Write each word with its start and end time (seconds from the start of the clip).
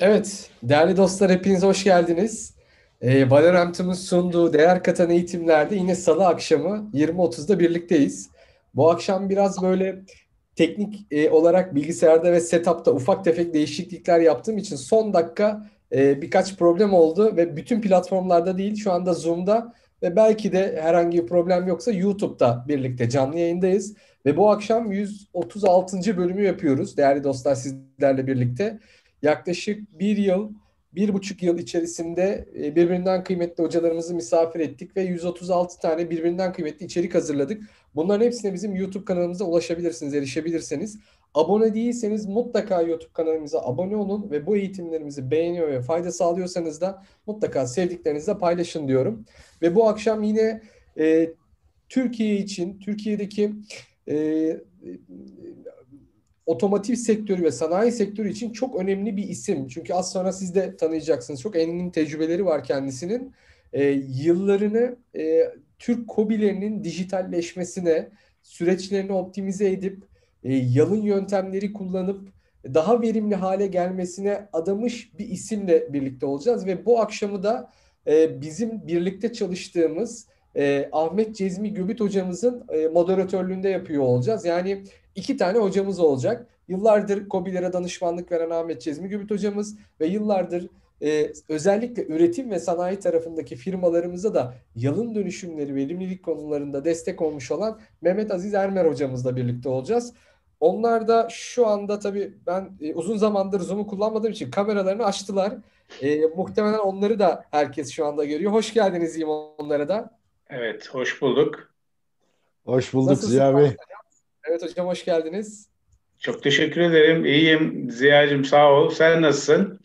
Evet, 0.00 0.50
değerli 0.62 0.96
dostlar 0.96 1.30
hepiniz 1.30 1.62
hoş 1.62 1.84
geldiniz. 1.84 2.54
E, 3.00 3.30
Valorant'ın 3.30 3.92
sunduğu 3.92 4.52
değer 4.52 4.82
katan 4.82 5.10
eğitimlerde 5.10 5.74
yine 5.74 5.94
salı 5.94 6.26
akşamı 6.26 6.90
20.30'da 6.94 7.60
birlikteyiz. 7.60 8.30
Bu 8.74 8.90
akşam 8.90 9.30
biraz 9.30 9.62
böyle 9.62 10.02
teknik 10.56 11.06
e, 11.10 11.30
olarak 11.30 11.74
bilgisayarda 11.74 12.32
ve 12.32 12.40
setup'ta 12.40 12.92
ufak 12.92 13.24
tefek 13.24 13.54
değişiklikler 13.54 14.20
yaptığım 14.20 14.58
için 14.58 14.76
son 14.76 15.14
dakika 15.14 15.66
e, 15.92 16.22
birkaç 16.22 16.56
problem 16.56 16.94
oldu 16.94 17.36
ve 17.36 17.56
bütün 17.56 17.80
platformlarda 17.80 18.58
değil 18.58 18.76
şu 18.76 18.92
anda 18.92 19.14
Zoom'da 19.14 19.74
ve 20.06 20.16
belki 20.16 20.52
de 20.52 20.78
herhangi 20.82 21.22
bir 21.22 21.26
problem 21.26 21.66
yoksa 21.66 21.92
YouTube'da 21.92 22.64
birlikte 22.68 23.10
canlı 23.10 23.38
yayındayız. 23.38 23.96
Ve 24.26 24.36
bu 24.36 24.50
akşam 24.50 24.92
136. 24.92 26.16
bölümü 26.16 26.42
yapıyoruz 26.42 26.96
değerli 26.96 27.24
dostlar 27.24 27.54
sizlerle 27.54 28.26
birlikte. 28.26 28.78
Yaklaşık 29.22 29.98
bir 29.98 30.16
yıl, 30.16 30.52
bir 30.94 31.14
buçuk 31.14 31.42
yıl 31.42 31.58
içerisinde 31.58 32.48
e, 32.58 32.76
birbirinden 32.76 33.24
kıymetli 33.24 33.64
hocalarımızı 33.64 34.14
misafir 34.14 34.60
ettik 34.60 34.96
ve 34.96 35.02
136 35.02 35.80
tane 35.80 36.10
birbirinden 36.10 36.52
kıymetli 36.52 36.86
içerik 36.86 37.14
hazırladık. 37.14 37.62
Bunların 37.94 38.24
hepsine 38.24 38.54
bizim 38.54 38.76
YouTube 38.76 39.04
kanalımıza 39.04 39.44
ulaşabilirsiniz, 39.44 40.14
erişebilirsiniz. 40.14 40.98
Abone 41.36 41.74
değilseniz 41.74 42.26
mutlaka 42.26 42.82
YouTube 42.82 43.12
kanalımıza 43.12 43.60
abone 43.60 43.96
olun 43.96 44.30
ve 44.30 44.46
bu 44.46 44.56
eğitimlerimizi 44.56 45.30
beğeniyor 45.30 45.68
ve 45.68 45.82
fayda 45.82 46.12
sağlıyorsanız 46.12 46.80
da 46.80 47.02
mutlaka 47.26 47.66
sevdiklerinizle 47.66 48.38
paylaşın 48.38 48.88
diyorum. 48.88 49.24
Ve 49.62 49.74
bu 49.74 49.88
akşam 49.88 50.22
yine 50.22 50.62
e, 50.98 51.30
Türkiye 51.88 52.36
için, 52.36 52.78
Türkiye'deki 52.78 53.52
e, 54.08 54.16
otomotiv 56.46 56.94
sektörü 56.94 57.42
ve 57.42 57.50
sanayi 57.50 57.92
sektörü 57.92 58.30
için 58.30 58.52
çok 58.52 58.76
önemli 58.76 59.16
bir 59.16 59.28
isim. 59.28 59.68
Çünkü 59.68 59.94
az 59.94 60.12
sonra 60.12 60.32
siz 60.32 60.54
de 60.54 60.76
tanıyacaksınız. 60.76 61.40
Çok 61.40 61.56
engin 61.56 61.90
tecrübeleri 61.90 62.44
var 62.44 62.64
kendisinin. 62.64 63.32
E, 63.72 63.84
yıllarını 64.08 64.96
e, 65.16 65.52
Türk 65.78 66.08
kobilerinin 66.08 66.84
dijitalleşmesine, 66.84 68.08
süreçlerini 68.42 69.12
optimize 69.12 69.70
edip 69.70 70.15
e, 70.44 70.54
yalın 70.54 71.02
yöntemleri 71.02 71.72
kullanıp 71.72 72.36
daha 72.74 73.00
verimli 73.00 73.34
hale 73.34 73.66
gelmesine 73.66 74.48
adamış 74.52 75.18
bir 75.18 75.28
isimle 75.28 75.92
birlikte 75.92 76.26
olacağız 76.26 76.66
ve 76.66 76.86
bu 76.86 77.00
akşamı 77.00 77.42
da 77.42 77.70
e, 78.06 78.40
bizim 78.40 78.86
birlikte 78.86 79.32
çalıştığımız 79.32 80.26
e, 80.56 80.88
Ahmet 80.92 81.36
Cezmi 81.36 81.74
Göbüt 81.74 82.00
hocamızın 82.00 82.64
e, 82.68 82.88
moderatörlüğünde 82.88 83.68
yapıyor 83.68 84.02
olacağız. 84.02 84.44
Yani 84.44 84.84
iki 85.14 85.36
tane 85.36 85.58
hocamız 85.58 86.00
olacak. 86.00 86.46
Yıllardır 86.68 87.28
COBİ'lere 87.28 87.72
danışmanlık 87.72 88.32
veren 88.32 88.50
Ahmet 88.50 88.82
Cezmi 88.82 89.08
Gübüt 89.08 89.30
hocamız 89.30 89.78
ve 90.00 90.06
yıllardır 90.06 90.68
özellikle 91.48 92.06
üretim 92.06 92.50
ve 92.50 92.58
sanayi 92.58 92.98
tarafındaki 92.98 93.56
firmalarımıza 93.56 94.34
da 94.34 94.54
yalın 94.76 95.14
dönüşümleri, 95.14 95.74
verimlilik 95.74 96.22
konularında 96.22 96.84
destek 96.84 97.22
olmuş 97.22 97.50
olan 97.50 97.80
Mehmet 98.00 98.30
Aziz 98.30 98.54
Ermer 98.54 98.86
hocamızla 98.86 99.36
birlikte 99.36 99.68
olacağız. 99.68 100.12
Onlar 100.60 101.08
da 101.08 101.28
şu 101.30 101.66
anda 101.66 101.98
tabii 101.98 102.34
ben 102.46 102.70
e, 102.80 102.94
uzun 102.94 103.16
zamandır 103.16 103.60
Zoom'u 103.60 103.86
kullanmadığım 103.86 104.32
için 104.32 104.50
kameralarını 104.50 105.04
açtılar. 105.04 105.52
E, 106.02 106.20
muhtemelen 106.20 106.78
onları 106.78 107.18
da 107.18 107.44
herkes 107.50 107.92
şu 107.92 108.06
anda 108.06 108.24
görüyor. 108.24 108.52
Hoş 108.52 108.74
geldiniz 108.74 109.14
diyeyim 109.14 109.36
onlara 109.58 109.88
da. 109.88 110.18
Evet, 110.50 110.88
hoş 110.88 111.22
bulduk. 111.22 111.74
Hoş 112.64 112.94
bulduk 112.94 113.10
Nasılsın 113.10 113.32
Ziya 113.32 113.56
Bey. 113.56 113.70
Evet 114.48 114.62
hocam 114.62 114.86
hoş 114.86 115.04
geldiniz. 115.04 115.68
Çok 116.18 116.42
teşekkür 116.42 116.80
ederim. 116.80 117.24
İyiyim 117.24 117.90
Ziya'cığım 117.90 118.44
sağ 118.44 118.72
ol. 118.72 118.90
Sen 118.90 119.22
nasılsın? 119.22 119.80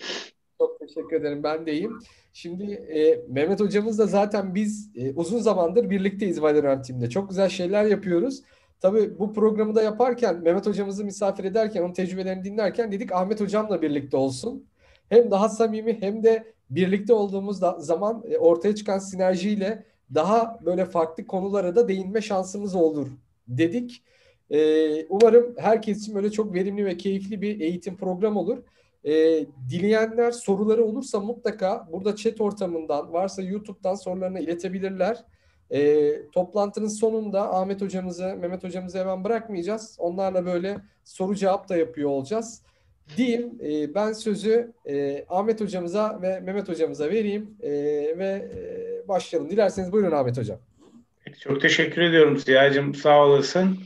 Çok 0.57 0.79
teşekkür 0.79 1.15
ederim. 1.15 1.43
Ben 1.43 1.65
de 1.65 1.73
iyiyim. 1.73 1.99
Şimdi 2.33 2.63
e, 2.73 3.21
Mehmet 3.29 3.59
hocamızla 3.59 4.05
zaten 4.05 4.55
biz 4.55 4.91
e, 4.95 5.13
uzun 5.13 5.39
zamandır 5.39 5.89
birlikteyiz 5.89 6.41
Valorant 6.41 6.87
Team'de. 6.87 7.09
Çok 7.09 7.29
güzel 7.29 7.49
şeyler 7.49 7.85
yapıyoruz. 7.85 8.41
Tabii 8.81 9.19
bu 9.19 9.33
programı 9.33 9.75
da 9.75 9.81
yaparken 9.81 10.41
Mehmet 10.41 10.65
hocamızı 10.67 11.05
misafir 11.05 11.43
ederken 11.43 11.81
onun 11.81 11.93
tecrübelerini 11.93 12.43
dinlerken 12.43 12.91
dedik 12.91 13.11
Ahmet 13.11 13.41
hocamla 13.41 13.81
birlikte 13.81 14.17
olsun. 14.17 14.65
Hem 15.09 15.31
daha 15.31 15.49
samimi 15.49 16.01
hem 16.01 16.23
de 16.23 16.53
birlikte 16.69 17.13
olduğumuz 17.13 17.59
zaman 17.77 18.23
e, 18.29 18.37
ortaya 18.37 18.75
çıkan 18.75 18.99
sinerjiyle 18.99 19.83
daha 20.13 20.59
böyle 20.65 20.85
farklı 20.85 21.27
konulara 21.27 21.75
da 21.75 21.87
değinme 21.87 22.21
şansımız 22.21 22.75
olur 22.75 23.07
dedik. 23.47 24.03
Ee, 24.51 25.05
umarım 25.05 25.55
herkes 25.57 26.01
için 26.01 26.15
böyle 26.15 26.31
çok 26.31 26.53
verimli 26.53 26.85
ve 26.85 26.97
keyifli 26.97 27.41
bir 27.41 27.59
eğitim 27.59 27.97
programı 27.97 28.39
olur. 28.39 28.57
Ee, 29.05 29.45
dileyenler 29.69 30.31
soruları 30.31 30.85
olursa 30.85 31.19
mutlaka 31.19 31.87
burada 31.91 32.15
chat 32.15 32.41
ortamından 32.41 33.13
varsa 33.13 33.41
YouTube'dan 33.41 33.95
sorularını 33.95 34.39
iletebilirler. 34.39 35.25
Ee, 35.73 36.21
toplantının 36.31 36.87
sonunda 36.87 37.55
Ahmet 37.55 37.81
hocamızı, 37.81 38.35
Mehmet 38.35 38.63
hocamızı 38.63 38.99
hemen 38.99 39.23
bırakmayacağız. 39.23 39.95
Onlarla 39.99 40.45
böyle 40.45 40.77
soru 41.03 41.35
cevap 41.35 41.69
da 41.69 41.77
yapıyor 41.77 42.09
olacağız. 42.09 42.61
Diyeyim 43.17 43.51
e, 43.63 43.95
ben 43.95 44.13
sözü 44.13 44.71
e, 44.89 45.25
Ahmet 45.29 45.61
hocamıza 45.61 46.19
ve 46.21 46.39
Mehmet 46.39 46.69
hocamıza 46.69 47.09
vereyim 47.09 47.57
e, 47.61 47.71
ve 48.17 48.49
e, 48.55 49.07
başlayalım. 49.07 49.49
Dilerseniz 49.49 49.91
buyurun 49.91 50.11
Ahmet 50.11 50.37
hocam. 50.37 50.59
Çok 51.39 51.61
teşekkür 51.61 52.01
ediyorum 52.01 52.37
Ziya'cığım 52.37 52.95
sağ 52.95 53.25
olasın. 53.25 53.79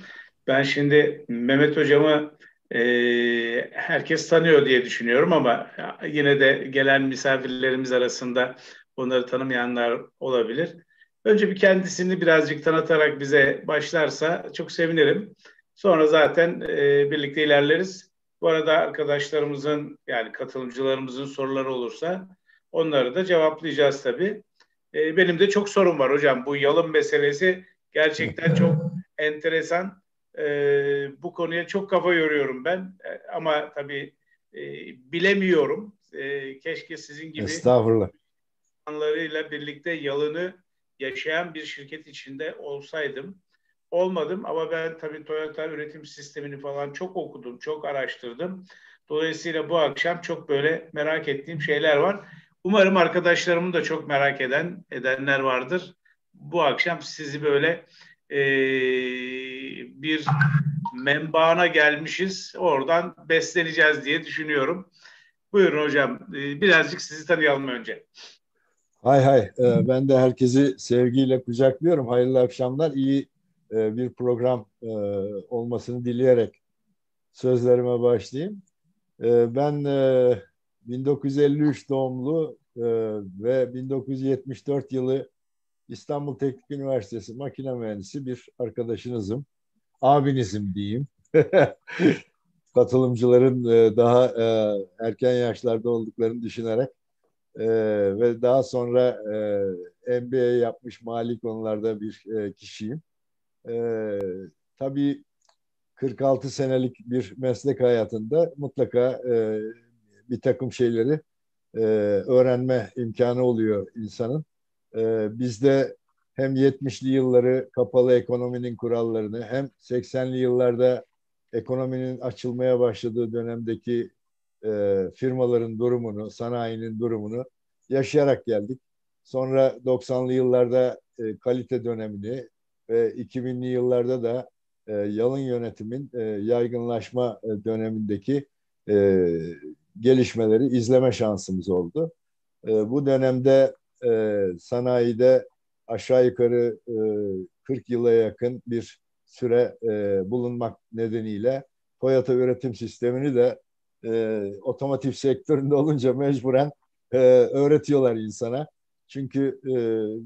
Ben 0.47 0.63
şimdi 0.63 1.25
Mehmet 1.27 1.77
hocamı 1.77 2.31
e, 2.71 2.79
herkes 3.71 4.29
tanıyor 4.29 4.65
diye 4.65 4.85
düşünüyorum 4.85 5.33
ama 5.33 5.71
yine 6.07 6.39
de 6.39 6.67
gelen 6.69 7.01
misafirlerimiz 7.01 7.91
arasında 7.91 8.55
onları 8.97 9.25
tanımayanlar 9.25 10.01
olabilir. 10.19 10.75
Önce 11.25 11.49
bir 11.49 11.55
kendisini 11.55 12.21
birazcık 12.21 12.63
tanıtarak 12.63 13.19
bize 13.19 13.63
başlarsa 13.67 14.53
çok 14.53 14.71
sevinirim. 14.71 15.35
Sonra 15.75 16.07
zaten 16.07 16.61
e, 16.61 17.11
birlikte 17.11 17.43
ilerleriz. 17.43 18.11
Bu 18.41 18.47
arada 18.47 18.71
arkadaşlarımızın 18.71 19.99
yani 20.07 20.31
katılımcılarımızın 20.31 21.25
soruları 21.25 21.71
olursa 21.71 22.27
onları 22.71 23.15
da 23.15 23.25
cevaplayacağız 23.25 24.03
tabii. 24.03 24.43
E, 24.93 25.17
benim 25.17 25.39
de 25.39 25.49
çok 25.49 25.69
sorum 25.69 25.99
var 25.99 26.11
hocam. 26.11 26.45
Bu 26.45 26.55
yalın 26.55 26.91
meselesi 26.91 27.65
gerçekten 27.91 28.55
çok 28.55 28.75
enteresan. 29.17 30.01
E, 30.37 30.43
bu 31.23 31.33
konuya 31.33 31.67
çok 31.67 31.89
kafa 31.89 32.13
yoruyorum 32.13 32.65
ben. 32.65 32.97
E, 33.05 33.21
ama 33.33 33.73
tabii 33.73 34.15
e, 34.53 34.61
bilemiyorum. 35.11 35.95
E, 36.13 36.59
keşke 36.59 36.97
sizin 36.97 37.31
gibi 37.31 37.43
insanlarıyla 38.87 39.51
birlikte 39.51 39.91
yalını 39.91 40.64
yaşayan 40.99 41.53
bir 41.53 41.65
şirket 41.65 42.07
içinde 42.07 42.55
olsaydım. 42.55 43.41
Olmadım 43.91 44.45
ama 44.45 44.71
ben 44.71 44.97
tabii 44.97 45.25
Toyota 45.25 45.67
üretim 45.67 46.05
sistemini 46.05 46.57
falan 46.57 46.93
çok 46.93 47.17
okudum, 47.17 47.59
çok 47.59 47.85
araştırdım. 47.85 48.65
Dolayısıyla 49.09 49.69
bu 49.69 49.77
akşam 49.77 50.21
çok 50.21 50.49
böyle 50.49 50.89
merak 50.93 51.27
ettiğim 51.27 51.61
şeyler 51.61 51.97
var. 51.97 52.27
Umarım 52.63 52.97
arkadaşlarımın 52.97 53.73
da 53.73 53.83
çok 53.83 54.07
merak 54.07 54.41
eden 54.41 54.85
edenler 54.91 55.39
vardır. 55.39 55.95
Bu 56.33 56.63
akşam 56.63 57.01
sizi 57.01 57.43
böyle 57.43 57.85
e, 58.31 58.39
bir 60.01 60.25
menbaana 60.93 61.67
gelmişiz. 61.67 62.53
Oradan 62.57 63.15
besleneceğiz 63.29 64.05
diye 64.05 64.23
düşünüyorum. 64.23 64.89
Buyurun 65.53 65.85
hocam. 65.85 66.19
E, 66.29 66.61
birazcık 66.61 67.01
sizi 67.01 67.27
tanıyalım 67.27 67.67
önce. 67.67 68.05
Hay 69.05 69.23
hay. 69.23 69.39
E, 69.39 69.87
ben 69.87 70.09
de 70.09 70.17
herkesi 70.17 70.75
sevgiyle 70.77 71.43
kucaklıyorum. 71.43 72.07
Hayırlı 72.07 72.39
akşamlar. 72.39 72.91
İyi 72.91 73.29
e, 73.71 73.97
bir 73.97 74.09
program 74.13 74.65
e, 74.81 74.87
olmasını 75.49 76.05
dileyerek 76.05 76.55
sözlerime 77.33 77.99
başlayayım. 78.01 78.61
Ben 79.55 79.85
1953 80.85 81.89
doğumlu 81.89 82.57
ve 83.39 83.73
1974 83.73 84.91
yılı 84.91 85.29
İstanbul 85.89 86.35
Teknik 86.35 86.71
Üniversitesi 86.71 87.33
makine 87.33 87.73
mühendisi 87.73 88.25
bir 88.25 88.49
arkadaşınızım. 88.59 89.45
Abinizim 90.01 90.73
diyeyim. 90.75 91.07
Katılımcıların 92.75 93.63
daha 93.97 94.31
erken 94.99 95.33
yaşlarda 95.33 95.89
olduklarını 95.89 96.41
düşünerek 96.41 96.89
ve 98.19 98.41
daha 98.41 98.63
sonra 98.63 99.17
MBA 100.07 100.37
yapmış 100.37 101.01
mali 101.01 101.39
konularda 101.39 102.01
bir 102.01 102.23
kişiyim. 102.53 103.01
E, 103.69 104.19
tabii 104.77 105.23
46 105.95 106.49
senelik 106.49 106.99
bir 106.99 107.33
meslek 107.37 107.79
hayatında 107.79 108.53
mutlaka 108.57 109.21
e, 109.29 109.59
bir 110.29 110.41
takım 110.41 110.71
şeyleri 110.71 111.19
e, 111.75 111.79
öğrenme 112.27 112.91
imkanı 112.95 113.43
oluyor 113.43 113.87
insanın. 113.95 114.45
E, 114.95 115.27
biz 115.39 115.63
de 115.63 115.95
hem 116.33 116.55
70'li 116.55 117.09
yılları 117.09 117.69
kapalı 117.71 118.13
ekonominin 118.13 118.75
kurallarını 118.75 119.43
hem 119.43 119.69
80'li 119.79 120.37
yıllarda 120.37 121.05
ekonominin 121.53 122.19
açılmaya 122.19 122.79
başladığı 122.79 123.33
dönemdeki 123.33 124.09
e, 124.65 125.03
firmaların 125.15 125.79
durumunu, 125.79 126.31
sanayinin 126.31 126.99
durumunu 126.99 127.45
yaşayarak 127.89 128.45
geldik. 128.45 128.81
Sonra 129.23 129.67
90'lı 129.85 130.33
yıllarda 130.33 131.01
e, 131.19 131.37
kalite 131.37 131.83
dönemini 131.83 132.49
ve 132.89 133.11
2000'li 133.11 133.67
yıllarda 133.67 134.23
da 134.23 134.49
e, 134.87 134.93
yalın 134.93 135.39
yönetimin 135.39 136.11
e, 136.13 136.21
yaygınlaşma 136.23 137.39
e, 137.43 137.47
dönemindeki 137.47 138.47
e, 138.89 139.27
gelişmeleri 139.99 140.65
izleme 140.65 141.11
şansımız 141.11 141.69
oldu. 141.69 142.11
E, 142.67 142.89
bu 142.89 143.05
dönemde 143.05 143.75
e, 144.05 144.41
sanayide 144.59 145.47
aşağı 145.87 146.25
yukarı 146.25 146.79
e, 146.87 146.95
40 147.63 147.89
yıla 147.89 148.11
yakın 148.11 148.61
bir 148.67 148.99
süre 149.25 149.77
e, 149.83 150.21
bulunmak 150.31 150.77
nedeniyle 150.93 151.63
Toyota 152.01 152.33
üretim 152.33 152.75
sistemini 152.75 153.35
de 153.35 153.59
e, 154.05 154.51
otomotiv 154.61 155.11
sektöründe 155.11 155.75
olunca 155.75 156.13
mecburen 156.13 156.71
e, 157.11 157.17
öğretiyorlar 157.53 158.15
insana. 158.15 158.67
Çünkü 159.07 159.59
e, 159.63 159.75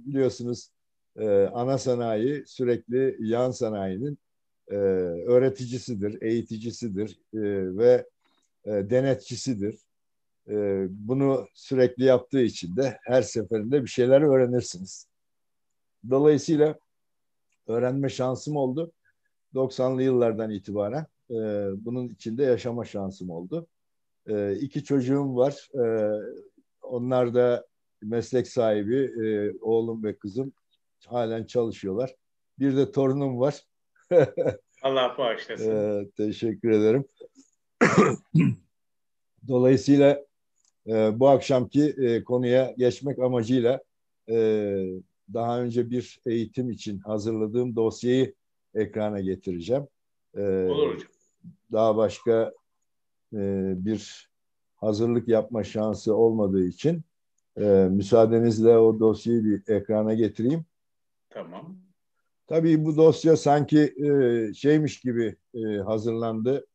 biliyorsunuz 0.07 0.69
e, 1.17 1.29
ana 1.53 1.77
sanayi 1.77 2.43
sürekli 2.47 3.17
yan 3.19 3.51
sanayinin 3.51 4.19
e, 4.67 4.75
öğreticisidir, 4.75 6.21
eğiticisidir 6.21 7.19
e, 7.33 7.39
ve 7.77 8.05
e, 8.65 8.71
denetçisidir. 8.71 9.75
E, 10.49 10.85
bunu 10.89 11.47
sürekli 11.53 12.03
yaptığı 12.03 12.41
için 12.41 12.75
de 12.75 12.97
her 13.03 13.21
seferinde 13.21 13.83
bir 13.83 13.87
şeyler 13.87 14.21
öğrenirsiniz. 14.21 15.07
Dolayısıyla 16.09 16.79
öğrenme 17.67 18.09
şansım 18.09 18.55
oldu. 18.55 18.91
90'lı 19.53 20.03
yıllardan 20.03 20.49
itibaren 20.51 21.05
e, 21.29 21.35
bunun 21.85 22.09
içinde 22.09 22.43
yaşama 22.43 22.85
şansım 22.85 23.29
oldu. 23.29 23.67
E, 24.27 24.55
iki 24.55 24.83
çocuğum 24.83 25.35
var. 25.35 25.69
E, 25.73 25.83
onlar 26.81 27.33
da 27.33 27.67
meslek 28.01 28.47
sahibi. 28.47 29.25
E, 29.25 29.53
oğlum 29.61 30.03
ve 30.03 30.17
kızım 30.17 30.53
halen 31.07 31.43
çalışıyorlar. 31.43 32.15
Bir 32.59 32.77
de 32.77 32.91
torunum 32.91 33.39
var. 33.39 33.65
Allah 34.81 35.15
bağışlasın. 35.17 35.71
E, 35.71 36.09
teşekkür 36.09 36.71
ederim. 36.71 37.05
Dolayısıyla 39.47 40.25
e, 40.87 41.19
bu 41.19 41.27
akşamki 41.27 41.83
e, 41.83 42.23
konuya 42.23 42.73
geçmek 42.77 43.19
amacıyla 43.19 43.83
e, 44.29 44.35
daha 45.33 45.61
önce 45.61 45.89
bir 45.89 46.21
eğitim 46.25 46.69
için 46.69 46.99
hazırladığım 46.99 47.75
dosyayı 47.75 48.33
ekrana 48.73 49.19
getireceğim. 49.19 49.87
E, 50.37 50.41
Olur 50.41 50.93
hocam. 50.93 51.09
Daha 51.71 51.97
başka 51.97 52.53
e, 53.33 53.73
bir 53.85 54.29
hazırlık 54.75 55.27
yapma 55.27 55.63
şansı 55.63 56.15
olmadığı 56.15 56.65
için 56.65 57.01
e, 57.57 57.87
müsaadenizle 57.91 58.77
o 58.77 58.99
dosyayı 58.99 59.43
bir 59.43 59.73
ekrana 59.73 60.13
getireyim. 60.13 60.65
Tamam. 61.29 61.77
Tabii 62.47 62.85
bu 62.85 62.97
dosya 62.97 63.37
sanki 63.37 63.79
e, 63.79 64.53
şeymiş 64.53 64.99
gibi 64.99 65.35
e, 65.53 65.77
hazırlandı. 65.77 66.67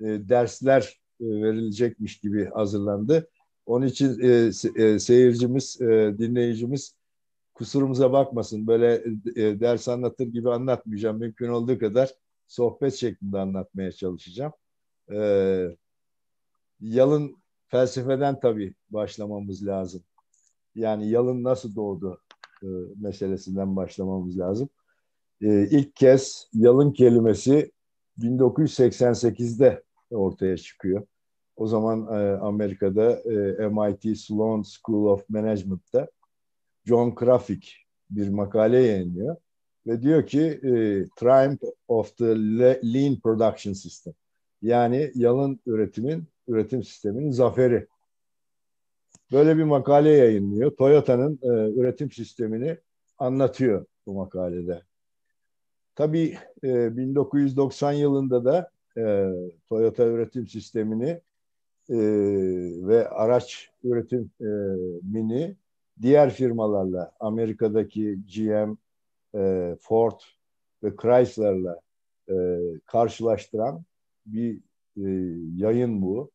E, 0.00 0.04
dersler 0.04 1.00
e, 1.20 1.24
verilecekmiş 1.24 2.18
gibi 2.18 2.50
hazırlandı. 2.50 3.28
Onun 3.66 3.86
için 3.86 4.20
e, 4.20 4.52
se, 4.52 4.70
e, 4.76 4.98
seyircimiz, 4.98 5.80
e, 5.80 6.14
dinleyicimiz 6.18 6.94
kusurumuza 7.54 8.12
bakmasın. 8.12 8.66
Böyle 8.66 9.04
e, 9.36 9.60
ders 9.60 9.88
anlatır 9.88 10.26
gibi 10.26 10.50
anlatmayacağım. 10.50 11.18
Mümkün 11.18 11.48
olduğu 11.48 11.78
kadar 11.78 12.14
sohbet 12.46 12.94
şeklinde 12.94 13.38
anlatmaya 13.38 13.92
çalışacağım. 13.92 14.52
E, 15.12 15.18
yalın 16.80 17.36
felsefeden 17.68 18.40
tabii 18.40 18.74
başlamamız 18.90 19.66
lazım. 19.66 20.02
Yani 20.74 21.08
yalın 21.08 21.44
nasıl 21.44 21.74
doğdu 21.74 22.20
e, 22.62 22.66
meselesinden 23.00 23.76
başlamamız 23.76 24.38
lazım. 24.38 24.68
E, 25.40 25.68
ilk 25.68 25.96
kez 25.96 26.48
yalın 26.52 26.92
kelimesi 26.92 27.72
1988'de 28.18 29.82
ortaya 30.10 30.56
çıkıyor. 30.56 31.06
O 31.56 31.66
zaman 31.66 32.06
e, 32.06 32.36
Amerika'da 32.36 33.10
e, 33.12 33.68
MIT 33.68 34.18
Sloan 34.18 34.62
School 34.62 35.06
of 35.06 35.28
Management'ta 35.28 36.08
John 36.84 37.14
Krafik 37.14 37.86
bir 38.10 38.28
makale 38.28 38.78
yayınlıyor 38.78 39.36
ve 39.86 40.02
diyor 40.02 40.26
ki 40.26 40.42
e, 40.42 40.70
Triumph 41.16 41.62
of 41.88 42.16
the 42.16 42.36
Lean 42.94 43.20
Production 43.20 43.72
System 43.72 44.14
yani 44.62 45.12
yalın 45.14 45.60
üretimin 45.66 46.24
üretim 46.48 46.84
sisteminin 46.84 47.30
zaferi. 47.30 47.86
Böyle 49.32 49.56
bir 49.56 49.64
makale 49.64 50.10
yayınlıyor. 50.10 50.70
Toyota'nın 50.70 51.38
e, 51.42 51.48
üretim 51.80 52.10
sistemini 52.10 52.78
anlatıyor 53.18 53.86
bu 54.06 54.12
makalede. 54.12 54.82
Tabii 55.94 56.38
e, 56.64 56.96
1990 56.96 57.92
yılında 57.92 58.44
da 58.44 58.70
e, 58.96 59.32
Toyota 59.68 60.04
üretim 60.04 60.46
sistemini 60.46 61.20
e, 61.90 61.98
ve 62.86 63.08
araç 63.08 63.70
üretim 63.84 64.30
e, 64.40 65.54
diğer 66.02 66.30
firmalarla 66.30 67.12
Amerika'daki 67.20 68.18
GM, 68.34 68.76
e, 69.34 69.74
Ford 69.80 70.20
ve 70.82 70.96
Chrysler'la 70.96 71.80
e, 72.28 72.34
karşılaştıran 72.86 73.84
bir 74.26 74.60
e, 74.96 75.08
yayın 75.56 76.02
bu. 76.02 76.30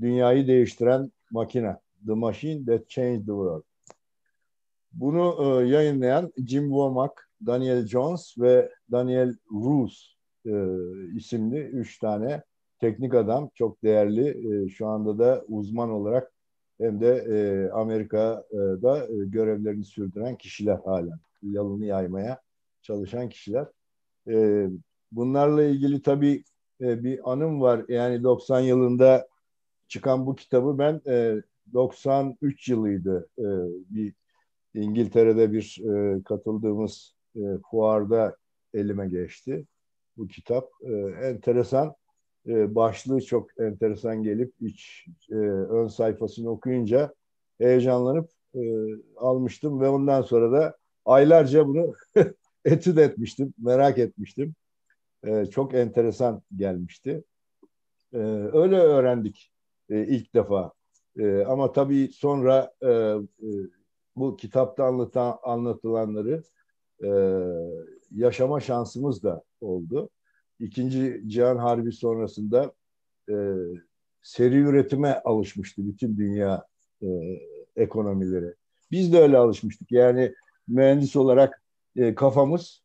Dünyayı 0.00 0.46
değiştiren 0.46 1.12
makine. 1.30 1.76
The 2.06 2.12
Machine 2.12 2.64
That 2.64 2.88
Changed 2.88 3.20
the 3.20 3.26
World. 3.26 3.62
Bunu 4.92 5.36
e, 5.40 5.68
yayınlayan 5.68 6.32
Jim 6.46 6.64
Womack, 6.64 7.12
Daniel 7.46 7.86
Jones 7.86 8.34
ve 8.38 8.72
Daniel 8.90 9.36
Roos 9.52 10.14
e, 10.46 10.52
isimli 11.16 11.58
üç 11.58 11.98
tane 11.98 12.42
teknik 12.80 13.14
adam. 13.14 13.50
Çok 13.54 13.82
değerli. 13.82 14.28
E, 14.28 14.68
şu 14.68 14.86
anda 14.86 15.18
da 15.18 15.44
uzman 15.48 15.90
olarak 15.90 16.32
hem 16.80 17.00
de 17.00 17.08
e, 17.28 17.70
Amerika'da 17.70 18.98
e, 18.98 19.24
görevlerini 19.26 19.84
sürdüren 19.84 20.36
kişiler 20.36 20.78
halen. 20.84 21.18
Yalını 21.52 21.84
yaymaya 21.84 22.40
çalışan 22.82 23.28
kişiler. 23.28 23.66
E, 24.28 24.66
bunlarla 25.12 25.64
ilgili 25.64 26.02
tabii 26.02 26.44
e, 26.80 27.04
bir 27.04 27.32
anım 27.32 27.60
var. 27.60 27.84
Yani 27.88 28.22
90 28.22 28.60
yılında 28.60 29.28
çıkan 29.88 30.26
bu 30.26 30.34
kitabı 30.34 30.78
ben 30.78 31.00
e, 31.06 31.42
93 31.72 32.68
yılıydı. 32.68 33.28
E, 33.38 33.44
bir 33.94 34.14
İngiltere'de 34.74 35.52
bir 35.52 35.80
e, 35.84 36.22
katıldığımız 36.22 37.14
e, 37.36 37.42
fuarda 37.70 38.36
elime 38.74 39.08
geçti 39.08 39.66
bu 40.16 40.28
kitap. 40.28 40.70
E, 40.82 40.92
enteresan 41.22 41.94
e, 42.46 42.74
başlığı 42.74 43.20
çok 43.20 43.60
enteresan 43.60 44.22
gelip 44.22 44.54
iç 44.60 45.06
e, 45.30 45.34
ön 45.34 45.86
sayfasını 45.86 46.50
okuyunca 46.50 47.14
heyecanlanıp 47.58 48.30
e, 48.54 48.60
almıştım 49.16 49.80
ve 49.80 49.88
ondan 49.88 50.22
sonra 50.22 50.52
da 50.52 50.76
aylarca 51.04 51.66
bunu 51.66 51.94
etüt 52.64 52.98
etmiştim, 52.98 53.54
merak 53.58 53.98
etmiştim. 53.98 54.54
E, 55.24 55.46
çok 55.46 55.74
enteresan 55.74 56.42
gelmişti. 56.56 57.24
E, 58.12 58.18
öyle 58.52 58.76
öğrendik 58.76 59.52
e, 59.90 60.06
ilk 60.06 60.34
defa. 60.34 60.72
E, 61.18 61.44
ama 61.44 61.72
tabii 61.72 62.10
sonra 62.12 62.72
e, 62.82 62.88
e, 62.88 63.18
bu 64.16 64.36
kitapta 64.36 64.84
anlatan, 64.84 65.38
anlatılanları 65.42 66.42
e, 67.04 67.08
yaşama 68.14 68.60
şansımız 68.60 69.22
da 69.22 69.42
oldu. 69.60 70.10
İkinci 70.60 71.22
Cihan 71.26 71.56
Harbi 71.56 71.92
sonrasında 71.92 72.72
e, 73.30 73.34
seri 74.22 74.56
üretime 74.56 75.22
alışmıştı 75.24 75.88
bütün 75.88 76.16
dünya 76.16 76.66
e, 77.02 77.08
ekonomileri. 77.76 78.54
Biz 78.90 79.12
de 79.12 79.18
öyle 79.18 79.36
alışmıştık. 79.36 79.92
Yani 79.92 80.34
mühendis 80.68 81.16
olarak 81.16 81.62
e, 81.96 82.14
kafamız, 82.14 82.82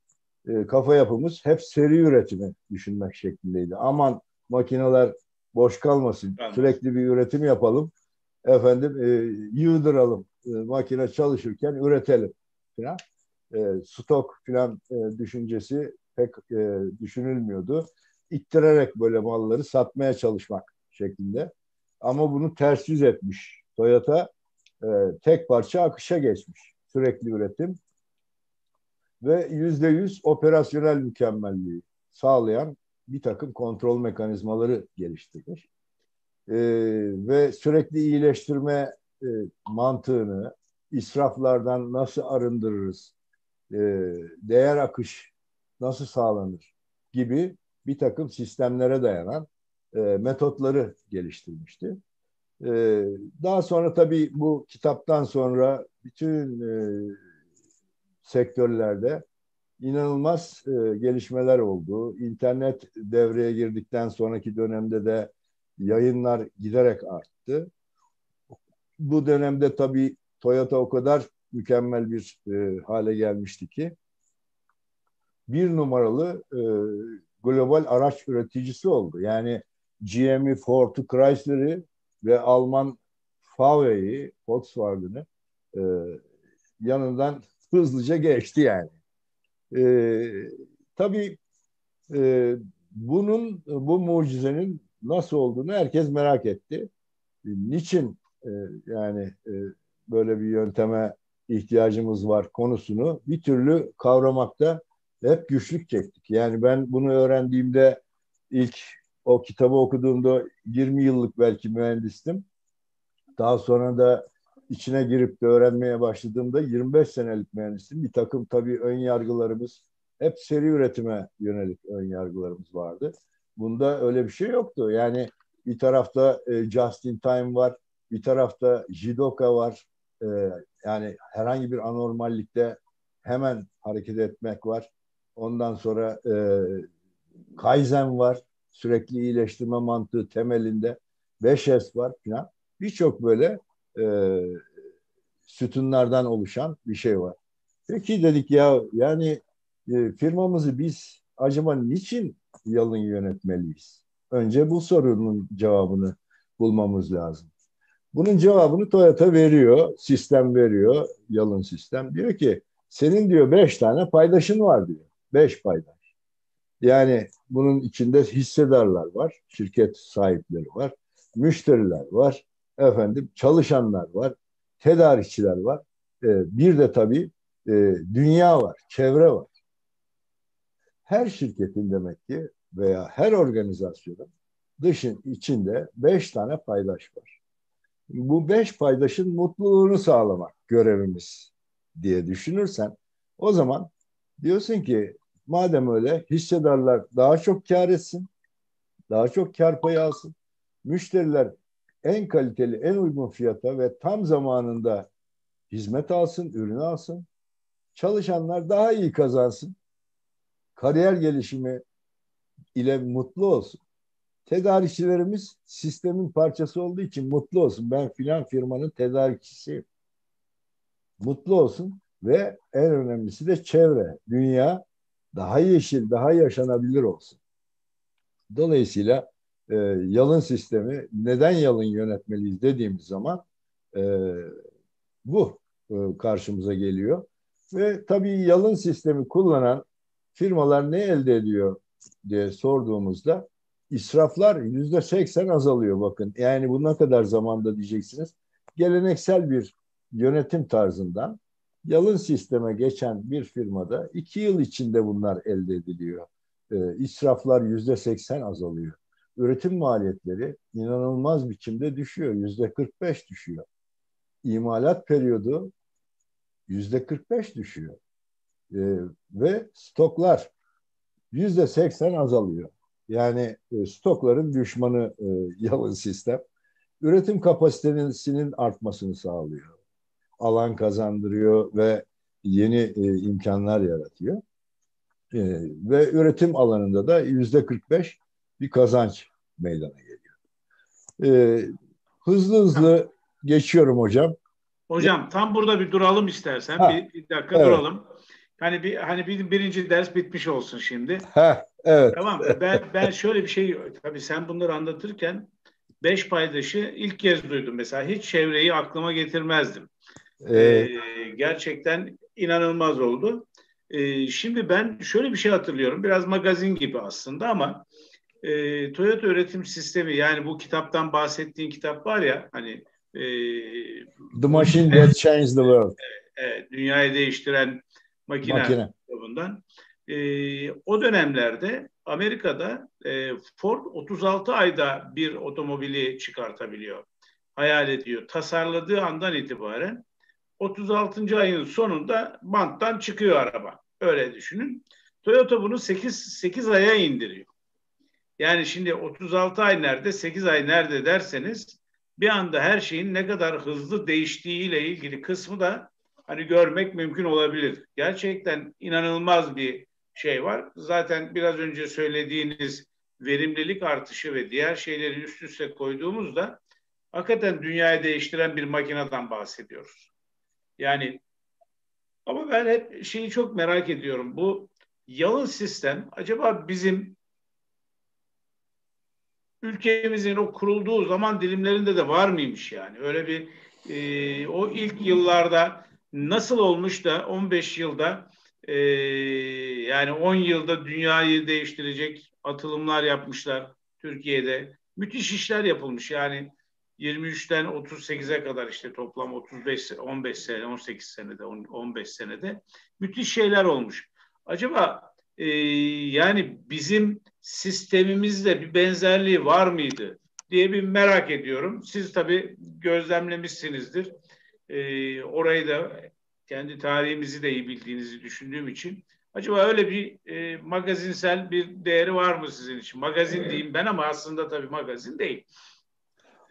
e, 0.47 0.67
kafa 0.67 0.95
yapımız 0.95 1.41
hep 1.43 1.61
seri 1.61 1.97
üretimi 1.97 2.53
düşünmek 2.71 3.15
şeklindeydi. 3.15 3.75
Aman 3.75 4.21
makineler 4.49 5.13
boş 5.55 5.79
kalmasın, 5.79 6.35
evet. 6.39 6.53
sürekli 6.53 6.95
bir 6.95 7.05
üretim 7.05 7.43
yapalım, 7.43 7.91
efendim 8.45 9.03
e, 9.03 9.07
yığdıralım, 9.61 10.25
e, 10.45 10.49
makine 10.49 11.07
çalışırken 11.07 11.73
üretelim 11.73 12.33
falan. 12.77 12.97
E, 13.53 13.59
stok 13.85 14.37
falan 14.47 14.81
e, 14.91 15.17
düşüncesi 15.17 15.95
pek 16.15 16.29
e, 16.51 16.79
düşünülmüyordu. 16.99 17.85
İttirerek 18.31 18.95
böyle 18.95 19.19
malları 19.19 19.63
satmaya 19.63 20.13
çalışmak 20.13 20.73
şeklinde. 20.89 21.51
Ama 22.01 22.31
bunu 22.31 22.55
ters 22.55 22.89
yüz 22.89 23.01
etmiş. 23.01 23.63
Toyota 23.77 24.29
e, 24.83 24.87
tek 25.21 25.47
parça 25.47 25.81
akışa 25.81 26.17
geçmiş. 26.17 26.73
Sürekli 26.93 27.31
üretim. 27.31 27.75
ve 29.23 29.47
yüzde 29.51 29.87
yüz 29.87 30.21
operasyonel 30.23 30.97
mükemmelliği 30.97 31.81
sağlayan 32.13 32.77
bir 33.07 33.21
takım 33.21 33.53
kontrol 33.53 33.99
mekanizmaları 33.99 34.87
geliştirmiş. 34.97 35.69
Ee, 36.49 36.55
ve 37.27 37.51
sürekli 37.51 37.99
iyileştirme 37.99 38.95
e, 39.23 39.27
mantığını, 39.69 40.55
israflardan 40.91 41.93
nasıl 41.93 42.21
arındırırız, 42.25 43.15
e, 43.73 43.77
değer 44.41 44.77
akış 44.77 45.31
nasıl 45.81 46.05
sağlanır 46.05 46.73
gibi 47.11 47.57
bir 47.85 47.97
takım 47.97 48.29
sistemlere 48.29 49.03
dayanan 49.03 49.47
e, 49.95 49.99
metotları 49.99 50.95
geliştirmişti. 51.09 51.97
E, 52.65 53.03
daha 53.43 53.61
sonra 53.61 53.93
tabii 53.93 54.29
bu 54.33 54.65
kitaptan 54.69 55.23
sonra 55.23 55.85
bütün 56.03 56.61
e, 56.61 56.71
sektörlerde 58.23 59.23
inanılmaz 59.79 60.63
e, 60.67 60.97
gelişmeler 60.97 61.59
oldu. 61.59 62.17
İnternet 62.17 62.83
devreye 62.95 63.53
girdikten 63.53 64.09
sonraki 64.09 64.55
dönemde 64.55 65.05
de 65.05 65.31
yayınlar 65.77 66.47
giderek 66.59 67.03
arttı. 67.03 67.71
Bu 68.99 69.25
dönemde 69.25 69.75
tabii 69.75 70.15
Toyota 70.41 70.77
o 70.77 70.89
kadar 70.89 71.29
mükemmel 71.51 72.11
bir 72.11 72.39
e, 72.53 72.79
hale 72.79 73.15
gelmişti 73.15 73.67
ki 73.67 73.95
bir 75.47 75.75
numaralı 75.75 76.43
e, 76.51 76.61
global 77.43 77.85
araç 77.87 78.27
üreticisi 78.27 78.89
oldu. 78.89 79.19
Yani 79.19 79.63
GM'i, 80.01 80.55
Ford'u, 80.55 81.07
Chrysler'ı 81.07 81.83
ve 82.23 82.39
Alman 82.39 82.99
VW'yi, 83.59 84.31
Volkswagen'ı 84.47 85.25
e, 85.77 85.81
yanından 86.81 87.43
hızlıca 87.71 88.17
geçti 88.17 88.61
yani. 88.61 88.89
E, 89.77 89.83
tabii 90.95 91.37
e, 92.13 92.55
bunun, 92.91 93.63
bu 93.65 93.99
mucizenin 93.99 94.81
nasıl 95.03 95.37
olduğunu 95.37 95.73
herkes 95.73 96.09
merak 96.09 96.45
etti. 96.45 96.89
Niçin 97.45 98.17
e, 98.45 98.49
yani 98.85 99.33
e, 99.47 99.53
böyle 100.07 100.39
bir 100.39 100.45
yönteme 100.45 101.15
ihtiyacımız 101.49 102.27
var 102.27 102.51
konusunu 102.51 103.21
bir 103.27 103.41
türlü 103.41 103.93
kavramakta 103.97 104.81
hep 105.23 105.49
güçlük 105.49 105.89
çektik. 105.89 106.29
Yani 106.29 106.61
ben 106.61 106.91
bunu 106.91 107.11
öğrendiğimde 107.11 108.01
ilk 108.51 108.79
o 109.25 109.41
kitabı 109.41 109.75
okuduğumda 109.75 110.43
20 110.65 111.03
yıllık 111.03 111.39
belki 111.39 111.69
mühendistim. 111.69 112.45
Daha 113.37 113.57
sonra 113.57 113.97
da 113.97 114.28
içine 114.69 115.03
girip 115.03 115.41
de 115.41 115.45
öğrenmeye 115.45 115.99
başladığımda 115.99 116.61
25 116.61 117.09
senelik 117.09 117.53
mühendistim. 117.53 118.03
Bir 118.03 118.11
takım 118.11 118.45
tabii 118.45 118.79
ön 118.79 118.97
yargılarımız 118.97 119.83
hep 120.19 120.39
seri 120.39 120.65
üretime 120.65 121.29
yönelik 121.39 121.85
ön 121.85 122.03
yargılarımız 122.03 122.75
vardı. 122.75 123.11
Bunda 123.57 124.01
öyle 124.01 124.25
bir 124.25 124.29
şey 124.29 124.49
yoktu. 124.49 124.91
Yani 124.91 125.29
bir 125.65 125.79
tarafta 125.79 126.41
e, 126.47 126.63
just 126.63 127.05
in 127.05 127.17
time 127.17 127.55
var, 127.55 127.75
bir 128.11 128.23
tarafta 128.23 128.85
Jidoka 128.89 129.55
var. 129.55 129.85
E, 130.21 130.27
yani 130.85 131.17
herhangi 131.33 131.71
bir 131.71 131.89
anormallikte 131.89 132.77
hemen 133.21 133.67
hareket 133.81 134.19
etmek 134.19 134.65
var. 134.65 134.89
Ondan 135.35 135.75
sonra 135.75 136.19
e, 136.25 136.33
Kaizen 137.57 138.19
var. 138.19 138.41
Sürekli 138.71 139.19
iyileştirme 139.19 139.79
mantığı 139.79 140.29
temelinde. 140.29 140.99
5S 141.43 141.95
var 141.95 142.13
falan. 142.25 142.49
Birçok 142.81 143.23
böyle 143.23 143.59
e, 143.99 144.05
sütunlardan 145.41 146.25
oluşan 146.25 146.77
bir 146.87 146.95
şey 146.95 147.19
var. 147.19 147.35
Peki 147.87 148.23
dedik 148.23 148.51
ya 148.51 148.81
yani 148.93 149.41
e, 149.91 150.11
firmamızı 150.11 150.79
biz 150.79 151.23
acaba 151.37 151.75
niçin 151.75 152.37
yalın 152.65 152.97
yönetmeliyiz? 152.97 154.03
Önce 154.31 154.69
bu 154.69 154.81
sorunun 154.81 155.49
cevabını 155.55 156.15
bulmamız 156.59 157.13
lazım. 157.13 157.49
Bunun 158.13 158.37
cevabını 158.37 158.89
Toyota 158.89 159.33
veriyor, 159.33 159.97
sistem 159.97 160.55
veriyor, 160.55 161.07
yalın 161.29 161.61
sistem. 161.61 162.13
Diyor 162.13 162.37
ki 162.37 162.61
senin 162.89 163.29
diyor 163.29 163.51
beş 163.51 163.77
tane 163.77 164.09
paydaşın 164.09 164.59
var 164.59 164.87
diyor. 164.87 165.05
Beş 165.33 165.63
paydaş. 165.63 166.15
Yani 166.81 167.27
bunun 167.49 167.79
içinde 167.79 168.23
hissedarlar 168.23 169.07
var, 169.13 169.33
şirket 169.47 169.97
sahipleri 169.97 170.67
var, 170.75 170.93
müşteriler 171.35 172.05
var, 172.11 172.45
efendim 172.79 173.29
çalışanlar 173.35 174.07
var, 174.13 174.33
tedarikçiler 174.79 175.57
var. 175.57 175.81
Ee, 176.23 176.57
bir 176.57 176.77
de 176.77 176.91
tabii 176.91 177.31
e, 177.67 177.71
dünya 178.13 178.61
var, 178.61 178.77
çevre 178.89 179.31
var. 179.31 179.47
Her 181.03 181.29
şirketin 181.29 181.91
demek 181.91 182.27
ki 182.27 182.49
veya 182.73 183.07
her 183.07 183.31
organizasyonun 183.31 184.27
dışın 184.81 185.21
içinde 185.25 185.89
beş 185.95 186.31
tane 186.31 186.57
paydaş 186.57 187.17
var. 187.17 187.41
Bu 188.09 188.49
beş 188.49 188.77
paydaşın 188.77 189.35
mutluluğunu 189.35 189.97
sağlamak 189.97 190.53
görevimiz 190.67 191.51
diye 192.01 192.27
düşünürsen 192.27 192.97
o 193.37 193.51
zaman 193.51 193.89
diyorsun 194.41 194.81
ki 194.81 195.17
madem 195.47 195.93
öyle 195.93 196.25
hissedarlar 196.31 197.05
daha 197.15 197.37
çok 197.37 197.67
kar 197.67 197.89
etsin, 197.89 198.27
daha 199.09 199.27
çok 199.27 199.55
kar 199.55 199.81
payı 199.81 200.01
alsın. 200.01 200.35
Müşteriler 200.83 201.53
en 202.03 202.27
kaliteli, 202.27 202.75
en 202.75 202.97
uygun 202.97 203.29
fiyata 203.29 203.77
ve 203.77 203.99
tam 203.99 204.25
zamanında 204.25 205.09
hizmet 205.71 206.11
alsın, 206.11 206.53
ürünü 206.53 206.81
alsın. 206.81 207.25
Çalışanlar 207.93 208.69
daha 208.69 208.91
iyi 208.91 209.11
kazansın. 209.11 209.75
Kariyer 210.75 211.13
gelişimi 211.13 211.81
ile 212.75 212.97
mutlu 212.97 213.45
olsun. 213.45 213.81
Tedarikçilerimiz 214.45 215.55
sistemin 215.65 216.29
parçası 216.29 216.81
olduğu 216.81 217.01
için 217.01 217.29
mutlu 217.29 217.63
olsun. 217.63 217.91
Ben 217.91 218.09
filan 218.09 218.43
firmanın 218.43 218.89
tedarikçisiyim. 218.89 219.85
Mutlu 221.19 221.61
olsun 221.61 222.01
ve 222.23 222.57
en 222.73 222.91
önemlisi 222.91 223.47
de 223.47 223.63
çevre, 223.63 224.17
dünya 224.29 224.85
daha 225.35 225.59
yeşil, 225.59 226.09
daha 226.09 226.31
yaşanabilir 226.31 227.03
olsun. 227.03 227.39
Dolayısıyla 228.55 229.31
e, 229.69 229.75
yalın 230.07 230.39
sistemi 230.39 231.07
neden 231.13 231.51
yalın 231.51 231.83
yönetmeliyiz 231.83 232.61
dediğimiz 232.61 233.05
zaman 233.05 233.43
e, 233.97 234.33
bu 235.25 235.59
e, 235.91 236.17
karşımıza 236.19 236.73
geliyor. 236.73 237.25
Ve 237.73 238.05
tabii 238.05 238.41
yalın 238.41 238.75
sistemi 238.75 239.27
kullanan 239.27 239.85
firmalar 240.33 240.91
ne 240.91 241.01
elde 241.01 241.35
ediyor 241.35 241.75
diye 242.29 242.51
sorduğumuzda 242.51 243.47
israflar 243.91 244.61
yüzde 244.61 245.01
seksen 245.01 245.47
azalıyor 245.47 246.01
bakın. 246.01 246.33
Yani 246.37 246.69
bu 246.69 246.83
ne 246.83 246.97
kadar 246.97 247.23
zamanda 247.23 247.75
diyeceksiniz. 247.75 248.35
Geleneksel 248.75 249.49
bir 249.49 249.75
yönetim 250.11 250.67
tarzından 250.67 251.39
yalın 251.85 252.17
sisteme 252.17 252.73
geçen 252.73 253.31
bir 253.31 253.43
firmada 253.43 254.09
iki 254.13 254.39
yıl 254.39 254.59
içinde 254.59 255.05
bunlar 255.05 255.41
elde 255.45 255.75
ediliyor. 255.75 256.27
E, 256.71 256.97
israflar 256.97 257.61
yüzde 257.61 257.97
seksen 257.97 258.41
azalıyor. 258.41 258.93
Üretim 259.39 259.77
maliyetleri 259.77 260.57
inanılmaz 260.73 261.49
biçimde 261.49 261.95
düşüyor. 261.95 262.33
Yüzde 262.33 262.73
kırk 262.73 263.01
beş 263.01 263.29
düşüyor. 263.29 263.65
İmalat 264.43 265.07
periyodu 265.07 265.71
yüzde 266.67 267.05
kırk 267.05 267.29
beş 267.29 267.55
düşüyor. 267.55 267.97
E, 268.73 268.79
ve 269.31 269.69
stoklar 269.73 270.51
yüzde 271.31 271.67
seksen 271.67 272.13
azalıyor. 272.13 272.69
Yani 273.09 273.57
e, 273.71 273.85
stokların 273.85 274.53
düşmanı 274.53 275.13
e, 275.19 275.25
yalın 275.65 275.93
sistem. 275.93 276.39
Üretim 277.01 277.39
kapasitesinin 277.39 278.53
artmasını 278.57 279.15
sağlıyor 279.15 279.79
alan 280.39 280.75
kazandırıyor 280.75 281.73
ve 281.75 282.05
yeni 282.43 282.93
e, 282.95 283.17
imkanlar 283.17 283.81
yaratıyor. 283.81 284.41
E, 285.33 285.39
ve 285.89 286.11
üretim 286.11 286.55
alanında 286.55 287.07
da 287.07 287.19
yüzde 287.19 287.65
45 287.65 288.19
bir 288.61 288.69
kazanç 288.69 289.27
meydana 289.59 289.93
geliyor. 289.99 290.19
E, 291.23 291.29
hızlı 292.19 292.61
hızlı 292.61 293.11
geçiyorum 293.45 293.97
hocam. 293.97 294.35
Hocam 294.87 295.29
tam 295.29 295.55
burada 295.55 295.79
bir 295.79 295.91
duralım 295.91 296.27
istersen. 296.27 296.77
Ha, 296.77 296.89
bir, 296.89 297.13
bir 297.13 297.29
dakika 297.29 297.55
evet. 297.55 297.65
duralım. 297.67 298.03
Hani 298.59 298.83
bir 298.83 298.95
hani 298.95 299.27
bir, 299.27 299.51
birinci 299.51 299.89
ders 299.89 300.15
bitmiş 300.15 300.47
olsun 300.47 300.77
şimdi. 300.77 301.17
Ha, 301.33 301.65
evet. 301.83 302.15
Tamam. 302.15 302.41
Ben 302.61 302.81
ben 302.93 303.11
şöyle 303.11 303.43
bir 303.43 303.47
şey 303.47 303.77
tabii 304.03 304.21
sen 304.21 304.47
bunları 304.47 304.73
anlatırken 304.73 305.47
beş 306.03 306.29
paydaşı 306.29 306.93
ilk 306.95 307.19
kez 307.19 307.49
duydum. 307.49 307.75
Mesela 307.75 308.07
hiç 308.07 308.23
çevreyi 308.23 308.73
aklıma 308.73 309.13
getirmezdim. 309.13 309.89
Ee, 310.49 310.87
gerçekten 311.37 312.17
inanılmaz 312.35 312.99
oldu. 312.99 313.47
Ee, 313.89 314.27
şimdi 314.27 314.69
ben 314.69 314.99
şöyle 314.99 315.31
bir 315.31 315.37
şey 315.37 315.51
hatırlıyorum. 315.51 316.03
Biraz 316.03 316.25
magazin 316.25 316.75
gibi 316.75 316.99
aslında 316.99 317.49
ama 317.49 317.85
e, 318.43 318.91
Toyota 318.93 319.27
üretim 319.27 319.65
sistemi 319.65 320.15
yani 320.15 320.45
bu 320.45 320.57
kitaptan 320.57 321.13
bahsettiğin 321.13 321.69
kitap 321.69 322.05
var 322.05 322.21
ya 322.21 322.49
hani 322.51 322.83
e, 323.13 323.21
The 324.41 324.47
Machine 324.47 324.89
That 324.89 325.15
Changed 325.15 325.47
the 325.47 325.55
World. 325.55 325.95
Evet, 326.41 326.53
evet, 326.53 326.71
dünyayı 326.71 327.13
değiştiren 327.13 327.81
makine, 328.27 328.59
makine. 328.59 328.93
bundan. 329.21 329.63
E, 330.07 330.71
o 330.71 331.01
dönemlerde 331.01 331.89
Amerika'da 332.05 332.89
e, 333.05 333.31
Ford 333.55 333.85
36 333.85 334.53
ayda 334.53 335.11
bir 335.15 335.35
otomobili 335.35 336.19
çıkartabiliyor. 336.19 337.03
Hayal 337.55 337.89
ediyor. 337.89 338.27
Tasarladığı 338.27 339.01
andan 339.01 339.35
itibaren 339.35 340.05
36. 340.59 341.37
ayın 341.39 341.65
sonunda 341.65 342.39
banttan 342.41 342.99
çıkıyor 342.99 343.35
araba. 343.35 343.79
Öyle 344.01 344.33
düşünün. 344.33 344.85
Toyota 345.23 345.61
bunu 345.61 345.77
8, 345.77 346.15
8 346.15 346.69
aya 346.69 346.95
indiriyor. 346.95 347.45
Yani 348.39 348.65
şimdi 348.65 348.93
36 348.93 349.63
ay 349.63 349.81
nerede, 349.81 350.11
8 350.11 350.45
ay 350.45 350.67
nerede 350.67 351.05
derseniz 351.05 351.79
bir 352.17 352.29
anda 352.29 352.61
her 352.61 352.79
şeyin 352.79 353.13
ne 353.13 353.27
kadar 353.27 353.65
hızlı 353.65 354.07
değiştiğiyle 354.07 354.87
ilgili 354.87 355.21
kısmı 355.21 355.59
da 355.59 355.91
hani 356.27 356.43
görmek 356.43 356.95
mümkün 356.95 357.23
olabilir. 357.23 357.85
Gerçekten 357.95 358.75
inanılmaz 358.79 359.55
bir 359.55 359.85
şey 360.13 360.43
var. 360.43 360.69
Zaten 360.75 361.35
biraz 361.35 361.59
önce 361.59 361.87
söylediğiniz 361.87 362.85
verimlilik 363.21 363.83
artışı 363.83 364.33
ve 364.33 364.49
diğer 364.49 364.75
şeyleri 364.75 365.23
üst 365.23 365.43
üste 365.43 365.73
koyduğumuzda 365.73 366.59
hakikaten 367.11 367.63
dünyayı 367.63 368.03
değiştiren 368.03 368.55
bir 368.55 368.63
makineden 368.63 369.29
bahsediyoruz. 369.29 370.11
Yani 370.77 371.19
ama 372.25 372.51
ben 372.51 372.65
hep 372.65 373.05
şeyi 373.05 373.29
çok 373.29 373.55
merak 373.55 373.89
ediyorum. 373.89 374.37
Bu 374.37 374.69
yalın 375.07 375.45
sistem 375.45 376.09
acaba 376.11 376.67
bizim 376.67 377.17
ülkemizin 379.61 380.35
o 380.35 380.51
kurulduğu 380.51 381.05
zaman 381.05 381.41
dilimlerinde 381.41 381.97
de 381.97 382.07
var 382.07 382.29
mıymış 382.29 382.71
yani? 382.71 382.99
Öyle 382.99 383.27
bir 383.27 383.47
e, 383.89 384.47
o 384.47 384.71
ilk 384.71 385.01
yıllarda 385.01 385.85
nasıl 386.13 386.57
olmuş 386.57 387.05
da 387.05 387.27
15 387.27 387.77
yılda 387.77 388.31
e, 388.63 388.75
yani 389.87 390.11
10 390.11 390.35
yılda 390.35 390.85
dünyayı 390.85 391.47
değiştirecek 391.47 392.31
atılımlar 392.43 393.03
yapmışlar 393.03 393.71
Türkiye'de. 394.01 394.77
Müthiş 394.97 395.33
işler 395.33 395.63
yapılmış 395.63 396.11
yani 396.11 396.51
23'ten 396.99 397.65
38'e 397.65 398.43
kadar 398.43 398.67
işte 398.67 398.93
toplam 398.93 399.33
35 399.33 399.91
15 399.91 400.37
sene 400.37 400.65
18 400.65 401.07
senede 401.07 401.45
15 401.45 402.09
senede 402.09 402.61
müthiş 402.99 403.33
şeyler 403.33 403.65
olmuş. 403.65 404.09
Acaba 404.45 405.13
e, 405.37 405.47
yani 406.07 406.57
bizim 406.69 407.21
sistemimizde 407.41 408.61
bir 408.61 408.73
benzerliği 408.73 409.45
var 409.45 409.67
mıydı 409.67 410.19
diye 410.51 410.71
bir 410.73 410.83
merak 410.83 411.31
ediyorum. 411.31 411.83
Siz 411.83 412.13
tabii 412.13 412.55
gözlemlemişsinizdir. 412.59 414.11
E, 414.69 415.23
orayı 415.23 415.67
da 415.67 415.91
kendi 416.47 416.77
tarihimizi 416.77 417.43
de 417.43 417.51
iyi 417.51 417.67
bildiğinizi 417.67 418.21
düşündüğüm 418.21 418.67
için 418.67 419.03
acaba 419.33 419.59
öyle 419.59 419.91
bir 419.91 420.29
e, 420.31 420.57
magazinsel 420.57 421.51
bir 421.51 421.85
değeri 421.85 422.15
var 422.15 422.35
mı 422.35 422.51
sizin 422.51 422.79
için? 422.79 422.99
Magazin 422.99 423.49
diyeyim 423.49 423.73
ben 423.73 423.85
ama 423.85 424.05
aslında 424.05 424.47
tabii 424.47 424.67
magazin 424.67 425.19
değil. 425.19 425.43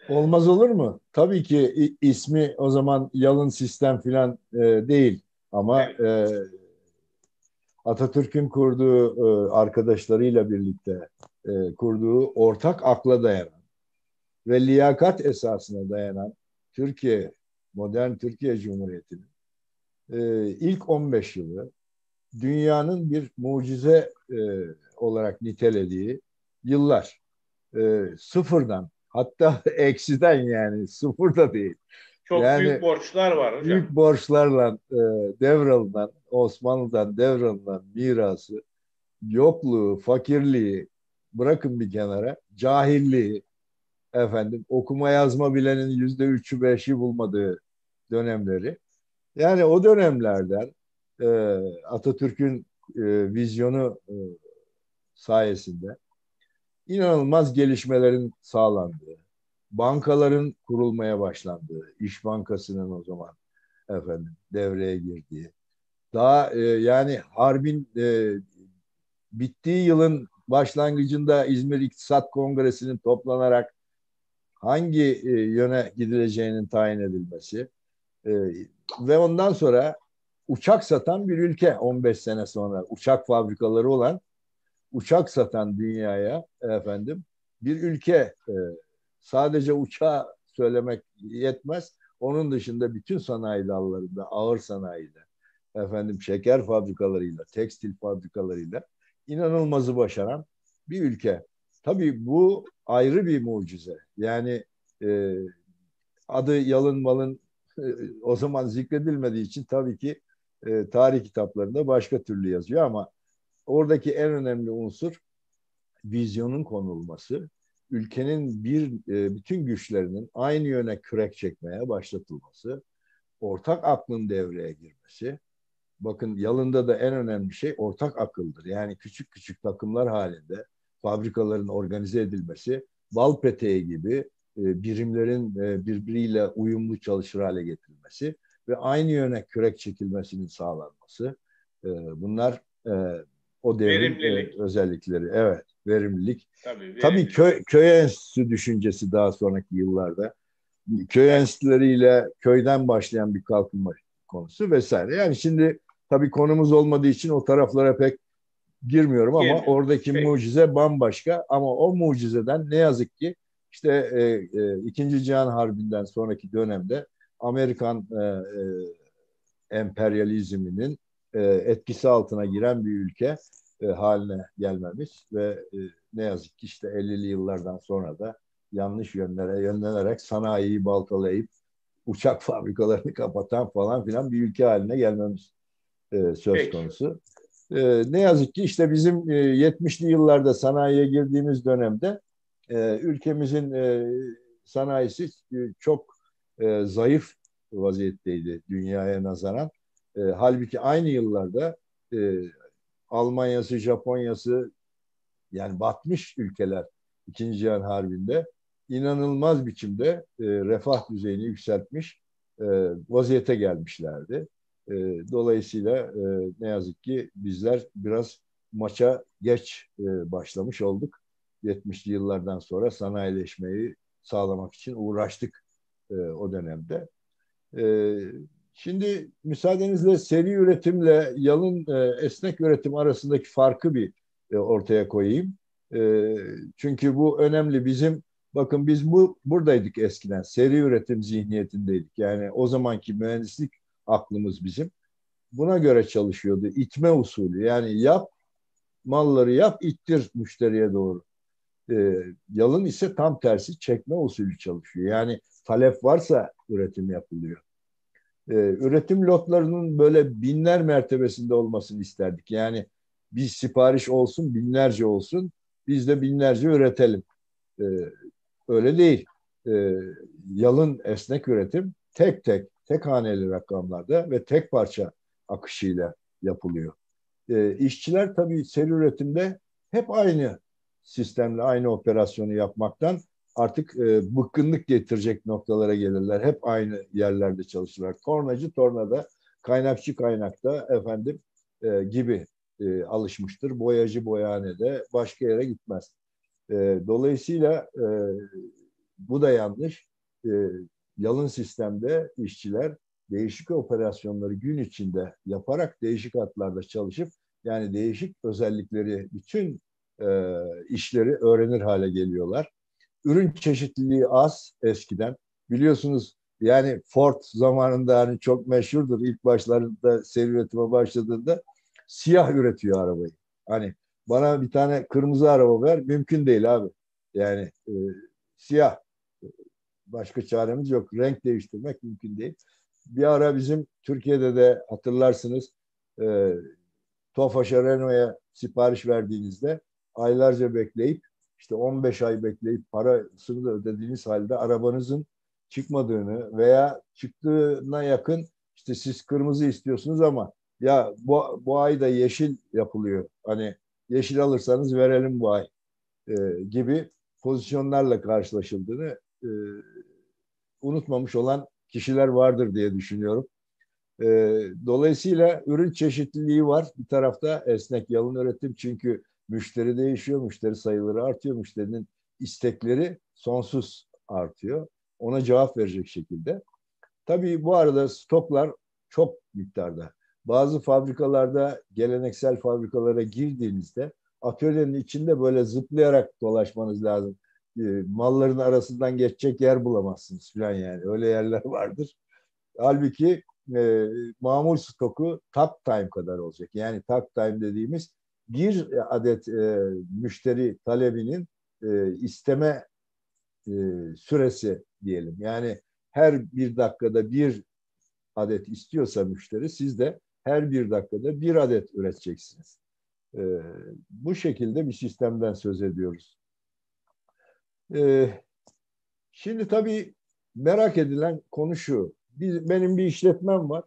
Olmaz 0.09 0.49
olur 0.49 0.71
mu? 0.71 1.00
Tabii 1.12 1.42
ki 1.42 1.75
ismi 2.00 2.54
o 2.57 2.71
zaman 2.71 3.11
yalın 3.14 3.49
sistem 3.49 4.00
filan 4.00 4.38
e, 4.52 4.59
değil 4.88 5.21
ama 5.52 5.83
evet. 5.83 6.00
e, 6.00 6.57
Atatürk'ün 7.85 8.49
kurduğu 8.49 9.16
e, 9.16 9.50
arkadaşlarıyla 9.50 10.50
birlikte 10.50 11.08
e, 11.44 11.75
kurduğu 11.75 12.26
ortak 12.26 12.80
akla 12.85 13.23
dayanan 13.23 13.62
ve 14.47 14.66
liyakat 14.66 15.26
esasına 15.26 15.90
dayanan 15.90 16.35
Türkiye, 16.73 17.32
modern 17.75 18.14
Türkiye 18.14 18.58
Cumhuriyeti'nin 18.58 19.28
e, 20.12 20.49
ilk 20.49 20.88
15 20.88 21.37
yılı 21.37 21.70
dünyanın 22.40 23.11
bir 23.11 23.30
mucize 23.38 24.12
e, 24.30 24.38
olarak 24.97 25.42
nitelediği 25.42 26.21
yıllar. 26.64 27.21
E, 27.76 28.04
sıfırdan 28.19 28.91
hatta 29.08 29.62
eksiden 29.76 30.41
yani 30.41 30.88
sıfır 30.88 31.36
da 31.36 31.52
değil. 31.52 31.75
Çok 32.25 32.43
yani, 32.43 32.60
büyük 32.60 32.82
borçlar 32.82 33.32
var 33.32 33.52
hocam. 33.54 33.64
Büyük 33.64 33.91
borçlarla 33.91 34.78
e, 34.91 34.97
devralınan, 35.41 36.12
Osmanlı'dan 36.30 37.17
devralınan 37.17 37.84
mirası, 37.95 38.62
yokluğu, 39.28 39.97
fakirliği 39.97 40.88
bırakın 41.32 41.80
bir 41.80 41.91
kenara, 41.91 42.36
cahilliği, 42.56 43.43
efendim 44.12 44.64
okuma 44.69 45.10
yazma 45.10 45.54
bilenin 45.54 45.88
yüzde 45.88 46.25
üçü 46.25 46.62
beşi 46.62 46.99
bulmadığı 46.99 47.60
dönemleri. 48.10 48.78
Yani 49.36 49.64
o 49.64 49.84
dönemlerden 49.84 50.75
e, 51.21 51.26
Atatürk'ün 51.84 52.67
e, 52.97 53.34
vizyonu 53.34 54.00
e, 54.08 54.14
sayesinde 55.14 55.97
inanılmaz 56.86 57.54
gelişmelerin 57.54 58.32
sağlandığı, 58.41 59.17
bankaların 59.71 60.54
kurulmaya 60.67 61.21
başlandığı, 61.21 61.95
İş 62.00 62.25
Bankası'nın 62.25 62.91
o 62.91 63.02
zaman 63.02 63.34
efendim 63.88 64.32
devreye 64.52 64.99
girdiği, 64.99 65.52
daha 66.14 66.50
e, 66.50 66.60
yani 66.60 67.21
harbin 67.30 67.88
e, 67.97 68.34
bittiği 69.32 69.86
yılın 69.86 70.28
başlangıcında 70.49 71.44
İzmir 71.44 71.80
İktisat 71.80 72.30
Kongresi'nin 72.30 72.97
toplanarak 72.97 73.75
hangi 74.54 75.21
e, 75.25 75.30
yöne 75.30 75.92
gidileceğinin 75.97 76.66
tayin 76.66 77.00
edilmesi 77.00 77.68
e, 78.26 78.32
ve 79.00 79.18
ondan 79.18 79.52
sonra 79.52 79.97
uçak 80.49 80.84
satan 80.84 81.28
bir 81.28 81.38
ülke 81.38 81.78
15 81.78 82.18
sene 82.18 82.47
sonra 82.47 82.84
uçak 82.88 83.26
fabrikaları 83.26 83.90
olan 83.90 84.21
uçak 84.92 85.30
satan 85.30 85.78
dünyaya 85.78 86.47
efendim 86.60 87.25
bir 87.62 87.82
ülke 87.82 88.34
e, 88.49 88.54
sadece 89.21 89.73
uçağı 89.73 90.26
söylemek 90.47 91.02
yetmez. 91.16 91.94
Onun 92.21 92.52
dışında 92.52 92.94
bütün 92.94 93.18
sanayi 93.18 93.68
dallarında 93.68 94.25
ağır 94.25 94.58
sanayide 94.58 95.27
efendim 95.84 96.23
şeker 96.23 96.67
fabrikalarıyla, 96.67 97.45
tekstil 97.52 97.97
fabrikalarıyla 97.97 98.82
inanılmazı 99.26 99.97
başaran 99.97 100.45
bir 100.88 101.02
ülke. 101.02 101.47
Tabii 101.82 102.26
bu 102.26 102.64
ayrı 102.86 103.26
bir 103.26 103.43
mucize. 103.43 103.99
Yani 104.17 104.64
e, 105.02 105.34
adı 106.28 106.58
Yalın 106.58 107.02
Mal'ın 107.02 107.41
e, 107.78 107.84
o 108.23 108.36
zaman 108.36 108.67
zikredilmediği 108.67 109.45
için 109.45 109.64
tabii 109.64 109.97
ki 109.97 110.21
e, 110.67 110.91
tarih 110.91 111.25
kitaplarında 111.25 111.86
başka 111.86 112.23
türlü 112.23 112.50
yazıyor 112.50 112.82
ama 112.82 113.10
oradaki 113.67 114.12
en 114.12 114.32
önemli 114.32 114.71
unsur 114.71 115.21
vizyonun 116.04 116.64
konulması, 116.64 117.50
ülkenin 117.91 118.64
bir 118.64 119.12
e, 119.12 119.34
bütün 119.34 119.67
güçlerinin 119.67 120.30
aynı 120.34 120.69
yöne 120.69 121.00
kürek 121.00 121.36
çekmeye 121.36 121.88
başlatılması, 121.88 122.82
ortak 123.41 123.84
aklın 123.84 124.28
devreye 124.28 124.73
girmesi. 124.73 125.38
Bakın 126.00 126.37
yalında 126.37 126.89
da 126.89 126.97
en 126.99 127.15
önemli 127.15 127.54
şey 127.54 127.75
ortak 127.78 128.21
akıldır. 128.21 128.65
Yani 128.65 128.97
küçük 128.97 129.30
küçük 129.30 129.63
takımlar 129.63 130.08
halinde 130.08 130.67
fabrikaların 131.02 131.69
organize 131.69 132.21
edilmesi, 132.21 132.87
bal 133.13 133.41
peteği 133.41 133.87
gibi 133.87 134.17
e, 134.58 134.82
birimlerin 134.82 135.58
e, 135.58 135.87
birbiriyle 135.87 136.47
uyumlu 136.47 137.00
çalışır 137.00 137.41
hale 137.41 137.63
getirilmesi 137.63 138.34
ve 138.69 138.76
aynı 138.76 139.11
yöne 139.11 139.45
kürek 139.45 139.78
çekilmesinin 139.78 140.47
sağlanması. 140.47 141.37
E, 141.84 141.89
bunlar 142.17 142.63
o 143.63 143.78
devrin 143.78 144.61
özellikleri. 144.61 145.28
Evet, 145.32 145.65
verimlilik. 145.87 146.49
Tabii, 146.65 146.80
verimlilik. 146.80 147.02
Tabii 147.02 147.28
köy, 147.28 147.63
köy 147.67 148.00
enstitüsü 148.00 148.50
düşüncesi 148.50 149.13
daha 149.13 149.32
sonraki 149.32 149.76
yıllarda. 149.76 150.34
Köy 151.08 151.37
enstitüleriyle 151.37 152.25
köyden 152.41 152.89
başlayan 152.89 153.34
bir 153.34 153.43
kalkınma 153.43 153.93
konusu 154.28 154.71
vesaire. 154.71 155.17
Yani 155.17 155.37
şimdi 155.37 155.78
tabii 156.10 156.30
konumuz 156.30 156.73
olmadığı 156.73 157.08
için 157.08 157.28
o 157.28 157.44
taraflara 157.44 157.97
pek 157.97 158.18
girmiyorum 158.86 159.34
ama 159.34 159.44
Girmiyorum. 159.44 159.73
oradaki 159.73 160.12
Peki. 160.12 160.26
mucize 160.26 160.75
bambaşka 160.75 161.44
ama 161.49 161.75
o 161.75 161.97
mucizeden 161.97 162.71
ne 162.71 162.76
yazık 162.76 163.16
ki 163.16 163.34
işte 163.73 164.10
e, 164.12 164.23
e, 164.60 164.78
İkinci 164.78 165.23
Cihan 165.23 165.47
Harbi'nden 165.47 166.04
sonraki 166.04 166.52
dönemde 166.52 167.06
Amerikan 167.40 168.08
e, 168.12 168.25
e, 168.25 168.62
emperyalizminin 169.71 170.99
e, 171.34 171.42
etkisi 171.42 172.08
altına 172.08 172.44
giren 172.44 172.86
bir 172.86 172.90
ülke 172.90 173.36
e, 173.80 173.86
haline 173.86 174.47
gelmemiz 174.58 175.26
ve 175.32 175.64
e, 175.73 175.78
ne 176.14 176.25
yazık 176.25 176.58
ki 176.58 176.66
işte 176.66 176.88
50'li 176.88 177.26
yıllardan 177.26 177.78
sonra 177.78 178.18
da 178.18 178.38
yanlış 178.73 179.14
yönlere 179.14 179.62
yönlenerek 179.62 180.21
sanayiyi 180.21 180.84
baltalayıp 180.84 181.49
uçak 182.06 182.42
fabrikalarını 182.49 183.14
kapatan 183.14 183.68
falan 183.68 184.04
filan 184.04 184.32
bir 184.32 184.42
ülke 184.42 184.64
haline 184.64 184.97
gelmemiz 184.97 185.52
e, 186.12 186.34
söz 186.34 186.54
Peki. 186.54 186.71
konusu. 186.71 187.21
E, 187.71 188.02
ne 188.12 188.21
yazık 188.21 188.54
ki 188.54 188.62
işte 188.62 188.90
bizim 188.90 189.30
e, 189.30 189.34
70'li 189.34 190.10
yıllarda 190.10 190.54
sanayiye 190.54 191.06
girdiğimiz 191.06 191.64
dönemde 191.64 192.21
e, 192.68 192.99
ülkemizin 192.99 193.73
e, 193.73 194.12
sanayisi 194.64 195.28
e, 195.52 195.58
çok 195.78 196.16
e, 196.58 196.84
zayıf 196.84 197.32
vaziyetteydi 197.73 198.62
dünyaya 198.68 199.23
nazaran. 199.23 199.71
E, 200.16 200.21
halbuki 200.21 200.80
aynı 200.80 201.08
yıllarda 201.08 201.76
e, 202.14 202.32
Almanya'sı, 203.08 203.78
Japonya'sı 203.78 204.73
yani 205.52 205.80
batmış 205.80 206.38
ülkeler 206.38 206.84
İkinci 207.26 207.58
Cihan 207.58 207.80
Harbi'nde 207.80 208.47
inanılmaz 208.88 209.66
biçimde 209.66 210.08
e, 210.40 210.44
refah 210.44 211.10
düzeyini 211.10 211.44
yükseltmiş 211.44 212.21
e, 212.60 212.66
vaziyete 213.08 213.54
gelmişlerdi. 213.54 214.49
E, 214.88 214.94
dolayısıyla 215.32 215.96
e, 215.96 216.52
ne 216.60 216.68
yazık 216.68 217.02
ki 217.02 217.30
bizler 217.36 217.82
biraz 217.96 218.40
maça 218.72 219.24
geç 219.42 219.86
e, 219.98 220.32
başlamış 220.32 220.82
olduk. 220.82 221.18
70'li 221.64 222.12
yıllardan 222.12 222.58
sonra 222.58 222.90
sanayileşmeyi 222.90 223.94
sağlamak 224.22 224.74
için 224.74 224.94
uğraştık 224.96 225.64
e, 226.10 226.14
o 226.14 226.52
dönemde. 226.52 227.08
E, 227.78 228.14
şimdi 228.74 229.30
müsaadenizle 229.44 230.18
seri 230.18 230.50
üretimle 230.50 231.32
yalın 231.36 231.86
e, 231.88 232.24
esnek 232.26 232.60
üretim 232.60 232.94
arasındaki 232.94 233.50
farkı 233.50 233.94
bir 233.94 234.12
e, 234.50 234.56
ortaya 234.56 235.08
koyayım. 235.08 235.54
E, 235.94 236.34
çünkü 236.76 237.16
bu 237.16 237.40
önemli. 237.40 237.84
Bizim 237.84 238.22
bakın 238.54 238.86
biz 238.86 239.10
bu 239.12 239.38
buradaydık 239.44 239.98
eskiden. 239.98 240.42
Seri 240.42 240.76
üretim 240.76 241.22
zihniyetindeydik. 241.22 242.18
Yani 242.18 242.50
o 242.50 242.66
zamanki 242.66 243.14
mühendislik 243.14 243.72
aklımız 244.08 244.64
bizim. 244.64 244.90
Buna 245.52 245.78
göre 245.78 246.06
çalışıyordu. 246.08 246.66
İtme 246.66 247.12
usulü. 247.12 247.64
Yani 247.64 248.00
yap 248.00 248.30
malları 249.04 249.52
yap, 249.52 249.78
ittir 249.84 250.30
müşteriye 250.34 250.92
doğru. 250.92 251.23
E, 251.90 252.23
yalın 252.54 252.84
ise 252.84 253.14
tam 253.14 253.40
tersi 253.40 253.78
çekme 253.78 254.14
usulü 254.14 254.58
çalışıyor. 254.58 255.10
Yani 255.10 255.40
talep 255.64 256.04
varsa 256.04 256.52
üretim 256.68 257.10
yapılıyor. 257.10 257.60
E, 258.50 258.54
üretim 258.54 259.26
lotlarının 259.26 259.99
böyle 259.99 260.42
binler 260.42 260.82
mertebesinde 260.82 261.54
olmasını 261.54 262.02
isterdik. 262.02 262.50
Yani 262.50 262.86
bir 263.32 263.47
sipariş 263.47 264.08
olsun, 264.08 264.54
binlerce 264.54 265.06
olsun, 265.06 265.52
biz 265.86 266.08
de 266.08 266.23
binlerce 266.23 266.68
üretelim. 266.68 267.23
E, 267.80 267.84
öyle 268.68 268.99
değil. 268.99 269.26
E, 269.66 269.94
yalın 270.54 271.00
esnek 271.04 271.49
üretim 271.49 271.94
tek 272.12 272.44
tek, 272.44 272.68
tek 272.88 273.06
haneli 273.06 273.50
rakamlarda 273.50 274.30
ve 274.30 274.44
tek 274.44 274.70
parça 274.70 275.12
akışıyla 275.48 276.14
yapılıyor. 276.42 276.92
E, 277.48 277.76
işçiler 277.76 278.34
tabii 278.34 278.64
seri 278.64 278.90
üretimde 278.90 279.58
hep 279.90 280.10
aynı 280.10 280.58
sistemle 281.02 281.62
aynı 281.62 281.88
operasyonu 281.88 282.52
yapmaktan 282.52 283.20
artık 283.56 283.96
e, 283.96 284.36
bıkkınlık 284.36 284.86
getirecek 284.86 285.46
noktalara 285.46 285.94
gelirler. 285.94 286.44
Hep 286.44 286.66
aynı 286.66 287.04
yerlerde 287.12 287.64
çalışırlar. 287.64 288.16
Tornacı 288.24 288.70
tornada, 288.70 289.28
kaynakçı 289.62 290.16
kaynakta 290.16 290.86
efendim 290.90 291.40
e, 291.82 292.04
gibi 292.04 292.46
e, 292.80 293.04
alışmıştır. 293.04 293.78
Boyacı 293.78 294.24
boyanede 294.24 295.04
başka 295.12 295.46
yere 295.46 295.64
gitmez. 295.64 296.12
E, 296.70 297.00
dolayısıyla 297.06 297.90
e, 297.96 298.06
bu 299.18 299.42
da 299.42 299.50
yanlış. 299.50 300.06
E, 300.44 300.50
yalın 301.19 301.47
sistemde 301.47 302.33
işçiler 302.37 302.97
değişik 303.31 303.71
operasyonları 303.71 304.54
gün 304.54 304.78
içinde 304.78 305.35
yaparak 305.47 306.02
değişik 306.02 306.35
hatlarda 306.35 306.83
çalışıp 306.83 307.28
yani 307.65 307.93
değişik 307.93 308.37
özellikleri 308.45 309.28
bütün 309.33 309.81
e, 310.21 310.26
işleri 310.89 311.35
öğrenir 311.35 311.81
hale 311.81 312.11
geliyorlar. 312.11 312.71
Ürün 313.25 313.52
çeşitliliği 313.52 314.26
az 314.26 314.73
eskiden. 314.83 315.37
Biliyorsunuz 315.71 316.37
yani 316.61 317.02
Ford 317.07 317.41
zamanında 317.41 318.19
hani 318.19 318.41
çok 318.41 318.67
meşhurdur 318.67 319.21
ilk 319.21 319.45
başlarında 319.45 320.25
seri 320.25 320.50
üretime 320.50 320.91
başladığında 320.91 321.63
siyah 322.07 322.50
üretiyor 322.50 323.04
arabayı. 323.04 323.31
Hani 323.69 323.95
bana 324.26 324.63
bir 324.63 324.71
tane 324.71 325.07
kırmızı 325.07 325.50
araba 325.50 325.83
ver 325.83 326.00
mümkün 326.00 326.47
değil 326.47 326.75
abi. 326.75 326.89
Yani 327.35 327.71
e, 327.89 327.93
siyah 328.57 328.97
başka 330.12 330.42
çaremiz 330.42 330.90
yok. 330.90 331.14
Renk 331.14 331.44
değiştirmek 331.44 332.02
mümkün 332.02 332.38
değil. 332.38 332.54
Bir 333.06 333.23
ara 333.23 333.56
bizim 333.56 333.86
Türkiye'de 334.02 334.56
de 334.56 334.82
hatırlarsınız 334.90 335.71
e, 336.23 336.54
Tofaş'a 337.34 337.82
Renault'a 337.84 338.38
sipariş 338.52 339.06
verdiğinizde 339.06 339.80
aylarca 340.14 340.75
bekleyip 340.75 341.23
işte 341.58 341.75
15 341.75 342.23
ay 342.23 342.42
bekleyip 342.42 342.92
parasını 342.92 343.64
da 343.64 343.71
ödediğiniz 343.71 344.26
halde 344.26 344.56
arabanızın 344.56 345.26
çıkmadığını 345.68 346.58
veya 346.58 347.02
çıktığına 347.14 348.02
yakın 348.02 348.47
işte 348.76 348.94
siz 348.94 349.23
kırmızı 349.23 349.66
istiyorsunuz 349.66 350.21
ama 350.21 350.52
ya 350.80 351.14
bu, 351.18 351.62
bu 351.64 351.78
ay 351.78 352.00
da 352.00 352.08
yeşil 352.08 352.56
yapılıyor. 352.73 353.28
Hani 353.47 353.75
yeşil 354.08 354.42
alırsanız 354.42 354.94
verelim 354.94 355.40
bu 355.40 355.52
ay 355.52 355.66
e, 356.28 356.34
gibi 356.71 357.10
pozisyonlarla 357.42 358.21
karşılaşıldığını 358.21 359.18
e, 359.42 359.49
unutmamış 360.82 361.36
olan 361.36 361.67
kişiler 361.88 362.28
vardır 362.28 362.75
diye 362.75 362.95
düşünüyorum. 362.95 363.47
E, 364.23 364.26
dolayısıyla 364.86 365.62
ürün 365.67 365.93
çeşitliliği 365.93 366.67
var. 366.67 366.86
Bir 366.99 367.06
tarafta 367.06 367.64
esnek 367.67 368.10
yalın 368.10 368.34
üretim 368.34 368.75
çünkü 368.75 369.23
müşteri 369.49 369.97
değişiyor, 369.97 370.41
müşteri 370.41 370.76
sayıları 370.76 371.25
artıyor, 371.25 371.56
müşterinin 371.56 372.08
istekleri 372.41 373.19
sonsuz 373.34 374.08
artıyor. 374.28 374.86
Ona 375.19 375.41
cevap 375.41 375.76
verecek 375.76 376.08
şekilde. 376.08 376.62
Tabii 377.26 377.64
bu 377.64 377.76
arada 377.76 378.08
stoklar 378.08 378.71
çok 379.08 379.34
miktarda. 379.54 380.12
Bazı 380.45 380.80
fabrikalarda 380.80 381.82
geleneksel 381.93 382.60
fabrikalara 382.60 383.23
girdiğinizde 383.23 384.12
atölyenin 384.41 384.95
içinde 384.95 385.41
böyle 385.41 385.64
zıplayarak 385.64 386.41
dolaşmanız 386.41 387.04
lazım. 387.04 387.36
E, 387.78 388.02
malların 388.08 388.58
arasından 388.58 389.17
geçecek 389.17 389.60
yer 389.60 389.84
bulamazsınız 389.84 390.52
falan 390.52 390.73
yani. 390.73 391.02
Öyle 391.04 391.26
yerler 391.26 391.62
vardır. 391.64 392.17
Halbuki 392.78 393.43
e, 393.76 394.06
mamul 394.41 394.76
stoku 394.76 395.41
top 395.54 395.84
time 395.84 396.10
kadar 396.10 396.38
olacak. 396.38 396.71
Yani 396.75 397.02
top 397.08 397.34
time 397.34 397.60
dediğimiz 397.60 398.10
bir 398.49 398.88
adet 399.17 399.49
e, 399.49 399.80
müşteri 400.21 400.78
talebinin 400.84 401.49
e, 401.82 402.12
isteme 402.12 402.86
e, 403.69 403.73
süresi 404.17 404.84
diyelim. 405.04 405.36
Yani 405.38 405.80
her 406.10 406.52
bir 406.52 406.76
dakikada 406.76 407.32
bir 407.32 407.62
adet 408.36 408.69
istiyorsa 408.69 409.25
müşteri 409.25 409.69
siz 409.69 409.99
de 409.99 410.21
her 410.45 410.71
bir 410.71 410.91
dakikada 410.91 411.41
bir 411.41 411.54
adet 411.54 411.95
üreteceksiniz. 411.95 412.78
E, 413.34 413.43
bu 414.10 414.34
şekilde 414.34 414.86
bir 414.86 414.93
sistemden 414.93 415.52
söz 415.52 415.82
ediyoruz. 415.82 416.38
E, 417.94 418.30
şimdi 419.32 419.68
tabii 419.68 420.14
merak 420.54 420.98
edilen 420.98 421.42
konu 421.52 421.76
şu. 421.76 422.14
Biz, 422.30 422.68
benim 422.68 422.96
bir 422.96 423.04
işletmem 423.04 423.70
var. 423.70 423.84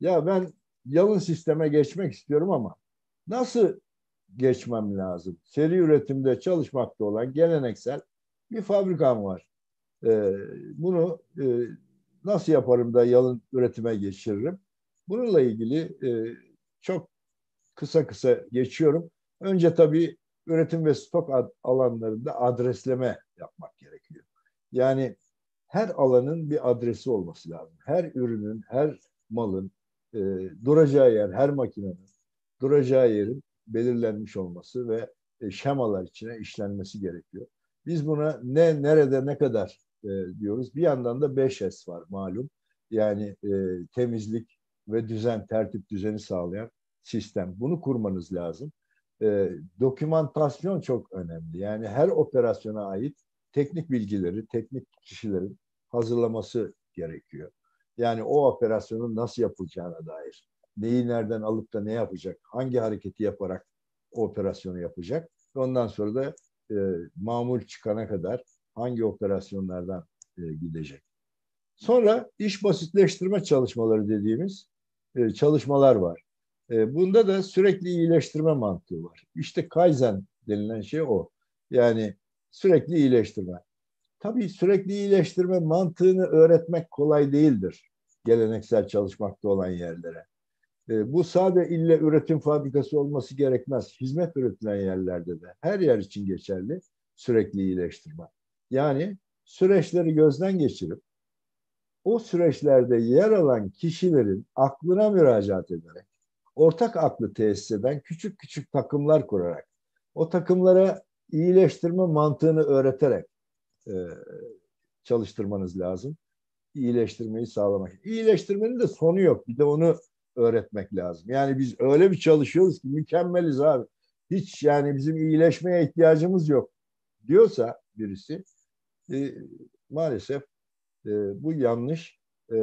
Ya 0.00 0.26
ben 0.26 0.52
yalın 0.86 1.18
sisteme 1.18 1.68
geçmek 1.68 2.12
istiyorum 2.12 2.50
ama 2.50 2.76
nasıl 3.28 3.80
geçmem 4.36 4.96
lazım? 4.98 5.38
Seri 5.44 5.74
üretimde 5.74 6.40
çalışmakta 6.40 7.04
olan 7.04 7.32
geleneksel 7.32 8.00
bir 8.50 8.62
fabrikam 8.62 9.24
var. 9.24 9.46
Ee, 10.04 10.32
bunu 10.74 11.22
e, 11.42 11.44
nasıl 12.24 12.52
yaparım 12.52 12.94
da 12.94 13.04
yalın 13.04 13.42
üretime 13.52 13.96
geçiririm? 13.96 14.58
Bununla 15.08 15.40
ilgili 15.40 15.78
e, 15.78 16.36
çok 16.80 17.08
kısa 17.74 18.06
kısa 18.06 18.40
geçiyorum. 18.52 19.10
Önce 19.40 19.74
tabii 19.74 20.16
üretim 20.46 20.84
ve 20.84 20.94
stok 20.94 21.30
alanlarında 21.62 22.40
adresleme 22.40 23.18
yapmak 23.38 23.78
gerekiyor. 23.78 24.24
Yani 24.72 25.16
her 25.66 25.88
alanın 25.88 26.50
bir 26.50 26.70
adresi 26.70 27.10
olması 27.10 27.50
lazım. 27.50 27.78
Her 27.84 28.04
ürünün, 28.04 28.62
her 28.68 29.00
malın 29.30 29.70
e, 30.14 30.18
duracağı 30.64 31.14
yer, 31.14 31.32
her 31.32 31.50
makinenin 31.50 32.08
duracağı 32.60 33.12
yerin 33.12 33.42
belirlenmiş 33.66 34.36
olması 34.36 34.88
ve 34.88 35.10
e, 35.40 35.50
şemalar 35.50 36.04
içine 36.04 36.38
işlenmesi 36.38 37.00
gerekiyor. 37.00 37.46
Biz 37.86 38.06
buna 38.06 38.40
ne, 38.42 38.82
nerede, 38.82 39.26
ne 39.26 39.38
kadar 39.38 39.78
e, 40.04 40.08
diyoruz. 40.40 40.74
Bir 40.74 40.82
yandan 40.82 41.20
da 41.20 41.26
5S 41.26 41.88
var 41.88 42.04
malum. 42.08 42.50
Yani 42.90 43.36
e, 43.44 43.50
temizlik 43.94 44.58
ve 44.88 45.08
düzen, 45.08 45.46
tertip 45.46 45.88
düzeni 45.88 46.18
sağlayan 46.18 46.70
sistem. 47.02 47.54
Bunu 47.56 47.80
kurmanız 47.80 48.32
lazım. 48.32 48.72
E, 49.22 49.50
dokümantasyon 49.80 50.80
çok 50.80 51.12
önemli. 51.12 51.58
Yani 51.58 51.88
her 51.88 52.08
operasyona 52.08 52.86
ait 52.86 53.25
teknik 53.56 53.90
bilgileri, 53.90 54.46
teknik 54.46 55.02
kişilerin 55.02 55.58
hazırlaması 55.88 56.74
gerekiyor. 56.92 57.50
Yani 57.96 58.22
o 58.22 58.46
operasyonun 58.46 59.16
nasıl 59.16 59.42
yapılacağına 59.42 60.06
dair. 60.06 60.48
Neyi 60.76 61.08
nereden 61.08 61.42
alıp 61.42 61.72
da 61.72 61.80
ne 61.80 61.92
yapacak, 61.92 62.38
hangi 62.42 62.78
hareketi 62.78 63.22
yaparak 63.22 63.66
o 64.10 64.24
operasyonu 64.24 64.80
yapacak. 64.80 65.30
Ondan 65.54 65.86
sonra 65.86 66.14
da 66.14 66.34
e, 66.70 66.76
mamul 67.16 67.60
çıkana 67.60 68.08
kadar 68.08 68.42
hangi 68.74 69.04
operasyonlardan 69.04 70.04
e, 70.38 70.42
gidecek. 70.42 71.02
Sonra 71.76 72.30
iş 72.38 72.64
basitleştirme 72.64 73.42
çalışmaları 73.42 74.08
dediğimiz 74.08 74.68
e, 75.14 75.30
çalışmalar 75.30 75.96
var. 75.96 76.22
E, 76.70 76.94
bunda 76.94 77.28
da 77.28 77.42
sürekli 77.42 77.88
iyileştirme 77.88 78.54
mantığı 78.54 79.04
var. 79.04 79.24
İşte 79.34 79.68
Kaizen 79.68 80.22
denilen 80.48 80.80
şey 80.80 81.02
o. 81.02 81.28
Yani 81.70 82.16
sürekli 82.50 82.96
iyileştirme. 82.96 83.62
Tabii 84.20 84.48
sürekli 84.48 84.92
iyileştirme 84.92 85.58
mantığını 85.58 86.26
öğretmek 86.26 86.90
kolay 86.90 87.32
değildir 87.32 87.90
geleneksel 88.26 88.88
çalışmakta 88.88 89.48
olan 89.48 89.70
yerlere. 89.70 90.24
E, 90.88 91.12
bu 91.12 91.24
sade 91.24 91.68
ille 91.68 91.98
üretim 91.98 92.40
fabrikası 92.40 93.00
olması 93.00 93.36
gerekmez. 93.36 94.00
Hizmet 94.00 94.36
üretilen 94.36 94.76
yerlerde 94.76 95.40
de 95.40 95.54
her 95.60 95.80
yer 95.80 95.98
için 95.98 96.26
geçerli 96.26 96.80
sürekli 97.14 97.60
iyileştirme. 97.60 98.24
Yani 98.70 99.18
süreçleri 99.44 100.14
gözden 100.14 100.58
geçirip 100.58 101.00
o 102.04 102.18
süreçlerde 102.18 102.96
yer 102.96 103.30
alan 103.30 103.70
kişilerin 103.70 104.46
aklına 104.54 105.10
müracaat 105.10 105.70
ederek 105.70 106.06
ortak 106.56 106.96
aklı 106.96 107.34
tesis 107.34 107.70
eden 107.70 108.00
küçük 108.00 108.38
küçük 108.38 108.72
takımlar 108.72 109.26
kurarak 109.26 109.66
o 110.14 110.28
takımlara 110.28 111.02
iyileştirme 111.32 112.06
mantığını 112.06 112.62
öğreterek 112.62 113.26
e, 113.88 113.94
çalıştırmanız 115.04 115.78
lazım. 115.78 116.16
İyileştirmeyi 116.74 117.46
sağlamak. 117.46 117.92
İyileştirmenin 118.04 118.80
de 118.80 118.86
sonu 118.86 119.20
yok. 119.20 119.48
Bir 119.48 119.58
de 119.58 119.64
onu 119.64 119.96
öğretmek 120.36 120.94
lazım. 120.94 121.30
Yani 121.30 121.58
biz 121.58 121.80
öyle 121.80 122.10
bir 122.10 122.18
çalışıyoruz 122.18 122.80
ki 122.80 122.88
mükemmeliz 122.88 123.60
abi. 123.60 123.86
Hiç 124.30 124.62
yani 124.62 124.96
bizim 124.96 125.16
iyileşmeye 125.16 125.84
ihtiyacımız 125.84 126.48
yok 126.48 126.70
diyorsa 127.28 127.80
birisi 127.96 128.44
e, 129.12 129.34
maalesef 129.90 130.42
e, 131.06 131.42
bu 131.42 131.52
yanlış 131.52 132.18
e, 132.50 132.56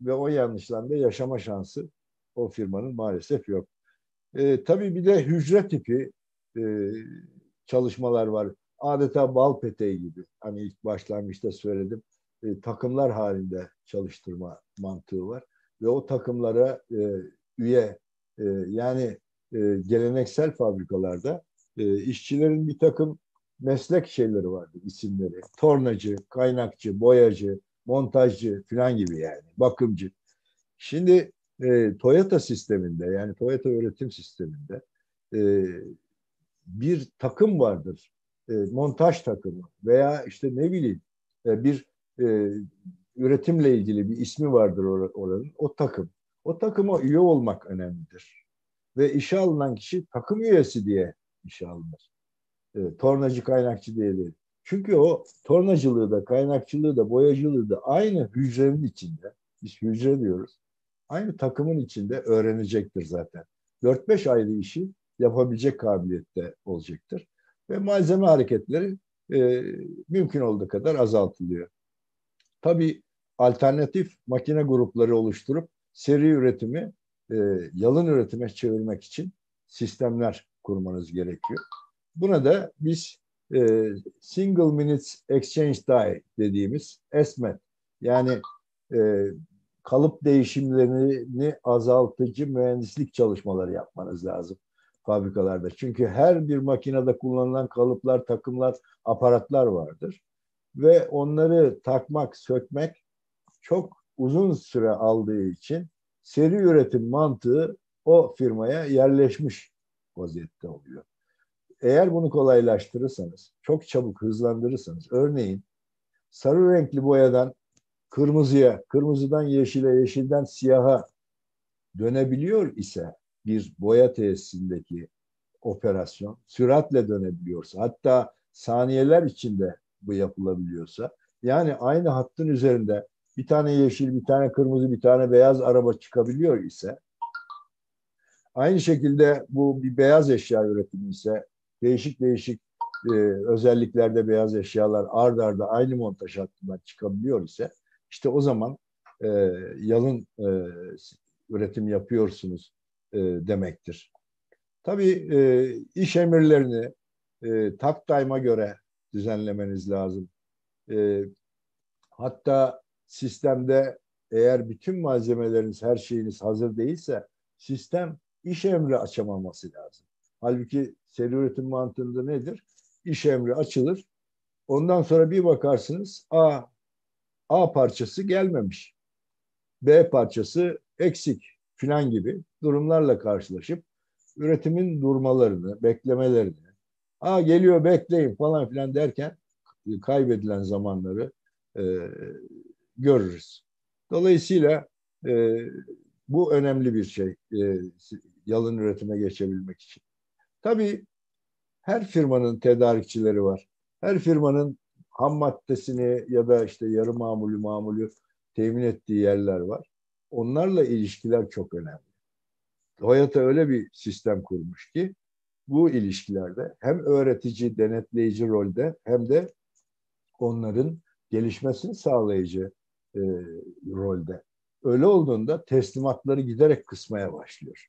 ve 0.00 0.12
o 0.12 0.28
yanlışlarla 0.28 0.96
yaşama 0.96 1.38
şansı 1.38 1.90
o 2.34 2.48
firmanın 2.48 2.94
maalesef 2.94 3.48
yok. 3.48 3.68
E, 4.34 4.64
tabii 4.64 4.94
bir 4.94 5.04
de 5.04 5.24
hücre 5.24 5.68
tipi 5.68 6.12
e, 6.56 6.62
çalışmalar 7.68 8.26
var. 8.26 8.48
Adeta 8.78 9.34
bal 9.34 9.60
peteği 9.60 10.00
gibi. 10.00 10.24
Hani 10.40 10.62
ilk 10.62 10.84
başlangıçta 10.84 11.52
söyledim. 11.52 12.02
E, 12.42 12.60
takımlar 12.60 13.12
halinde 13.12 13.68
çalıştırma 13.84 14.60
mantığı 14.78 15.28
var. 15.28 15.44
Ve 15.82 15.88
o 15.88 16.06
takımlara 16.06 16.82
e, 16.90 17.22
üye 17.58 17.98
e, 18.38 18.44
yani 18.68 19.18
e, 19.52 19.58
geleneksel 19.86 20.50
fabrikalarda 20.50 21.42
e, 21.76 21.96
işçilerin 21.96 22.68
bir 22.68 22.78
takım 22.78 23.18
meslek 23.60 24.06
şeyleri 24.06 24.50
vardı 24.50 24.78
isimleri. 24.84 25.40
Tornacı, 25.58 26.16
kaynakçı, 26.28 27.00
boyacı, 27.00 27.60
montajcı 27.86 28.64
falan 28.70 28.96
gibi 28.96 29.18
yani. 29.18 29.42
Bakımcı. 29.56 30.10
Şimdi 30.78 31.32
e, 31.62 31.96
Toyota 31.96 32.40
sisteminde 32.40 33.06
yani 33.06 33.34
Toyota 33.34 33.70
üretim 33.70 34.10
sisteminde 34.10 34.82
e, 35.34 35.66
bir 36.68 37.08
takım 37.18 37.60
vardır. 37.60 38.12
E, 38.48 38.52
montaj 38.52 39.22
takımı 39.22 39.62
veya 39.84 40.24
işte 40.24 40.56
ne 40.56 40.72
bileyim 40.72 41.02
e, 41.46 41.64
bir 41.64 41.86
e, 42.20 42.52
üretimle 43.16 43.76
ilgili 43.76 44.08
bir 44.08 44.16
ismi 44.16 44.52
vardır 44.52 44.84
or 44.84 45.10
oranın. 45.14 45.52
O 45.58 45.74
takım. 45.74 46.10
O 46.44 46.58
takıma 46.58 47.00
üye 47.00 47.18
olmak 47.18 47.66
önemlidir. 47.66 48.46
Ve 48.96 49.12
işe 49.12 49.38
alınan 49.38 49.74
kişi 49.74 50.06
takım 50.06 50.40
üyesi 50.40 50.84
diye 50.84 51.14
işe 51.44 51.68
alınır. 51.68 52.10
E, 52.74 52.96
tornacı 52.96 53.44
kaynakçı 53.44 53.96
diye 53.96 54.16
değil. 54.16 54.32
Çünkü 54.64 54.96
o 54.96 55.24
tornacılığı 55.44 56.10
da, 56.10 56.24
kaynakçılığı 56.24 56.96
da, 56.96 57.10
boyacılığı 57.10 57.70
da 57.70 57.80
aynı 57.82 58.30
hücrenin 58.34 58.82
içinde, 58.82 59.34
biz 59.62 59.82
hücre 59.82 60.20
diyoruz, 60.20 60.60
aynı 61.08 61.36
takımın 61.36 61.78
içinde 61.78 62.20
öğrenecektir 62.20 63.04
zaten. 63.04 63.44
4-5 63.82 64.30
ayrı 64.30 64.52
işi 64.52 64.90
yapabilecek 65.18 65.80
kabiliyette 65.80 66.54
olacaktır. 66.64 67.28
Ve 67.70 67.78
malzeme 67.78 68.26
hareketleri 68.26 68.96
e, 69.32 69.62
mümkün 70.08 70.40
olduğu 70.40 70.68
kadar 70.68 70.94
azaltılıyor. 70.94 71.68
Tabii 72.62 73.02
alternatif 73.38 74.16
makine 74.26 74.62
grupları 74.62 75.16
oluşturup 75.16 75.70
seri 75.92 76.26
üretimi 76.26 76.92
e, 77.30 77.36
yalın 77.74 78.06
üretime 78.06 78.48
çevirmek 78.48 79.04
için 79.04 79.32
sistemler 79.66 80.46
kurmanız 80.62 81.12
gerekiyor. 81.12 81.60
Buna 82.16 82.44
da 82.44 82.72
biz 82.80 83.16
e, 83.54 83.90
Single 84.20 84.84
Minutes 84.84 85.24
Exchange 85.28 85.78
Die 85.88 86.22
dediğimiz 86.38 87.00
ESMET 87.12 87.60
yani 88.00 88.40
e, 88.94 89.26
kalıp 89.82 90.24
değişimlerini 90.24 91.54
azaltıcı 91.64 92.46
mühendislik 92.46 93.14
çalışmaları 93.14 93.72
yapmanız 93.72 94.26
lazım 94.26 94.58
fabrikalarda. 95.08 95.70
Çünkü 95.70 96.06
her 96.06 96.48
bir 96.48 96.58
makinede 96.58 97.18
kullanılan 97.18 97.68
kalıplar, 97.68 98.24
takımlar, 98.24 98.76
aparatlar 99.04 99.66
vardır. 99.66 100.22
Ve 100.76 101.08
onları 101.08 101.80
takmak, 101.82 102.36
sökmek 102.36 103.04
çok 103.60 104.04
uzun 104.16 104.52
süre 104.52 104.90
aldığı 104.90 105.42
için 105.42 105.86
seri 106.22 106.54
üretim 106.54 107.10
mantığı 107.10 107.76
o 108.04 108.34
firmaya 108.38 108.84
yerleşmiş 108.84 109.72
vaziyette 110.16 110.68
oluyor. 110.68 111.04
Eğer 111.80 112.14
bunu 112.14 112.30
kolaylaştırırsanız, 112.30 113.52
çok 113.62 113.88
çabuk 113.88 114.22
hızlandırırsanız, 114.22 115.12
örneğin 115.12 115.62
sarı 116.30 116.72
renkli 116.72 117.02
boyadan 117.02 117.54
kırmızıya, 118.10 118.82
kırmızıdan 118.88 119.42
yeşile, 119.42 119.90
yeşilden 120.00 120.44
siyaha 120.44 121.06
dönebiliyor 121.98 122.76
ise 122.76 123.14
bir 123.48 123.72
boya 123.78 124.12
tesisindeki 124.12 125.08
operasyon 125.62 126.38
süratle 126.46 127.08
dönebiliyorsa 127.08 127.80
hatta 127.80 128.34
saniyeler 128.52 129.22
içinde 129.22 129.76
bu 130.02 130.12
yapılabiliyorsa 130.12 131.10
yani 131.42 131.74
aynı 131.74 132.08
hattın 132.08 132.48
üzerinde 132.48 133.06
bir 133.36 133.46
tane 133.46 133.72
yeşil, 133.72 134.14
bir 134.14 134.24
tane 134.24 134.52
kırmızı, 134.52 134.92
bir 134.92 135.00
tane 135.00 135.32
beyaz 135.32 135.60
araba 135.60 135.92
çıkabiliyor 135.92 136.64
ise 136.64 136.98
aynı 138.54 138.80
şekilde 138.80 139.46
bu 139.48 139.82
bir 139.82 139.96
beyaz 139.96 140.30
eşya 140.30 140.64
üretimi 140.64 141.08
ise 141.08 141.46
değişik 141.82 142.20
değişik 142.20 142.60
e, 143.12 143.14
özelliklerde 143.48 144.28
beyaz 144.28 144.56
eşyalar 144.56 145.06
ard 145.10 145.38
arda 145.38 145.68
aynı 145.68 145.96
montaj 145.96 146.38
hattından 146.38 146.80
çıkabiliyor 146.84 147.44
ise 147.44 147.70
işte 148.10 148.28
o 148.28 148.40
zaman 148.40 148.78
e, 149.20 149.28
yalın 149.78 150.26
e, 150.38 150.46
üretim 151.50 151.88
yapıyorsunuz 151.88 152.77
e, 153.12 153.18
demektir. 153.20 154.12
Tabii 154.82 155.34
e, 155.34 155.72
iş 155.94 156.16
emirlerini 156.16 156.92
e, 157.42 157.76
tak 157.76 158.06
time'a 158.06 158.38
göre 158.38 158.76
düzenlemeniz 159.12 159.90
lazım. 159.90 160.28
E, 160.90 161.24
hatta 162.10 162.82
sistemde 163.06 163.98
eğer 164.30 164.68
bütün 164.68 165.00
malzemeleriniz, 165.00 165.82
her 165.82 165.96
şeyiniz 165.96 166.42
hazır 166.42 166.76
değilse 166.76 167.26
sistem 167.58 168.18
iş 168.44 168.64
emri 168.64 168.98
açamaması 168.98 169.72
lazım. 169.72 170.06
Halbuki 170.40 170.94
seri 171.10 171.34
üretim 171.34 171.64
mantığında 171.64 172.22
nedir? 172.22 172.62
İş 173.04 173.26
emri 173.26 173.54
açılır. 173.54 174.04
Ondan 174.68 175.02
sonra 175.02 175.30
bir 175.30 175.44
bakarsınız 175.44 176.26
A 176.30 176.62
A 177.48 177.72
parçası 177.72 178.22
gelmemiş. 178.22 178.94
B 179.82 180.10
parçası 180.10 180.78
eksik 180.98 181.57
filan 181.78 182.10
gibi 182.10 182.42
durumlarla 182.62 183.18
karşılaşıp 183.18 183.84
üretimin 184.36 185.02
durmalarını, 185.02 185.82
beklemelerini, 185.82 186.68
a 187.20 187.40
geliyor 187.40 187.84
bekleyin 187.84 188.34
falan 188.36 188.68
filan 188.68 188.94
derken 188.94 189.36
kaybedilen 190.02 190.62
zamanları 190.62 191.32
e, 191.76 191.82
görürüz. 192.96 193.62
Dolayısıyla 194.10 194.88
e, 195.26 195.58
bu 196.28 196.52
önemli 196.52 196.94
bir 196.94 197.04
şey 197.04 197.36
e, 197.60 197.76
yalın 198.46 198.78
üretime 198.78 199.18
geçebilmek 199.18 199.80
için. 199.80 200.02
Tabii 200.62 201.06
her 201.80 202.06
firmanın 202.06 202.60
tedarikçileri 202.60 203.42
var. 203.42 203.68
Her 204.00 204.18
firmanın 204.18 204.78
ham 205.10 205.36
maddesini 205.36 206.24
ya 206.28 206.48
da 206.48 206.64
işte 206.64 206.86
yarı 206.86 207.12
mamulü 207.12 207.56
mamulü 207.56 208.10
temin 208.54 208.82
ettiği 208.82 209.20
yerler 209.20 209.60
var. 209.60 209.86
Onlarla 210.30 210.84
ilişkiler 210.84 211.50
çok 211.50 211.74
önemli. 211.74 212.08
Toyota 212.96 213.40
öyle 213.40 213.68
bir 213.68 213.90
sistem 213.92 214.42
kurmuş 214.42 214.92
ki 214.92 215.14
bu 215.68 215.90
ilişkilerde 215.90 216.74
hem 216.78 216.98
öğretici, 216.98 217.78
denetleyici 217.78 218.48
rolde 218.48 218.96
hem 219.04 219.28
de 219.28 219.52
onların 220.38 220.98
gelişmesini 221.30 221.94
sağlayıcı 221.94 222.72
e, 223.14 223.20
rolde. 223.86 224.42
Öyle 224.82 225.06
olduğunda 225.06 225.64
teslimatları 225.64 226.40
giderek 226.40 226.86
kısmaya 226.86 227.32
başlıyor. 227.32 227.86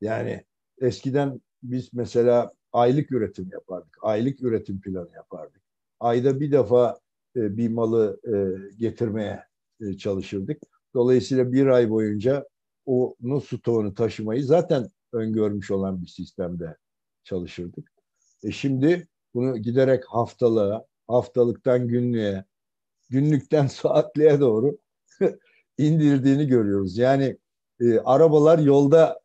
Yani 0.00 0.44
eskiden 0.80 1.40
biz 1.62 1.94
mesela 1.94 2.52
aylık 2.72 3.12
üretim 3.12 3.48
yapardık. 3.52 3.98
Aylık 4.00 4.42
üretim 4.42 4.80
planı 4.80 5.10
yapardık. 5.14 5.62
Ayda 6.00 6.40
bir 6.40 6.52
defa 6.52 7.00
e, 7.36 7.56
bir 7.56 7.68
malı 7.68 8.20
e, 8.24 8.34
getirmeye 8.76 9.44
e, 9.80 9.96
çalışırdık. 9.96 10.62
Dolayısıyla 10.94 11.52
bir 11.52 11.66
ay 11.66 11.90
boyunca 11.90 12.46
onun 12.86 13.38
stoğunu 13.38 13.94
taşımayı 13.94 14.44
zaten 14.44 14.88
öngörmüş 15.12 15.70
olan 15.70 16.02
bir 16.02 16.06
sistemde 16.06 16.76
çalışırdık. 17.24 17.92
E 18.42 18.50
şimdi 18.50 19.08
bunu 19.34 19.56
giderek 19.56 20.04
haftalığa, 20.06 20.84
haftalıktan 21.08 21.88
günlüğe, 21.88 22.44
günlükten 23.10 23.66
saatliğe 23.82 24.40
doğru 24.40 24.78
indirdiğini 25.78 26.46
görüyoruz. 26.46 26.98
Yani 26.98 27.38
e, 27.80 27.98
arabalar 27.98 28.58
yolda, 28.58 29.20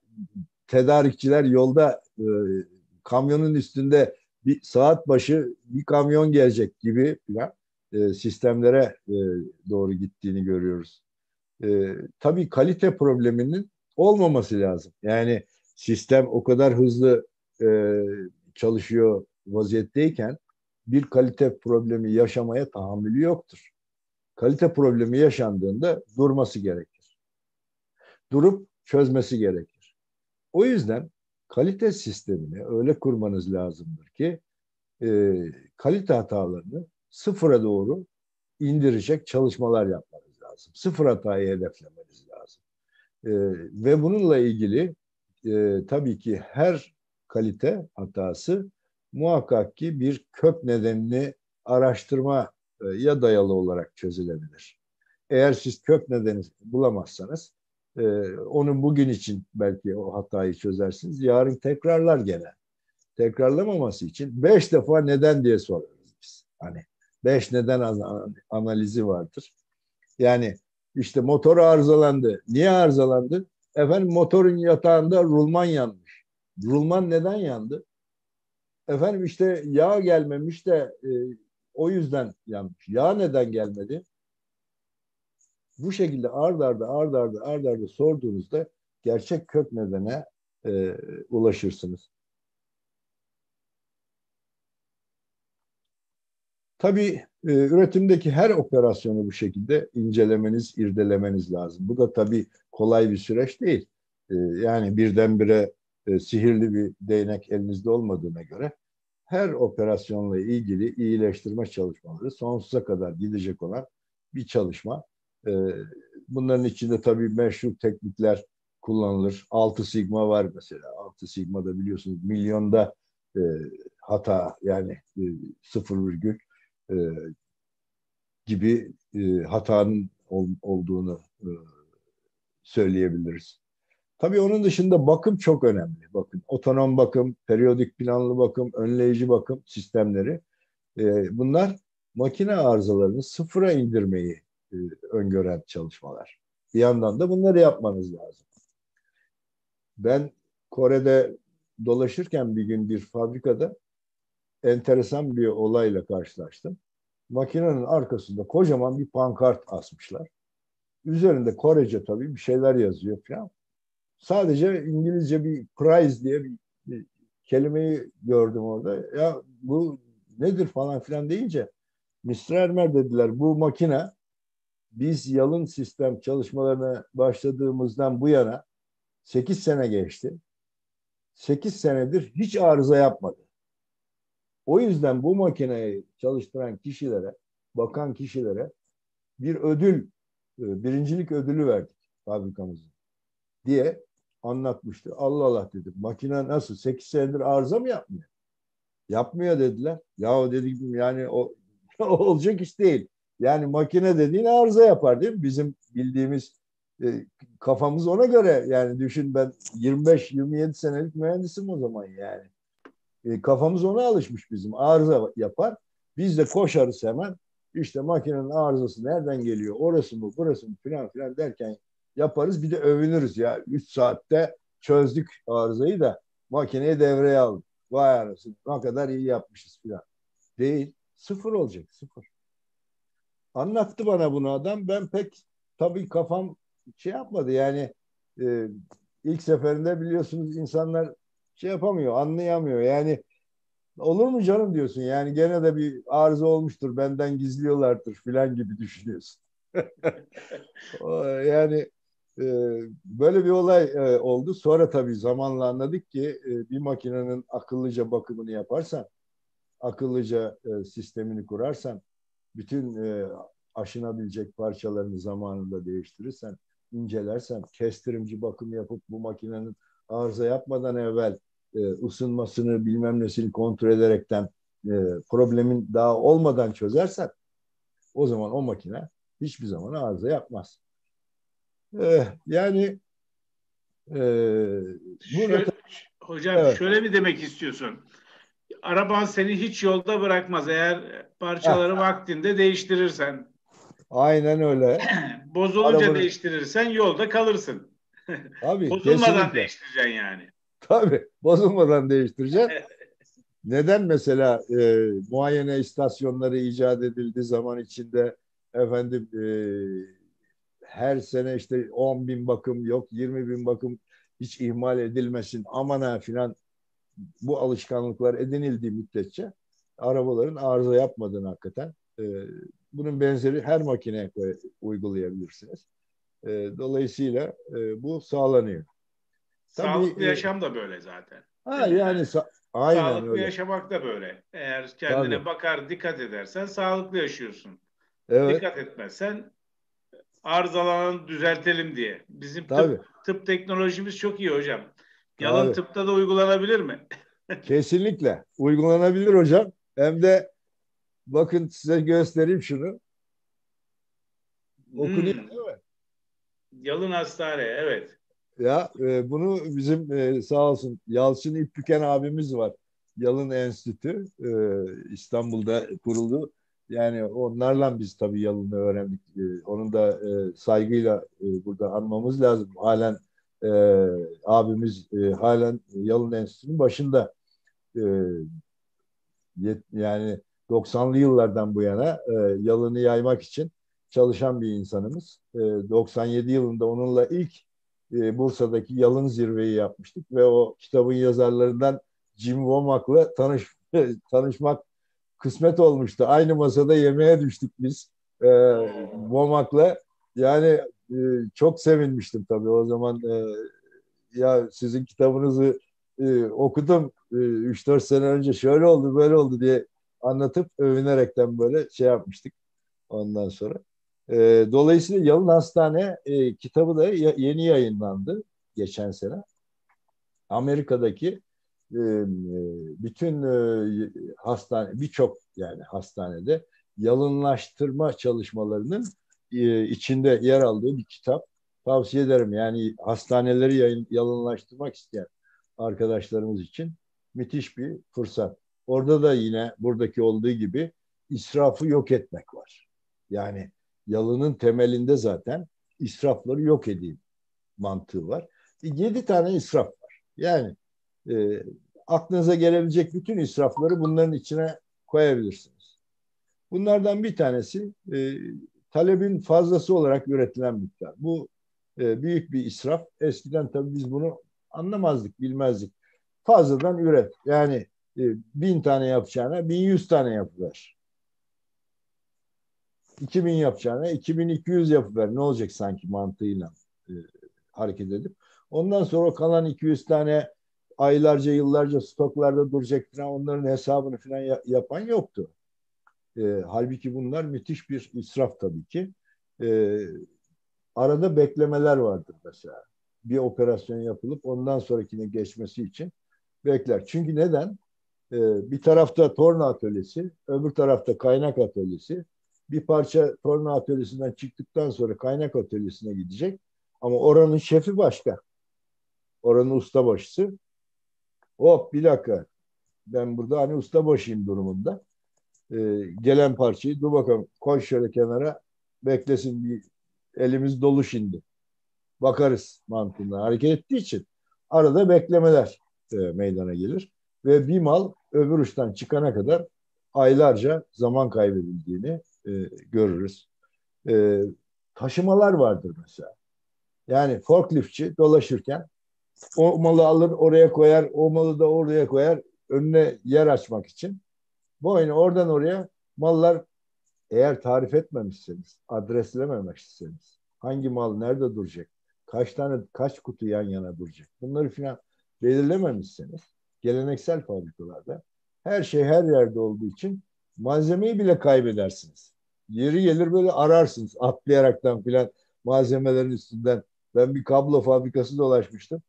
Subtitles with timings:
[0.68, 2.26] tedarikçiler yolda e,
[3.04, 7.54] kamyonun üstünde bir saat başı bir kamyon gelecek gibi falan
[7.94, 9.16] e, sistemlere e,
[9.70, 11.03] doğru gittiğini görüyoruz.
[11.64, 14.94] E, tabii kalite probleminin olmaması lazım.
[15.02, 15.44] Yani
[15.76, 17.28] sistem o kadar hızlı
[17.62, 18.00] e,
[18.56, 20.38] çalışıyor vaziyetteyken
[20.88, 23.70] bir kalite problemi yaşamaya tahammülü yoktur.
[24.36, 27.18] Kalite problemi yaşandığında durması gerekir.
[28.32, 29.96] Durup çözmesi gerekir.
[30.54, 31.10] O yüzden
[31.48, 34.40] kalite sistemini öyle kurmanız lazımdır ki
[35.02, 35.34] e,
[35.78, 38.06] kalite hatalarını sıfıra doğru
[38.60, 40.74] indirecek çalışmalar yapmanız lazım.
[40.76, 42.62] Sıfır hatayı hedeflemeniz lazım.
[43.26, 43.32] E,
[43.86, 44.96] ve bununla ilgili
[45.46, 46.96] e, tabii ki her
[47.28, 48.72] kalite hatası
[49.14, 51.34] muhakkak ki bir kök nedenini
[51.66, 52.52] araştırmaya
[53.22, 54.80] dayalı olarak çözülebilir.
[55.30, 57.54] Eğer siz kök nedeni bulamazsanız
[57.98, 58.04] e,
[58.38, 61.22] onu bugün için belki o hatayı çözersiniz.
[61.22, 62.54] Yarın tekrarlar gene.
[63.16, 66.46] Tekrarlamaması için beş defa neden diye sorarız biz.
[66.60, 66.86] Hani
[67.26, 67.96] beş neden
[68.50, 69.54] analizi vardır.
[70.20, 70.56] Yani
[70.96, 72.44] işte motor arızalandı.
[72.48, 73.46] Niye arızalandı?
[73.76, 76.24] Efendim motorun yatağında rulman yanmış.
[76.64, 77.86] Rulman neden yandı?
[78.88, 81.10] Efendim işte yağ gelmemiş de e,
[81.74, 82.90] o yüzden yanmış.
[82.90, 84.04] Yağ neden gelmedi?
[85.78, 88.68] Bu şekilde ard arda ard arda ard arda sorduğunuzda
[89.04, 90.26] gerçek kök nedene
[90.66, 90.98] e,
[91.30, 92.10] ulaşırsınız.
[96.84, 101.88] Tabii e, üretimdeki her operasyonu bu şekilde incelemeniz, irdelemeniz lazım.
[101.88, 103.86] Bu da tabii kolay bir süreç değil.
[104.30, 105.74] E, yani birdenbire
[106.08, 108.72] e, sihirli bir değnek elinizde olmadığına göre
[109.26, 113.86] her operasyonla ilgili iyileştirme çalışmaları sonsuza kadar gidecek olan
[114.34, 115.04] bir çalışma.
[116.28, 118.44] Bunların içinde tabii meşhur teknikler
[118.82, 119.48] kullanılır.
[119.50, 120.88] 6 sigma var mesela.
[120.98, 122.94] 6 sigma da biliyorsunuz milyonda
[124.02, 124.98] hata yani
[125.62, 126.38] sıfır virgül
[126.90, 126.96] e,
[128.46, 131.50] gibi e, hatanın ol, olduğunu e,
[132.64, 133.60] söyleyebiliriz.
[134.20, 136.14] Tabii onun dışında bakım çok önemli.
[136.14, 140.42] Bakın otonom bakım, periyodik planlı bakım, önleyici bakım sistemleri.
[141.00, 141.76] E, bunlar
[142.16, 144.42] makine arızalarını sıfıra indirmeyi
[144.74, 144.78] e,
[145.12, 146.40] öngören çalışmalar.
[146.74, 148.46] Bir yandan da bunları yapmanız lazım.
[149.98, 150.32] Ben
[150.72, 151.38] Kore'de
[151.86, 153.76] dolaşırken bir gün bir fabrikada
[154.64, 156.78] enteresan bir olayla karşılaştım.
[157.30, 160.28] Makinenin arkasında kocaman bir pankart asmışlar.
[161.06, 163.50] Üzerinde Korece tabii bir şeyler yazıyor falan.
[164.20, 166.52] Sadece İngilizce bir prize diye bir,
[166.88, 167.06] bir
[167.46, 169.18] kelimeyi gördüm orada.
[169.18, 170.02] Ya bu
[170.40, 171.72] nedir falan filan deyince
[172.24, 172.52] Mr.
[172.52, 174.12] Ermer dediler bu makine
[174.92, 178.64] biz yalın sistem çalışmalarına başladığımızdan bu yana
[179.24, 180.34] 8 sene geçti.
[181.34, 183.43] 8 senedir hiç arıza yapmadı.
[184.66, 187.36] O yüzden bu makineyi çalıştıran kişilere,
[187.76, 188.72] bakan kişilere
[189.40, 190.08] bir ödül,
[190.60, 192.92] e, birincilik ödülü verdik fabrikamızın
[193.66, 194.04] diye
[194.44, 195.14] anlatmıştı.
[195.16, 195.94] Allah Allah dedim.
[195.98, 196.76] Makine nasıl?
[196.76, 198.24] 8 senedir arıza mı yapmıyor?
[199.10, 200.00] Yapmıyor dediler.
[200.18, 201.54] Ya dedim yani o
[202.00, 203.08] olacak iş değil.
[203.40, 205.44] Yani makine dediğin arıza yapar değil mi?
[205.44, 206.56] Bizim bildiğimiz
[207.04, 207.26] e,
[207.60, 212.44] kafamız ona göre yani düşün ben 25-27 senelik mühendisim o zaman yani.
[213.26, 214.74] E, kafamız ona alışmış bizim.
[214.76, 215.76] Arıza yapar.
[216.18, 217.36] Biz de koşarız hemen.
[217.76, 219.76] İşte makinenin arızası nereden geliyor?
[219.80, 221.78] Orası mı, burası mı filan filan derken
[222.16, 222.64] yaparız.
[222.64, 223.64] Bir de övünürüz ya.
[223.68, 227.66] 3 saatte çözdük arızayı da makineyi devreye aldık.
[227.92, 230.02] Vay arası ne kadar iyi yapmışız filan.
[230.60, 230.94] Değil.
[231.16, 231.86] Sıfır olacak.
[231.90, 232.28] Sıfır.
[233.54, 234.88] Anlattı bana bunu adam.
[234.88, 235.46] Ben pek
[235.78, 236.56] tabii kafam
[236.98, 237.52] şey yapmadı.
[237.52, 237.94] Yani
[238.42, 238.68] e,
[239.24, 241.14] ilk seferinde biliyorsunuz insanlar
[241.56, 242.82] şey yapamıyor, anlayamıyor.
[242.82, 243.24] Yani
[244.00, 245.02] olur mu canım diyorsun.
[245.02, 249.42] Yani gene de bir arıza olmuştur, benden gizliyorlardır filan gibi düşünüyorsun.
[251.46, 251.90] yani
[252.40, 252.46] e,
[253.06, 254.54] böyle bir olay e, oldu.
[254.54, 259.08] Sonra tabii zamanla anladık ki e, bir makinenin akıllıca bakımını yaparsan,
[259.80, 262.02] akıllıca e, sistemini kurarsan,
[262.56, 263.26] bütün e,
[263.76, 266.58] aşınabilecek parçalarını zamanında değiştirirsen,
[266.92, 269.76] incelersen, kestirimci bakım yapıp bu makinenin
[270.10, 271.38] arıza yapmadan evvel
[271.76, 274.50] e, ısınmasını bilmem nesini kontrol ederekten
[274.86, 274.96] e,
[275.30, 277.30] problemin daha olmadan çözersen
[278.14, 279.10] o zaman o makine
[279.42, 280.80] hiçbir zaman arıza yapmaz.
[282.00, 283.00] E, yani
[284.12, 284.16] Ee,
[285.22, 285.66] şöyle,
[286.22, 286.78] hocam evet.
[286.78, 288.00] şöyle mi demek istiyorsun?
[288.82, 293.48] Araban seni hiç yolda bırakmaz eğer parçaları vaktinde değiştirirsen.
[294.10, 295.02] Aynen öyle.
[295.56, 296.16] Bozulunca Arabanın...
[296.16, 297.93] değiştirirsen yolda kalırsın.
[298.62, 299.54] Tabii, Bozulmadan kesinlikle.
[299.54, 300.50] değiştireceksin yani.
[300.80, 301.28] Tabii.
[301.44, 302.72] Bozulmadan değiştireceksin.
[303.66, 308.36] Neden mesela e, muayene istasyonları icat edildi zaman içinde
[308.74, 309.44] efendim e,
[310.84, 314.00] her sene işte 10 bin bakım yok 20 bin bakım
[314.40, 316.56] hiç ihmal edilmesin aman ha filan
[317.42, 319.54] bu alışkanlıklar edinildiği müddetçe
[319.98, 322.24] arabaların arıza yapmadığını hakikaten e,
[322.94, 324.32] bunun benzeri her makineye
[324.82, 325.88] uygulayabilirsiniz.
[326.44, 328.86] E, dolayısıyla e, bu sağlanıyor.
[329.68, 331.44] Sağlıklı Tabii, yaşam da böyle zaten.
[331.66, 333.42] Ha yani sa- aynen sağlıklı öyle.
[333.42, 334.44] yaşamak da böyle.
[334.54, 335.46] Eğer kendine Tabii.
[335.46, 337.80] bakar, dikkat edersen sağlıklı yaşıyorsun.
[338.30, 338.56] Evet.
[338.56, 339.52] Dikkat etmezsen
[340.44, 342.26] arızalanan düzeltelim diye.
[342.30, 344.82] Bizim tıp, tıp teknolojimiz çok iyi hocam.
[345.40, 345.76] Yalın Tabii.
[345.76, 347.08] tıpta da uygulanabilir mi?
[347.64, 348.44] Kesinlikle.
[348.58, 349.72] Uygulanabilir hocam.
[349.96, 350.52] Hem de
[351.28, 353.00] bakın size göstereyim şunu.
[354.98, 355.63] Okunuyor hmm.
[356.82, 358.18] Yalın Hastane, evet.
[358.60, 362.74] Ya e, bunu bizim e, sağ olsun Yalçın İptüken abimiz var.
[363.18, 364.50] Yalın Enstitü e,
[365.14, 366.52] İstanbul'da kuruldu.
[366.90, 369.22] Yani onlarla biz tabii Yalın'ı öğrendik.
[369.38, 372.70] E, onun da e, saygıyla e, burada anmamız lazım.
[372.76, 373.18] Halen
[373.64, 373.70] e,
[374.46, 377.34] abimiz e, halen Yalın Enstitüsü'nün başında.
[377.96, 378.02] E,
[379.58, 383.72] yet, yani 90'lı yıllardan bu yana e, Yalın'ı yaymak için
[384.14, 385.40] çalışan bir insanımız.
[385.56, 387.52] E, 97 yılında onunla ilk
[388.14, 392.00] e, Bursa'daki Yalın zirveyi yapmıştık ve o kitabın yazarlarından
[392.36, 393.68] Jim Womack'la tanış,
[394.32, 394.84] tanışmak
[395.38, 396.26] kısmet olmuştu.
[396.28, 398.12] Aynı masada yemeğe düştük biz
[398.42, 398.48] e,
[399.12, 400.00] Womack'la.
[400.36, 401.18] Yani e,
[401.54, 403.22] çok sevinmiştim tabii o zaman.
[403.30, 403.46] E,
[404.36, 405.80] ya sizin kitabınızı
[406.20, 409.88] e, okudum e, 3-4 sene önce şöyle oldu böyle oldu diye
[410.22, 412.54] anlatıp övünerekten böyle şey yapmıştık
[413.10, 413.76] ondan sonra.
[414.30, 418.44] E, dolayısıyla Yalın Hastane e, kitabı da ya, yeni yayınlandı
[418.76, 419.44] geçen sene.
[420.50, 421.42] Amerika'daki
[421.92, 422.26] e, e
[423.04, 426.66] bütün e, hastane birçok yani hastanede
[426.98, 429.06] yalınlaştırma çalışmalarının
[429.52, 431.46] e, içinde yer aldığı bir kitap.
[431.86, 435.28] Tavsiye ederim yani hastaneleri yayın, yalınlaştırmak isteyen
[435.78, 436.94] arkadaşlarımız için
[437.36, 438.58] müthiş bir fırsat.
[438.88, 440.92] Orada da yine buradaki olduğu gibi
[441.30, 442.88] israfı yok etmek var.
[443.30, 443.72] Yani
[444.08, 445.68] yalının temelinde zaten
[446.00, 447.20] israfları yok edeyim
[447.78, 448.48] mantığı var.
[448.84, 450.22] E, yedi tane israf var.
[450.38, 450.76] Yani
[451.30, 451.64] e,
[452.08, 455.98] aklınıza gelebilecek bütün israfları bunların içine koyabilirsiniz.
[456.72, 458.34] Bunlardan bir tanesi e,
[458.92, 461.14] talebin fazlası olarak üretilen miktar.
[461.18, 461.48] Bu
[462.00, 463.08] e, büyük bir israf.
[463.22, 464.42] Eskiden tabii biz bunu
[464.72, 465.94] anlamazdık, bilmezdik.
[466.44, 467.34] Fazladan üret.
[467.46, 467.76] Yani
[468.18, 468.24] e,
[468.56, 470.98] bin tane yapacağına bin yüz tane yapıver.
[473.22, 475.36] 2000 yapacağına 2200 yapıver.
[475.36, 476.74] Ne olacak sanki mantığıyla
[477.10, 477.14] e,
[477.72, 478.36] hareket edip.
[478.72, 480.50] Ondan sonra kalan 200 tane
[480.98, 485.52] aylarca yıllarca stoklarda duracak falan onların hesabını falan yapan yoktu.
[486.38, 489.14] E, halbuki bunlar müthiş bir israf tabii ki.
[489.64, 490.00] E,
[490.96, 492.84] arada beklemeler vardır mesela.
[493.26, 496.12] Bir operasyon yapılıp ondan sonrakine geçmesi için
[496.66, 497.06] bekler.
[497.06, 497.78] Çünkü neden?
[498.32, 502.26] E, bir tarafta torna atölyesi, öbür tarafta kaynak atölyesi.
[502.74, 506.60] Bir parça torna atölyesinden çıktıktan sonra kaynak atölyesine gidecek.
[507.02, 508.38] Ama oranın şefi başka.
[509.44, 510.58] Oranın ustabaşısı.
[511.58, 512.46] Hop bir dakika.
[513.08, 515.04] Ben burada hani ustabaşıyım durumunda
[515.72, 515.78] e,
[516.22, 518.60] gelen parçayı dur bakalım koy şöyle kenara
[519.04, 519.84] beklesin bir
[520.36, 521.42] elimiz dolu şimdi.
[522.22, 524.28] Bakarız mantığında hareket ettiği için
[524.70, 525.80] arada beklemeler
[526.12, 527.12] e, meydana gelir
[527.46, 529.66] ve bir mal öbür uçtan çıkana kadar
[530.14, 532.52] aylarca zaman kaybedildiğini e,
[532.92, 533.50] görürüz.
[534.10, 534.42] E,
[534.96, 536.36] taşımalar vardır mesela.
[537.08, 538.88] Yani forkliftçi dolaşırken
[539.58, 544.22] o malı alır oraya koyar, o malı da oraya koyar önüne yer açmak için
[544.82, 546.64] bu aynı oradan oraya mallar
[547.32, 551.90] eğer tarif etmemişseniz, adreslememişseniz hangi mal nerede duracak,
[552.26, 555.00] kaç tane kaç kutu yan yana duracak bunları filan
[555.42, 556.42] belirlememişseniz
[556.82, 558.24] geleneksel fabrikalarda
[558.64, 560.24] her şey her yerde olduğu için
[560.58, 562.33] malzemeyi bile kaybedersiniz.
[562.74, 565.32] Yeri gelir böyle ararsınız atlayaraktan filan
[565.64, 566.84] malzemelerin üstünden.
[567.16, 569.02] Ben bir kablo fabrikası dolaşmıştım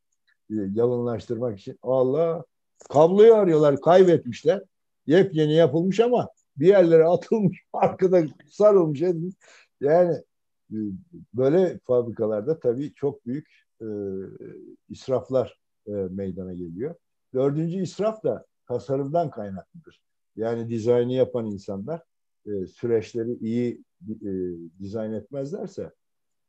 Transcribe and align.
yalınlaştırmak 0.50 1.60
için. 1.60 1.78
Allah 1.82 2.44
kabloyu 2.88 3.34
arıyorlar 3.34 3.80
kaybetmişler 3.80 4.62
yepyeni 5.06 5.54
yapılmış 5.54 6.00
ama 6.00 6.28
bir 6.56 6.66
yerlere 6.66 7.04
atılmış, 7.04 7.62
arkada 7.72 8.22
sarılmış. 8.50 9.00
Yani 9.80 10.14
e, 10.70 10.78
böyle 11.34 11.78
fabrikalarda 11.84 12.58
tabii 12.58 12.94
çok 12.94 13.26
büyük 13.26 13.48
e, 13.80 13.86
israflar 14.88 15.58
e, 15.86 15.90
meydana 15.92 16.52
geliyor. 16.52 16.94
Dördüncü 17.34 17.82
israf 17.82 18.24
da 18.24 18.46
tasarımdan 18.68 19.30
kaynaklıdır. 19.30 20.00
Yani 20.36 20.68
dizaynı 20.68 21.12
yapan 21.12 21.46
insanlar 21.46 22.02
e, 22.46 22.66
süreçleri 22.66 23.32
iyi 23.40 23.84
e, 24.08 24.30
dizayn 24.78 25.12
etmezlerse 25.12 25.92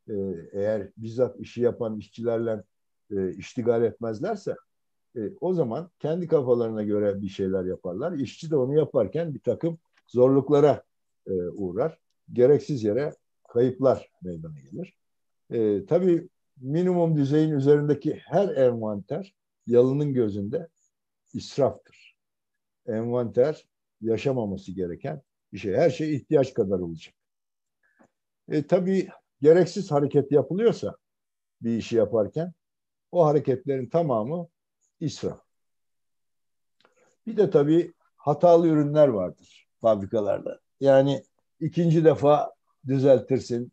e, 0.10 0.14
eğer 0.52 0.90
bizzat 0.98 1.40
işi 1.40 1.62
yapan 1.62 1.98
işçilerle 1.98 2.64
e, 3.12 3.30
iştigal 3.30 3.84
etmezlerse 3.84 4.56
e, 5.16 5.20
o 5.42 5.54
zaman 5.54 5.90
kendi 6.00 6.28
kafalarına 6.28 6.84
göre 6.84 7.22
bir 7.22 7.28
şeyler 7.28 7.66
yaparlar. 7.66 8.14
İşçi 8.14 8.52
de 8.52 8.56
onu 8.56 8.76
yaparken 8.76 9.34
bir 9.34 9.40
takım 9.40 9.78
zorluklara 10.08 10.84
e, 11.28 11.34
uğrar. 11.34 12.00
Gereksiz 12.34 12.84
yere 12.84 13.14
kayıplar 13.48 14.12
meydana 14.24 14.60
gelir. 14.60 14.98
E, 15.50 15.86
tabii 15.86 16.30
minimum 16.62 17.18
düzeyin 17.18 17.52
üzerindeki 17.52 18.14
her 18.26 18.50
envanter 18.56 19.36
yalının 19.68 20.14
gözünde 20.14 20.68
israftır. 21.34 22.16
Envanter 22.88 23.68
yaşamaması 24.02 24.72
gereken 24.72 25.22
bir 25.56 25.60
şey. 25.60 25.74
Her 25.74 25.90
şey 25.90 26.16
ihtiyaç 26.16 26.54
kadar 26.54 26.80
olacak. 26.80 27.16
E, 28.50 28.68
tabii 28.68 29.10
gereksiz 29.42 29.92
hareket 29.92 30.32
yapılıyorsa 30.32 30.96
bir 31.62 31.78
işi 31.78 31.96
yaparken 31.96 32.54
o 33.12 33.26
hareketlerin 33.26 33.90
tamamı 33.90 34.48
israf. 35.00 35.40
Bir 37.28 37.38
de 37.38 37.50
tabii 37.50 37.94
hatalı 38.16 38.68
ürünler 38.68 39.08
vardır 39.08 39.68
fabrikalarda. 39.82 40.60
Yani 40.80 41.24
ikinci 41.60 42.06
defa 42.06 42.54
düzeltirsin. 42.88 43.72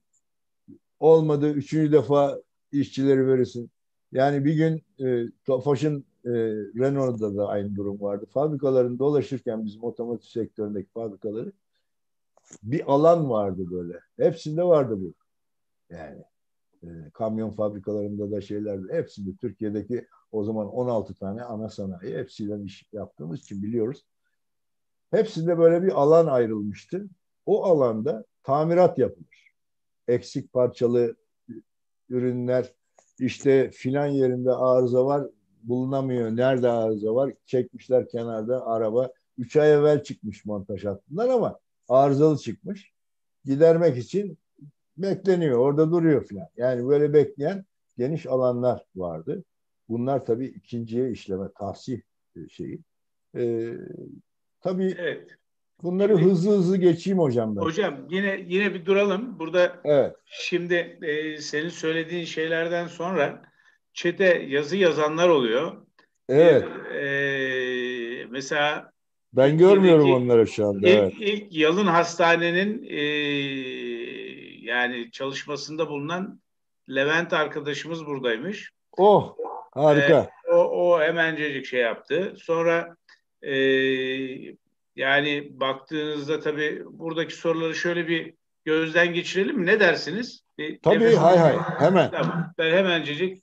Olmadı 1.01 1.51
üçüncü 1.51 1.93
defa 1.93 2.43
işçileri 2.73 3.27
verirsin. 3.27 3.71
Yani 4.13 4.45
bir 4.45 4.55
gün 4.55 4.83
e, 5.07 5.31
Tofaş'ın 5.45 6.05
e, 6.25 6.31
Renault'da 6.79 7.37
da 7.37 7.49
aynı 7.49 7.77
durum 7.77 8.01
vardı. 8.01 8.27
Fabrikaların 8.31 8.99
dolaşırken 8.99 9.65
bizim 9.65 9.85
otomotiv 9.85 10.29
sektöründeki 10.29 10.91
fabrikaları 10.91 11.53
bir 12.63 12.93
alan 12.93 13.31
vardı 13.31 13.65
böyle. 13.71 14.01
Hepsinde 14.17 14.65
vardı 14.65 15.01
bu. 15.01 15.15
Yani 15.91 16.25
e, 16.83 16.89
kamyon 17.13 17.51
fabrikalarında 17.51 18.31
da 18.31 18.41
şeyler 18.41 18.81
hepsinde 18.91 19.37
Türkiye'deki 19.37 20.07
o 20.33 20.45
zaman 20.45 20.69
16 20.69 21.15
tane 21.15 21.43
ana 21.43 21.69
sanayi 21.69 22.17
hepsiyle 22.17 22.63
iş 22.63 22.89
yaptığımız 22.93 23.41
için 23.41 23.63
biliyoruz. 23.63 24.07
Hepsinde 25.11 25.59
böyle 25.59 25.83
bir 25.83 26.03
alan 26.03 26.27
ayrılmıştı. 26.27 27.09
O 27.47 27.65
alanda 27.65 28.25
tamirat 28.43 28.99
yapılır. 28.99 29.53
Eksik 30.09 30.53
parçalı 30.53 31.17
ürünler 32.09 32.73
işte 33.19 33.71
filan 33.71 34.07
yerinde 34.07 34.53
arıza 34.53 35.07
var 35.07 35.27
bulunamıyor. 35.63 36.37
Nerede 36.37 36.69
arıza 36.69 37.15
var? 37.15 37.35
Çekmişler 37.47 38.09
kenarda 38.09 38.67
araba. 38.67 39.13
Üç 39.39 39.57
ay 39.57 39.73
evvel 39.73 40.03
çıkmış 40.03 40.45
montaj 40.45 40.85
hattından 40.85 41.29
ama 41.29 41.59
arızalı 41.89 42.39
çıkmış. 42.39 42.93
Gidermek 43.45 43.97
için 43.97 44.39
bekleniyor. 44.97 45.59
Orada 45.59 45.93
duruyor 45.93 46.27
filan. 46.27 46.47
Yani 46.57 46.89
böyle 46.89 47.13
bekleyen 47.13 47.65
geniş 47.99 48.27
alanlar 48.27 48.85
vardı. 48.97 49.45
Bunlar 49.89 50.27
tabii 50.27 50.47
ikinciye 50.47 51.11
işleme, 51.11 51.49
tahsih 51.59 52.01
şeyi. 52.51 52.81
Ee, 53.37 53.73
tabii 54.61 54.95
evet. 54.99 55.31
bunları 55.83 56.19
şimdi, 56.19 56.31
hızlı 56.31 56.57
hızlı 56.57 56.77
geçeyim 56.77 57.19
hocam 57.19 57.57
ben. 57.57 57.61
Hocam 57.61 58.07
yine 58.11 58.45
yine 58.49 58.75
bir 58.75 58.87
duralım. 58.87 59.39
Burada 59.39 59.81
evet. 59.85 60.17
şimdi 60.25 60.99
e, 61.03 61.41
senin 61.41 61.69
söylediğin 61.69 62.25
şeylerden 62.25 62.87
sonra 62.87 63.43
çete 63.93 64.47
yazı 64.49 64.77
yazanlar 64.77 65.29
oluyor. 65.29 65.87
Evet. 66.29 66.65
E, 66.95 68.27
mesela 68.31 68.92
ben 69.33 69.59
görmüyorum 69.59 70.07
ilk, 70.07 70.17
onları 70.17 70.47
şu 70.47 70.67
anda. 70.67 70.89
İlk, 70.89 70.99
evet. 70.99 71.15
ilk 71.19 71.53
Yalın 71.53 71.87
Hastane'nin 71.87 72.87
e, 72.89 73.03
yani 74.63 75.11
çalışmasında 75.11 75.89
bulunan 75.89 76.41
Levent 76.91 77.33
arkadaşımız 77.33 78.07
buradaymış. 78.07 78.71
Oh 78.97 79.37
harika. 79.71 80.31
E, 80.49 80.53
o, 80.53 80.57
o 80.57 81.01
hemencecik 81.01 81.67
şey 81.67 81.81
yaptı. 81.81 82.35
Sonra 82.39 82.97
e, 83.43 83.55
yani 84.97 85.49
baktığınızda 85.51 86.41
tabii 86.41 86.83
buradaki 86.91 87.35
soruları 87.35 87.75
şöyle 87.75 88.09
bir 88.09 88.35
gözden 88.65 89.15
geçirelim 89.15 89.59
mi? 89.59 89.67
Ne 89.67 89.81
dersiniz? 89.81 90.43
Bir 90.59 90.79
tabii 90.79 91.15
hay 91.15 91.39
hay 91.39 91.57
hemen. 91.79 92.11
Tamam. 92.11 92.53
Ben 92.59 92.73
hemencecik 92.73 93.43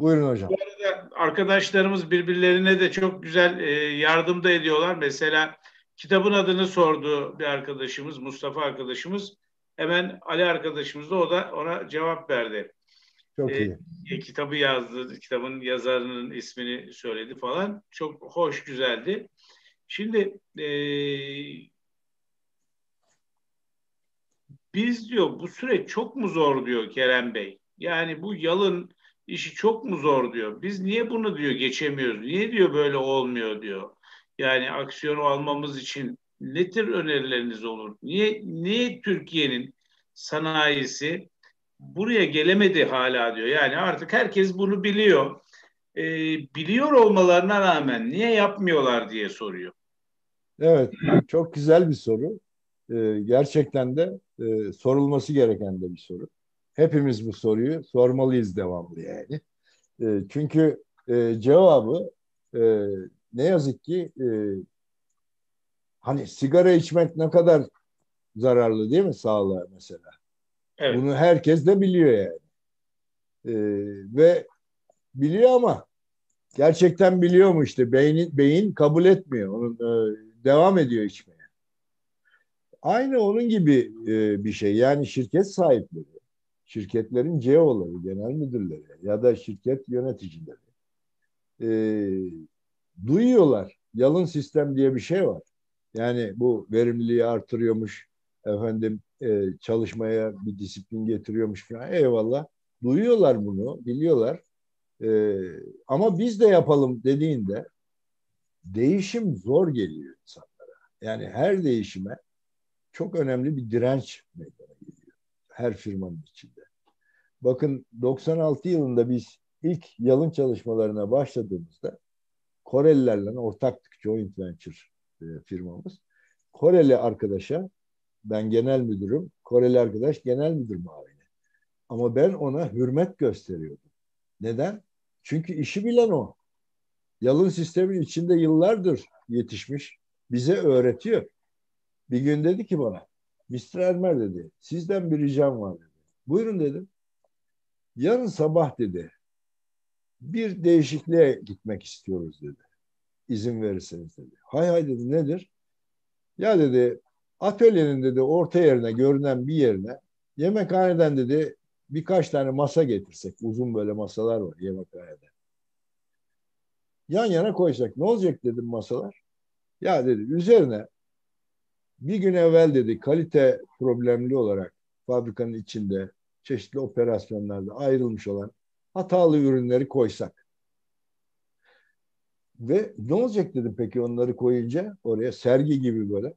Buyurun 0.00 0.28
hocam. 0.28 0.50
Bu 0.50 0.54
arada 0.54 1.08
arkadaşlarımız 1.16 2.10
birbirlerine 2.10 2.80
de 2.80 2.92
çok 2.92 3.22
güzel 3.22 3.58
e, 3.58 3.70
yardım 3.96 4.44
da 4.44 4.50
ediyorlar. 4.50 4.94
Mesela 4.94 5.56
kitabın 5.96 6.32
adını 6.32 6.66
sordu 6.66 7.38
bir 7.38 7.44
arkadaşımız, 7.44 8.18
Mustafa 8.18 8.60
arkadaşımız. 8.60 9.34
Hemen 9.76 10.18
Ali 10.22 10.44
arkadaşımız 10.44 11.10
da 11.10 11.16
o 11.16 11.30
da 11.30 11.50
ona 11.54 11.88
cevap 11.88 12.30
verdi. 12.30 12.72
Çok 13.36 13.52
e, 13.52 13.78
iyi. 14.04 14.20
kitabı 14.20 14.56
yazdı, 14.56 15.18
kitabın 15.20 15.60
yazarının 15.60 16.30
ismini 16.30 16.92
söyledi 16.92 17.34
falan. 17.34 17.82
Çok 17.90 18.22
hoş, 18.22 18.64
güzeldi. 18.64 19.28
Şimdi 19.88 20.38
e, 20.58 20.68
biz 24.74 25.10
diyor 25.10 25.38
bu 25.40 25.48
süreç 25.48 25.88
çok 25.88 26.16
mu 26.16 26.28
zor 26.28 26.66
diyor 26.66 26.90
Kerem 26.90 27.34
Bey. 27.34 27.58
Yani 27.78 28.22
bu 28.22 28.34
yalın 28.34 28.90
işi 29.30 29.54
çok 29.54 29.84
mu 29.84 29.96
zor 29.96 30.32
diyor. 30.32 30.62
Biz 30.62 30.80
niye 30.80 31.10
bunu 31.10 31.38
diyor 31.38 31.52
geçemiyoruz? 31.52 32.20
Niye 32.20 32.52
diyor 32.52 32.74
böyle 32.74 32.96
olmuyor 32.96 33.62
diyor. 33.62 33.90
Yani 34.38 34.70
aksiyonu 34.70 35.20
almamız 35.20 35.78
için 35.78 36.18
ne 36.40 36.70
tür 36.70 36.88
önerileriniz 36.88 37.64
olur? 37.64 37.96
Niye 38.02 38.42
niye 38.44 39.00
Türkiye'nin 39.00 39.74
sanayisi 40.14 41.28
buraya 41.80 42.24
gelemedi 42.24 42.84
hala 42.84 43.36
diyor. 43.36 43.46
Yani 43.46 43.76
artık 43.76 44.12
herkes 44.12 44.58
bunu 44.58 44.84
biliyor. 44.84 45.40
E, 45.96 46.02
biliyor 46.54 46.92
olmalarına 46.92 47.60
rağmen 47.60 48.10
niye 48.10 48.30
yapmıyorlar 48.30 49.10
diye 49.10 49.28
soruyor. 49.28 49.72
Evet, 50.60 50.94
çok 51.28 51.54
güzel 51.54 51.88
bir 51.88 51.94
soru. 51.94 52.40
Ee, 52.90 53.20
gerçekten 53.24 53.96
de 53.96 54.20
e, 54.38 54.72
sorulması 54.72 55.32
gereken 55.32 55.80
de 55.80 55.92
bir 55.92 55.98
soru. 55.98 56.28
Hepimiz 56.80 57.26
bu 57.26 57.32
soruyu 57.32 57.84
sormalıyız 57.84 58.56
devamlı 58.56 59.00
yani. 59.00 59.40
E, 60.02 60.24
çünkü 60.28 60.82
e, 61.08 61.34
cevabı 61.40 62.10
e, 62.54 62.60
ne 63.32 63.44
yazık 63.44 63.84
ki 63.84 64.12
e, 64.20 64.26
hani 66.00 66.26
sigara 66.26 66.72
içmek 66.72 67.16
ne 67.16 67.30
kadar 67.30 67.62
zararlı 68.36 68.90
değil 68.90 69.04
mi 69.04 69.14
sağlığa 69.14 69.66
mesela? 69.72 70.10
Evet. 70.78 70.98
Bunu 71.02 71.14
herkes 71.14 71.66
de 71.66 71.80
biliyor 71.80 72.12
yani. 72.12 72.38
E, 73.44 73.54
ve 74.16 74.46
biliyor 75.14 75.50
ama 75.50 75.86
gerçekten 76.56 77.22
biliyor 77.22 77.50
mu 77.50 77.64
işte 77.64 77.92
beyin, 77.92 78.36
beyin 78.38 78.72
kabul 78.72 79.04
etmiyor. 79.04 79.54
Onun 79.54 79.74
e, 79.74 80.16
devam 80.44 80.78
ediyor 80.78 81.04
içmeye. 81.04 81.40
Aynı 82.82 83.20
onun 83.20 83.48
gibi 83.48 83.92
e, 84.06 84.44
bir 84.44 84.52
şey. 84.52 84.76
Yani 84.76 85.06
şirket 85.06 85.54
sahipleri 85.54 86.19
şirketlerin 86.70 87.38
CEO'ları, 87.40 88.02
genel 88.02 88.32
müdürleri 88.32 88.82
ya 89.02 89.22
da 89.22 89.36
şirket 89.36 89.88
yöneticileri 89.88 90.56
e, 91.60 91.68
duyuyorlar. 93.06 93.78
Yalın 93.94 94.24
sistem 94.24 94.76
diye 94.76 94.94
bir 94.94 95.00
şey 95.00 95.28
var. 95.28 95.42
Yani 95.94 96.32
bu 96.36 96.66
verimliliği 96.72 97.24
artırıyormuş, 97.24 98.08
efendim 98.44 99.00
e, 99.22 99.44
çalışmaya 99.60 100.32
bir 100.46 100.58
disiplin 100.58 101.06
getiriyormuş 101.06 101.68
falan. 101.68 101.92
Eyvallah. 101.92 102.46
Duyuyorlar 102.82 103.46
bunu, 103.46 103.86
biliyorlar. 103.86 104.42
E, 105.02 105.38
ama 105.86 106.18
biz 106.18 106.40
de 106.40 106.46
yapalım 106.46 107.02
dediğinde 107.04 107.68
değişim 108.64 109.36
zor 109.36 109.68
geliyor 109.68 110.14
insanlara. 110.22 110.78
Yani 111.02 111.28
her 111.28 111.64
değişime 111.64 112.16
çok 112.92 113.14
önemli 113.14 113.56
bir 113.56 113.70
direnç 113.70 114.24
meydana. 114.34 114.59
Her 115.50 115.76
firmanın 115.76 116.24
içinde. 116.28 116.60
Bakın 117.42 117.86
96 118.02 118.68
yılında 118.68 119.10
biz 119.10 119.38
ilk 119.62 119.86
yalın 119.98 120.30
çalışmalarına 120.30 121.10
başladığımızda 121.10 121.98
Korelilerle 122.64 123.38
ortaktık 123.38 123.94
joint 124.02 124.38
venture 124.38 124.76
e, 125.22 125.24
firmamız. 125.46 126.00
Koreli 126.52 126.96
arkadaşa 126.96 127.70
ben 128.24 128.50
genel 128.50 128.80
müdürüm, 128.80 129.32
Koreli 129.44 129.80
arkadaş 129.80 130.22
genel 130.22 130.52
müdür 130.52 130.76
muavini. 130.76 131.22
Ama 131.88 132.16
ben 132.16 132.32
ona 132.32 132.72
hürmet 132.72 133.18
gösteriyordum. 133.18 133.90
Neden? 134.40 134.82
Çünkü 135.22 135.52
işi 135.52 135.84
bilen 135.84 136.08
o. 136.08 136.34
Yalın 137.20 137.48
sistemin 137.48 138.00
içinde 138.00 138.34
yıllardır 138.34 139.04
yetişmiş. 139.28 139.98
Bize 140.30 140.56
öğretiyor. 140.56 141.26
Bir 142.10 142.20
gün 142.20 142.44
dedi 142.44 142.66
ki 142.66 142.78
bana, 142.78 143.06
Mr. 143.50 143.78
Ermer 143.78 144.20
dedi, 144.20 144.50
sizden 144.60 145.10
bir 145.10 145.18
ricam 145.18 145.60
var 145.60 145.74
dedi. 145.78 145.88
Buyurun 146.26 146.60
dedim. 146.60 146.88
Yarın 147.96 148.26
sabah 148.26 148.78
dedi 148.78 149.10
bir 150.20 150.64
değişikliğe 150.64 151.40
gitmek 151.44 151.82
istiyoruz 151.82 152.42
dedi. 152.42 152.62
İzin 153.28 153.62
verirseniz 153.62 154.16
dedi. 154.16 154.36
Hay 154.44 154.66
hay 154.66 154.88
dedi 154.88 155.10
nedir? 155.10 155.50
Ya 156.38 156.58
dedi 156.58 157.00
atölyenin 157.40 158.02
dedi 158.02 158.20
orta 158.20 158.58
yerine 158.58 158.92
görünen 158.92 159.46
bir 159.46 159.54
yerine 159.54 160.00
yemekhaneden 160.36 161.16
dedi 161.16 161.56
birkaç 161.90 162.28
tane 162.28 162.50
masa 162.50 162.82
getirsek. 162.82 163.34
Uzun 163.42 163.74
böyle 163.74 163.92
masalar 163.92 164.40
var 164.40 164.54
yemekhanede. 164.60 165.30
Yan 167.08 167.26
yana 167.26 167.52
koysak 167.52 167.96
ne 167.96 168.04
olacak 168.04 168.44
dedim 168.44 168.64
masalar. 168.64 169.22
Ya 169.80 170.06
dedi 170.06 170.22
üzerine 170.22 170.86
bir 172.00 172.16
gün 172.16 172.34
evvel 172.34 172.74
dedi 172.74 173.00
kalite 173.00 173.60
problemli 173.78 174.36
olarak 174.36 174.74
fabrikanın 175.06 175.54
içinde 175.54 176.10
çeşitli 176.42 176.80
operasyonlarda 176.80 177.76
ayrılmış 177.76 178.28
olan 178.28 178.50
hatalı 178.94 179.38
ürünleri 179.38 179.88
koysak. 179.88 180.46
Ve 182.60 182.94
ne 182.98 183.14
olacak 183.14 183.54
dedim 183.54 183.74
peki 183.78 184.00
onları 184.00 184.36
koyunca 184.36 184.96
oraya 185.04 185.32
sergi 185.32 185.80
gibi 185.80 186.10
böyle. 186.12 186.34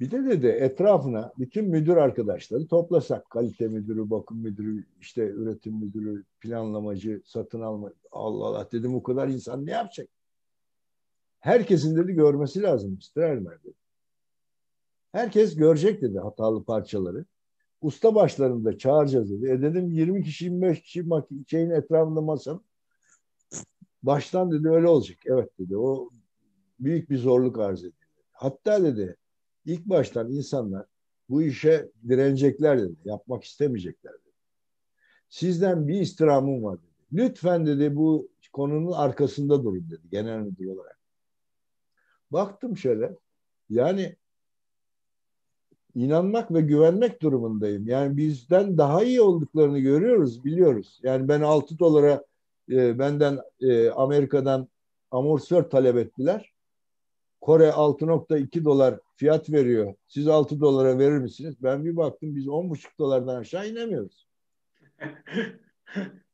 Bir 0.00 0.10
de 0.10 0.24
dedi 0.24 0.46
etrafına 0.46 1.32
bütün 1.38 1.68
müdür 1.68 1.96
arkadaşları 1.96 2.66
toplasak. 2.66 3.30
Kalite 3.30 3.68
müdürü, 3.68 4.10
bakım 4.10 4.38
müdürü, 4.38 4.84
işte 5.00 5.22
üretim 5.22 5.74
müdürü, 5.74 6.24
planlamacı, 6.40 7.22
satın 7.24 7.60
alma. 7.60 7.92
Allah 8.12 8.44
Allah 8.44 8.68
dedim 8.72 8.94
o 8.94 9.02
kadar 9.02 9.28
insan 9.28 9.66
ne 9.66 9.70
yapacak? 9.70 10.08
Herkesin 11.40 11.96
dedi 11.96 12.12
görmesi 12.12 12.62
lazım 12.62 12.98
Mr. 13.16 13.22
Elmer 13.22 13.62
dedi. 13.64 13.79
Herkes 15.12 15.56
görecek 15.56 16.02
dedi 16.02 16.18
hatalı 16.18 16.64
parçaları. 16.64 17.24
Usta 17.80 18.14
başlarında 18.14 18.78
çağıracağız 18.78 19.30
dedi. 19.30 19.50
E 19.50 19.62
dedim 19.62 19.90
20 19.90 20.24
kişi 20.24 20.44
25 20.44 20.82
kişi 20.82 21.04
şeyin 21.46 21.70
etrafında 21.70 22.20
masanın. 22.20 22.64
Baştan 24.02 24.52
dedi 24.52 24.68
öyle 24.68 24.88
olacak. 24.88 25.18
Evet 25.26 25.58
dedi 25.58 25.76
o 25.76 26.10
büyük 26.80 27.10
bir 27.10 27.18
zorluk 27.18 27.58
arz 27.58 27.78
ediyor. 27.78 28.10
Hatta 28.32 28.82
dedi 28.82 29.16
ilk 29.64 29.86
baştan 29.86 30.30
insanlar 30.32 30.86
bu 31.28 31.42
işe 31.42 31.90
direnecekler 32.08 32.82
dedi. 32.82 32.96
Yapmak 33.04 33.44
istemeyecekler 33.44 34.12
dedi. 34.12 34.34
Sizden 35.28 35.88
bir 35.88 36.00
istirhamım 36.00 36.64
var 36.64 36.78
dedi. 36.82 36.90
Lütfen 37.12 37.66
dedi 37.66 37.96
bu 37.96 38.28
konunun 38.52 38.92
arkasında 38.92 39.64
durun 39.64 39.90
dedi 39.90 40.02
genel 40.10 40.38
müdür 40.38 40.66
olarak. 40.66 40.98
Baktım 42.30 42.76
şöyle 42.76 43.16
yani 43.70 44.16
inanmak 45.94 46.54
ve 46.54 46.60
güvenmek 46.60 47.22
durumundayım. 47.22 47.88
Yani 47.88 48.16
bizden 48.16 48.78
daha 48.78 49.04
iyi 49.04 49.20
olduklarını 49.20 49.78
görüyoruz, 49.78 50.44
biliyoruz. 50.44 51.00
Yani 51.02 51.28
ben 51.28 51.40
6 51.40 51.78
dolara 51.78 52.24
e, 52.70 52.98
benden 52.98 53.38
e, 53.60 53.90
Amerika'dan 53.90 54.68
amortisör 55.10 55.62
talep 55.62 55.96
ettiler. 55.96 56.52
Kore 57.40 57.68
6.2 57.68 58.64
dolar 58.64 59.00
fiyat 59.16 59.52
veriyor. 59.52 59.94
Siz 60.08 60.28
6 60.28 60.60
dolara 60.60 60.98
verir 60.98 61.18
misiniz? 61.18 61.54
Ben 61.62 61.84
bir 61.84 61.96
baktım 61.96 62.36
biz 62.36 62.46
10.5 62.46 62.98
dolardan 62.98 63.36
aşağı 63.36 63.68
inemiyoruz. 63.68 64.28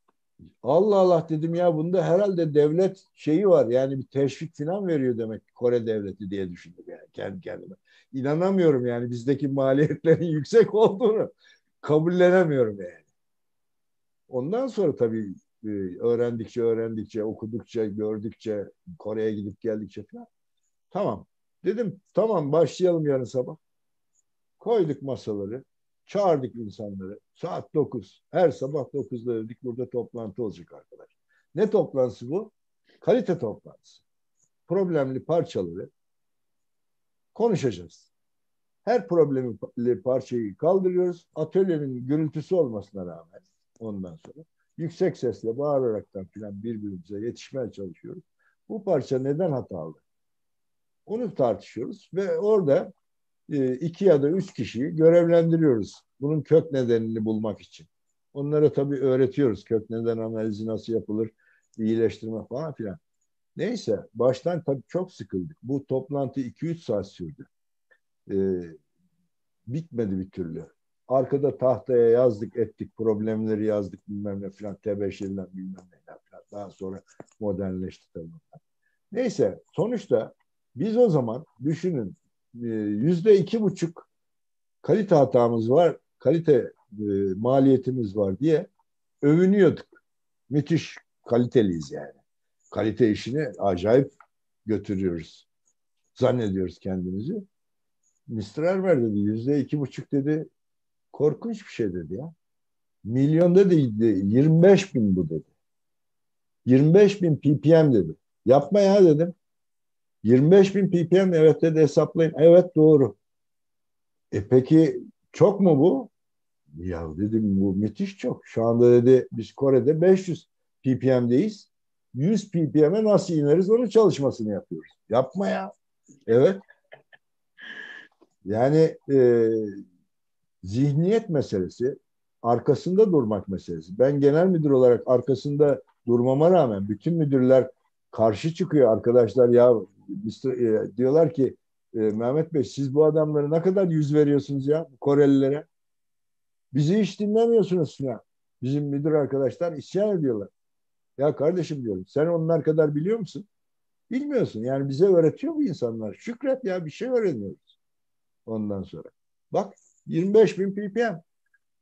Allah 0.63 0.97
Allah 0.97 1.27
dedim 1.29 1.55
ya 1.55 1.77
bunda 1.77 2.05
herhalde 2.05 2.55
devlet 2.55 3.05
şeyi 3.15 3.49
var. 3.49 3.67
Yani 3.67 3.99
bir 3.99 4.07
teşvik 4.07 4.57
falan 4.57 4.87
veriyor 4.87 5.19
demek 5.19 5.55
Kore 5.55 5.87
devleti 5.87 6.31
diye 6.31 6.51
düşündüm 6.51 6.85
yani 6.87 7.09
kendi 7.13 7.41
kendime. 7.41 7.75
İnanamıyorum 8.13 8.87
yani 8.87 9.11
bizdeki 9.11 9.49
maliyetlerin 9.49 10.27
yüksek 10.27 10.75
olduğunu 10.75 11.33
kabullenemiyorum 11.81 12.81
yani. 12.81 13.07
Ondan 14.29 14.67
sonra 14.67 14.97
tabii 14.97 15.35
e, 15.65 15.69
öğrendikçe 16.01 16.63
öğrendikçe 16.63 17.25
okudukça 17.25 17.87
gördükçe 17.87 18.65
Kore'ye 18.99 19.33
gidip 19.33 19.61
geldikçe 19.61 20.05
falan 20.05 20.27
tamam 20.91 21.27
dedim 21.65 22.01
tamam 22.15 22.53
başlayalım 22.53 23.07
yarın 23.07 23.25
sabah 23.25 23.57
koyduk 24.59 25.03
masaları 25.03 25.65
Çağırdık 26.07 26.55
insanları. 26.55 27.19
Saat 27.37 27.75
9. 27.75 28.25
Her 28.31 28.51
sabah 28.51 28.81
9'da 28.81 29.45
dedik 29.45 29.63
burada 29.63 29.91
toplantı 29.91 30.43
olacak 30.43 30.73
arkadaş. 30.73 31.17
Ne 31.55 31.71
toplantısı 31.71 32.31
bu? 32.31 32.53
Kalite 33.01 33.39
toplantısı. 33.39 34.03
Problemli 34.69 35.25
parçaları 35.25 35.91
konuşacağız. 37.35 38.13
Her 38.85 39.09
problemli 39.09 40.03
parçayı 40.03 40.57
kaldırıyoruz. 40.57 41.29
Atölyenin 41.35 42.07
gürültüsü 42.07 42.55
olmasına 42.55 43.07
rağmen 43.07 43.41
ondan 43.79 44.17
sonra 44.17 44.45
yüksek 44.77 45.17
sesle 45.17 45.59
bağıraraktan 45.59 46.25
filan 46.25 46.63
birbirimize 46.63 47.21
yetişmeye 47.21 47.73
çalışıyoruz. 47.73 48.25
Bu 48.69 48.85
parça 48.85 49.19
neden 49.19 49.53
hatalı? 49.53 49.95
Onu 51.07 51.35
tartışıyoruz 51.35 52.11
ve 52.15 52.39
orada 52.39 52.93
iki 53.81 54.05
ya 54.05 54.23
da 54.23 54.31
üç 54.31 54.53
kişiyi 54.53 54.97
görevlendiriyoruz. 54.97 56.03
Bunun 56.21 56.43
kök 56.43 56.73
nedenini 56.73 57.25
bulmak 57.25 57.61
için. 57.61 57.87
Onlara 58.35 58.73
tabii 58.73 58.97
öğretiyoruz 58.97 59.65
kök 59.65 59.91
neden 59.91 60.19
analizi 60.19 60.67
nasıl 60.67 60.93
yapılır, 60.93 61.31
iyileştirme 61.79 62.47
falan 62.47 62.73
filan. 62.73 62.99
Neyse 63.57 64.07
baştan 64.15 64.63
tabii 64.63 64.83
çok 64.89 65.13
sıkıldık. 65.13 65.57
Bu 65.63 65.87
toplantı 65.87 66.41
2-3 66.41 66.79
saat 66.79 67.09
sürdü. 67.09 67.47
Ee, 68.31 68.61
bitmedi 69.67 70.19
bir 70.19 70.31
türlü. 70.31 70.67
Arkada 71.09 71.59
tahtaya 71.59 72.11
yazdık 72.11 72.57
ettik 72.57 72.97
problemleri 72.97 73.65
yazdık 73.65 74.09
bilmem 74.09 74.43
ne 74.43 74.51
filan 74.51 74.77
tebeşirler 74.77 75.47
bilmem 75.53 75.85
ne 75.93 75.99
filan. 75.99 76.43
Daha 76.53 76.71
sonra 76.71 77.03
modernleşti 77.41 78.13
tabii. 78.13 78.31
Neyse 79.13 79.63
sonuçta 79.73 80.35
biz 80.77 80.97
o 80.97 81.09
zaman 81.09 81.45
düşünün 81.65 82.09
e, 82.09 82.26
yüzde 82.61 83.39
iki 83.39 83.63
buçuk 83.63 84.09
kalite 84.83 85.15
hatamız 85.15 85.71
var, 85.71 85.97
kalite 86.19 86.53
e, 86.53 87.05
maliyetimiz 87.37 88.17
var 88.17 88.39
diye 88.39 88.67
övünüyorduk. 89.23 89.87
Müthiş 90.51 90.97
kaliteliyiz 91.27 91.93
yani. 91.93 92.13
Kalite 92.71 93.11
işini 93.11 93.49
acayip 93.59 94.13
götürüyoruz. 94.67 95.49
Zannediyoruz 96.15 96.79
kendimizi. 96.79 97.43
Mr. 98.29 98.63
Ermer 98.63 99.03
dedi 99.03 99.19
yüzde 99.19 99.61
iki 99.61 99.81
buçuk 99.81 100.13
dedi. 100.13 100.49
Korkunç 101.13 101.67
bir 101.67 101.73
şey 101.73 101.95
dedi 101.95 102.15
ya. 102.15 102.33
Milyonda 103.05 103.71
değildi. 103.71 104.21
25 104.25 104.95
bin 104.95 105.17
bu 105.17 105.29
dedi. 105.29 105.57
25 106.67 107.23
bin 107.23 107.37
ppm 107.37 107.93
dedi. 107.93 108.15
Yapma 108.47 108.81
ya 108.81 109.05
dedim. 109.05 109.35
25 110.27 110.75
bin 110.75 110.91
ppm 110.91 111.35
evet 111.35 111.63
dedi 111.63 111.81
hesaplayın. 111.81 112.33
Evet 112.39 112.77
doğru. 112.77 113.17
E 114.33 114.49
peki 114.49 115.03
çok 115.33 115.61
mu 115.61 115.79
bu? 115.79 116.09
Ya 116.79 117.17
dedim 117.17 117.61
bu 117.61 117.75
müthiş 117.75 118.19
çok. 118.19 118.47
Şu 118.47 118.65
anda 118.65 118.93
dedi 118.93 119.29
biz 119.33 119.53
Kore'de 119.53 120.01
500 120.01 120.49
ppm'deyiz. 120.85 121.71
100 122.15 122.51
ppm'e 122.51 123.05
nasıl 123.05 123.35
ineriz 123.35 123.71
onun 123.71 123.87
çalışmasını 123.89 124.51
yapıyoruz. 124.53 124.93
Yapma 125.09 125.49
ya. 125.49 125.73
Evet. 126.27 126.61
Yani 128.45 128.99
e, 129.13 129.51
zihniyet 130.65 131.29
meselesi, 131.29 131.99
arkasında 132.43 133.13
durmak 133.13 133.49
meselesi. 133.49 133.99
Ben 133.99 134.21
genel 134.21 134.47
müdür 134.47 134.71
olarak 134.71 135.03
arkasında 135.07 135.83
durmama 136.07 136.51
rağmen 136.51 136.89
bütün 136.89 137.15
müdürler 137.15 137.71
karşı 138.17 138.55
çıkıyor 138.55 138.93
arkadaşlar 138.93 139.49
ya 139.49 139.73
e, 140.45 140.97
diyorlar 140.97 141.33
ki 141.33 141.57
e, 141.95 141.99
Mehmet 141.99 142.55
Bey 142.55 142.65
siz 142.65 142.95
bu 142.95 143.05
adamlara 143.05 143.49
ne 143.49 143.63
kadar 143.63 143.87
yüz 143.87 144.15
veriyorsunuz 144.15 144.67
ya 144.67 144.89
Korelilere? 145.01 145.67
Bizi 146.75 147.01
hiç 147.01 147.21
dinlemiyorsunuz 147.21 147.97
ya. 148.01 148.23
Bizim 148.63 148.85
müdür 148.85 149.13
arkadaşlar 149.13 149.73
isyan 149.73 150.19
ediyorlar. 150.19 150.49
Ya 151.19 151.37
kardeşim 151.37 151.83
diyorum 151.83 152.07
sen 152.07 152.27
onlar 152.27 152.63
kadar 152.63 152.95
biliyor 152.95 153.19
musun? 153.19 153.49
Bilmiyorsun. 154.11 154.61
Yani 154.61 154.89
bize 154.89 155.07
öğretiyor 155.07 155.55
bu 155.55 155.63
insanlar. 155.63 156.15
Şükret 156.15 156.65
ya 156.65 156.85
bir 156.85 156.91
şey 156.91 157.09
öğreniyoruz. 157.09 157.79
Ondan 158.47 158.83
sonra. 158.83 159.09
Bak 159.53 159.75
25 160.07 160.59
bin 160.59 160.75
ppm. 160.75 161.17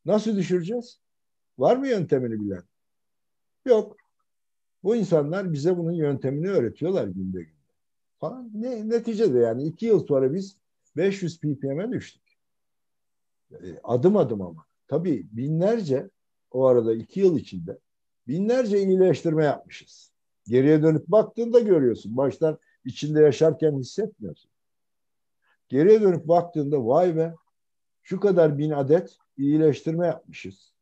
Nasıl 0.05 0.37
düşüreceğiz? 0.37 1.01
Var 1.59 1.77
mı 1.77 1.89
yöntemini 1.89 2.41
bilen? 2.41 2.63
Yok. 3.67 4.04
Bu 4.85 4.97
insanlar 4.97 5.53
bize 5.53 5.79
bunun 5.79 5.93
yöntemini 5.93 6.51
öğretiyorlar 6.51 7.09
günde 7.09 7.43
gün 7.43 7.55
falan. 8.21 8.51
Ne, 8.55 8.89
neticede 8.89 9.39
yani 9.39 9.65
iki 9.65 9.87
yıl 9.87 10.07
sonra 10.07 10.35
biz 10.35 10.57
500 10.97 11.41
ppm'e 11.41 11.93
düştük. 11.93 12.23
E, 13.53 13.81
adım 13.85 14.17
adım 14.17 14.43
ama. 14.43 14.65
Tabii 14.89 15.27
binlerce 15.33 16.11
o 16.51 16.65
arada 16.65 16.95
iki 16.95 17.21
yıl 17.21 17.39
içinde 17.39 17.79
binlerce 18.29 18.79
iyileştirme 18.79 19.45
yapmışız. 19.45 20.13
Geriye 20.47 20.83
dönüp 20.83 21.09
baktığında 21.09 21.61
görüyorsun. 21.61 22.17
Baştan 22.17 22.59
içinde 22.85 23.21
yaşarken 23.21 23.79
hissetmiyorsun. 23.79 24.51
Geriye 25.69 26.03
dönüp 26.03 26.29
baktığında 26.29 26.87
vay 26.87 27.17
be 27.17 27.35
şu 28.03 28.21
kadar 28.21 28.59
bin 28.59 28.71
adet 28.71 29.19
iyileştirme 29.37 30.07
yapmışız. 30.07 30.75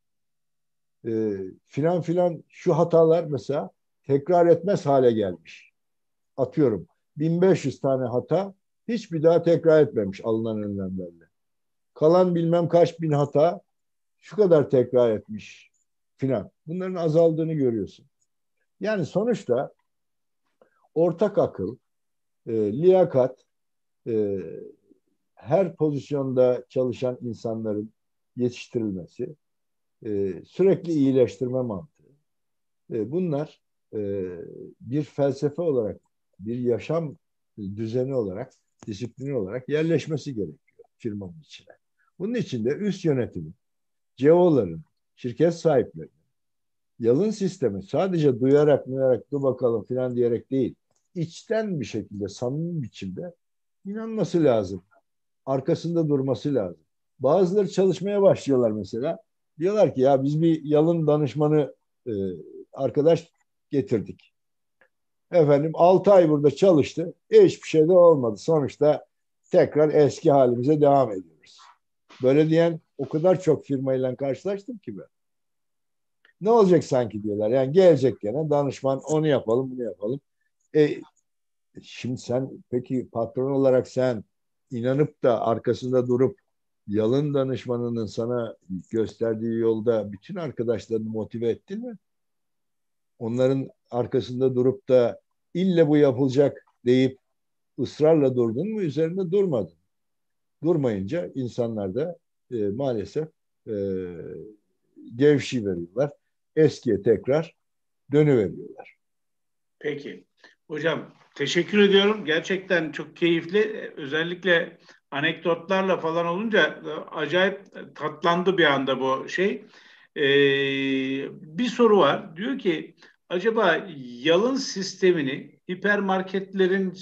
e, 1.07 1.36
filan 1.66 2.00
filan 2.00 2.44
şu 2.48 2.78
hatalar 2.78 3.24
mesela 3.24 3.70
tekrar 4.07 4.46
etmez 4.46 4.86
hale 4.86 5.12
gelmiş. 5.12 5.72
Atıyorum 6.36 6.86
1500 7.16 7.80
tane 7.80 8.05
hata 8.07 8.55
hiç 8.88 9.12
bir 9.12 9.22
daha 9.22 9.42
tekrar 9.42 9.82
etmemiş 9.82 10.20
alınan 10.24 10.62
önlemlerle. 10.62 11.24
Kalan 11.94 12.34
bilmem 12.34 12.68
kaç 12.68 13.00
bin 13.00 13.12
hata 13.12 13.61
şu 14.20 14.36
kadar 14.36 14.70
tekrar 14.70 15.11
etmiş 15.11 15.70
filan. 16.16 16.50
Bunların 16.66 16.94
azaldığını 16.94 17.53
görüyorsun. 17.53 18.07
Yani 18.80 19.07
sonuçta 19.07 19.72
ortak 20.94 21.38
akıl, 21.38 21.76
e, 22.46 22.53
liyakat, 22.72 23.44
e, 24.07 24.38
her 25.34 25.76
pozisyonda 25.76 26.64
çalışan 26.68 27.18
insanların 27.20 27.92
yetiştirilmesi, 28.36 29.36
e, 30.07 30.42
sürekli 30.44 30.92
iyileştirme 30.92 31.61
mantığı. 31.62 32.12
E, 32.92 33.12
bunlar 33.12 33.61
e, 33.95 34.24
bir 34.80 35.03
felsefe 35.03 35.62
olarak, 35.62 36.01
bir 36.38 36.59
yaşam 36.59 37.16
düzeni 37.59 38.14
olarak, 38.14 38.53
disiplini 38.86 39.34
olarak 39.34 39.68
yerleşmesi 39.68 40.34
gerekiyor 40.34 40.59
firmanın 40.99 41.40
içine. 41.40 41.76
Bunun 42.18 42.34
için 42.34 42.64
de 42.64 42.68
üst 42.68 43.05
yönetimin, 43.05 43.55
CEO'ların, 44.16 44.82
şirket 45.16 45.55
sahipleri, 45.55 46.09
yalın 46.99 47.30
sistemi 47.30 47.82
sadece 47.82 48.40
duyarak 48.40 48.86
duyarak 48.86 49.30
dur 49.32 49.43
bakalım 49.43 49.84
filan 49.84 50.16
diyerek 50.16 50.51
değil, 50.51 50.74
içten 51.14 51.80
bir 51.80 51.84
şekilde, 51.84 52.28
samimi 52.28 52.82
biçimde 52.82 53.34
inanması 53.84 54.45
lazım. 54.45 54.82
Arkasında 55.47 56.09
durması 56.09 56.55
lazım. 56.55 56.80
Bazıları 57.18 57.68
çalışmaya 57.68 58.22
başlıyorlar 58.22 58.70
mesela. 58.70 59.18
Diyorlar 59.59 59.95
ki 59.95 60.01
ya 60.01 60.22
biz 60.22 60.43
bir 60.43 60.64
yalın 60.64 61.07
danışmanı 61.07 61.74
e, 62.07 62.12
arkadaş 62.72 63.32
getirdik. 63.73 64.33
Efendim 65.33 65.73
6 65.75 66.12
ay 66.12 66.29
burada 66.29 66.51
çalıştı. 66.51 67.14
Hiçbir 67.31 67.68
şey 67.68 67.89
de 67.89 67.93
olmadı. 67.93 68.37
Sonuçta 68.37 69.07
tekrar 69.51 69.95
eski 69.95 70.31
halimize 70.31 70.81
devam 70.81 71.12
ediyoruz. 71.12 71.59
Böyle 72.23 72.51
diyen 72.51 72.81
o 72.99 73.09
kadar 73.09 73.41
çok 73.41 73.64
firmayla 73.64 74.16
karşılaştım 74.16 74.79
ki 74.79 74.99
ben. 74.99 75.07
Ne 76.41 76.51
olacak 76.51 76.85
sanki 76.85 77.23
diyorlar. 77.23 77.51
Yani 77.51 77.73
gelecek 77.73 78.20
gene 78.20 78.51
danışman 78.51 79.01
onu 79.01 79.27
yapalım 79.27 79.70
bunu 79.70 79.83
yapalım. 79.83 80.20
E, 80.75 81.01
şimdi 81.83 82.20
sen 82.20 82.51
peki 82.70 83.09
patron 83.12 83.53
olarak 83.53 83.89
sen 83.89 84.25
inanıp 84.70 85.23
da 85.23 85.41
arkasında 85.47 86.07
durup 86.07 86.39
yalın 86.87 87.35
danışmanının 87.35 88.07
sana 88.07 88.57
gösterdiği 88.91 89.59
yolda 89.59 90.12
bütün 90.12 90.37
arkadaşlarını 90.37 91.09
motive 91.09 91.49
ettin 91.49 91.87
mi? 91.87 91.97
Onların 93.19 93.69
arkasında 93.91 94.55
durup 94.55 94.89
da 94.89 95.21
ille 95.55 95.89
bu 95.89 95.97
yapılacak 95.97 96.65
deyip 96.87 97.19
ısrarla 97.79 98.37
durdun 98.37 98.73
mu? 98.73 98.83
Üzerinde 98.83 99.31
durmadın. 99.31 99.77
Durmayınca 100.63 101.31
insanlar 101.35 101.95
da 101.95 102.19
e, 102.51 102.69
maalesef 102.69 103.29
e, 103.67 103.75
gevşi 105.17 105.67
veriyorlar. 105.67 106.11
Eskiye 106.57 107.03
tekrar 107.03 107.55
dönüveriyorlar. 108.13 108.97
Peki. 109.79 110.25
Hocam 110.69 111.15
teşekkür 111.35 111.79
ediyorum. 111.79 112.25
Gerçekten 112.25 112.93
çok 112.93 113.17
keyifli. 113.17 113.93
Özellikle 113.97 114.79
anekdotlarla 115.11 115.97
falan 115.97 116.27
olunca 116.27 116.83
acayip 117.11 117.61
tatlandı 117.95 118.59
bir 118.59 118.65
anda 118.65 119.01
bu 119.01 119.29
şey. 119.29 119.65
Ee, 120.17 120.23
bir 121.59 121.67
soru 121.67 121.99
var. 121.99 122.37
Diyor 122.37 122.59
ki 122.59 122.95
acaba 123.29 123.87
yalın 124.23 124.57
sistemini 124.57 125.61
hipermarketlerin 125.71 126.95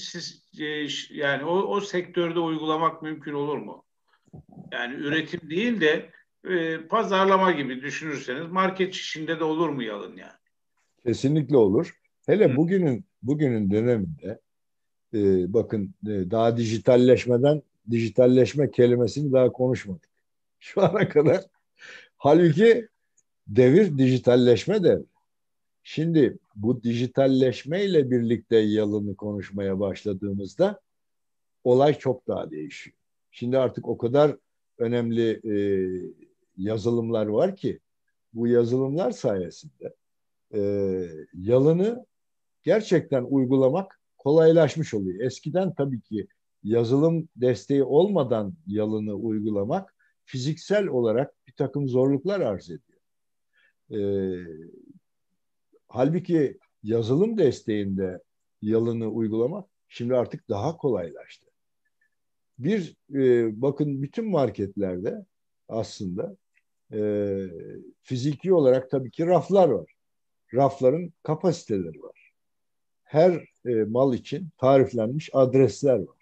e, 0.60 0.86
yani 1.10 1.44
o, 1.44 1.52
o 1.52 1.80
sektörde 1.80 2.38
uygulamak 2.38 3.02
mümkün 3.02 3.32
olur 3.32 3.58
mu? 3.58 3.84
Yani 4.72 4.94
üretim 4.94 5.50
değil 5.50 5.80
de 5.80 6.10
e, 6.48 6.78
pazarlama 6.86 7.52
gibi 7.52 7.82
düşünürseniz 7.82 8.46
market 8.46 8.94
işinde 8.94 9.40
de 9.40 9.44
olur 9.44 9.68
mu 9.68 9.82
yalın 9.82 10.16
yani? 10.16 10.38
Kesinlikle 11.02 11.56
olur. 11.56 11.94
Hele 12.26 12.52
Hı. 12.52 12.56
bugünün 12.56 13.04
bugünün 13.22 13.70
döneminde 13.70 14.40
e, 15.14 15.52
bakın 15.52 15.94
e, 16.06 16.30
daha 16.30 16.56
dijitalleşmeden 16.56 17.62
dijitalleşme 17.90 18.70
kelimesini 18.70 19.32
daha 19.32 19.52
konuşmadık. 19.52 20.10
Şu 20.60 20.82
ana 20.82 21.08
kadar. 21.08 21.40
Halbuki 22.16 22.88
devir 23.50 23.98
dijitalleşme 23.98 24.82
devri. 24.82 25.04
Şimdi 25.82 26.38
bu 26.56 26.82
dijitalleşme 26.82 27.84
ile 27.84 28.10
birlikte 28.10 28.56
yalını 28.56 29.16
konuşmaya 29.16 29.80
başladığımızda 29.80 30.80
olay 31.64 31.98
çok 31.98 32.28
daha 32.28 32.50
değişiyor. 32.50 32.96
Şimdi 33.30 33.58
artık 33.58 33.88
o 33.88 33.98
kadar 33.98 34.36
önemli 34.78 35.40
e, 35.44 35.54
yazılımlar 36.56 37.26
var 37.26 37.56
ki 37.56 37.80
bu 38.32 38.46
yazılımlar 38.46 39.10
sayesinde 39.10 39.94
e, 40.54 40.60
yalını 41.34 42.06
gerçekten 42.62 43.24
uygulamak 43.24 44.00
kolaylaşmış 44.18 44.94
oluyor. 44.94 45.20
Eskiden 45.20 45.74
tabii 45.74 46.00
ki 46.00 46.26
yazılım 46.62 47.28
desteği 47.36 47.84
olmadan 47.84 48.54
yalını 48.66 49.14
uygulamak 49.14 49.94
fiziksel 50.24 50.86
olarak 50.86 51.34
bir 51.46 51.52
takım 51.52 51.88
zorluklar 51.88 52.40
arz 52.40 52.70
ediyor. 52.70 52.89
Ee, 53.90 54.44
halbuki 55.88 56.58
yazılım 56.82 57.38
desteğinde 57.38 58.22
yalını 58.62 59.08
uygulamak 59.08 59.68
şimdi 59.88 60.16
artık 60.16 60.48
daha 60.48 60.76
kolaylaştı. 60.76 61.46
Bir 62.58 62.96
e, 63.14 63.50
bakın 63.62 64.02
bütün 64.02 64.30
marketlerde 64.30 65.26
aslında 65.68 66.36
e, 66.92 67.00
fiziki 68.02 68.54
olarak 68.54 68.90
tabii 68.90 69.10
ki 69.10 69.26
raflar 69.26 69.68
var. 69.68 69.92
Rafların 70.54 71.12
kapasiteleri 71.22 72.02
var. 72.02 72.32
Her 73.02 73.44
e, 73.66 73.74
mal 73.84 74.14
için 74.14 74.48
tariflenmiş 74.58 75.30
adresler 75.32 75.98
var 75.98 76.20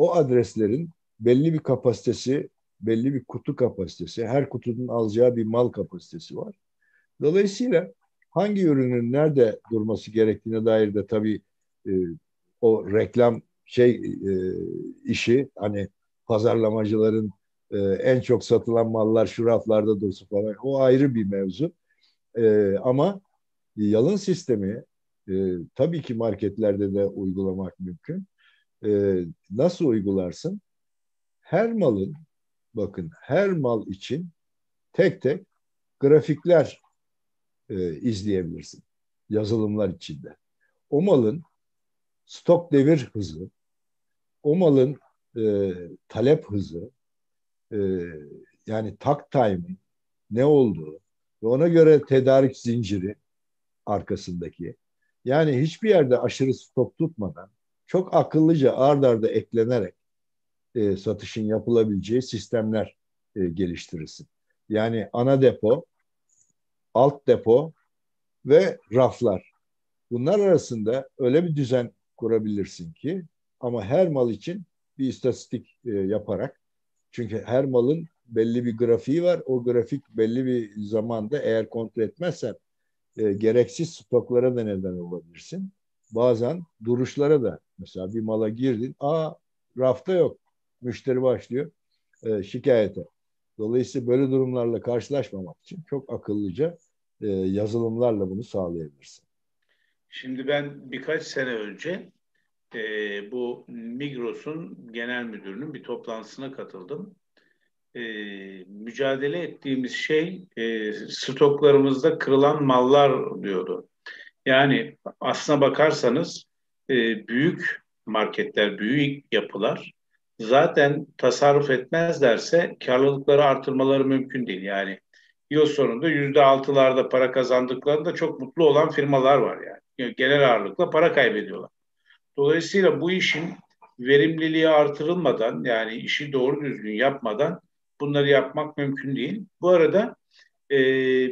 o 0.00 0.14
adreslerin 0.14 0.90
belli 1.20 1.52
bir 1.52 1.58
kapasitesi, 1.58 2.48
belli 2.80 3.14
bir 3.14 3.24
kutu 3.24 3.56
kapasitesi, 3.56 4.26
her 4.26 4.48
kutunun 4.48 4.88
alacağı 4.88 5.36
bir 5.36 5.44
mal 5.44 5.68
kapasitesi 5.68 6.36
var. 6.36 6.54
Dolayısıyla 7.22 7.92
hangi 8.30 8.62
ürünün 8.62 9.12
nerede 9.12 9.60
durması 9.72 10.10
gerektiğine 10.10 10.64
dair 10.64 10.94
de 10.94 11.06
tabii 11.06 11.40
e, 11.86 11.92
o 12.60 12.92
reklam 12.92 13.42
şey 13.64 13.90
e, 13.90 14.32
işi 15.04 15.48
hani 15.58 15.88
pazarlamacıların 16.26 17.30
e, 17.70 17.78
en 17.78 18.20
çok 18.20 18.44
satılan 18.44 18.90
mallar 18.90 19.26
şu 19.26 19.46
raflarda 19.46 20.00
dursun 20.00 20.26
falan 20.26 20.54
o 20.62 20.80
ayrı 20.80 21.14
bir 21.14 21.24
mevzu. 21.24 21.72
E, 22.38 22.74
ama 22.76 23.20
yalın 23.76 24.16
sistemi 24.16 24.84
e, 25.28 25.34
tabii 25.74 26.02
ki 26.02 26.14
marketlerde 26.14 26.94
de 26.94 27.06
uygulamak 27.06 27.80
mümkün 27.80 28.26
e, 28.84 29.20
nasıl 29.50 29.86
uygularsın? 29.86 30.60
Her 31.40 31.72
malın, 31.72 32.14
bakın 32.74 33.10
her 33.20 33.50
mal 33.50 33.86
için 33.86 34.30
tek 34.92 35.22
tek 35.22 35.46
grafikler 36.00 36.80
e, 37.68 37.94
izleyebilirsin 37.96 38.82
yazılımlar 39.28 39.88
içinde. 39.88 40.36
O 40.90 41.02
malın 41.02 41.42
stok 42.26 42.72
devir 42.72 43.10
hızı, 43.12 43.50
o 44.42 44.56
malın 44.56 44.98
e, 45.36 45.72
talep 46.08 46.44
hızı, 46.44 46.90
e, 47.72 47.78
yani 48.66 48.96
tak 48.96 49.30
time 49.30 49.76
ne 50.30 50.44
olduğu 50.44 51.00
ve 51.42 51.46
ona 51.46 51.68
göre 51.68 52.02
tedarik 52.02 52.56
zinciri 52.56 53.16
arkasındaki. 53.86 54.76
Yani 55.24 55.60
hiçbir 55.60 55.88
yerde 55.88 56.18
aşırı 56.18 56.54
stok 56.54 56.98
tutmadan 56.98 57.50
çok 57.86 58.14
akıllıca 58.14 58.76
ard 58.76 59.02
arda 59.02 59.28
eklenerek 59.28 59.94
e, 60.74 60.96
satışın 60.96 61.44
yapılabileceği 61.44 62.22
sistemler 62.22 62.96
e, 63.36 63.44
geliştirirsin. 63.46 64.26
Yani 64.68 65.08
ana 65.12 65.42
depo, 65.42 65.84
alt 66.94 67.26
depo 67.26 67.72
ve 68.46 68.78
raflar. 68.92 69.52
Bunlar 70.10 70.40
arasında 70.40 71.08
öyle 71.18 71.44
bir 71.44 71.56
düzen 71.56 71.92
kurabilirsin 72.16 72.92
ki 72.92 73.22
ama 73.60 73.84
her 73.84 74.08
mal 74.08 74.30
için 74.30 74.62
bir 74.98 75.08
istatistik 75.08 75.76
e, 75.84 75.90
yaparak 75.90 76.60
çünkü 77.10 77.42
her 77.46 77.64
malın 77.64 78.08
belli 78.26 78.64
bir 78.64 78.76
grafiği 78.76 79.22
var. 79.22 79.42
O 79.46 79.64
grafik 79.64 80.08
belli 80.10 80.46
bir 80.46 80.82
zamanda 80.82 81.38
eğer 81.42 81.68
kontrol 81.68 82.02
etmezsen 82.02 82.54
e, 83.16 83.32
gereksiz 83.32 83.90
stoklara 83.90 84.56
da 84.56 84.64
neden 84.64 84.92
olabilirsin. 84.92 85.72
Bazen 86.12 86.62
duruşlara 86.84 87.42
da 87.42 87.60
Mesela 87.80 88.14
bir 88.14 88.20
mala 88.20 88.48
girdin, 88.48 88.96
aa 89.00 89.32
rafta 89.78 90.12
yok. 90.12 90.39
Müşteri 90.82 91.22
başlıyor 91.22 91.70
e, 92.22 92.42
şikayete. 92.42 93.04
Dolayısıyla 93.58 94.08
böyle 94.08 94.30
durumlarla 94.30 94.80
karşılaşmamak 94.80 95.56
için 95.62 95.82
çok 95.90 96.12
akıllıca 96.12 96.78
e, 97.20 97.26
yazılımlarla 97.28 98.30
bunu 98.30 98.42
sağlayabilirsin. 98.42 99.24
Şimdi 100.08 100.48
ben 100.48 100.92
birkaç 100.92 101.22
sene 101.22 101.50
önce 101.50 102.12
e, 102.74 102.80
bu 103.32 103.64
Migros'un 103.68 104.92
genel 104.92 105.24
müdürünün 105.24 105.74
bir 105.74 105.82
toplantısına 105.82 106.52
katıldım. 106.52 107.14
E, 107.94 108.00
mücadele 108.64 109.42
ettiğimiz 109.42 109.92
şey 109.92 110.44
e, 110.56 110.92
stoklarımızda 110.92 112.18
kırılan 112.18 112.64
mallar 112.64 113.42
diyordu. 113.42 113.88
Yani 114.46 114.96
aslına 115.20 115.60
bakarsanız 115.60 116.44
e, 116.90 117.28
büyük 117.28 117.82
marketler, 118.06 118.78
büyük 118.78 119.24
yapılar 119.32 119.92
zaten 120.40 121.06
tasarruf 121.16 121.70
etmezlerse 121.70 122.76
karlılıkları 122.86 123.44
artırmaları 123.44 124.04
mümkün 124.04 124.46
değil. 124.46 124.62
Yani 124.62 125.00
yıl 125.50 125.66
sonunda 125.66 126.08
yüzde 126.08 126.42
altılarda 126.42 127.08
para 127.08 127.32
kazandıklarında 127.32 128.14
çok 128.14 128.40
mutlu 128.40 128.64
olan 128.64 128.90
firmalar 128.90 129.36
var 129.36 129.56
yani. 129.56 129.80
yani. 129.98 130.14
Genel 130.16 130.50
ağırlıkla 130.50 130.90
para 130.90 131.12
kaybediyorlar. 131.12 131.70
Dolayısıyla 132.36 133.00
bu 133.00 133.10
işin 133.10 133.54
verimliliği 133.98 134.68
artırılmadan 134.68 135.64
yani 135.64 135.94
işi 135.94 136.32
doğru 136.32 136.64
düzgün 136.64 136.94
yapmadan 136.94 137.60
bunları 138.00 138.28
yapmak 138.28 138.76
mümkün 138.76 139.16
değil. 139.16 139.44
Bu 139.60 139.68
arada 139.68 140.16
e, 140.70 140.78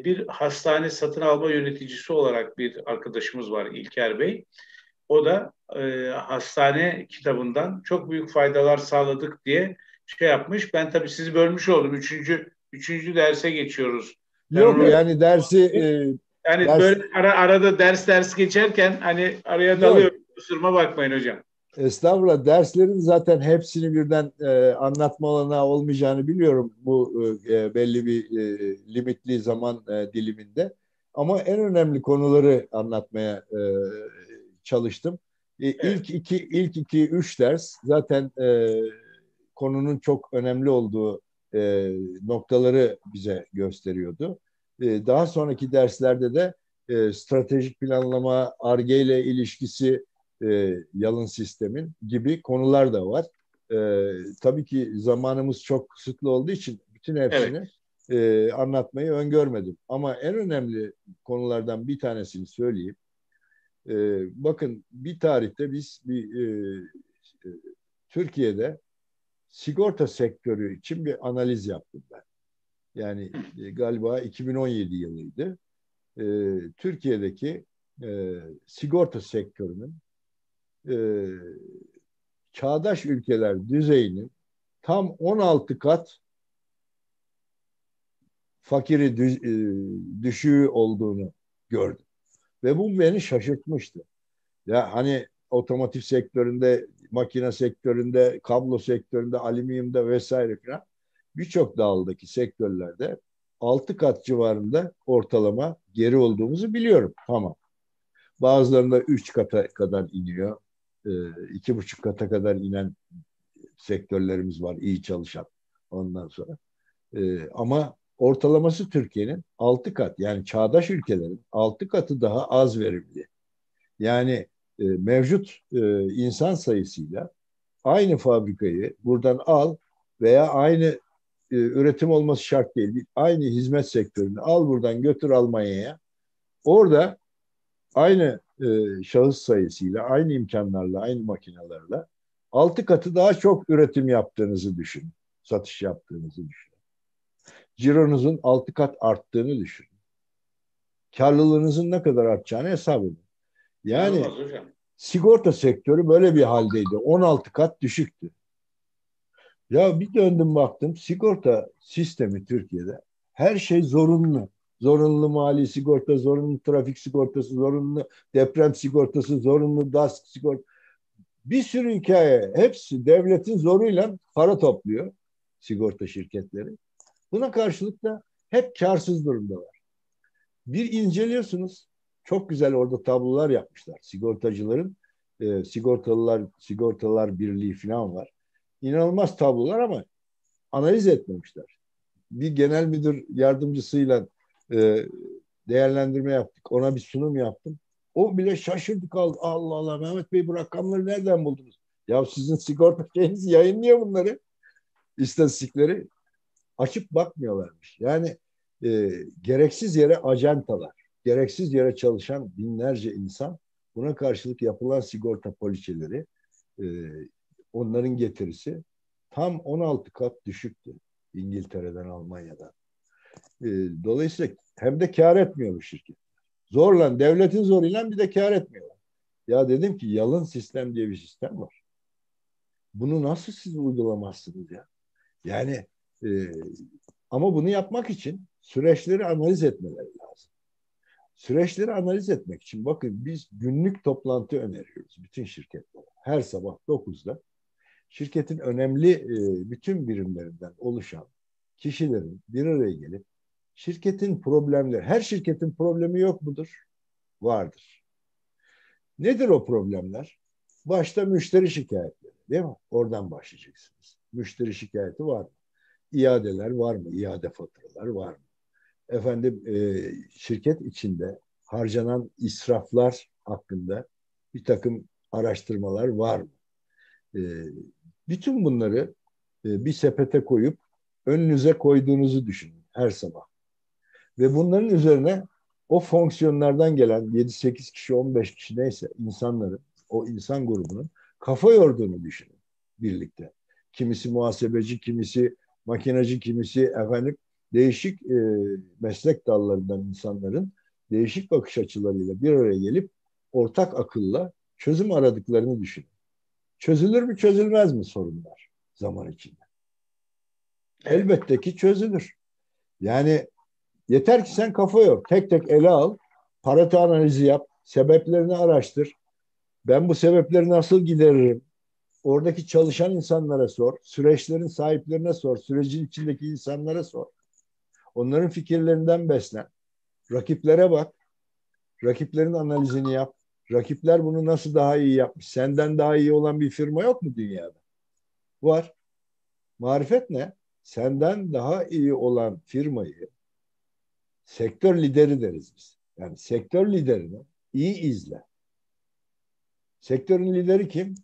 bir 0.04 0.26
hastane 0.28 0.90
satın 0.90 1.20
alma 1.20 1.50
yöneticisi 1.50 2.12
olarak 2.12 2.58
bir 2.58 2.90
arkadaşımız 2.90 3.52
var 3.52 3.66
İlker 3.66 4.18
Bey. 4.18 4.44
O 5.08 5.24
da 5.24 5.52
e, 5.76 6.08
hastane 6.08 7.06
kitabından 7.08 7.82
çok 7.84 8.10
büyük 8.10 8.30
faydalar 8.30 8.78
sağladık 8.78 9.46
diye 9.46 9.76
şey 10.06 10.28
yapmış. 10.28 10.74
Ben 10.74 10.90
tabii 10.90 11.08
sizi 11.08 11.34
bölmüş 11.34 11.68
oldum. 11.68 11.94
Üçüncü, 11.94 12.50
üçüncü 12.72 13.14
derse 13.14 13.50
geçiyoruz. 13.50 14.14
Ben 14.50 14.60
Yok 14.60 14.76
onu, 14.78 14.88
yani 14.88 15.20
dersi... 15.20 15.64
E, 15.74 15.80
yani 16.50 16.66
ders, 16.66 16.80
böyle 16.80 17.02
ara, 17.14 17.38
arada 17.38 17.78
ders 17.78 18.08
ders 18.08 18.34
geçerken 18.34 18.96
hani 19.00 19.36
araya 19.44 19.80
dalıyorum. 19.80 20.18
Kusuruma 20.36 20.72
bakmayın 20.72 21.12
hocam. 21.12 21.36
Estağfurullah. 21.76 22.46
Derslerin 22.46 23.00
zaten 23.00 23.40
hepsini 23.40 23.94
birden 23.94 24.32
e, 24.40 24.72
anlatma 24.72 25.28
olanağı 25.28 25.64
olmayacağını 25.64 26.28
biliyorum 26.28 26.72
bu 26.80 27.26
e, 27.48 27.74
belli 27.74 28.06
bir 28.06 28.38
e, 28.38 28.76
limitli 28.94 29.38
zaman 29.38 29.82
e, 29.88 30.12
diliminde. 30.12 30.74
Ama 31.14 31.38
en 31.38 31.60
önemli 31.60 32.02
konuları 32.02 32.68
anlatmaya 32.72 33.42
e, 33.52 33.58
çalıştım. 34.68 35.18
E, 35.60 35.68
evet. 35.68 35.82
İlk 35.82 36.10
iki, 36.10 36.36
ilk 36.36 36.76
iki, 36.76 37.08
üç 37.08 37.40
ders 37.40 37.74
zaten 37.84 38.30
e, 38.40 38.76
konunun 39.54 39.98
çok 39.98 40.28
önemli 40.32 40.70
olduğu 40.70 41.20
e, 41.54 41.92
noktaları 42.26 42.98
bize 43.14 43.46
gösteriyordu. 43.52 44.38
E, 44.80 45.06
daha 45.06 45.26
sonraki 45.26 45.72
derslerde 45.72 46.34
de 46.34 46.54
e, 46.88 47.12
stratejik 47.12 47.80
planlama, 47.80 48.54
ARGE 48.60 49.00
ile 49.00 49.24
ilişkisi 49.24 50.04
e, 50.42 50.74
yalın 50.94 51.26
sistemin 51.26 51.92
gibi 52.06 52.42
konular 52.42 52.92
da 52.92 53.06
var. 53.06 53.26
E, 53.72 53.76
tabii 54.42 54.64
ki 54.64 54.90
zamanımız 54.94 55.62
çok 55.62 55.88
kısıtlı 55.90 56.30
olduğu 56.30 56.50
için 56.50 56.80
bütün 56.94 57.16
hepsini 57.16 57.68
evet. 58.10 58.50
e, 58.50 58.52
anlatmayı 58.52 59.12
öngörmedim. 59.12 59.76
Ama 59.88 60.14
en 60.14 60.34
önemli 60.34 60.92
konulardan 61.24 61.88
bir 61.88 61.98
tanesini 61.98 62.46
söyleyeyim. 62.46 62.96
E, 63.88 63.94
bakın 64.44 64.84
bir 64.90 65.20
tarihte 65.20 65.72
biz 65.72 66.00
bir 66.04 66.34
e, 66.34 66.76
e, 67.44 67.48
Türkiye'de 68.08 68.80
sigorta 69.48 70.06
sektörü 70.06 70.78
için 70.78 71.04
bir 71.04 71.28
analiz 71.28 71.66
yaptım 71.66 72.02
ben. 72.10 72.22
Yani 72.94 73.32
e, 73.58 73.70
galiba 73.70 74.20
2017 74.20 74.94
yılıydı. 74.94 75.58
E, 76.18 76.24
Türkiye'deki 76.76 77.64
e, 78.02 78.40
sigorta 78.66 79.20
sektörünün 79.20 79.94
e, 80.88 80.96
çağdaş 82.52 83.06
ülkeler 83.06 83.68
düzeyinin 83.68 84.30
tam 84.82 85.10
16 85.18 85.78
kat 85.78 86.18
fakiri 88.62 89.16
düş, 89.16 89.36
e, 89.36 90.22
düşüğü 90.22 90.68
olduğunu 90.68 91.32
gördüm. 91.68 92.07
Ve 92.64 92.78
bu 92.78 92.98
beni 92.98 93.20
şaşırtmıştı. 93.20 94.00
Ya 94.66 94.94
hani 94.94 95.26
otomotiv 95.50 96.00
sektöründe, 96.00 96.86
makine 97.10 97.52
sektöründe, 97.52 98.40
kablo 98.42 98.78
sektöründe, 98.78 99.38
alüminyumda 99.38 100.08
vesaire 100.08 100.58
falan 100.66 100.84
birçok 101.36 101.76
daldaki 101.76 102.26
sektörlerde 102.26 103.20
6 103.60 103.96
kat 103.96 104.24
civarında 104.24 104.92
ortalama 105.06 105.76
geri 105.92 106.16
olduğumuzu 106.16 106.74
biliyorum. 106.74 107.14
Tamam. 107.26 107.54
Bazılarında 108.40 109.00
3 109.00 109.32
kata 109.32 109.68
kadar 109.68 110.08
iniyor. 110.12 110.56
E, 111.06 111.10
iki 111.54 111.76
buçuk 111.76 112.02
kata 112.02 112.28
kadar 112.28 112.56
inen 112.56 112.94
sektörlerimiz 113.76 114.62
var 114.62 114.76
iyi 114.76 115.02
çalışan 115.02 115.46
ondan 115.90 116.28
sonra. 116.28 116.58
E, 117.16 117.48
ama 117.48 117.97
ortalaması 118.18 118.90
Türkiye'nin 118.90 119.44
altı 119.58 119.94
kat 119.94 120.18
yani 120.18 120.44
çağdaş 120.44 120.90
ülkelerin 120.90 121.44
altı 121.52 121.88
katı 121.88 122.20
daha 122.20 122.44
az 122.44 122.80
verimli. 122.80 123.26
Yani 123.98 124.46
e, 124.78 124.84
mevcut 124.84 125.58
e, 125.72 126.02
insan 126.02 126.54
sayısıyla 126.54 127.30
aynı 127.84 128.16
fabrikayı 128.16 128.96
buradan 129.04 129.40
al 129.46 129.76
veya 130.20 130.48
aynı 130.48 130.84
e, 131.50 131.56
üretim 131.56 132.10
olması 132.10 132.44
şart 132.44 132.76
değil. 132.76 133.04
Aynı 133.16 133.44
hizmet 133.44 133.88
sektörünü 133.88 134.40
al 134.40 134.68
buradan 134.68 135.02
götür 135.02 135.30
Almanya'ya. 135.30 135.98
Orada 136.64 137.18
aynı 137.94 138.40
e, 138.60 139.02
şahıs 139.02 139.38
sayısıyla, 139.38 140.02
aynı 140.02 140.32
imkanlarla, 140.32 141.00
aynı 141.00 141.22
makinelerle 141.22 142.04
altı 142.52 142.84
katı 142.84 143.14
daha 143.14 143.34
çok 143.34 143.70
üretim 143.70 144.08
yaptığınızı 144.08 144.76
düşünün. 144.76 145.10
Satış 145.42 145.82
yaptığınızı 145.82 146.48
düşünün. 146.48 146.67
Cironuzun 147.78 148.40
altı 148.42 148.74
kat 148.74 148.96
arttığını 149.00 149.58
düşünün. 149.58 149.90
Karlılığınızın 151.16 151.90
ne 151.90 152.02
kadar 152.02 152.24
artacağını 152.24 152.68
hesap 152.68 153.04
edin. 153.04 153.20
Yani 153.84 154.26
sigorta 154.96 155.52
sektörü 155.52 156.08
böyle 156.08 156.34
bir 156.34 156.42
haldeydi. 156.42 156.96
16 156.96 157.52
kat 157.52 157.82
düşüktü. 157.82 158.30
Ya 159.70 160.00
bir 160.00 160.14
döndüm 160.14 160.54
baktım 160.54 160.96
sigorta 160.96 161.68
sistemi 161.78 162.44
Türkiye'de 162.44 163.00
her 163.32 163.56
şey 163.56 163.82
zorunlu 163.82 164.48
zorunlu 164.80 165.28
mali 165.28 165.66
sigorta, 165.66 166.16
zorunlu 166.16 166.58
trafik 166.58 166.98
sigortası, 166.98 167.54
zorunlu 167.54 168.08
deprem 168.34 168.74
sigortası, 168.74 169.38
zorunlu 169.38 169.92
DASK 169.92 170.26
sigorta. 170.26 170.62
Bir 171.44 171.62
sürü 171.62 171.94
hikaye. 171.94 172.52
Hepsi 172.54 173.06
devletin 173.06 173.58
zoruyla 173.58 174.18
para 174.34 174.58
topluyor 174.58 175.12
sigorta 175.60 176.06
şirketleri. 176.06 176.76
Buna 177.32 177.50
karşılık 177.50 178.02
da 178.02 178.22
hep 178.48 178.76
karsız 178.78 179.26
durumdalar. 179.26 179.78
Bir 180.66 180.92
inceliyorsunuz. 180.92 181.88
Çok 182.24 182.50
güzel 182.50 182.74
orada 182.74 183.02
tablolar 183.02 183.50
yapmışlar. 183.50 183.98
Sigortacıların 184.02 184.96
e, 185.40 185.64
sigortalılar 185.64 186.42
sigortalar 186.58 187.38
birliği 187.38 187.74
falan 187.74 188.14
var. 188.14 188.30
İnanılmaz 188.82 189.36
tablolar 189.36 189.80
ama 189.80 190.04
analiz 190.72 191.06
etmemişler. 191.06 191.64
Bir 192.30 192.48
genel 192.48 192.86
müdür 192.86 193.24
yardımcısıyla 193.28 194.28
e, 194.72 195.06
değerlendirme 195.68 196.32
yaptık. 196.32 196.72
Ona 196.72 196.94
bir 196.94 197.00
sunum 197.00 197.36
yaptım. 197.36 197.78
O 198.14 198.38
bile 198.38 198.56
şaşırdı 198.56 199.08
kaldı. 199.08 199.38
Allah 199.40 199.74
Allah 199.74 199.98
Mehmet 199.98 200.32
Bey 200.32 200.46
bu 200.46 200.54
rakamları 200.54 201.06
nereden 201.06 201.44
buldunuz? 201.44 201.80
Ya 202.08 202.24
sizin 202.24 202.56
sigorta 202.56 203.06
şeyiniz 203.14 203.46
yayınlıyor 203.46 204.00
bunları. 204.00 204.38
İstatistikleri 205.18 206.08
açıp 206.78 207.10
bakmıyorlarmış. 207.10 208.00
Yani 208.00 208.36
e, 208.84 209.10
gereksiz 209.42 209.96
yere 209.96 210.16
ajantalar, 210.16 210.92
gereksiz 211.24 211.74
yere 211.74 211.96
çalışan 211.96 212.56
binlerce 212.56 213.14
insan 213.14 213.58
buna 213.96 214.14
karşılık 214.14 214.62
yapılan 214.62 215.00
sigorta 215.00 215.52
poliçeleri 215.52 216.26
e, 216.82 216.86
onların 217.72 218.16
getirisi 218.16 218.82
tam 219.30 219.60
16 219.60 220.10
kat 220.10 220.44
düşüktü 220.46 220.94
İngiltere'den 221.34 222.08
Almanya'dan. 222.08 222.72
E, 223.62 223.68
dolayısıyla 224.04 224.54
hem 224.78 225.00
de 225.00 225.10
kar 225.10 225.36
etmiyor 225.36 225.74
bu 225.74 225.82
şirket. 225.82 226.16
Zorla, 226.70 227.18
devletin 227.18 227.62
zoruyla 227.62 228.10
bir 228.10 228.18
de 228.18 228.30
kar 228.30 228.52
etmiyorlar. 228.52 228.96
Ya 229.48 229.68
dedim 229.68 229.98
ki 229.98 230.06
yalın 230.06 230.44
sistem 230.44 230.94
diye 230.94 231.08
bir 231.08 231.16
sistem 231.16 231.60
var. 231.60 231.82
Bunu 232.94 233.22
nasıl 233.22 233.52
siz 233.52 233.76
uygulamazsınız 233.76 234.70
ya? 234.70 234.88
Yani 235.44 235.86
e, 236.24 236.28
ama 237.30 237.54
bunu 237.54 237.68
yapmak 237.68 238.10
için 238.10 238.44
süreçleri 238.60 239.26
analiz 239.26 239.62
etmeleri 239.62 240.08
lazım. 240.20 240.52
Süreçleri 241.34 241.92
analiz 241.92 242.30
etmek 242.30 242.62
için 242.62 242.84
bakın 242.84 243.24
biz 243.24 243.48
günlük 243.52 244.04
toplantı 244.04 244.56
öneriyoruz 244.56 245.16
bütün 245.18 245.44
şirketlere. 245.44 246.04
Her 246.22 246.40
sabah 246.40 246.76
9'da 246.88 247.40
şirketin 248.08 248.58
önemli 248.58 249.10
e, 249.12 249.70
bütün 249.70 250.08
birimlerinden 250.08 250.74
oluşan 250.78 251.28
kişilerin 251.76 252.40
bir 252.48 252.66
araya 252.66 252.92
gelip 252.92 253.24
şirketin 253.74 254.40
problemleri, 254.40 255.02
her 255.02 255.20
şirketin 255.20 255.72
problemi 255.72 256.20
yok 256.20 256.42
mudur? 256.42 256.84
Vardır. 257.42 258.04
Nedir 259.18 259.48
o 259.48 259.66
problemler? 259.66 260.38
Başta 260.84 261.24
müşteri 261.24 261.70
şikayetleri 261.70 262.32
değil 262.50 262.64
mi? 262.64 262.76
Oradan 262.90 263.30
başlayacaksınız. 263.30 264.18
Müşteri 264.32 264.74
şikayeti 264.74 265.26
var 265.26 265.42
mı? 265.42 265.50
İadeler 266.12 266.70
var 266.70 266.96
mı? 266.96 267.10
İade 267.10 267.50
faturalar 267.50 268.06
var 268.06 268.30
mı? 268.30 268.44
Efendim 269.08 269.62
e, 269.66 269.74
şirket 270.30 270.80
içinde 270.80 271.40
harcanan 271.64 272.30
israflar 272.38 273.28
hakkında 273.44 274.06
bir 274.54 274.64
takım 274.64 275.04
araştırmalar 275.32 276.08
var 276.08 276.40
mı? 276.40 276.50
E, 277.34 277.40
bütün 278.28 278.64
bunları 278.64 279.14
e, 279.64 279.84
bir 279.84 279.92
sepete 279.92 280.44
koyup 280.44 280.78
önünüze 281.26 281.72
koyduğunuzu 281.72 282.46
düşünün 282.46 282.84
her 282.92 283.10
sabah. 283.10 283.42
Ve 284.38 284.54
bunların 284.54 284.88
üzerine 284.88 285.44
o 285.88 286.00
fonksiyonlardan 286.00 286.96
gelen 286.96 287.22
7-8 287.22 287.92
kişi, 287.92 288.14
15 288.14 288.54
kişi 288.54 288.76
neyse 288.76 289.08
insanların, 289.18 289.80
o 290.08 290.26
insan 290.28 290.66
grubunun 290.66 291.10
kafa 291.38 291.72
yorduğunu 291.72 292.24
düşünün 292.24 292.58
birlikte. 292.98 293.52
Kimisi 293.92 294.30
muhasebeci, 294.30 295.00
kimisi 295.00 295.56
makinacı, 295.88 296.40
kimisi 296.40 296.82
efendim 296.84 297.36
değişik 297.72 298.22
e, 298.22 298.36
meslek 299.00 299.46
dallarından 299.46 300.00
insanların 300.00 300.72
değişik 301.10 301.50
bakış 301.50 301.78
açılarıyla 301.78 302.42
bir 302.42 302.52
araya 302.52 302.78
gelip 302.78 303.10
ortak 303.52 304.00
akılla 304.00 304.52
çözüm 304.78 305.12
aradıklarını 305.12 305.80
düşünün. 305.80 306.08
Çözülür 306.78 307.22
mü 307.22 307.36
çözülmez 307.36 307.92
mi 307.92 308.04
sorunlar 308.04 308.68
zaman 308.94 309.32
içinde? 309.32 309.60
Elbette 311.04 311.60
ki 311.60 311.76
çözülür. 311.76 312.34
Yani 313.00 313.46
yeter 314.08 314.44
ki 314.44 314.54
sen 314.54 314.72
kafa 314.72 315.00
yor. 315.00 315.24
Tek 315.28 315.50
tek 315.50 315.70
ele 315.70 315.88
al. 315.88 316.16
Parata 316.62 317.00
analizi 317.00 317.44
yap. 317.44 317.66
Sebeplerini 317.84 318.56
araştır. 318.56 319.12
Ben 319.86 320.08
bu 320.08 320.14
sebepleri 320.14 320.68
nasıl 320.68 321.00
gideririm? 321.00 321.62
Oradaki 322.22 322.66
çalışan 322.66 323.12
insanlara 323.12 323.68
sor. 323.68 323.96
Süreçlerin 324.02 324.66
sahiplerine 324.66 325.32
sor. 325.32 325.56
Sürecin 325.56 326.06
içindeki 326.06 326.46
insanlara 326.46 327.04
sor. 327.04 327.26
Onların 328.14 328.50
fikirlerinden 328.50 329.28
beslen. 329.28 329.68
Rakiplere 330.32 330.90
bak. 330.90 331.14
Rakiplerin 332.04 332.52
analizini 332.52 333.12
yap. 333.12 333.34
Rakipler 333.72 334.24
bunu 334.24 334.46
nasıl 334.46 334.74
daha 334.74 334.96
iyi 334.96 335.14
yapmış? 335.14 335.48
Senden 335.48 335.98
daha 335.98 336.16
iyi 336.16 336.32
olan 336.32 336.60
bir 336.60 336.70
firma 336.70 337.02
yok 337.02 337.22
mu 337.22 337.34
dünyada? 337.34 337.78
Var. 338.62 338.94
Marifet 339.78 340.30
ne? 340.30 340.52
Senden 340.82 341.52
daha 341.52 341.84
iyi 341.84 342.14
olan 342.14 342.60
firmayı 342.66 343.28
sektör 344.48 345.02
lideri 345.02 345.40
deriz 345.40 345.76
biz. 345.76 345.98
Yani 346.18 346.38
sektör 346.38 346.92
liderini 346.92 347.42
iyi 347.72 347.96
izle. 347.96 348.44
Sektörün 350.00 350.54
lideri 350.54 350.88
kim? 350.88 351.14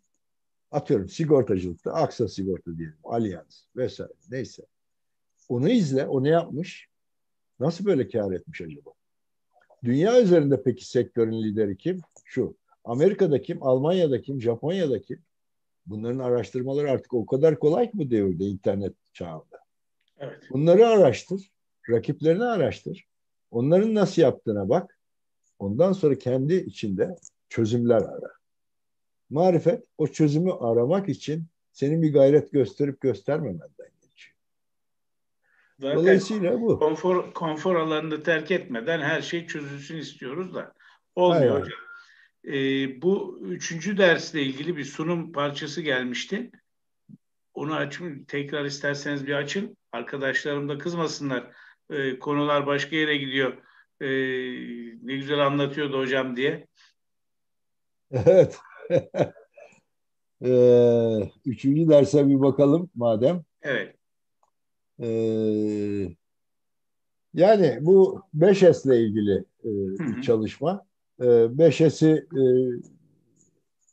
Atıyorum 0.74 1.08
sigortacılıkta 1.08 1.92
Aksa 1.92 2.28
Sigorta 2.28 2.78
diyelim, 2.78 2.96
Allianz 3.04 3.66
vesaire 3.76 4.12
neyse. 4.30 4.62
Onu 5.48 5.68
izle, 5.68 6.06
o 6.06 6.22
ne 6.22 6.28
yapmış? 6.28 6.88
Nasıl 7.60 7.84
böyle 7.84 8.08
kar 8.08 8.32
etmiş 8.32 8.60
acaba? 8.60 8.90
Dünya 9.84 10.22
üzerinde 10.22 10.62
peki 10.62 10.88
sektörün 10.88 11.42
lideri 11.42 11.76
kim? 11.76 12.00
Şu. 12.24 12.56
Amerika'da 12.84 13.42
kim? 13.42 13.62
Almanya'da 13.62 14.22
kim? 14.22 14.40
Japonya'da 14.40 15.02
kim? 15.02 15.22
Bunların 15.86 16.18
araştırmaları 16.18 16.90
artık 16.90 17.14
o 17.14 17.26
kadar 17.26 17.58
kolay 17.58 17.90
ki 17.90 17.98
bu 17.98 18.10
devirde 18.10 18.44
internet 18.44 18.94
çağında. 19.12 19.60
Evet. 20.18 20.42
Bunları 20.50 20.86
araştır. 20.86 21.50
Rakiplerini 21.90 22.44
araştır. 22.44 23.04
Onların 23.50 23.94
nasıl 23.94 24.22
yaptığına 24.22 24.68
bak. 24.68 24.98
Ondan 25.58 25.92
sonra 25.92 26.18
kendi 26.18 26.54
içinde 26.54 27.16
çözümler 27.48 28.02
ara. 28.02 28.43
Marifet 29.30 29.84
o 29.98 30.06
çözümü 30.06 30.52
aramak 30.52 31.08
için 31.08 31.46
senin 31.72 32.02
bir 32.02 32.12
gayret 32.12 32.52
gösterip 32.52 33.00
göstermemenden 33.00 33.90
geçiyor. 34.02 34.36
Zaten 35.78 35.96
Dolayısıyla 35.96 36.60
bu. 36.60 36.78
Konfor, 36.78 37.32
konfor 37.32 37.76
alanını 37.76 38.22
terk 38.22 38.50
etmeden 38.50 39.00
her 39.00 39.22
şey 39.22 39.46
çözülsün 39.46 39.96
istiyoruz 39.96 40.54
da. 40.54 40.74
Olmuyor 41.14 41.54
Aynen. 41.54 41.60
hocam. 41.60 41.78
Ee, 42.44 43.02
bu 43.02 43.40
üçüncü 43.42 43.98
dersle 43.98 44.42
ilgili 44.42 44.76
bir 44.76 44.84
sunum 44.84 45.32
parçası 45.32 45.82
gelmişti. 45.82 46.50
Onu 47.54 47.74
açın, 47.74 48.24
tekrar 48.24 48.64
isterseniz 48.64 49.26
bir 49.26 49.34
açın. 49.34 49.76
Arkadaşlarım 49.92 50.68
da 50.68 50.78
kızmasınlar. 50.78 51.50
Ee, 51.90 52.18
konular 52.18 52.66
başka 52.66 52.96
yere 52.96 53.16
gidiyor. 53.16 53.52
Ee, 54.00 54.06
ne 55.02 55.16
güzel 55.16 55.46
anlatıyordu 55.46 55.98
hocam 55.98 56.36
diye. 56.36 56.66
Evet. 58.12 58.58
Ee, 60.44 61.30
üçüncü 61.44 61.88
derse 61.88 62.28
bir 62.28 62.40
bakalım 62.40 62.90
madem. 62.94 63.42
Evet. 63.62 63.94
Ee, 65.02 66.08
yani 67.34 67.78
bu 67.80 68.22
5S 68.38 68.88
ile 68.88 69.00
ilgili 69.00 69.44
e, 69.64 69.70
bir 69.98 70.22
çalışma. 70.22 70.86
E, 71.20 71.24
5S'i 71.24 72.10
e, 72.10 72.44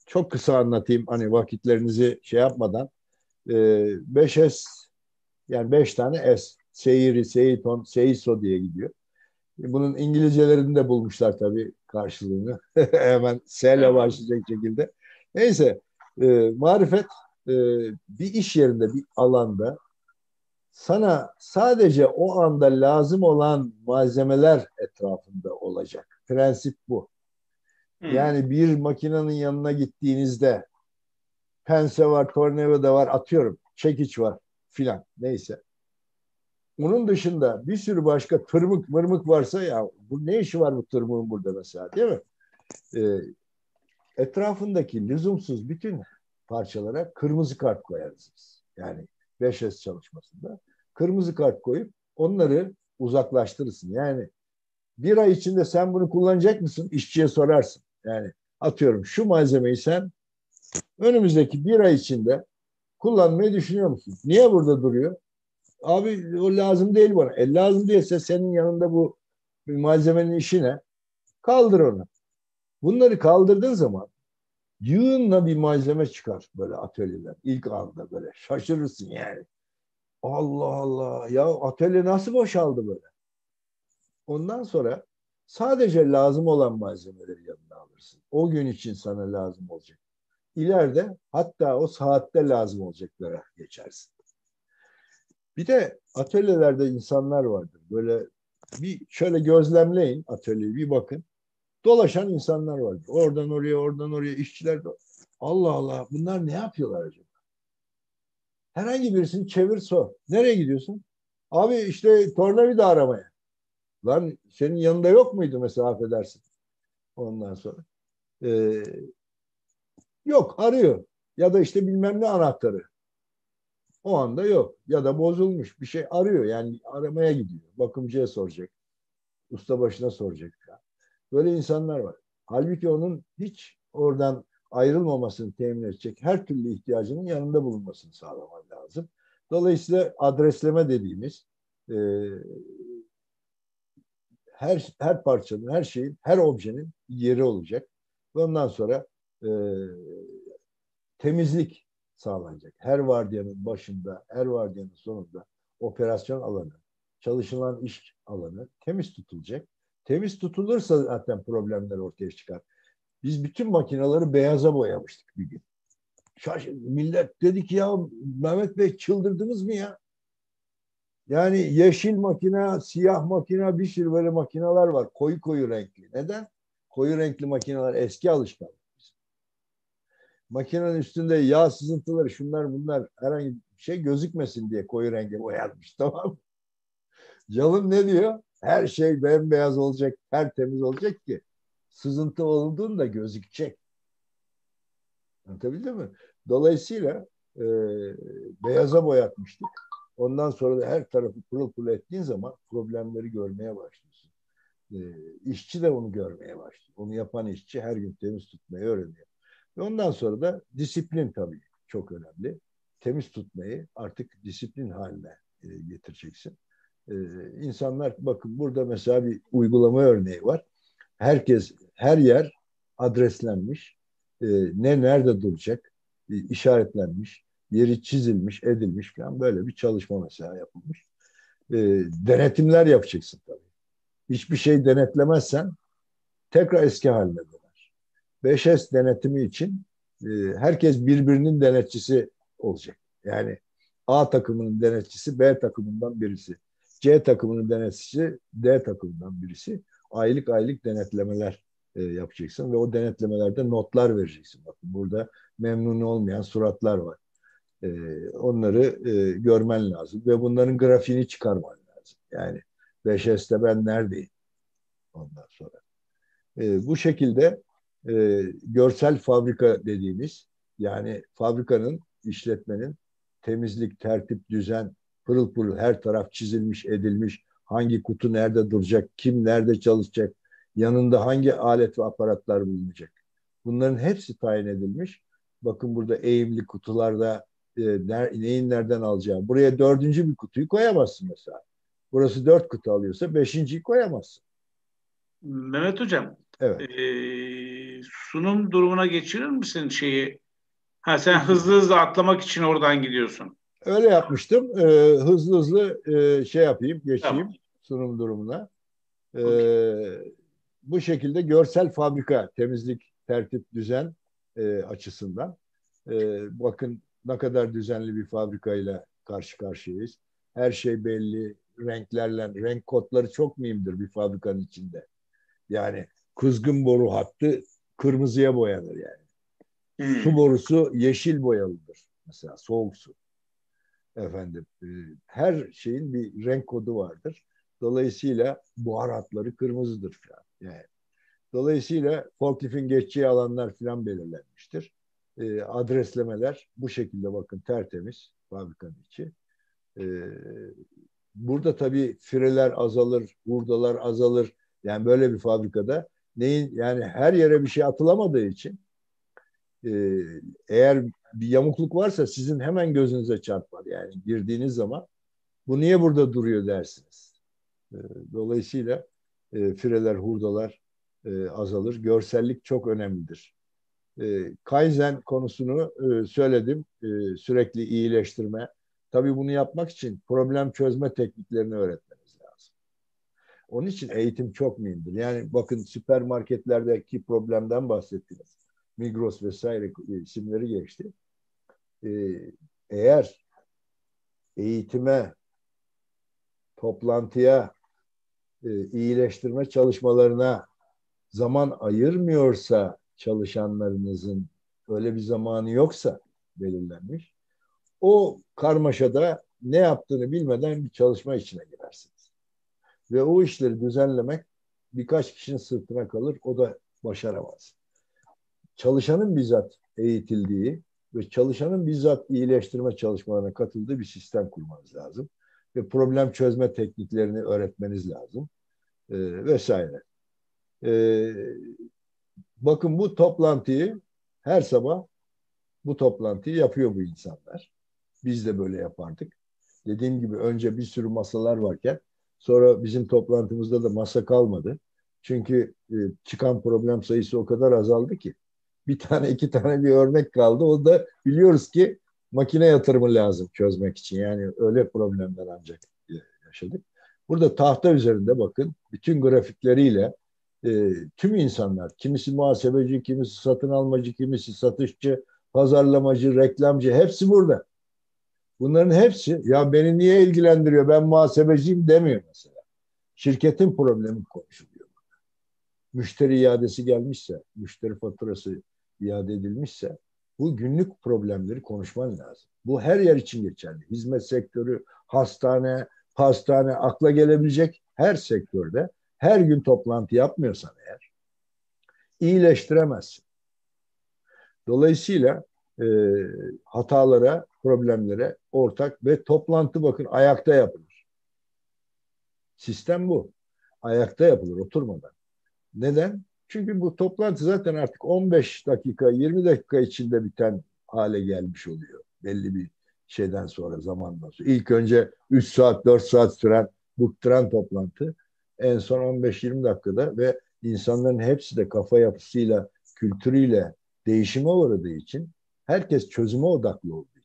çok 0.06 0.32
kısa 0.32 0.58
anlatayım 0.58 1.06
hani 1.08 1.32
vakitlerinizi 1.32 2.20
şey 2.24 2.40
yapmadan. 2.40 2.90
E, 3.50 3.54
5S 3.54 4.66
yani 5.50 5.72
5 5.72 5.94
tane 5.94 6.38
S. 6.38 6.62
Seyiri, 6.74 7.26
Seyiton, 7.26 7.84
Seiso 7.84 8.42
diye 8.42 8.58
gidiyor. 8.58 8.90
Bunun 9.64 9.98
İngilizcelerini 9.98 10.76
de 10.76 10.88
bulmuşlar 10.88 11.38
tabii 11.38 11.72
karşılığını. 11.88 12.60
Hemen 12.92 13.42
S 13.46 13.78
ile 13.78 13.94
başlayacak 13.94 14.40
şekilde. 14.48 14.92
Neyse, 15.36 15.82
e, 16.22 16.52
marifet 16.56 17.06
e, 17.48 17.54
bir 18.10 18.34
iş 18.34 18.56
yerinde, 18.56 18.94
bir 18.94 19.04
alanda 19.16 19.78
sana 20.72 21.34
sadece 21.40 22.08
o 22.08 22.42
anda 22.42 22.66
lazım 22.66 23.24
olan 23.24 23.74
malzemeler 23.88 24.66
etrafında 24.78 25.56
olacak. 25.56 26.22
Prensip 26.28 26.78
bu. 26.90 27.10
Hmm. 28.00 28.12
Yani 28.12 28.50
bir 28.50 28.76
makinenin 28.76 29.32
yanına 29.32 29.72
gittiğinizde 29.72 30.66
pense 31.66 32.06
var, 32.06 32.34
tornavida 32.34 32.94
var, 32.94 33.08
atıyorum, 33.08 33.58
çekiç 33.76 34.20
var 34.20 34.38
filan 34.70 35.06
neyse. 35.18 35.62
Bunun 36.82 37.08
dışında 37.08 37.68
bir 37.68 37.78
sürü 37.78 38.06
başka 38.06 38.46
tırmık 38.46 38.90
mırmık 38.90 39.28
varsa 39.28 39.64
ya 39.64 39.90
bu 40.10 40.26
ne 40.26 40.40
işi 40.40 40.60
var 40.60 40.76
bu 40.76 40.86
tırmığın 40.86 41.30
burada 41.30 41.54
mesela 41.54 41.94
değil 41.94 42.08
mi? 42.08 42.20
Ee, 42.98 43.22
etrafındaki 44.18 45.10
lüzumsuz 45.10 45.70
bütün 45.70 46.02
parçalara 46.48 47.14
kırmızı 47.14 47.58
kart 47.58 47.84
koyarız 47.84 48.32
biz. 48.38 48.64
Yani 48.78 49.08
5S 49.42 49.82
çalışmasında 49.82 50.60
kırmızı 50.94 51.36
kart 51.36 51.62
koyup 51.62 51.94
onları 52.16 52.74
uzaklaştırırsın. 53.00 53.90
Yani 53.90 54.30
bir 54.98 55.18
ay 55.18 55.32
içinde 55.32 55.66
sen 55.66 55.94
bunu 55.94 56.10
kullanacak 56.10 56.62
mısın? 56.62 56.90
İşçiye 56.92 57.28
sorarsın. 57.28 57.84
Yani 58.06 58.32
atıyorum 58.60 59.06
şu 59.06 59.26
malzemeyi 59.26 59.78
sen 59.78 60.12
önümüzdeki 61.00 61.66
bir 61.66 61.80
ay 61.80 61.94
içinde 61.94 62.46
kullanmayı 63.00 63.54
düşünüyor 63.54 63.90
musun? 63.90 64.14
Niye 64.26 64.52
burada 64.52 64.84
duruyor? 64.84 65.16
Abi 65.82 66.40
o 66.42 66.58
lazım 66.58 66.96
değil 66.96 67.16
bana. 67.16 67.34
E 67.34 67.54
lazım 67.54 67.88
değilse 67.88 68.20
senin 68.20 68.52
yanında 68.54 68.92
bu 68.92 69.18
malzemenin 69.68 70.36
işi 70.36 70.64
ne? 70.64 70.80
Kaldır 71.42 71.80
onu. 71.80 72.08
Bunları 72.82 73.20
kaldırdığın 73.20 73.74
zaman 73.74 74.08
yığınla 74.80 75.46
bir 75.46 75.56
malzeme 75.56 76.06
çıkar 76.06 76.50
böyle 76.56 76.76
atölyeler. 76.76 77.36
İlk 77.44 77.68
anda 77.68 78.12
böyle 78.12 78.32
şaşırırsın 78.36 79.08
yani. 79.08 79.46
Allah 80.24 80.66
Allah 80.66 81.30
ya 81.30 81.46
atölye 81.46 82.06
nasıl 82.06 82.34
boşaldı 82.34 82.88
böyle? 82.88 83.06
Ondan 84.28 84.64
sonra 84.64 85.06
sadece 85.46 86.10
lazım 86.12 86.48
olan 86.48 86.80
malzemeleri 86.80 87.48
yanına 87.48 87.76
alırsın. 87.76 88.22
O 88.32 88.50
gün 88.50 88.66
için 88.66 88.94
sana 88.94 89.32
lazım 89.34 89.70
olacak. 89.70 90.00
İleride 90.56 91.18
hatta 91.32 91.78
o 91.78 91.88
saatte 91.88 92.48
lazım 92.48 92.82
olacaklara 92.82 93.44
geçersin. 93.58 94.14
Bir 95.58 95.68
de 95.68 96.00
atölyelerde 96.16 96.88
insanlar 96.88 97.44
vardır. 97.44 97.82
Böyle 97.92 98.26
bir 98.82 99.02
şöyle 99.10 99.40
gözlemleyin 99.40 100.24
atölyeyi 100.28 100.76
bir 100.76 100.90
bakın. 100.90 101.24
Dolaşan 101.86 102.30
insanlar 102.30 102.80
vardır. 102.80 103.06
Oradan 103.08 103.50
oraya, 103.50 103.76
oradan 103.76 104.12
oraya 104.12 104.34
işçiler. 104.34 104.82
Allah 105.40 105.72
Allah 105.72 106.08
bunlar 106.12 106.46
ne 106.46 106.52
yapıyorlar 106.54 107.06
acaba? 107.06 107.26
Herhangi 108.74 109.16
birisini 109.16 109.48
çevir 109.48 109.80
sor. 109.80 110.12
Nereye 110.30 110.56
gidiyorsun? 110.56 111.04
Abi 111.52 111.76
işte 111.76 112.34
tornavida 112.34 112.88
aramaya. 112.88 113.32
Lan 114.06 114.38
senin 114.52 114.76
yanında 114.76 115.10
yok 115.10 115.34
muydu 115.34 115.60
mesela 115.60 115.90
affedersin. 115.90 116.42
Ondan 117.16 117.54
sonra. 117.54 117.86
Ee, 118.44 118.84
yok 120.26 120.56
arıyor. 120.58 121.06
Ya 121.38 121.54
da 121.54 121.60
işte 121.60 121.88
bilmem 121.88 122.22
ne 122.22 122.30
anahtarı. 122.30 122.91
O 124.04 124.18
anda 124.18 124.46
yok. 124.46 124.76
Ya 124.88 125.04
da 125.04 125.20
bozulmuş 125.20 125.82
bir 125.82 125.86
şey 125.86 126.06
arıyor. 126.10 126.46
Yani 126.46 126.80
aramaya 126.86 127.32
gidiyor. 127.32 127.62
Bakımcıya 127.78 128.28
soracak. 128.28 128.70
Usta 129.52 129.80
başına 129.80 130.12
soracak. 130.12 130.54
Böyle 131.32 131.52
insanlar 131.58 132.00
var. 132.00 132.16
Halbuki 132.46 132.90
onun 132.90 133.26
hiç 133.40 133.78
oradan 133.94 134.46
ayrılmamasını 134.72 135.54
temin 135.54 135.84
edecek 135.84 136.18
her 136.22 136.46
türlü 136.46 136.70
ihtiyacının 136.70 137.26
yanında 137.26 137.64
bulunmasını 137.64 138.14
sağlaman 138.14 138.64
lazım. 138.72 139.10
Dolayısıyla 139.52 140.14
adresleme 140.18 140.90
dediğimiz 140.90 141.46
e, 141.90 141.96
her 144.54 144.94
her 145.00 145.24
parçanın, 145.24 145.72
her 145.72 145.84
şeyin, 145.84 146.18
her 146.22 146.38
objenin 146.38 146.90
yeri 147.10 147.44
olacak. 147.44 147.88
Ondan 148.36 148.68
sonra 148.68 149.08
e, 149.44 149.50
temizlik 151.18 151.88
sağlanacak. 152.22 152.74
Her 152.78 153.00
vardiyanın 153.00 153.66
başında, 153.66 154.26
her 154.28 154.46
vardiyanın 154.46 154.94
sonunda 154.94 155.46
operasyon 155.80 156.42
alanı, 156.42 156.74
çalışılan 157.20 157.82
iş 157.82 158.16
alanı 158.26 158.68
temiz 158.80 159.14
tutulacak. 159.14 159.68
Temiz 160.06 160.40
tutulursa 160.40 161.04
zaten 161.04 161.44
problemler 161.44 161.98
ortaya 161.98 162.32
çıkar. 162.32 162.62
Biz 163.24 163.44
bütün 163.44 163.72
makineleri 163.72 164.34
beyaza 164.34 164.74
boyamıştık 164.74 165.38
bir 165.38 165.46
gün. 165.46 165.62
Şaş 166.38 166.68
millet 166.68 167.42
dedi 167.42 167.64
ki 167.64 167.76
ya 167.76 167.98
Mehmet 168.42 168.78
Bey 168.78 168.98
çıldırdınız 168.98 169.64
mı 169.64 169.74
ya? 169.74 170.00
Yani 171.28 171.58
yeşil 171.58 172.16
makine, 172.16 172.82
siyah 172.82 173.26
makine 173.26 173.80
bir 173.80 173.86
sürü 173.86 174.12
böyle 174.12 174.30
makineler 174.30 174.88
var. 174.88 175.10
Koyu 175.14 175.42
koyu 175.42 175.70
renkli. 175.70 176.10
Neden? 176.14 176.48
Koyu 176.90 177.18
renkli 177.18 177.46
makineler 177.46 177.94
eski 177.94 178.32
alışkanlık. 178.32 178.81
Makinenin 180.52 181.00
üstünde 181.00 181.36
yağ 181.36 181.70
sızıntıları 181.70 182.30
şunlar 182.30 182.74
bunlar 182.74 183.08
herhangi 183.20 183.50
bir 183.50 183.62
şey 183.78 184.02
gözükmesin 184.02 184.70
diye 184.70 184.88
koyu 184.88 185.12
renge 185.12 185.40
boyanmış 185.40 185.94
tamam 185.98 186.28
mı? 186.28 186.38
Canım 187.52 187.90
ne 187.90 188.08
diyor? 188.08 188.40
Her 188.62 188.88
şey 188.88 189.24
bembeyaz 189.24 189.78
olacak, 189.78 190.18
tertemiz 190.32 190.82
olacak 190.82 191.26
ki 191.26 191.42
sızıntı 191.90 192.46
olduğunda 192.46 193.06
gözükecek. 193.06 193.78
Anlatabildim 195.46 195.98
mi? 195.98 196.10
Dolayısıyla 196.50 197.28
e, 197.56 197.64
beyaza 198.64 199.06
boyatmıştık. 199.06 199.70
Ondan 200.18 200.50
sonra 200.50 200.82
da 200.82 200.86
her 200.86 201.10
tarafı 201.10 201.42
pırıl 201.42 201.72
pırıl 201.72 201.88
ettiğin 201.88 202.24
zaman 202.24 202.56
problemleri 202.70 203.32
görmeye 203.32 203.76
başlıyorsun. 203.76 204.32
E, 204.92 204.98
işçi 205.46 205.82
de 205.82 205.90
onu 205.90 206.12
görmeye 206.12 206.58
başlıyor. 206.60 206.94
Onu 206.96 207.14
yapan 207.14 207.48
işçi 207.48 207.82
her 207.82 207.98
gün 207.98 208.14
temiz 208.14 208.46
tutmayı 208.46 208.86
öğreniyor. 208.86 209.31
Ve 209.78 209.82
ondan 209.82 210.12
sonra 210.12 210.42
da 210.42 210.62
disiplin 210.78 211.32
tabii 211.32 211.62
çok 211.88 212.12
önemli. 212.12 212.60
Temiz 213.00 213.32
tutmayı 213.32 213.88
artık 213.96 214.44
disiplin 214.44 214.90
haline 214.90 215.38
e, 215.64 215.68
getireceksin. 215.88 216.58
E, 217.08 217.16
insanlar 217.62 218.16
bakın 218.18 218.60
burada 218.60 218.86
mesela 218.86 219.26
bir 219.26 219.42
uygulama 219.52 220.02
örneği 220.02 220.44
var. 220.44 220.66
Herkes 221.18 221.72
her 221.94 222.18
yer 222.18 222.54
adreslenmiş. 222.98 223.96
E, 224.42 224.48
ne 224.74 225.02
nerede 225.02 225.42
duracak 225.42 225.92
e, 226.30 226.36
işaretlenmiş. 226.36 227.44
Yeri 227.72 228.02
çizilmiş, 228.02 228.64
edilmiş 228.64 229.14
falan 229.16 229.40
böyle 229.40 229.68
bir 229.68 229.76
çalışma 229.76 230.20
mesela 230.20 230.58
yapılmış. 230.58 231.06
E, 231.70 231.78
denetimler 232.28 232.86
yapacaksın 232.86 233.42
tabii. 233.48 233.72
Hiçbir 234.30 234.58
şey 234.58 234.86
denetlemezsen 234.86 235.72
tekrar 236.52 236.84
eski 236.84 237.10
haline 237.10 237.38
döner. 237.38 237.61
5S 238.44 238.94
denetimi 238.94 239.44
için 239.44 239.82
e, 240.24 240.30
herkes 240.58 241.06
birbirinin 241.06 241.62
denetçisi 241.62 242.30
olacak. 242.58 242.98
Yani 243.24 243.58
A 244.08 244.30
takımının 244.30 244.82
denetçisi 244.82 245.40
B 245.40 245.60
takımından 245.60 246.22
birisi. 246.22 246.56
C 247.00 247.24
takımının 247.24 247.70
denetçisi 247.70 248.40
D 248.54 248.84
takımından 248.84 249.42
birisi. 249.42 249.84
Aylık 250.12 250.50
aylık 250.50 250.86
denetlemeler 250.86 251.64
e, 251.96 252.04
yapacaksın 252.04 252.72
ve 252.72 252.78
o 252.78 252.94
denetlemelerde 252.94 253.70
notlar 253.70 254.18
vereceksin. 254.18 254.66
Bakın 254.66 254.94
burada 254.94 255.30
memnun 255.60 256.02
olmayan 256.02 256.42
suratlar 256.42 256.98
var. 256.98 257.18
E, 257.84 257.90
onları 258.30 258.98
görmen 259.38 259.92
lazım 259.92 260.24
ve 260.26 260.42
bunların 260.42 260.78
grafiğini 260.78 261.28
çıkarman 261.28 261.78
lazım. 261.88 262.18
Yani 262.32 262.62
5S'te 263.06 263.64
ben 263.64 263.86
neredeyim? 263.86 264.30
Ondan 265.14 265.46
sonra. 265.50 265.82
Bu 266.58 266.98
şekilde 266.98 267.62
e, 268.10 268.44
görsel 268.64 269.18
fabrika 269.18 269.86
dediğimiz 269.86 270.48
yani 270.80 271.24
fabrikanın, 271.34 272.00
işletmenin 272.24 272.96
temizlik, 273.42 274.00
tertip, 274.00 274.50
düzen, 274.50 274.96
pırıl 275.26 275.54
pırıl 275.54 275.78
her 275.78 276.02
taraf 276.02 276.32
çizilmiş, 276.32 276.86
edilmiş, 276.86 277.44
hangi 277.66 278.04
kutu 278.04 278.34
nerede 278.34 278.72
duracak, 278.72 279.10
kim 279.18 279.46
nerede 279.46 279.80
çalışacak, 279.80 280.36
yanında 280.76 281.26
hangi 281.26 281.54
alet 281.54 282.00
ve 282.00 282.04
aparatlar 282.04 282.68
bulunacak. 282.68 283.12
Bunların 283.66 283.98
hepsi 283.98 284.38
tayin 284.38 284.68
edilmiş. 284.68 285.22
Bakın 285.62 285.96
burada 285.96 286.16
eğimli 286.16 286.66
kutularda 286.66 287.46
e, 287.78 287.82
ner, 288.08 288.34
neyin 288.34 288.70
nereden 288.70 289.02
alacağı. 289.02 289.48
Buraya 289.48 289.80
dördüncü 289.80 290.30
bir 290.30 290.36
kutuyu 290.36 290.68
koyamazsın 290.68 291.28
mesela. 291.30 291.62
Burası 292.12 292.46
dört 292.46 292.68
kutu 292.68 292.92
alıyorsa 292.92 293.34
beşinciyi 293.34 293.84
koyamazsın. 293.84 294.44
Mehmet 295.42 296.00
Hocam, 296.00 296.36
evet. 296.62 296.82
e, 296.82 298.02
sunum 298.12 298.72
durumuna 298.72 299.06
geçirir 299.06 299.46
misin 299.46 299.90
şeyi? 299.90 300.40
Ha 301.02 301.18
sen 301.18 301.40
hızlı 301.40 301.74
hızlı 301.74 302.00
atlamak 302.00 302.42
için 302.42 302.64
oradan 302.64 303.02
gidiyorsun. 303.02 303.58
Öyle 303.86 304.08
yapmıştım. 304.08 304.80
E, 304.80 304.84
hızlı 305.24 305.58
hızlı 305.58 306.02
e, 306.06 306.46
şey 306.46 306.64
yapayım, 306.64 306.98
geçeyim 306.98 307.22
tamam. 307.22 307.54
sunum 307.82 308.20
durumuna. 308.20 308.70
E, 309.38 309.44
bu 310.84 311.02
şekilde 311.02 311.42
görsel 311.42 311.92
fabrika, 311.92 312.50
temizlik, 312.56 313.14
tertip, 313.28 313.66
düzen 313.74 314.16
e, 314.58 314.84
açısından. 314.84 315.58
E, 316.12 316.42
bakın 316.60 317.02
ne 317.26 317.38
kadar 317.38 317.74
düzenli 317.74 318.16
bir 318.16 318.26
fabrikayla 318.26 319.06
karşı 319.26 319.58
karşıyayız. 319.58 320.18
Her 320.54 320.72
şey 320.72 321.06
belli, 321.06 321.56
renklerle, 321.80 322.48
renk 322.48 322.88
kodları 322.88 323.32
çok 323.32 323.58
mühimdir 323.58 324.00
bir 324.00 324.08
fabrikanın 324.08 324.60
içinde. 324.60 325.08
Yani 325.70 326.08
kızgın 326.42 326.86
boru 326.86 327.12
hattı 327.12 327.64
kırmızıya 327.98 328.56
boyanır 328.56 328.96
yani. 328.96 329.26
Hmm. 330.00 330.22
Su 330.22 330.34
borusu 330.38 330.92
yeşil 330.94 331.42
boyalıdır. 331.42 332.06
Mesela 332.26 332.58
soğuk 332.58 332.98
su. 332.98 333.14
Efendim, 334.16 334.66
e, 334.84 334.88
her 335.26 335.72
şeyin 335.72 336.14
bir 336.14 336.46
renk 336.46 336.68
kodu 336.68 336.96
vardır. 336.96 337.44
Dolayısıyla 337.82 338.62
buhar 338.78 339.12
hatları 339.12 339.56
kırmızıdır 339.56 340.20
falan. 340.28 340.44
Yani. 340.62 340.86
Dolayısıyla 341.54 342.30
forklifin 342.40 342.88
geçeceği 342.88 343.28
alanlar 343.28 343.74
falan 343.74 344.06
belirlenmiştir. 344.06 344.94
E, 345.38 345.62
adreslemeler 345.62 346.68
bu 346.78 346.90
şekilde 346.90 347.34
bakın 347.34 347.60
tertemiz 347.60 348.32
fabrikanın 348.50 349.06
içi. 349.08 349.32
E, 349.98 350.04
burada 351.36 351.76
tabii 351.76 352.18
fireler 352.20 352.74
azalır, 352.76 353.36
hurdalar 353.48 353.96
azalır. 353.96 354.54
Yani 354.84 355.06
böyle 355.06 355.34
bir 355.34 355.40
fabrikada 355.40 356.08
neyin 356.38 356.72
yani 356.76 357.04
her 357.04 357.34
yere 357.34 357.64
bir 357.64 357.68
şey 357.68 357.84
atılamadığı 357.84 358.46
için 358.46 358.80
e, 359.86 360.22
eğer 360.68 361.06
bir 361.34 361.48
yamukluk 361.48 361.96
varsa 361.96 362.28
sizin 362.28 362.60
hemen 362.60 362.94
gözünüze 362.94 363.42
çarpar. 363.42 363.86
Yani 363.86 364.14
girdiğiniz 364.26 364.74
zaman 364.74 365.08
bu 365.68 365.80
niye 365.80 366.02
burada 366.02 366.34
duruyor 366.34 366.68
dersiniz. 366.68 367.42
E, 367.94 367.98
dolayısıyla 368.34 369.06
e, 369.54 369.74
fireler, 369.74 370.16
hurdalar 370.16 370.82
e, 371.26 371.50
azalır. 371.50 371.96
Görsellik 371.96 372.64
çok 372.64 372.88
önemlidir. 372.88 373.56
E, 374.22 374.56
Kaizen 374.64 375.22
konusunu 375.22 375.94
e, 376.04 376.26
söyledim. 376.26 376.86
E, 377.04 377.08
sürekli 377.38 377.84
iyileştirme. 377.84 378.68
Tabii 379.12 379.36
bunu 379.36 379.52
yapmak 379.52 379.90
için 379.90 380.22
problem 380.28 380.72
çözme 380.72 381.14
tekniklerini 381.14 381.74
lazım. 381.74 382.11
Onun 383.72 383.88
için 383.88 384.10
eğitim 384.10 384.52
çok 384.52 384.80
mühimdir. 384.80 385.14
Yani 385.14 385.54
bakın 385.54 385.78
süpermarketlerdeki 385.78 387.24
problemden 387.24 387.90
bahsettiniz. 387.90 388.58
Migros 388.98 389.44
vesaire 389.44 389.92
isimleri 390.08 390.68
geçti. 390.68 391.14
Ee, 392.04 392.10
eğer 392.90 393.46
eğitime, 394.58 395.34
toplantıya, 396.78 397.76
e, 398.64 398.88
iyileştirme 398.88 399.66
çalışmalarına 399.66 400.68
zaman 401.30 401.78
ayırmıyorsa 401.80 402.98
çalışanlarınızın 403.18 404.48
öyle 404.90 405.16
bir 405.16 405.20
zamanı 405.20 405.72
yoksa 405.72 406.20
belirlenmiş 406.58 407.34
o 408.02 408.42
karmaşada 408.56 409.44
ne 409.62 409.78
yaptığını 409.78 410.32
bilmeden 410.32 410.84
bir 410.84 410.90
çalışma 410.90 411.36
içine 411.36 411.64
girersiniz. 411.64 412.11
Ve 413.12 413.24
o 413.24 413.44
işleri 413.44 413.82
düzenlemek 413.82 414.46
birkaç 414.94 415.34
kişinin 415.34 415.58
sırtına 415.58 416.08
kalır 416.08 416.38
o 416.44 416.58
da 416.58 416.78
başaramaz. 417.04 417.76
Çalışanın 418.76 419.36
bizzat 419.36 419.78
eğitildiği 419.98 420.82
ve 421.16 421.30
çalışanın 421.30 421.88
bizzat 421.88 422.30
iyileştirme 422.30 422.96
çalışmalarına 422.96 423.54
katıldığı 423.54 424.00
bir 424.00 424.06
sistem 424.06 424.50
kurmanız 424.50 424.96
lazım. 424.96 425.30
Ve 425.76 425.88
problem 425.88 426.32
çözme 426.32 426.74
tekniklerini 426.74 427.42
öğretmeniz 427.42 428.10
lazım. 428.10 428.50
E, 429.10 429.46
vesaire. 429.46 430.04
E, 430.84 430.92
bakın 432.58 432.98
bu 432.98 433.16
toplantıyı 433.16 434.02
her 434.42 434.62
sabah 434.62 435.04
bu 435.86 435.98
toplantıyı 435.98 436.56
yapıyor 436.56 436.96
bu 436.96 437.02
insanlar. 437.02 437.72
Biz 438.24 438.46
de 438.46 438.60
böyle 438.60 438.78
yapardık. 438.78 439.34
Dediğim 439.88 440.20
gibi 440.20 440.36
önce 440.36 440.78
bir 440.78 440.84
sürü 440.84 441.08
masalar 441.08 441.58
varken 441.58 442.00
sonra 442.42 442.84
bizim 442.84 443.08
toplantımızda 443.08 443.84
da 443.84 443.90
masa 443.90 444.26
kalmadı. 444.26 444.80
Çünkü 445.22 445.74
e, 445.92 445.96
çıkan 446.24 446.62
problem 446.62 447.04
sayısı 447.04 447.40
o 447.40 447.46
kadar 447.46 447.72
azaldı 447.72 448.18
ki 448.18 448.34
bir 448.88 449.00
tane 449.00 449.30
iki 449.30 449.52
tane 449.52 449.84
bir 449.84 449.90
örnek 449.90 450.34
kaldı. 450.34 450.64
O 450.64 450.86
da 450.86 451.06
biliyoruz 451.26 451.72
ki 451.72 452.00
makine 452.32 452.66
yatırımı 452.66 453.14
lazım 453.14 453.48
çözmek 453.54 453.98
için. 453.98 454.20
Yani 454.20 454.52
öyle 454.58 454.90
problemler 454.90 455.48
ancak 455.60 455.80
e, 456.10 456.14
yaşadık. 456.46 456.86
Burada 457.30 457.56
tahta 457.56 457.92
üzerinde 457.92 458.40
bakın 458.40 458.74
bütün 458.92 459.22
grafikleriyle 459.22 460.16
e, 460.66 460.92
tüm 461.18 461.36
insanlar, 461.36 461.92
kimisi 461.98 462.32
muhasebeci, 462.32 463.04
kimisi 463.04 463.42
satın 463.42 463.70
almacı, 463.70 464.14
kimisi 464.14 464.54
satışçı, 464.54 465.24
pazarlamacı, 465.54 466.36
reklamcı 466.36 466.94
hepsi 466.94 467.30
burada. 467.30 467.64
Bunların 468.62 468.96
hepsi 468.96 469.42
ya 469.44 469.74
beni 469.74 469.98
niye 469.98 470.24
ilgilendiriyor 470.24 470.88
ben 470.88 471.04
muhasebeciyim 471.04 471.88
demiyor 471.88 472.22
mesela. 472.28 472.56
Şirketin 473.16 473.76
problemi 473.76 474.24
konuşuluyor. 474.24 474.90
Müşteri 475.94 476.40
iadesi 476.40 476.86
gelmişse, 476.86 477.44
müşteri 477.56 478.00
faturası 478.00 478.62
iade 479.00 479.34
edilmişse 479.34 479.98
bu 480.40 480.58
günlük 480.58 481.02
problemleri 481.02 481.62
konuşman 481.62 482.18
lazım. 482.18 482.50
Bu 482.66 482.82
her 482.82 483.00
yer 483.00 483.16
için 483.16 483.44
geçerli. 483.44 483.86
Hizmet 483.92 484.28
sektörü, 484.28 484.84
hastane, 485.08 485.88
pastane, 486.16 486.74
akla 486.74 487.12
gelebilecek 487.12 487.84
her 487.94 488.16
sektörde 488.16 488.90
her 489.18 489.40
gün 489.40 489.62
toplantı 489.62 490.16
yapmıyorsan 490.16 490.72
eğer 490.88 491.12
iyileştiremezsin. 492.20 493.24
Dolayısıyla 494.68 495.44
e, 495.82 495.86
hatalara, 496.64 497.46
problemlere 497.64 498.38
ortak 498.52 499.06
ve 499.06 499.24
toplantı 499.24 499.84
bakın 499.84 500.06
ayakta 500.06 500.56
yapılır. 500.56 501.06
Sistem 502.56 503.08
bu. 503.08 503.32
Ayakta 503.82 504.26
yapılır 504.26 504.58
oturmadan. 504.58 505.12
Neden? 505.74 506.24
Çünkü 506.48 506.82
bu 506.82 506.96
toplantı 506.96 507.44
zaten 507.44 507.76
artık 507.76 508.06
15 508.06 508.68
dakika, 508.68 509.10
20 509.10 509.46
dakika 509.46 509.80
içinde 509.80 510.24
biten 510.24 510.64
hale 510.88 511.22
gelmiş 511.22 511.68
oluyor. 511.68 512.04
Belli 512.24 512.56
bir 512.56 512.70
şeyden 513.08 513.48
sonra, 513.48 513.80
zamandan 513.80 514.30
sonra. 514.30 514.50
İlk 514.50 514.72
önce 514.72 515.12
3 515.30 515.54
saat, 515.54 515.86
4 515.86 516.04
saat 516.04 516.38
süren 516.38 516.68
bukturan 516.98 517.50
toplantı 517.50 518.16
en 518.60 518.78
son 518.78 519.00
15-20 519.00 519.64
dakikada 519.64 520.18
ve 520.18 520.40
insanların 520.64 521.20
hepsi 521.20 521.58
de 521.58 521.70
kafa 521.70 522.00
yapısıyla, 522.00 522.70
kültürüyle 522.96 523.76
değişime 524.08 524.50
uğradığı 524.50 524.94
için, 524.94 525.30
herkes 525.66 526.10
çözüme 526.10 526.46
odaklı 526.46 526.96
olduğu 526.96 527.21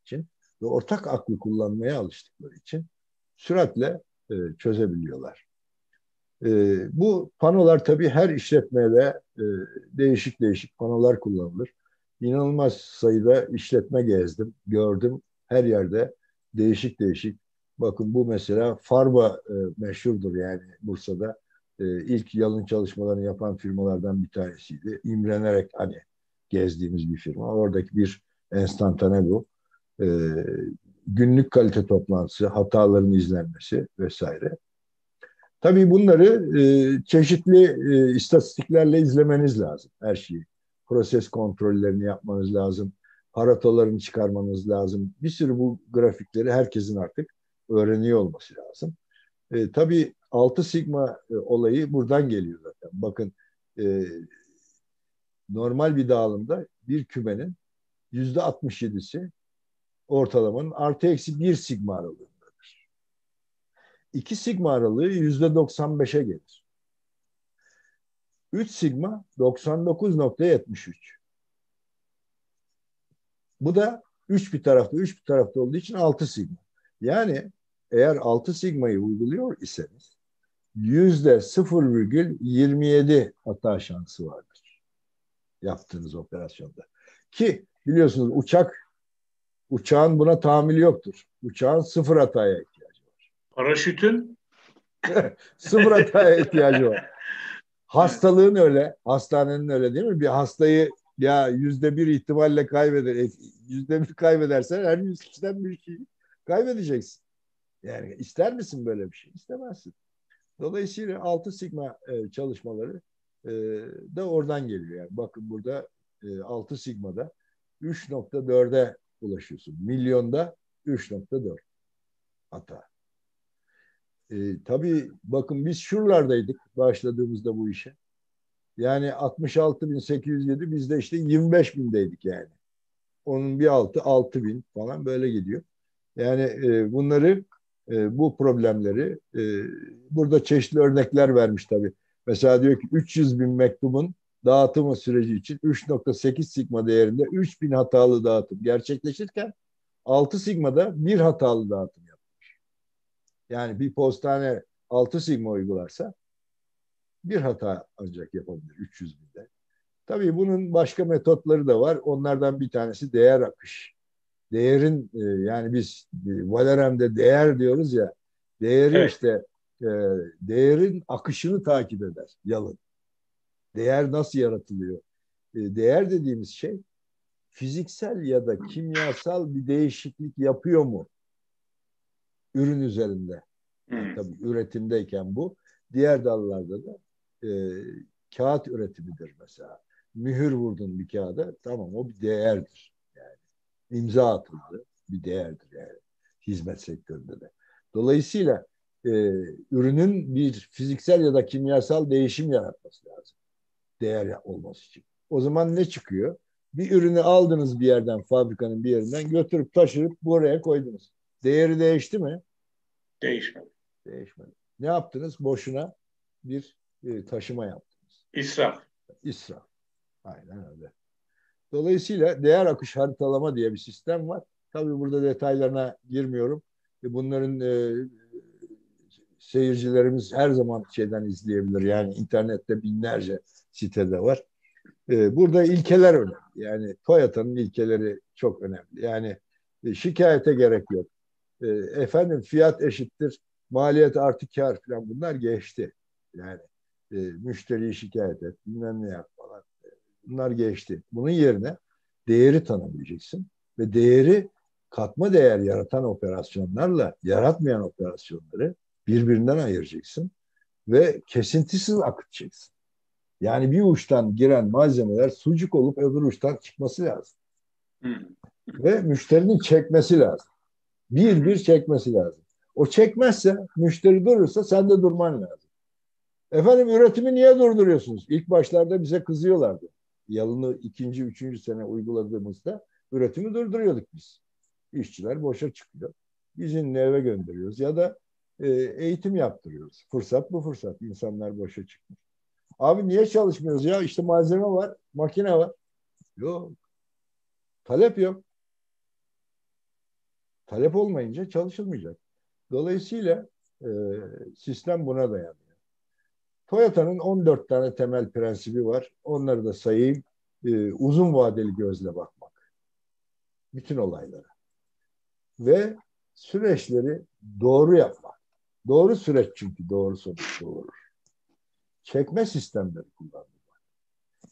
ve 0.63 0.67
ortak 0.67 1.07
aklı 1.07 1.39
kullanmaya 1.39 1.99
alıştıkları 1.99 2.55
için 2.55 2.87
süratle 3.37 4.01
e, 4.31 4.35
çözebiliyorlar. 4.59 5.47
E, 6.45 6.49
bu 6.93 7.31
panolar 7.39 7.85
tabii 7.85 8.09
her 8.09 8.31
işletmede 8.31 9.21
e, 9.39 9.45
değişik 9.93 10.41
değişik 10.41 10.79
panolar 10.79 11.21
kullanılır. 11.21 11.71
İnanılmaz 12.21 12.75
sayıda 12.75 13.45
işletme 13.45 14.03
gezdim, 14.03 14.55
gördüm. 14.67 15.23
Her 15.47 15.65
yerde 15.65 16.15
değişik 16.55 17.01
değişik. 17.01 17.41
Bakın 17.79 18.15
bu 18.15 18.27
mesela 18.27 18.77
Farba 18.81 19.41
e, 19.51 19.55
meşhurdur 19.77 20.37
yani 20.37 20.63
Bursa'da. 20.83 21.37
E, 21.79 22.05
ilk 22.05 22.35
yalın 22.35 22.67
çalışmalarını 22.67 23.25
yapan 23.25 23.57
firmalardan 23.57 24.23
bir 24.23 24.29
tanesiydi. 24.29 25.01
İmrenerek 25.05 25.71
hani 25.75 25.97
gezdiğimiz 26.49 27.13
bir 27.13 27.17
firma. 27.17 27.55
Oradaki 27.55 27.97
bir 27.97 28.23
enstantane 28.53 29.25
bu. 29.25 29.47
E, 30.01 30.07
günlük 31.07 31.51
kalite 31.51 31.87
toplantısı, 31.87 32.47
hataların 32.47 33.13
izlenmesi 33.13 33.89
vesaire. 33.99 34.57
Tabii 35.61 35.91
bunları 35.91 36.59
e, 36.61 37.03
çeşitli 37.05 37.93
e, 37.93 38.15
istatistiklerle 38.15 39.01
izlemeniz 39.01 39.61
lazım 39.61 39.91
her 40.03 40.17
şeyi. 40.17 40.47
Proses 40.87 41.29
kontrollerini 41.29 42.05
yapmanız 42.05 42.55
lazım. 42.55 42.93
Paratolarını 43.33 43.99
çıkarmanız 43.99 44.69
lazım. 44.69 45.15
Bir 45.23 45.29
sürü 45.29 45.59
bu 45.59 45.79
grafikleri 45.91 46.53
herkesin 46.53 46.97
artık 46.97 47.35
öğreniyor 47.69 48.19
olması 48.19 48.55
lazım. 48.57 48.95
E, 49.51 49.73
tabii 49.73 50.15
6 50.31 50.65
sigma 50.65 51.19
e, 51.31 51.37
olayı 51.37 51.93
buradan 51.93 52.29
geliyor 52.29 52.61
zaten. 52.63 52.91
Bakın 52.93 53.33
e, 53.81 54.05
normal 55.49 55.97
bir 55.97 56.09
dağılımda 56.09 56.67
bir 56.89 57.05
kümenin 57.05 57.55
yüzde 58.13 58.39
67'si 58.41 59.31
ortalamanın 60.09 60.71
artı 60.71 61.07
eksi 61.07 61.41
bir 61.41 61.55
sigma 61.55 61.95
aralığındadır. 61.95 62.89
İki 64.13 64.37
sigma 64.37 64.73
aralığı 64.73 65.09
yüzde 65.09 65.45
95'e 65.47 66.23
gelir. 66.23 66.65
3 68.53 68.71
sigma 68.71 69.25
99.73. 69.39 70.95
Bu 73.61 73.75
da 73.75 74.03
3 74.29 74.55
bir 74.55 74.63
tarafta 74.63 74.97
3 74.97 75.19
bir 75.19 75.25
tarafta 75.25 75.61
olduğu 75.61 75.77
için 75.77 75.95
6 75.95 76.27
sigma. 76.27 76.57
Yani 77.01 77.53
eğer 77.91 78.17
6 78.17 78.55
sigmayı 78.55 79.01
uyguluyor 79.01 79.57
iseniz 79.61 80.17
yüzde 80.75 81.35
0,27 81.35 83.33
hata 83.45 83.81
şansı 83.81 84.27
vardır 84.27 84.57
yaptığınız 85.63 86.15
operasyonda. 86.15 86.83
Ki 87.31 87.67
biliyorsunuz 87.87 88.31
uçak 88.35 88.86
uçağın 89.71 90.19
buna 90.19 90.41
tahammülü 90.41 90.81
yoktur. 90.81 91.23
Uçağın 91.43 91.81
sıfır 91.81 92.17
hataya 92.17 92.61
ihtiyacı 92.61 93.03
var. 93.03 93.33
Paraşütün? 93.51 94.39
sıfır 95.57 95.93
hataya 95.93 96.37
ihtiyacı 96.37 96.91
var. 96.91 97.11
Hastalığın 97.87 98.55
öyle, 98.55 98.97
hastanenin 99.05 99.69
öyle 99.69 99.95
değil 99.95 100.07
mi? 100.07 100.21
Bir 100.21 100.27
hastayı 100.27 100.91
ya 101.19 101.49
yüzde 101.49 101.97
bir 101.97 102.07
ihtimalle 102.07 102.67
kaybeder, 102.67 103.17
e, 103.17 103.29
yüzde 103.69 104.03
bir 104.03 104.15
kaybedersen 104.15 104.85
her 104.85 104.99
yüz 104.99 105.21
kişiden 105.21 105.65
bir 105.65 105.77
kişi 105.77 106.07
kaybedeceksin. 106.45 107.23
Yani 107.83 108.15
ister 108.15 108.55
misin 108.55 108.87
böyle 108.87 109.13
bir 109.13 109.17
şey? 109.17 109.33
İstemezsin. 109.35 109.95
Dolayısıyla 110.61 111.21
altı 111.21 111.53
sigma 111.53 111.99
e, 112.09 112.31
çalışmaları 112.31 113.01
e, 113.45 113.51
da 114.17 114.29
oradan 114.29 114.69
geliyor. 114.69 114.99
Yani 114.99 115.09
bakın 115.11 115.51
burada 115.51 115.89
e, 116.23 116.41
6 116.41 116.77
sigmada 116.77 117.33
3.4'e 117.83 118.97
ulaşıyorsun. 119.27 119.77
Milyonda 119.81 120.57
3.4 120.87 121.57
hata. 122.51 122.83
E, 124.31 124.63
tabii 124.65 125.11
bakın 125.25 125.67
biz 125.67 125.79
şuralardaydık 125.79 126.61
başladığımızda 126.77 127.57
bu 127.57 127.71
işe. 127.71 127.97
Yani 128.77 129.07
66.807 129.07 130.71
biz 130.71 130.91
de 130.91 130.99
işte 130.99 131.17
25 131.17 131.77
bindeydik 131.77 132.25
yani. 132.25 132.49
Onun 133.25 133.61
bir 133.61 133.67
altı 133.67 134.03
6 134.03 134.45
bin 134.45 134.65
falan 134.75 135.07
böyle 135.07 135.31
gidiyor. 135.31 135.63
Yani 136.17 136.43
e, 136.43 136.93
bunları 136.93 137.45
e, 137.91 138.19
bu 138.19 138.37
problemleri 138.37 139.19
e, 139.37 139.63
burada 140.11 140.45
çeşitli 140.45 140.79
örnekler 140.79 141.35
vermiş 141.35 141.67
tabii. 141.67 141.93
Mesela 142.27 142.63
diyor 142.63 142.81
ki 142.81 142.89
300 142.93 143.41
bin 143.41 143.49
mektubun 143.49 144.15
dağıtımı 144.47 144.97
süreci 144.97 145.35
için 145.35 145.59
3.8 145.59 146.43
sigma 146.43 146.87
değerinde 146.87 147.23
3000 147.33 147.71
hatalı 147.71 148.25
dağıtım 148.25 148.59
gerçekleşirken 148.63 149.53
6 150.05 150.39
sigmada 150.39 150.93
bir 151.07 151.21
hatalı 151.21 151.71
dağıtım 151.71 152.07
yapmış. 152.07 152.59
Yani 153.51 153.81
bir 153.81 153.93
postane 153.93 154.63
6 154.91 155.21
sigma 155.21 155.51
uygularsa 155.51 156.15
bir 157.25 157.41
hata 157.41 157.87
ancak 157.97 158.35
yapabilir 158.35 158.75
300 158.79 159.21
binde. 159.21 159.49
Tabii 160.07 160.37
bunun 160.37 160.75
başka 160.75 161.05
metotları 161.05 161.67
da 161.67 161.81
var. 161.81 161.97
Onlardan 161.97 162.61
bir 162.61 162.71
tanesi 162.71 163.13
değer 163.13 163.41
akış. 163.41 163.95
Değerin 164.53 165.11
e, 165.15 165.19
yani 165.43 165.73
biz 165.73 166.09
e, 166.15 166.31
Valerem'de 166.51 167.17
değer 167.17 167.59
diyoruz 167.59 167.93
ya. 167.93 168.13
Değeri 168.61 168.97
evet. 168.97 169.11
işte 169.11 169.45
e, 169.83 169.89
değerin 170.41 171.05
akışını 171.09 171.63
takip 171.63 172.03
eder 172.03 172.37
yalın. 172.45 172.79
Değer 173.77 174.13
nasıl 174.13 174.39
yaratılıyor? 174.39 175.01
Değer 175.55 176.11
dediğimiz 176.11 176.51
şey 176.51 176.81
fiziksel 177.51 178.23
ya 178.23 178.47
da 178.47 178.59
kimyasal 178.59 179.55
bir 179.55 179.67
değişiklik 179.67 180.39
yapıyor 180.39 180.85
mu 180.85 181.09
ürün 182.55 182.81
üzerinde? 182.81 183.43
Yani 183.91 184.15
tabii 184.15 184.35
üretimdeyken 184.41 185.37
bu. 185.37 185.57
Diğer 185.93 186.25
dallarda 186.25 186.85
da 186.87 186.99
e, 187.49 187.51
kağıt 188.37 188.69
üretimidir 188.69 189.35
mesela. 189.41 189.83
Mühür 190.15 190.53
vurdun 190.53 190.99
bir 190.99 191.09
kağıda 191.09 191.57
tamam 191.63 191.95
o 191.95 192.09
bir 192.09 192.21
değerdir. 192.21 192.93
Yani 193.17 193.37
imza 193.91 194.35
atıldı. 194.39 194.85
Bir 195.09 195.25
değerdir 195.25 195.69
yani 195.73 195.99
hizmet 196.47 196.81
sektöründe 196.81 197.41
de. 197.41 197.51
Dolayısıyla 197.95 198.67
e, 199.05 199.11
ürünün 199.71 200.35
bir 200.35 200.69
fiziksel 200.71 201.21
ya 201.21 201.35
da 201.35 201.47
kimyasal 201.47 202.11
değişim 202.11 202.53
yaratması 202.53 203.09
lazım. 203.09 203.37
Değer 204.01 204.39
olması 204.45 204.87
için. 204.87 205.05
O 205.31 205.41
zaman 205.41 205.77
ne 205.77 205.85
çıkıyor? 205.85 206.37
Bir 206.75 206.91
ürünü 206.91 207.21
aldınız 207.21 207.81
bir 207.81 207.87
yerden, 207.87 208.23
fabrikanın 208.23 208.85
bir 208.85 208.91
yerinden 208.91 209.29
götürüp 209.29 209.73
taşırıp 209.73 210.23
buraya 210.23 210.61
koydunuz. 210.61 211.13
Değeri 211.45 211.81
değişti 211.81 212.19
mi? 212.19 212.43
Değişmedi. 213.23 213.71
Değişmedi. 214.07 214.51
Ne 214.81 214.87
yaptınız? 214.87 215.41
Boşuna 215.41 215.95
bir 216.45 216.77
e, 217.05 217.25
taşıma 217.25 217.67
yaptınız. 217.67 218.27
İsraf. 218.33 218.83
İsraf. 219.23 219.63
Aynen 220.25 220.71
öyle. 220.71 220.93
Dolayısıyla 221.73 222.43
değer 222.43 222.67
akış 222.67 222.97
haritalama 222.97 223.57
diye 223.57 223.73
bir 223.73 223.79
sistem 223.79 224.29
var. 224.29 224.43
Tabii 224.73 224.99
burada 224.99 225.23
detaylarına 225.23 225.97
girmiyorum. 226.09 226.63
E, 227.05 227.13
bunların 227.13 227.61
e, 227.61 227.95
seyircilerimiz 229.39 230.33
her 230.35 230.51
zaman 230.51 230.85
şeyden 230.93 231.25
izleyebilir. 231.25 231.83
Yani 231.83 232.15
internette 232.15 232.83
binlerce 232.83 233.41
sitede 233.77 234.21
var. 234.21 234.43
E, 235.11 235.37
burada 235.37 235.65
ilkeler 235.65 236.15
önemli. 236.15 236.35
Yani 236.55 236.97
Toyota'nın 237.07 237.57
ilkeleri 237.57 238.21
çok 238.35 238.63
önemli. 238.63 239.05
Yani 239.05 239.37
e, 239.85 239.95
şikayete 239.95 240.55
gerek 240.55 240.85
yok. 240.91 241.07
E, 241.63 241.67
efendim 242.03 242.41
fiyat 242.41 242.83
eşittir, 242.83 243.41
maliyet 243.71 244.17
artı 244.17 244.47
kar 244.55 244.79
falan 244.89 245.09
bunlar 245.09 245.35
geçti. 245.35 245.93
Yani 246.35 246.61
e, 247.13 247.17
müşteriyi 247.17 247.95
şikayet 247.95 248.43
et, 248.43 248.55
bilmem 248.67 249.03
ne 249.03 249.09
yap 249.09 249.29
falan. 249.37 249.63
E, 249.85 249.89
bunlar 250.27 250.51
geçti. 250.51 251.03
Bunun 251.13 251.31
yerine 251.31 251.77
değeri 252.29 252.65
tanımlayacaksın 252.65 253.47
ve 253.79 253.93
değeri 253.93 254.49
katma 254.91 255.33
değer 255.33 255.59
yaratan 255.59 256.05
operasyonlarla 256.05 257.15
yaratmayan 257.23 257.83
operasyonları 257.83 258.75
birbirinden 259.07 259.59
ayıracaksın 259.59 260.31
ve 260.89 261.23
kesintisiz 261.27 262.01
akıtacaksın. 262.01 262.76
Yani 263.41 263.73
bir 263.73 263.83
uçtan 263.83 264.37
giren 264.37 264.71
malzemeler 264.71 265.29
sucuk 265.29 265.75
olup 265.75 265.99
öbür 265.99 266.23
uçtan 266.23 266.57
çıkması 266.57 267.05
lazım. 267.05 267.39
Ve 268.69 269.01
müşterinin 269.01 269.59
çekmesi 269.59 270.21
lazım. 270.21 270.47
Bir 271.11 271.45
bir 271.45 271.59
çekmesi 271.59 272.13
lazım. 272.13 272.41
O 272.75 272.87
çekmezse, 272.87 273.57
müşteri 273.77 274.25
durursa 274.25 274.65
sen 274.65 274.91
de 274.91 275.03
durman 275.03 275.43
lazım. 275.43 275.71
Efendim 276.53 276.89
üretimi 276.89 277.35
niye 277.35 277.59
durduruyorsunuz? 277.59 278.27
İlk 278.29 278.51
başlarda 278.51 279.03
bize 279.03 279.25
kızıyorlardı. 279.25 279.89
Yalını 280.29 280.79
ikinci, 280.83 281.25
üçüncü 281.25 281.59
sene 281.59 281.85
uyguladığımızda 281.85 282.85
üretimi 283.13 283.55
durduruyorduk 283.55 284.15
biz. 284.15 284.41
İşçiler 284.93 285.43
boşa 285.43 285.73
çıkıyor. 285.73 286.13
İzinli 286.57 286.99
eve 286.99 287.21
gönderiyoruz 287.21 287.81
ya 287.81 287.97
da 287.97 288.19
e, 288.61 288.69
eğitim 288.73 289.37
yaptırıyoruz. 289.37 290.07
Fırsat 290.11 290.53
bu 290.53 290.61
fırsat. 290.61 291.03
İnsanlar 291.03 291.59
boşa 291.59 291.87
çıkmış. 291.87 292.26
Abi 292.79 293.09
niye 293.09 293.27
çalışmıyoruz 293.27 293.85
ya? 293.85 294.03
İşte 294.03 294.23
malzeme 294.23 294.63
var, 294.63 294.97
makine 295.15 295.59
var. 295.59 295.73
Yok. 296.37 296.73
Talep 297.85 298.19
yok. 298.19 298.45
Talep 300.67 300.97
olmayınca 300.97 301.49
çalışılmayacak. 301.49 302.17
Dolayısıyla 302.71 303.49
e, 303.83 303.89
sistem 304.57 305.07
buna 305.07 305.31
dayanıyor. 305.31 305.77
Toyota'nın 306.67 307.19
14 307.19 307.69
tane 307.69 307.95
temel 307.95 308.31
prensibi 308.31 308.87
var. 308.87 309.13
Onları 309.25 309.65
da 309.65 309.73
sayayım. 309.73 310.23
E, 310.65 310.93
uzun 310.93 311.35
vadeli 311.35 311.75
gözle 311.75 312.15
bakmak. 312.17 312.73
Bütün 313.75 313.97
olaylara. 313.97 314.49
Ve 315.61 315.97
süreçleri 316.35 317.23
doğru 317.61 317.97
yapmak. 317.97 318.41
Doğru 318.89 319.17
süreç 319.17 319.49
çünkü 319.57 319.89
doğru 319.89 320.17
sonuç 320.17 320.61
doğurur. 320.61 321.06
Çekme 322.07 322.47
sistemleri 322.47 323.11
kullanmak. 323.19 323.83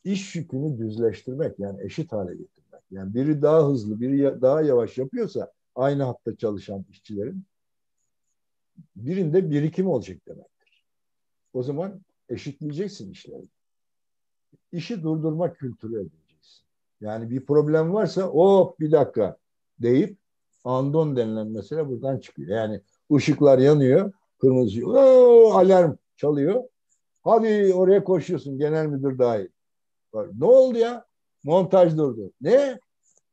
İş 0.04 0.36
yükünü 0.36 0.78
düzleştirmek 0.78 1.58
yani 1.58 1.82
eşit 1.82 2.12
hale 2.12 2.34
getirmek. 2.34 2.82
Yani 2.90 3.14
biri 3.14 3.42
daha 3.42 3.68
hızlı, 3.68 4.00
biri 4.00 4.42
daha 4.42 4.62
yavaş 4.62 4.98
yapıyorsa 4.98 5.52
aynı 5.74 6.02
hatta 6.02 6.36
çalışan 6.36 6.84
işçilerin 6.90 7.44
birinde 8.96 9.50
birikim 9.50 9.86
olacak 9.86 10.18
demektir. 10.26 10.84
O 11.52 11.62
zaman 11.62 12.00
eşitleyeceksin 12.28 13.10
işleri. 13.10 13.48
İşi 14.72 15.02
durdurma 15.02 15.54
kültürü 15.54 16.00
edeceksin. 16.00 16.64
Yani 17.00 17.30
bir 17.30 17.46
problem 17.46 17.92
varsa 17.92 18.22
hop 18.22 18.80
bir 18.80 18.92
dakika 18.92 19.36
deyip 19.78 20.18
andon 20.64 21.16
denilen 21.16 21.46
mesele 21.46 21.88
buradan 21.88 22.18
çıkıyor. 22.18 22.48
Yani 22.48 22.80
ışıklar 23.12 23.58
yanıyor, 23.58 24.12
kırmızı 24.38 24.80
alarm 25.54 25.96
çalıyor. 26.16 26.64
Hadi 27.24 27.74
oraya 27.74 28.04
koşuyorsun 28.04 28.58
genel 28.58 28.86
müdür 28.86 29.18
dahil. 29.18 29.48
Ne 30.14 30.44
oldu 30.44 30.78
ya? 30.78 31.06
Montaj 31.44 31.96
durdu. 31.96 32.32
Ne? 32.40 32.78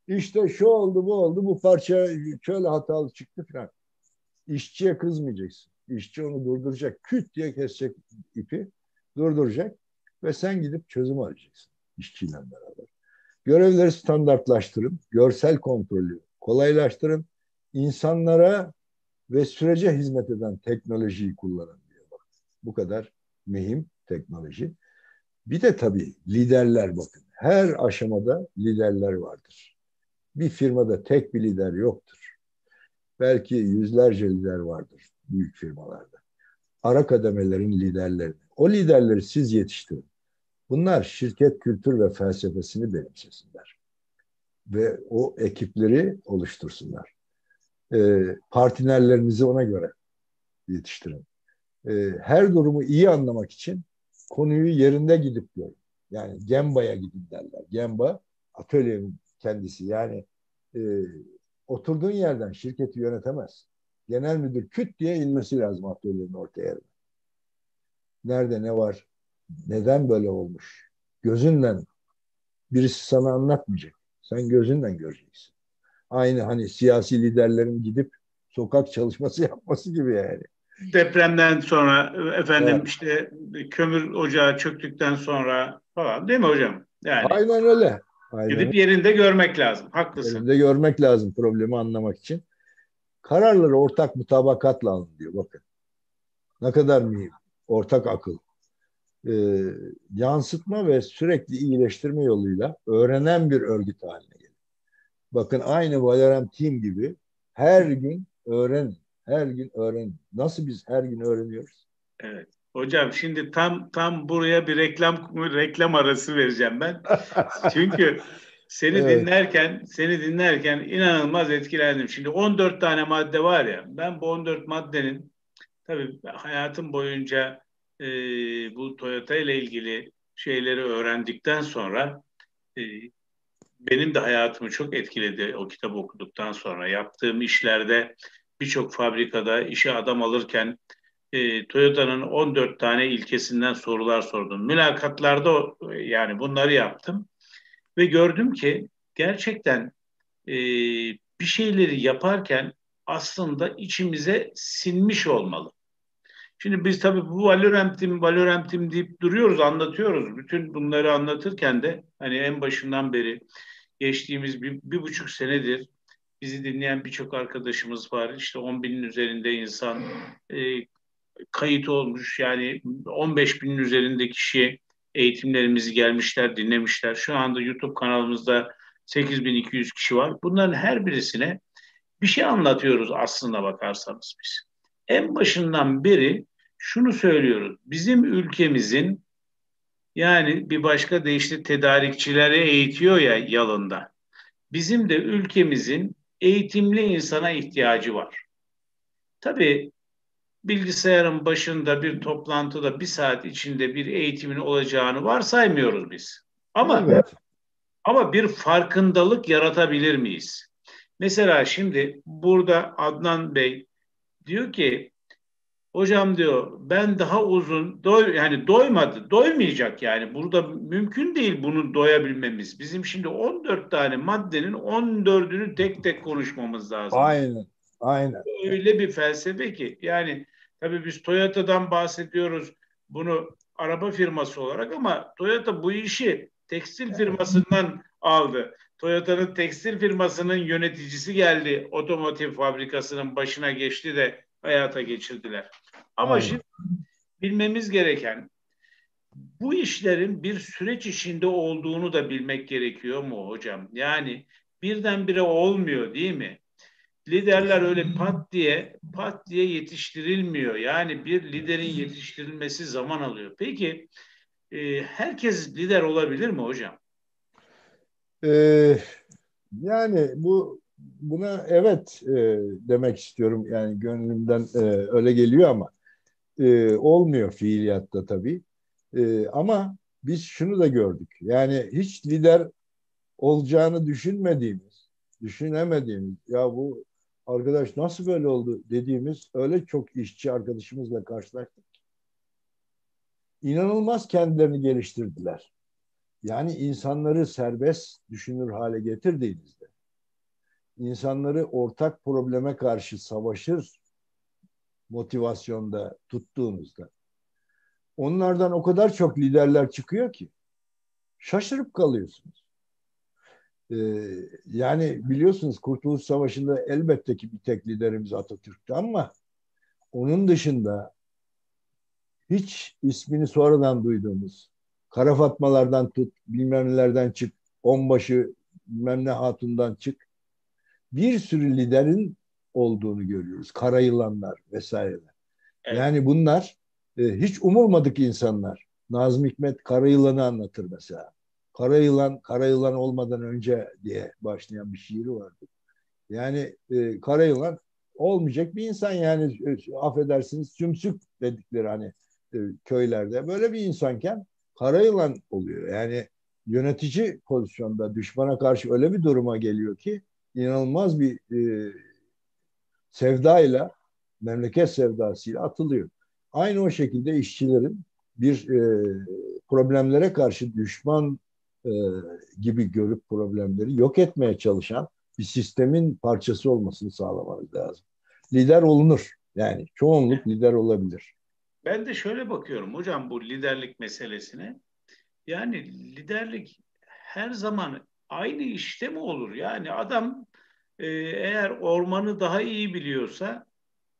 İşte 0.08 0.48
şu 0.48 0.66
oldu 0.66 1.06
bu 1.06 1.14
oldu 1.14 1.46
bu 1.46 1.60
parça 1.60 2.08
şöyle 2.42 2.68
hatalı 2.68 3.10
çıktı 3.10 3.46
falan. 3.54 3.70
İşçiye 4.48 4.98
kızmayacaksın. 4.98 5.72
İşçi 5.88 6.26
onu 6.26 6.46
durduracak. 6.46 7.04
Küt 7.04 7.36
diye 7.36 7.54
kesecek 7.54 7.96
ipi. 8.36 8.72
Durduracak. 9.18 9.78
Ve 10.24 10.34
sen 10.34 10.62
gidip 10.62 10.90
çözüm 10.90 11.20
arayacaksın. 11.20 11.72
işçiyle 11.98 12.34
beraber. 12.34 12.86
Görevleri 13.44 13.92
standartlaştırın. 13.92 15.00
Görsel 15.12 15.58
kontrolü 15.58 16.22
kolaylaştırın. 16.42 17.26
İnsanlara 17.74 18.74
ve 19.30 19.46
sürece 19.46 19.92
hizmet 19.92 20.30
eden 20.30 20.58
teknolojiyi 20.58 21.36
kullanın 21.36 21.80
diyor. 21.90 22.06
Bak, 22.12 22.22
bu 22.64 22.74
kadar 22.74 23.12
mühim 23.48 23.86
teknoloji. 24.08 24.72
Bir 25.48 25.62
de 25.62 25.76
tabii 25.76 26.16
liderler 26.28 26.98
bakın. 26.98 27.24
Her 27.32 27.86
aşamada 27.86 28.48
liderler 28.58 29.14
vardır. 29.14 29.78
Bir 30.36 30.50
firmada 30.50 31.04
tek 31.04 31.34
bir 31.34 31.44
lider 31.44 31.74
yoktur. 31.74 32.38
Belki 33.20 33.56
yüzlerce 33.56 34.30
lider 34.30 34.60
vardır 34.60 35.12
büyük 35.32 35.56
firmalarda. 35.56 36.18
Ara 36.84 37.08
kademelerin 37.08 37.72
liderleri. 37.72 38.34
O 38.56 38.70
liderleri 38.70 39.22
siz 39.22 39.54
yetiştirin. 39.54 40.06
Bunlar 40.70 41.04
şirket 41.04 41.60
kültür 41.60 42.00
ve 42.00 42.10
felsefesini 42.10 42.94
benimsesinler. 42.94 43.80
Ve 44.68 45.00
o 45.10 45.36
ekipleri 45.38 46.18
oluştursunlar. 46.26 47.14
E, 47.94 48.26
partnerlerinizi 48.50 49.46
ona 49.46 49.64
göre 49.64 49.92
yetiştirin. 50.68 51.26
E, 51.88 52.12
her 52.22 52.54
durumu 52.54 52.84
iyi 52.84 53.10
anlamak 53.10 53.52
için 53.52 53.82
konuyu 54.30 54.68
yerinde 54.68 55.18
gidip 55.18 55.56
görün. 55.56 55.78
Yani 56.12 56.46
Gemba'ya 56.46 56.96
gidin 56.96 57.28
derler. 57.32 57.64
Gemba 57.70 58.20
atölyenin 58.54 59.16
kendisi. 59.40 59.86
Yani 59.86 60.26
e, 60.76 60.80
oturduğun 61.68 62.12
yerden 62.12 62.52
şirketi 62.52 63.00
yönetemez. 63.00 63.68
Genel 64.10 64.38
müdür 64.38 64.70
küt 64.70 65.00
diye 65.00 65.16
inmesi 65.16 65.60
lazım 65.60 65.86
atölyenin 65.86 66.34
ortaya 66.34 66.68
yerine. 66.68 66.82
Nerede 68.26 68.62
ne 68.62 68.78
var? 68.78 69.08
Neden 69.68 70.10
böyle 70.10 70.30
olmuş? 70.30 70.92
Gözünle 71.22 71.76
birisi 72.72 73.06
sana 73.06 73.34
anlatmayacak. 73.34 73.96
Sen 74.22 74.50
gözünle 74.50 74.94
göreceksin. 74.94 75.54
Aynı 76.10 76.42
hani 76.42 76.70
siyasi 76.70 77.22
liderlerin 77.22 77.84
gidip 77.84 78.14
sokak 78.50 78.92
çalışması 78.92 79.42
yapması 79.50 79.94
gibi 79.94 80.16
yani. 80.16 80.44
Depremden 80.94 81.60
sonra 81.60 82.14
efendim 82.36 82.76
evet. 82.76 82.88
işte 82.88 83.32
kömür 83.72 84.14
ocağı 84.14 84.58
çöktükten 84.58 85.16
sonra 85.16 85.82
falan 85.96 86.28
değil 86.28 86.40
mi 86.40 86.46
hocam? 86.46 86.84
Yani 87.04 87.28
Aynen 87.30 87.64
öyle. 87.64 88.02
Aynen. 88.32 88.50
Gidip 88.50 88.76
yerinde 88.76 89.12
görmek 89.12 89.60
lazım. 89.60 89.88
Haklısın. 89.92 90.36
Yerinde 90.36 90.58
görmek 90.58 91.02
lazım 91.02 91.34
problemi 91.34 91.78
anlamak 91.78 92.18
için. 92.18 92.44
Kararları 93.22 93.76
ortak 93.76 94.16
mutabakatla 94.16 94.92
alın 94.92 95.10
diyor 95.20 95.34
bakın. 95.34 95.62
Ne 96.62 96.72
kadar 96.72 97.02
mühim. 97.02 97.32
Ortak 97.68 98.08
akıl. 98.08 98.38
Ee, 99.28 99.32
yansıtma 100.16 100.88
ve 100.88 101.02
sürekli 101.02 101.56
iyileştirme 101.56 102.24
yoluyla 102.24 102.76
öğrenen 102.88 103.50
bir 103.50 103.62
örgüt 103.62 104.04
haline 104.04 104.36
gelin. 104.40 104.56
Bakın 105.32 105.60
aynı 105.60 106.04
Valorem 106.04 106.48
Team 106.48 106.82
gibi 106.82 107.16
her 107.54 107.86
gün 107.86 108.28
öğren, 108.46 108.94
her 109.32 109.48
gün 109.48 109.72
öğren. 109.74 110.14
Nasıl 110.34 110.68
biz 110.68 110.84
her 110.88 111.04
gün 111.04 111.22
öğreniyoruz? 111.22 111.88
Evet. 112.20 112.48
Hocam 112.74 113.14
şimdi 113.14 113.52
tam 113.52 113.90
tam 113.92 114.30
buraya 114.30 114.68
bir 114.68 114.78
reklam 114.78 115.32
reklam 115.36 115.96
arası 115.96 116.36
vereceğim 116.36 116.80
ben. 116.80 117.02
Çünkü 117.74 118.20
seni 118.68 118.98
evet. 118.98 119.20
dinlerken 119.22 119.84
seni 119.86 120.22
dinlerken 120.22 120.80
inanılmaz 120.80 121.52
etkilendim. 121.52 122.10
Şimdi 122.10 122.30
14 122.30 122.82
tane 122.82 123.04
madde 123.04 123.44
var 123.44 123.66
ya. 123.66 123.84
Ben 123.88 124.22
bu 124.22 124.32
14 124.32 124.68
maddenin 124.68 125.34
tabii 125.88 126.20
hayatım 126.24 126.94
boyunca 126.94 127.62
e, 128.02 128.06
bu 128.76 128.96
Toyota 128.96 129.36
ile 129.36 129.56
ilgili 129.62 130.12
şeyleri 130.36 130.84
öğrendikten 130.84 131.62
sonra 131.62 132.24
e, 132.78 132.82
benim 133.80 134.14
de 134.14 134.20
hayatımı 134.20 134.70
çok 134.70 134.96
etkiledi 134.96 135.56
o 135.56 135.68
kitabı 135.68 135.98
okuduktan 135.98 136.52
sonra. 136.52 136.88
Yaptığım 136.88 137.42
işlerde 137.42 138.16
birçok 138.62 138.94
fabrikada 138.94 139.62
işe 139.62 139.92
adam 139.92 140.24
alırken 140.24 140.78
e, 141.34 141.68
Toyota'nın 141.68 142.22
14 142.22 142.80
tane 142.80 143.08
ilkesinden 143.08 143.74
sorular 143.74 144.22
sordum. 144.22 144.66
Mülakatlarda 144.66 145.64
yani 145.98 146.40
bunları 146.40 146.74
yaptım 146.74 147.26
ve 147.98 148.06
gördüm 148.06 148.54
ki 148.54 148.88
gerçekten 149.16 149.92
e, 150.48 150.54
bir 151.42 151.46
şeyleri 151.46 152.02
yaparken 152.02 152.74
aslında 153.06 153.70
içimize 153.70 154.52
sinmiş 154.56 155.28
olmalı. 155.28 155.72
Şimdi 156.58 156.86
biz 156.86 157.00
tabii 157.00 157.30
bu 157.30 157.44
Valorant'im, 157.44 158.22
Valorant'im 158.22 158.92
deyip 158.92 159.22
duruyoruz, 159.22 159.60
anlatıyoruz. 159.60 160.38
Bütün 160.38 160.74
bunları 160.74 161.14
anlatırken 161.14 161.84
de 161.84 162.04
hani 162.20 162.38
en 162.38 162.62
başından 162.62 163.14
beri 163.14 163.40
geçtiğimiz 164.00 164.62
bir, 164.62 164.80
bir 164.84 165.02
buçuk 165.02 165.30
senedir 165.30 165.88
bizi 166.42 166.64
dinleyen 166.64 167.06
birçok 167.06 167.34
arkadaşımız 167.34 168.14
var. 168.14 168.34
İşte 168.34 168.60
10 168.60 168.84
binin 168.84 169.04
üzerinde 169.04 169.52
insan 169.52 170.04
e, 170.54 170.86
kayıt 171.52 171.90
olmuş. 171.90 172.40
Yani 172.40 172.82
15 173.06 173.62
binin 173.62 173.78
üzerinde 173.78 174.30
kişi 174.30 174.80
eğitimlerimizi 175.16 175.94
gelmişler, 175.94 176.56
dinlemişler. 176.56 177.16
Şu 177.16 177.36
anda 177.36 177.62
YouTube 177.62 177.94
kanalımızda 177.94 178.72
8200 179.06 179.92
kişi 179.92 180.16
var. 180.16 180.34
Bunların 180.44 180.74
her 180.74 181.06
birisine 181.06 181.60
bir 182.22 182.28
şey 182.28 182.44
anlatıyoruz 182.44 183.12
aslında 183.12 183.64
bakarsanız 183.64 184.36
biz. 184.44 184.64
En 185.08 185.36
başından 185.36 186.04
beri 186.04 186.46
şunu 186.78 187.14
söylüyoruz. 187.14 187.78
Bizim 187.86 188.24
ülkemizin 188.24 189.24
yani 190.16 190.70
bir 190.70 190.84
başka 190.84 191.26
deyişle 191.26 191.64
tedarikçilere 191.64 192.58
eğitiyor 192.58 193.18
ya 193.18 193.38
yalında. 193.38 194.12
Bizim 194.72 195.10
de 195.10 195.16
ülkemizin 195.16 196.16
eğitimli 196.42 197.02
insana 197.02 197.52
ihtiyacı 197.52 198.16
var. 198.16 198.46
Tabii 199.42 199.92
bilgisayarın 200.64 201.46
başında 201.46 202.04
bir 202.04 202.22
toplantıda 202.22 203.00
bir 203.00 203.06
saat 203.06 203.46
içinde 203.46 203.96
bir 203.96 204.06
eğitimin 204.06 204.58
olacağını 204.58 205.24
varsaymıyoruz 205.24 206.12
biz. 206.12 206.42
Ama 206.74 207.06
evet. 207.08 207.34
ama 208.04 208.34
bir 208.34 208.48
farkındalık 208.48 209.50
yaratabilir 209.50 210.16
miyiz? 210.16 210.68
Mesela 211.20 211.66
şimdi 211.66 212.22
burada 212.26 212.94
Adnan 212.98 213.56
Bey 213.56 213.86
diyor 214.46 214.74
ki 214.74 215.11
hocam 215.94 216.38
diyor 216.38 216.72
ben 216.80 217.20
daha 217.20 217.44
uzun 217.44 218.04
doy 218.04 218.36
yani 218.36 218.68
doymadı 218.68 219.30
doymayacak 219.32 220.02
yani 220.02 220.34
burada 220.34 220.62
mümkün 220.62 221.36
değil 221.36 221.64
bunu 221.64 221.94
doyabilmemiz. 221.94 222.80
Bizim 222.80 223.06
şimdi 223.06 223.28
14 223.28 223.92
tane 223.92 224.18
maddenin 224.18 224.74
14'ünü 224.74 225.76
tek 225.76 226.04
tek 226.04 226.24
konuşmamız 226.24 226.92
lazım. 226.92 227.20
Aynen. 227.22 227.68
Aynen. 228.00 228.44
Öyle 228.70 229.00
bir 229.00 229.12
felsefe 229.12 229.74
ki 229.74 230.00
yani 230.02 230.46
tabii 230.80 231.06
biz 231.06 231.22
Toyota'dan 231.22 231.92
bahsediyoruz 231.92 232.74
bunu 233.10 233.50
araba 233.76 234.12
firması 234.12 234.62
olarak 234.62 234.94
ama 234.94 235.34
Toyota 235.38 235.84
bu 235.84 235.92
işi 235.92 236.52
tekstil 236.68 237.14
firmasından 237.14 238.04
aldı. 238.22 238.76
Toyota'nın 238.98 239.54
tekstil 239.54 240.00
firmasının 240.00 240.56
yöneticisi 240.56 241.34
geldi. 241.34 241.88
Otomotiv 241.92 242.54
fabrikasının 242.54 243.36
başına 243.36 243.72
geçti 243.72 244.16
de 244.16 244.46
hayata 244.62 245.02
geçirdiler. 245.02 245.70
Ama 246.18 246.34
Aynen. 246.34 246.46
şimdi 246.46 246.64
bilmemiz 247.42 247.90
gereken 247.90 248.50
bu 249.36 249.74
işlerin 249.74 250.44
bir 250.44 250.60
süreç 250.60 251.06
içinde 251.06 251.48
olduğunu 251.48 252.14
da 252.14 252.30
bilmek 252.30 252.68
gerekiyor 252.68 253.24
mu 253.24 253.48
hocam? 253.48 253.90
Yani 253.94 254.46
birdenbire 254.82 255.42
olmuyor 255.42 256.14
değil 256.14 256.36
mi? 256.36 256.60
Liderler 257.30 257.82
öyle 257.82 258.14
pat 258.14 258.52
diye 258.52 259.00
pat 259.14 259.48
diye 259.50 259.66
yetiştirilmiyor. 259.66 260.76
Yani 260.76 261.26
bir 261.26 261.52
liderin 261.52 261.94
yetiştirilmesi 261.94 262.86
zaman 262.86 263.22
alıyor. 263.22 263.56
Peki 263.58 264.10
e, 264.72 265.02
herkes 265.04 265.76
lider 265.76 266.02
olabilir 266.02 266.50
mi 266.50 266.62
hocam? 266.62 266.98
Ee, 268.44 268.98
yani 269.82 270.30
bu 270.36 270.81
buna 271.22 271.66
evet 271.68 272.22
e, 272.24 272.60
demek 272.88 273.20
istiyorum. 273.20 273.66
Yani 273.72 274.00
gönlümden 274.00 274.68
e, 274.76 274.80
öyle 274.88 275.34
geliyor 275.34 275.70
ama 275.70 275.90
e, 276.60 276.96
olmuyor 276.96 277.52
fiiliyatta 277.52 278.26
tabii. 278.26 278.62
E, 279.16 279.48
ama 279.48 279.98
biz 280.24 280.44
şunu 280.44 280.80
da 280.80 280.88
gördük. 280.88 281.38
Yani 281.42 281.90
hiç 281.92 282.26
lider 282.26 282.68
olacağını 283.38 284.06
düşünmediğimiz, 284.06 285.10
düşünemediğimiz 285.42 286.36
ya 286.48 286.76
bu 286.76 287.04
arkadaş 287.48 287.98
nasıl 287.98 288.26
böyle 288.26 288.48
oldu 288.48 288.82
dediğimiz 288.90 289.50
öyle 289.54 289.86
çok 289.86 290.16
işçi 290.16 290.52
arkadaşımızla 290.52 291.24
karşılaştık. 291.24 291.84
İnanılmaz 293.64 294.28
kendilerini 294.28 294.82
geliştirdiler. 294.82 295.74
Yani 296.44 296.74
insanları 296.74 297.48
serbest 297.48 298.30
düşünür 298.30 298.72
hale 298.72 299.00
getirdiğinizde, 299.00 299.81
insanları 301.02 301.66
ortak 301.66 302.26
probleme 302.26 302.76
karşı 302.76 303.24
savaşır 303.24 304.02
motivasyonda 305.10 306.18
tuttuğunuzda, 306.30 307.10
onlardan 308.18 308.72
o 308.72 308.84
kadar 308.84 309.14
çok 309.14 309.38
liderler 309.38 309.92
çıkıyor 309.92 310.34
ki 310.34 310.50
şaşırıp 311.40 311.94
kalıyorsunuz. 311.94 312.66
Ee, 313.92 313.96
yani 314.66 315.30
biliyorsunuz 315.30 315.80
Kurtuluş 315.80 316.24
Savaşı'nda 316.24 316.82
elbette 316.82 317.38
ki 317.38 317.52
bir 317.52 317.58
tek 317.58 317.88
liderimiz 317.88 318.34
Atatürk'tü 318.34 318.94
ama 318.94 319.32
onun 320.12 320.48
dışında 320.48 321.14
hiç 322.50 322.98
ismini 323.04 323.48
sonradan 323.48 324.04
duyduğumuz 324.04 324.72
Kara 325.10 325.36
Fatmalardan 325.36 326.10
tut, 326.10 326.34
bilmem 326.48 326.94
nelerden 326.94 327.32
çık, 327.32 327.54
onbaşı 327.84 328.54
bilmem 328.88 329.26
ne 329.26 329.32
hatundan 329.32 329.96
çık. 329.96 330.31
Bir 331.14 331.40
sürü 331.40 331.78
liderin 331.78 332.38
olduğunu 332.74 333.28
görüyoruz. 333.28 333.72
Kara 333.72 334.00
yılanlar 334.00 334.60
vesaireler. 334.72 335.34
Evet. 335.86 335.98
Yani 335.98 336.26
bunlar 336.26 336.78
e, 337.18 337.24
hiç 337.24 337.62
umulmadık 337.62 338.20
insanlar. 338.20 338.86
Nazım 339.10 339.46
Hikmet 339.46 339.84
Kara 339.84 340.08
Yılan'ı 340.08 340.44
anlatır 340.44 340.88
mesela. 340.92 341.32
Kara 341.74 341.98
Yılan, 341.98 342.40
Kara 342.40 342.68
Yılan 342.68 342.94
olmadan 342.94 343.42
önce 343.42 343.90
diye 344.04 344.34
başlayan 344.42 344.94
bir 344.94 344.98
şiiri 344.98 345.36
vardı. 345.36 345.66
Yani 346.30 346.76
e, 346.90 347.20
Kara 347.20 347.44
Yılan 347.44 347.80
olmayacak 348.16 348.76
bir 348.76 348.88
insan 348.88 349.12
yani 349.12 349.58
e, 349.68 349.96
affedersiniz 349.96 350.70
sümsük 350.70 351.22
dedikleri 351.42 351.88
hani 351.88 352.14
e, 352.54 352.58
köylerde 352.86 353.48
böyle 353.48 353.74
bir 353.74 353.80
insanken 353.80 354.46
kara 354.80 355.02
yılan 355.02 355.36
oluyor. 355.50 355.88
Yani 355.88 356.28
yönetici 356.68 357.40
pozisyonda 357.40 358.16
düşmana 358.16 358.58
karşı 358.58 358.94
öyle 358.94 359.14
bir 359.14 359.24
duruma 359.24 359.58
geliyor 359.58 359.98
ki 359.98 360.22
inanılmaz 360.56 361.20
bir 361.20 361.40
e, 361.52 361.92
sevdayla 363.12 363.92
memleket 364.42 364.90
sevdasıyla 364.90 365.64
atılıyor. 365.64 366.10
Aynı 366.52 366.82
o 366.82 366.90
şekilde 366.90 367.38
işçilerin 367.38 368.02
bir 368.38 368.70
e, 368.70 369.06
problemlere 369.70 370.34
karşı 370.34 370.74
düşman 370.74 371.40
e, 371.86 371.92
gibi 372.62 372.92
görüp 372.92 373.30
problemleri 373.30 373.96
yok 374.00 374.18
etmeye 374.18 374.58
çalışan 374.58 375.08
bir 375.38 375.44
sistemin 375.44 376.16
parçası 376.16 376.72
olmasını 376.72 377.12
sağlamanız 377.12 377.74
lazım. 377.74 378.06
Lider 378.54 378.82
olunur. 378.82 379.32
Yani 379.56 379.86
çoğunluk 379.96 380.48
lider 380.48 380.74
olabilir. 380.74 381.34
Ben 381.86 382.06
de 382.06 382.14
şöyle 382.14 382.50
bakıyorum 382.50 382.94
hocam 382.94 383.30
bu 383.30 383.44
liderlik 383.44 384.00
meselesine. 384.00 384.80
Yani 385.48 385.84
liderlik 386.16 386.80
her 387.08 387.52
zaman 387.52 388.02
aynı 388.32 388.64
işte 388.64 389.08
mi 389.08 389.20
olur? 389.20 389.54
Yani 389.54 389.92
adam 389.92 390.46
e, 391.00 391.08
eğer 391.08 391.70
ormanı 391.70 392.40
daha 392.40 392.62
iyi 392.62 392.94
biliyorsa 392.94 393.66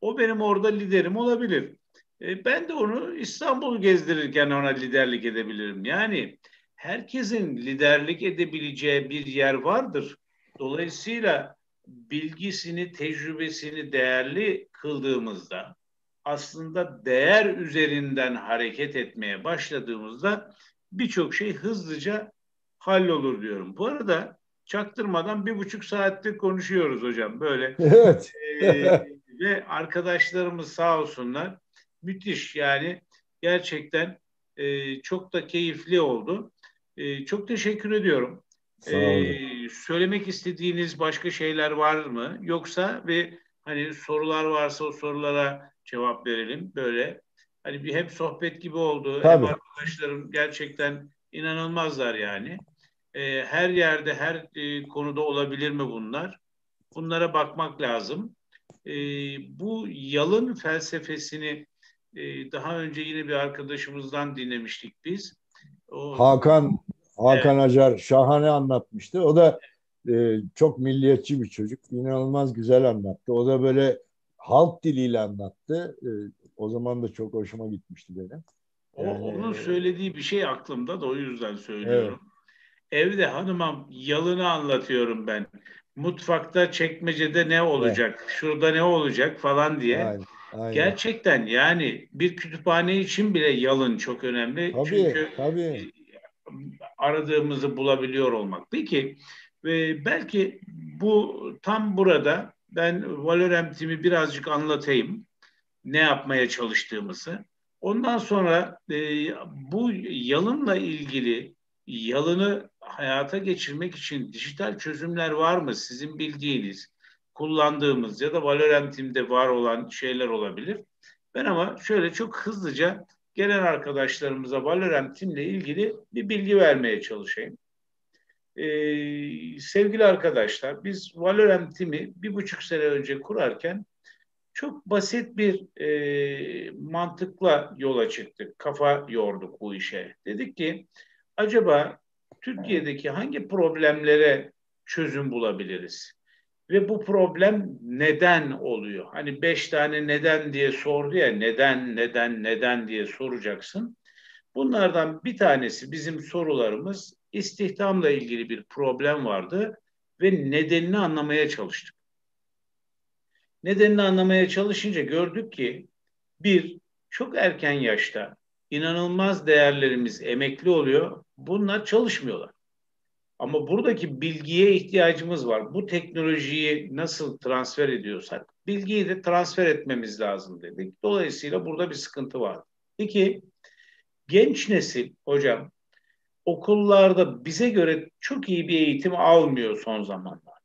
o 0.02 0.18
benim 0.18 0.42
orada 0.42 0.68
liderim 0.68 1.18
olabilir. 1.18 1.76
E, 2.22 2.46
ben 2.46 2.70
de 2.70 2.74
onu 2.74 3.16
İstanbul 3.16 3.82
gezdirirken 3.82 4.52
ona 4.52 4.68
liderlik 4.68 5.26
edebilirim. 5.26 5.86
Yani 5.86 6.38
herkesin 6.76 7.58
liderlik 7.58 8.24
edebileceği 8.24 9.10
bir 9.10 9.26
yer 9.26 9.54
vardır. 9.54 10.18
Dolayısıyla 10.60 11.56
bilgisini, 11.88 12.92
tecrübesini 12.92 13.92
değerli 13.92 14.68
kıldığımızda 14.72 15.76
aslında 16.26 17.06
değer 17.06 17.46
üzerinden 17.46 18.36
hareket 18.36 18.96
etmeye 18.96 19.44
başladığımızda 19.44 20.56
birçok 20.92 21.36
şey 21.36 21.54
hızlıca 21.54 22.32
hallolur 22.82 23.42
diyorum. 23.42 23.78
Bu 23.78 23.88
arada 23.88 24.38
çaktırmadan 24.66 25.46
bir 25.46 25.58
buçuk 25.58 25.86
saattir 25.86 26.38
konuşuyoruz 26.38 27.02
hocam 27.04 27.40
böyle. 27.40 27.76
Evet. 27.80 28.34
ee, 28.64 29.02
ve 29.40 29.66
arkadaşlarımız 29.68 30.74
sağ 30.74 31.00
olsunlar 31.00 31.58
müthiş 32.02 32.56
yani 32.56 33.02
gerçekten 33.42 34.20
e, 34.58 34.96
çok 35.02 35.34
da 35.34 35.48
keyifli 35.48 36.02
oldu. 36.02 36.52
E, 36.98 37.26
çok 37.26 37.48
teşekkür 37.48 37.92
ediyorum. 37.92 38.44
Sağ 38.80 38.98
olun. 38.98 39.26
Ee, 39.26 39.70
söylemek 39.70 40.28
istediğiniz 40.28 41.00
başka 41.00 41.32
şeyler 41.32 41.72
var 41.72 42.06
mı? 42.06 42.38
Yoksa 42.42 43.04
ve 43.08 43.40
hani 43.62 43.94
sorular 43.94 44.44
varsa 44.44 44.86
o 44.86 44.92
sorulara 44.92 45.72
cevap 45.86 46.28
verelim 46.28 46.72
böyle. 46.76 47.22
Hani 47.64 47.84
bir 47.84 47.94
hep 47.96 48.12
sohbet 48.12 48.62
gibi 48.62 48.78
oldu. 48.78 49.22
Tabii. 49.22 49.46
Hem 49.46 49.54
arkadaşlarım 49.54 50.32
gerçekten 50.32 51.10
inanılmazlar 51.32 52.16
yani. 52.16 52.58
Ee, 53.14 53.44
her 53.46 53.70
yerde, 53.70 54.14
her 54.14 54.48
e, 54.56 54.84
konuda 54.84 55.22
olabilir 55.22 55.72
mi 55.72 55.88
bunlar? 55.92 56.40
Bunlara 56.96 57.34
bakmak 57.34 57.82
lazım. 57.82 58.36
Ee, 58.86 58.92
bu 59.60 59.86
yalın 59.90 60.54
felsefesini 60.54 61.66
e, 62.16 62.52
daha 62.52 62.78
önce 62.80 63.02
yine 63.02 63.28
bir 63.28 63.34
arkadaşımızdan 63.34 64.36
dinlemiştik 64.36 65.06
biz. 65.06 65.34
O, 65.88 66.20
Hakan 66.20 66.80
Hakan 67.18 67.60
evet. 67.60 67.72
Acar 67.72 67.98
şahane 67.98 68.50
anlatmıştı. 68.50 69.24
O 69.24 69.36
da 69.36 69.60
e, 70.10 70.38
çok 70.56 70.80
milliyetçi 70.80 71.42
bir 71.42 71.50
çocuk. 71.50 71.80
İnanılmaz 71.92 72.54
güzel 72.54 72.90
anlattı. 72.90 73.34
O 73.34 73.48
da 73.48 73.64
böyle 73.64 74.00
halk 74.38 74.84
diliyle 74.84 75.20
anlattı. 75.20 75.98
E, 76.04 76.10
o 76.58 76.70
zaman 76.70 77.04
da 77.04 77.14
çok 77.14 77.34
hoşuma 77.34 77.68
gitmişti 77.68 78.14
benim. 78.16 78.44
Yani, 78.98 79.24
o, 79.24 79.28
onun 79.28 79.54
söylediği 79.54 80.16
bir 80.16 80.22
şey 80.22 80.46
aklımda 80.46 81.02
da 81.02 81.06
o 81.06 81.16
yüzden 81.16 81.56
söylüyorum. 81.56 82.20
Evde 82.92 83.26
hanıma 83.26 83.88
yalını 83.90 84.50
anlatıyorum 84.50 85.28
ben. 85.28 85.48
Mutfakta 85.96 86.72
çekmecede 86.72 87.50
ne 87.50 87.62
olacak, 87.62 88.20
evet. 88.20 88.30
şurada 88.30 88.72
ne 88.72 88.84
olacak 88.84 89.40
falan 89.40 89.82
diye. 89.82 90.06
Aynen. 90.06 90.24
Aynen. 90.54 90.74
Gerçekten 90.74 91.46
yani 91.46 92.08
bir 92.14 92.36
kütüphane 92.36 92.98
için 92.98 93.34
bile 93.34 93.48
yalın 93.48 93.98
çok 93.98 94.24
önemli. 94.24 94.72
Tabii, 94.72 94.86
Çünkü 94.86 95.30
tabii. 95.38 95.92
aradığımızı 96.98 97.78
bulabiliyor 97.78 98.32
olmak. 98.32 98.72
Peki 98.72 99.18
ve 99.64 100.06
belki 100.06 100.62
bu 101.02 101.58
tam 101.62 101.98
burada 101.98 102.54
ben 102.72 103.26
Valorem'timi 103.26 104.04
birazcık 104.04 104.48
anlatayım. 104.48 105.26
Ne 105.86 105.98
yapmaya 105.98 106.50
çalıştığımızı. 106.50 107.46
Ondan 107.82 108.18
sonra 108.18 108.78
e, 108.92 108.96
bu 109.72 109.92
yalınla 110.10 110.76
ilgili 110.76 111.56
yalını 111.92 112.70
hayata 112.80 113.38
geçirmek 113.38 113.96
için 113.96 114.34
dijital 114.34 114.78
çözümler 114.78 115.32
var 115.32 115.58
mı? 115.58 115.76
Sizin 115.76 116.20
bildiğiniz 116.20 116.88
kullandığımız 117.34 118.22
ya 118.22 118.34
da 118.34 118.44
Valorentim'de 118.44 119.30
var 119.30 119.48
olan 119.48 119.90
şeyler 119.90 120.28
olabilir. 120.28 120.80
Ben 121.36 121.46
ama 121.46 121.78
şöyle 121.84 122.14
çok 122.14 122.38
hızlıca 122.38 123.06
gelen 123.34 123.64
arkadaşlarımıza 123.64 124.64
Valorentim'le 124.64 125.38
ilgili 125.38 125.96
bir 126.14 126.30
bilgi 126.30 126.58
vermeye 126.58 127.02
çalışayım. 127.02 127.58
Ee, 128.56 129.60
sevgili 129.60 130.06
arkadaşlar, 130.06 130.84
biz 130.84 131.18
Valorentim'i 131.18 132.14
bir 132.16 132.34
buçuk 132.34 132.64
sene 132.64 132.84
önce 132.84 133.22
kurarken 133.22 133.86
çok 134.54 134.86
basit 134.86 135.38
bir 135.38 135.82
e, 135.82 136.72
mantıkla 136.72 137.76
yola 137.78 138.10
çıktık. 138.10 138.60
Kafa 138.60 139.06
yorduk 139.10 139.62
bu 139.62 139.76
işe. 139.76 140.16
Dedik 140.26 140.58
ki 140.58 140.88
acaba 141.42 142.00
Türkiye'deki 142.42 143.10
hangi 143.10 143.48
problemlere 143.48 144.52
çözüm 144.86 145.32
bulabiliriz? 145.32 146.14
Ve 146.70 146.90
bu 146.90 147.06
problem 147.06 147.78
neden 147.82 148.52
oluyor? 148.52 149.06
Hani 149.12 149.42
beş 149.42 149.68
tane 149.68 150.08
neden 150.08 150.54
diye 150.54 150.72
sordu 150.72 151.18
ya, 151.18 151.28
neden, 151.28 151.96
neden, 151.96 152.44
neden 152.44 152.88
diye 152.88 153.06
soracaksın. 153.06 153.98
Bunlardan 154.56 155.24
bir 155.24 155.38
tanesi 155.38 155.92
bizim 155.92 156.20
sorularımız 156.20 157.14
istihdamla 157.32 158.10
ilgili 158.10 158.50
bir 158.50 158.64
problem 158.64 159.26
vardı 159.26 159.80
ve 160.22 160.52
nedenini 160.52 160.98
anlamaya 160.98 161.50
çalıştık. 161.50 161.96
Nedenini 163.64 164.02
anlamaya 164.02 164.50
çalışınca 164.50 165.02
gördük 165.02 165.54
ki 165.54 165.88
bir, 166.40 166.78
çok 167.10 167.38
erken 167.38 167.72
yaşta 167.72 168.36
inanılmaz 168.72 169.48
değerlerimiz 169.48 170.22
emekli 170.22 170.70
oluyor. 170.70 171.24
Bunlar 171.48 171.86
çalışmıyorlar. 171.86 172.50
Ama 173.40 173.68
buradaki 173.68 174.22
bilgiye 174.22 174.74
ihtiyacımız 174.74 175.48
var. 175.48 175.74
Bu 175.74 175.86
teknolojiyi 175.86 176.96
nasıl 176.96 177.38
transfer 177.38 177.90
ediyorsak 177.90 178.54
bilgiyi 178.68 179.10
de 179.10 179.22
transfer 179.22 179.66
etmemiz 179.66 180.22
lazım 180.22 180.62
dedik. 180.62 181.04
Dolayısıyla 181.04 181.66
burada 181.66 181.90
bir 181.90 181.96
sıkıntı 181.96 182.40
var. 182.40 182.60
İki, 182.98 183.42
genç 184.28 184.70
nesil 184.70 185.14
hocam 185.26 185.72
okullarda 186.46 187.46
bize 187.46 187.70
göre 187.70 188.10
çok 188.20 188.50
iyi 188.50 188.68
bir 188.68 188.80
eğitim 188.80 189.16
almıyor 189.16 189.82
son 189.84 190.04
zamanlar. 190.04 190.60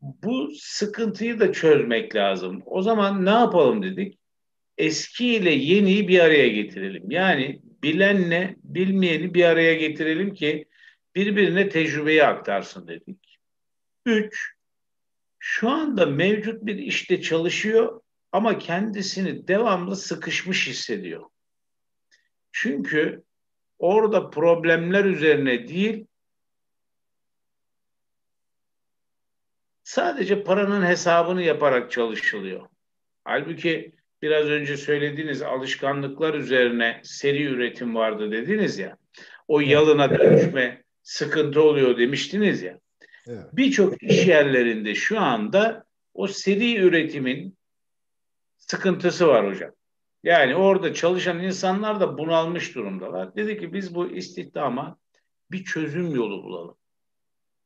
Bu 0.00 0.50
sıkıntıyı 0.60 1.40
da 1.40 1.52
çözmek 1.52 2.16
lazım. 2.16 2.62
O 2.66 2.82
zaman 2.82 3.24
ne 3.24 3.30
yapalım 3.30 3.82
dedik? 3.82 4.18
Eski 4.78 5.26
ile 5.26 5.50
yeniyi 5.50 6.08
bir 6.08 6.20
araya 6.20 6.48
getirelim. 6.48 7.10
Yani 7.10 7.62
bilenle 7.82 8.56
bilmeyeni 8.62 9.34
bir 9.34 9.44
araya 9.44 9.74
getirelim 9.74 10.34
ki 10.34 10.68
birbirine 11.14 11.68
tecrübeyi 11.68 12.24
aktarsın 12.24 12.88
dedik. 12.88 13.38
Üç, 14.06 14.54
şu 15.38 15.70
anda 15.70 16.06
mevcut 16.06 16.66
bir 16.66 16.78
işte 16.78 17.22
çalışıyor 17.22 18.00
ama 18.32 18.58
kendisini 18.58 19.48
devamlı 19.48 19.96
sıkışmış 19.96 20.66
hissediyor. 20.68 21.24
Çünkü 22.52 23.22
orada 23.78 24.30
problemler 24.30 25.04
üzerine 25.04 25.68
değil, 25.68 26.06
sadece 29.84 30.44
paranın 30.44 30.86
hesabını 30.86 31.42
yaparak 31.42 31.90
çalışılıyor. 31.90 32.68
Halbuki 33.24 33.94
biraz 34.22 34.46
önce 34.46 34.76
söylediğiniz 34.76 35.42
alışkanlıklar 35.42 36.34
üzerine 36.34 37.00
seri 37.04 37.44
üretim 37.44 37.94
vardı 37.94 38.32
dediniz 38.32 38.78
ya. 38.78 38.96
O 39.48 39.60
yalına 39.60 40.18
dönüşme 40.18 40.82
sıkıntı 41.02 41.62
oluyor 41.62 41.98
demiştiniz 41.98 42.62
ya. 42.62 42.78
Evet. 43.26 43.44
Birçok 43.52 44.02
iş 44.02 44.26
yerlerinde 44.26 44.94
şu 44.94 45.20
anda 45.20 45.84
o 46.14 46.26
seri 46.26 46.76
üretimin 46.76 47.56
sıkıntısı 48.56 49.28
var 49.28 49.46
hocam. 49.46 49.70
Yani 50.22 50.56
orada 50.56 50.94
çalışan 50.94 51.42
insanlar 51.42 52.00
da 52.00 52.18
bunalmış 52.18 52.74
durumdalar. 52.74 53.36
Dedi 53.36 53.58
ki 53.58 53.72
biz 53.72 53.94
bu 53.94 54.10
istihdama 54.10 54.98
bir 55.50 55.64
çözüm 55.64 56.14
yolu 56.14 56.42
bulalım. 56.44 56.76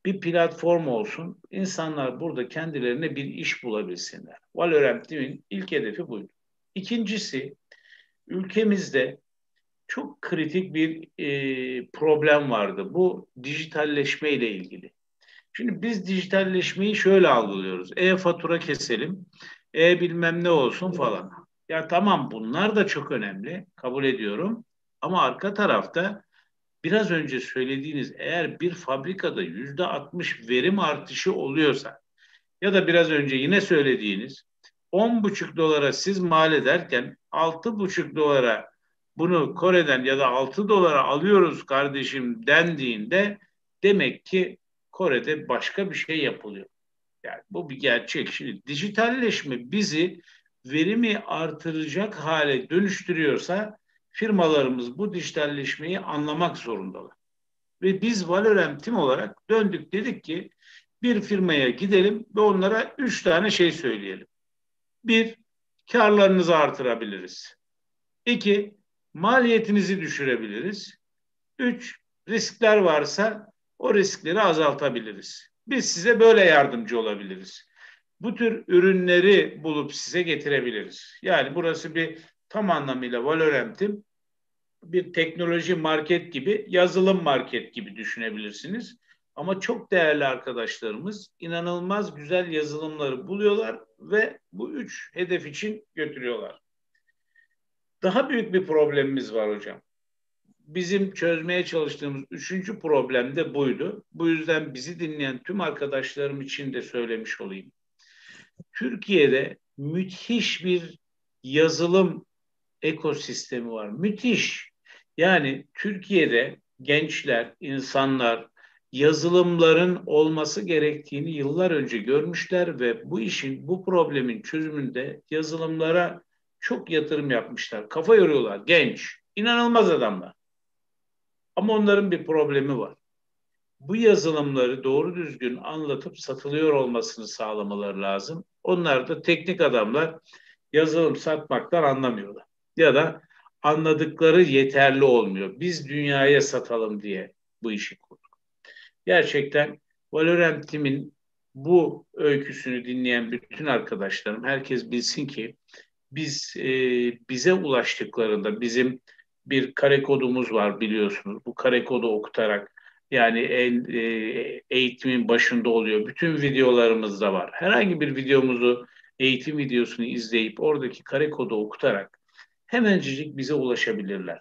Bir 0.05 0.21
platform 0.21 0.89
olsun. 0.89 1.41
İnsanlar 1.51 2.21
burada 2.21 2.49
kendilerine 2.49 3.17
bir 3.17 3.25
iş 3.25 3.65
bulabilsinler. 3.65 4.39
Valorem 4.55 5.03
ilk 5.51 5.73
hedefi 5.73 6.09
buydu. 6.09 6.29
İkincisi 6.77 7.57
ülkemizde 8.29 9.21
çok 9.89 10.23
kritik 10.23 10.75
bir 10.75 11.09
e, 11.19 11.87
problem 11.87 12.51
vardı. 12.51 12.95
Bu 12.95 13.29
dijitalleşme 13.43 14.31
ile 14.31 14.51
ilgili. 14.51 14.93
Şimdi 15.53 15.83
biz 15.83 16.07
dijitalleşmeyi 16.07 16.97
şöyle 16.97 17.29
algılıyoruz. 17.29 17.91
E-fatura 17.97 18.59
keselim, 18.59 19.27
e 19.75 20.01
bilmem 20.01 20.45
ne 20.45 20.51
olsun 20.51 20.93
falan. 20.93 21.33
Ya 21.69 21.89
tamam 21.89 22.31
bunlar 22.31 22.77
da 22.77 22.87
çok 22.87 23.13
önemli, 23.13 23.67
kabul 23.77 24.05
ediyorum. 24.05 24.65
Ama 25.01 25.23
arka 25.23 25.55
tarafta 25.55 26.23
biraz 26.85 27.11
önce 27.11 27.41
söylediğiniz 27.41 28.13
eğer 28.19 28.61
bir 28.61 28.75
fabrikada 28.75 29.43
yüzde 29.43 29.85
60 29.85 30.49
verim 30.49 30.79
artışı 30.79 31.33
oluyorsa 31.33 32.01
ya 32.63 32.75
da 32.75 32.87
biraz 32.87 33.11
önce 33.11 33.37
yine 33.37 33.61
söylediğiniz 33.61 34.45
10,5 34.93 35.57
dolara 35.57 35.93
siz 35.93 36.19
mal 36.19 36.53
ederken 36.53 37.17
6,5 37.33 38.17
dolara 38.17 38.71
bunu 39.17 39.55
Kore'den 39.55 40.05
ya 40.05 40.19
da 40.19 40.27
6 40.27 40.69
dolara 40.69 41.03
alıyoruz 41.03 41.67
kardeşim 41.67 42.47
dendiğinde 42.47 43.39
demek 43.83 44.25
ki 44.25 44.59
Kore'de 44.93 45.49
başka 45.49 45.91
bir 45.91 45.95
şey 45.95 46.19
yapılıyor. 46.19 46.67
Yani 47.25 47.43
bu 47.51 47.71
bir 47.71 47.77
gerçek. 47.77 48.33
Şimdi 48.33 48.63
dijitalleşme 48.67 49.71
bizi 49.71 50.21
verimi 50.67 51.19
artıracak 51.27 52.15
hale 52.15 52.71
dönüştürüyorsa 52.71 53.79
firmalarımız 54.11 54.99
bu 54.99 55.15
dijitalleşmeyi 55.15 56.01
anlamak 56.01 56.57
zorundalar. 56.57 57.13
Ve 57.83 58.03
biz 58.03 58.29
Valorem 58.29 58.79
Team 58.79 58.97
olarak 58.97 59.51
döndük 59.51 59.93
dedik 59.93 60.25
ki 60.25 60.51
bir 61.03 61.21
firmaya 61.21 61.71
gidelim 61.71 62.27
ve 62.37 62.41
onlara 62.41 62.95
üç 62.99 63.23
tane 63.23 63.51
şey 63.51 63.73
söyleyelim. 63.73 64.27
Bir, 65.07 65.37
karlarınızı 65.93 66.57
artırabiliriz. 66.57 67.57
İki, 68.25 68.75
maliyetinizi 69.15 70.01
düşürebiliriz. 70.01 70.95
Üç, 71.59 71.97
riskler 72.29 72.77
varsa 72.77 73.53
o 73.79 73.95
riskleri 73.95 74.41
azaltabiliriz. 74.41 75.49
Biz 75.67 75.93
size 75.93 76.21
böyle 76.21 76.45
yardımcı 76.45 76.99
olabiliriz. 76.99 77.69
Bu 78.21 78.35
tür 78.35 78.65
ürünleri 78.69 79.63
bulup 79.63 79.95
size 79.95 80.23
getirebiliriz. 80.23 81.19
Yani 81.23 81.55
burası 81.55 81.95
bir 81.95 82.19
tam 82.49 82.71
anlamıyla 82.71 83.25
Valorant'in 83.25 84.07
bir 84.85 85.13
teknoloji 85.13 85.75
market 85.75 86.33
gibi, 86.33 86.67
yazılım 86.69 87.23
market 87.23 87.75
gibi 87.75 87.97
düşünebilirsiniz. 87.97 88.99
Ama 89.35 89.61
çok 89.61 89.91
değerli 89.91 90.27
arkadaşlarımız 90.27 91.29
inanılmaz 91.39 92.15
güzel 92.15 92.53
yazılımları 92.53 93.29
buluyorlar 93.29 93.86
ve 93.99 94.39
bu 94.53 94.73
üç 94.73 95.11
hedef 95.15 95.47
için 95.47 95.87
götürüyorlar. 95.95 96.61
Daha 98.03 98.31
büyük 98.31 98.53
bir 98.53 98.67
problemimiz 98.67 99.35
var 99.35 99.57
hocam. 99.57 99.83
Bizim 100.59 101.15
çözmeye 101.15 101.65
çalıştığımız 101.65 102.25
üçüncü 102.31 102.79
problem 102.79 103.37
de 103.37 103.55
buydu. 103.55 104.05
Bu 104.13 104.29
yüzden 104.29 104.75
bizi 104.75 105.01
dinleyen 105.01 105.43
tüm 105.43 105.61
arkadaşlarım 105.61 106.43
için 106.43 106.73
de 106.73 106.83
söylemiş 106.83 107.41
olayım. 107.41 107.73
Türkiye'de 108.73 109.59
müthiş 109.77 110.65
bir 110.65 110.99
yazılım 111.43 112.27
ekosistemi 112.83 113.71
var. 113.71 113.89
Müthiş. 113.89 114.71
Yani 115.17 115.67
Türkiye'de 115.75 116.61
gençler, 116.83 117.55
insanlar 117.61 118.49
yazılımların 118.93 120.03
olması 120.07 120.61
gerektiğini 120.61 121.31
yıllar 121.31 121.71
önce 121.71 121.99
görmüşler 121.99 122.81
ve 122.81 123.11
bu 123.11 123.21
işin, 123.21 123.69
bu 123.69 123.85
problemin 123.85 124.43
çözümünde 124.43 125.23
yazılımlara 125.31 126.23
çok 126.61 126.91
yatırım 126.91 127.31
yapmışlar. 127.31 127.89
Kafa 127.89 128.15
yoruyorlar. 128.15 128.61
Genç, 128.67 129.17
inanılmaz 129.37 129.91
adamlar. 129.91 130.33
Ama 131.57 131.73
onların 131.73 132.11
bir 132.11 132.27
problemi 132.27 132.79
var. 132.79 132.95
Bu 133.81 133.97
yazılımları 133.97 134.85
doğru 134.85 135.15
düzgün 135.15 135.57
anlatıp 135.57 136.19
satılıyor 136.19 136.73
olmasını 136.73 137.29
sağlamaları 137.29 138.03
lazım. 138.03 138.45
Onlar 138.63 139.09
da 139.09 139.23
teknik 139.23 139.61
adamlar 139.61 140.19
yazılım 140.73 141.17
satmaktan 141.17 141.83
anlamıyorlar. 141.83 142.45
Ya 142.77 142.95
da 142.95 143.21
anladıkları 143.63 144.43
yeterli 144.43 145.05
olmuyor. 145.05 145.61
Biz 145.61 145.89
dünyaya 145.89 146.41
satalım 146.41 147.03
diye 147.03 147.33
bu 147.63 147.73
işi 147.73 148.01
kurduk. 148.01 148.26
Gerçekten 149.07 149.81
Valorant'imin 150.13 151.17
bu 151.55 152.07
öyküsünü 152.15 152.85
dinleyen 152.85 153.33
bütün 153.33 153.67
arkadaşlarım 153.67 154.45
herkes 154.45 154.91
bilsin 154.91 155.27
ki 155.27 155.57
biz 156.13 156.55
e, 156.57 156.69
bize 157.31 157.53
ulaştıklarında 157.53 158.61
bizim 158.61 159.01
bir 159.47 159.75
kare 159.75 160.03
kodumuz 160.03 160.53
var 160.53 160.81
biliyorsunuz. 160.81 161.43
Bu 161.47 161.55
kare 161.55 161.85
kodu 161.85 162.09
okutarak 162.09 162.73
yani 163.11 163.41
en, 163.41 163.85
e, 163.89 164.01
eğitimin 164.71 165.29
başında 165.29 165.71
oluyor. 165.71 166.07
Bütün 166.07 166.37
videolarımızda 166.37 167.33
var. 167.33 167.51
Herhangi 167.55 168.01
bir 168.01 168.17
videomuzu, 168.17 168.87
eğitim 169.19 169.59
videosunu 169.59 170.07
izleyip 170.07 170.61
oradaki 170.61 171.05
kare 171.05 171.31
kodu 171.31 171.57
okutarak 171.57 172.19
hemencecik 172.67 173.37
bize 173.37 173.55
ulaşabilirler. 173.55 174.41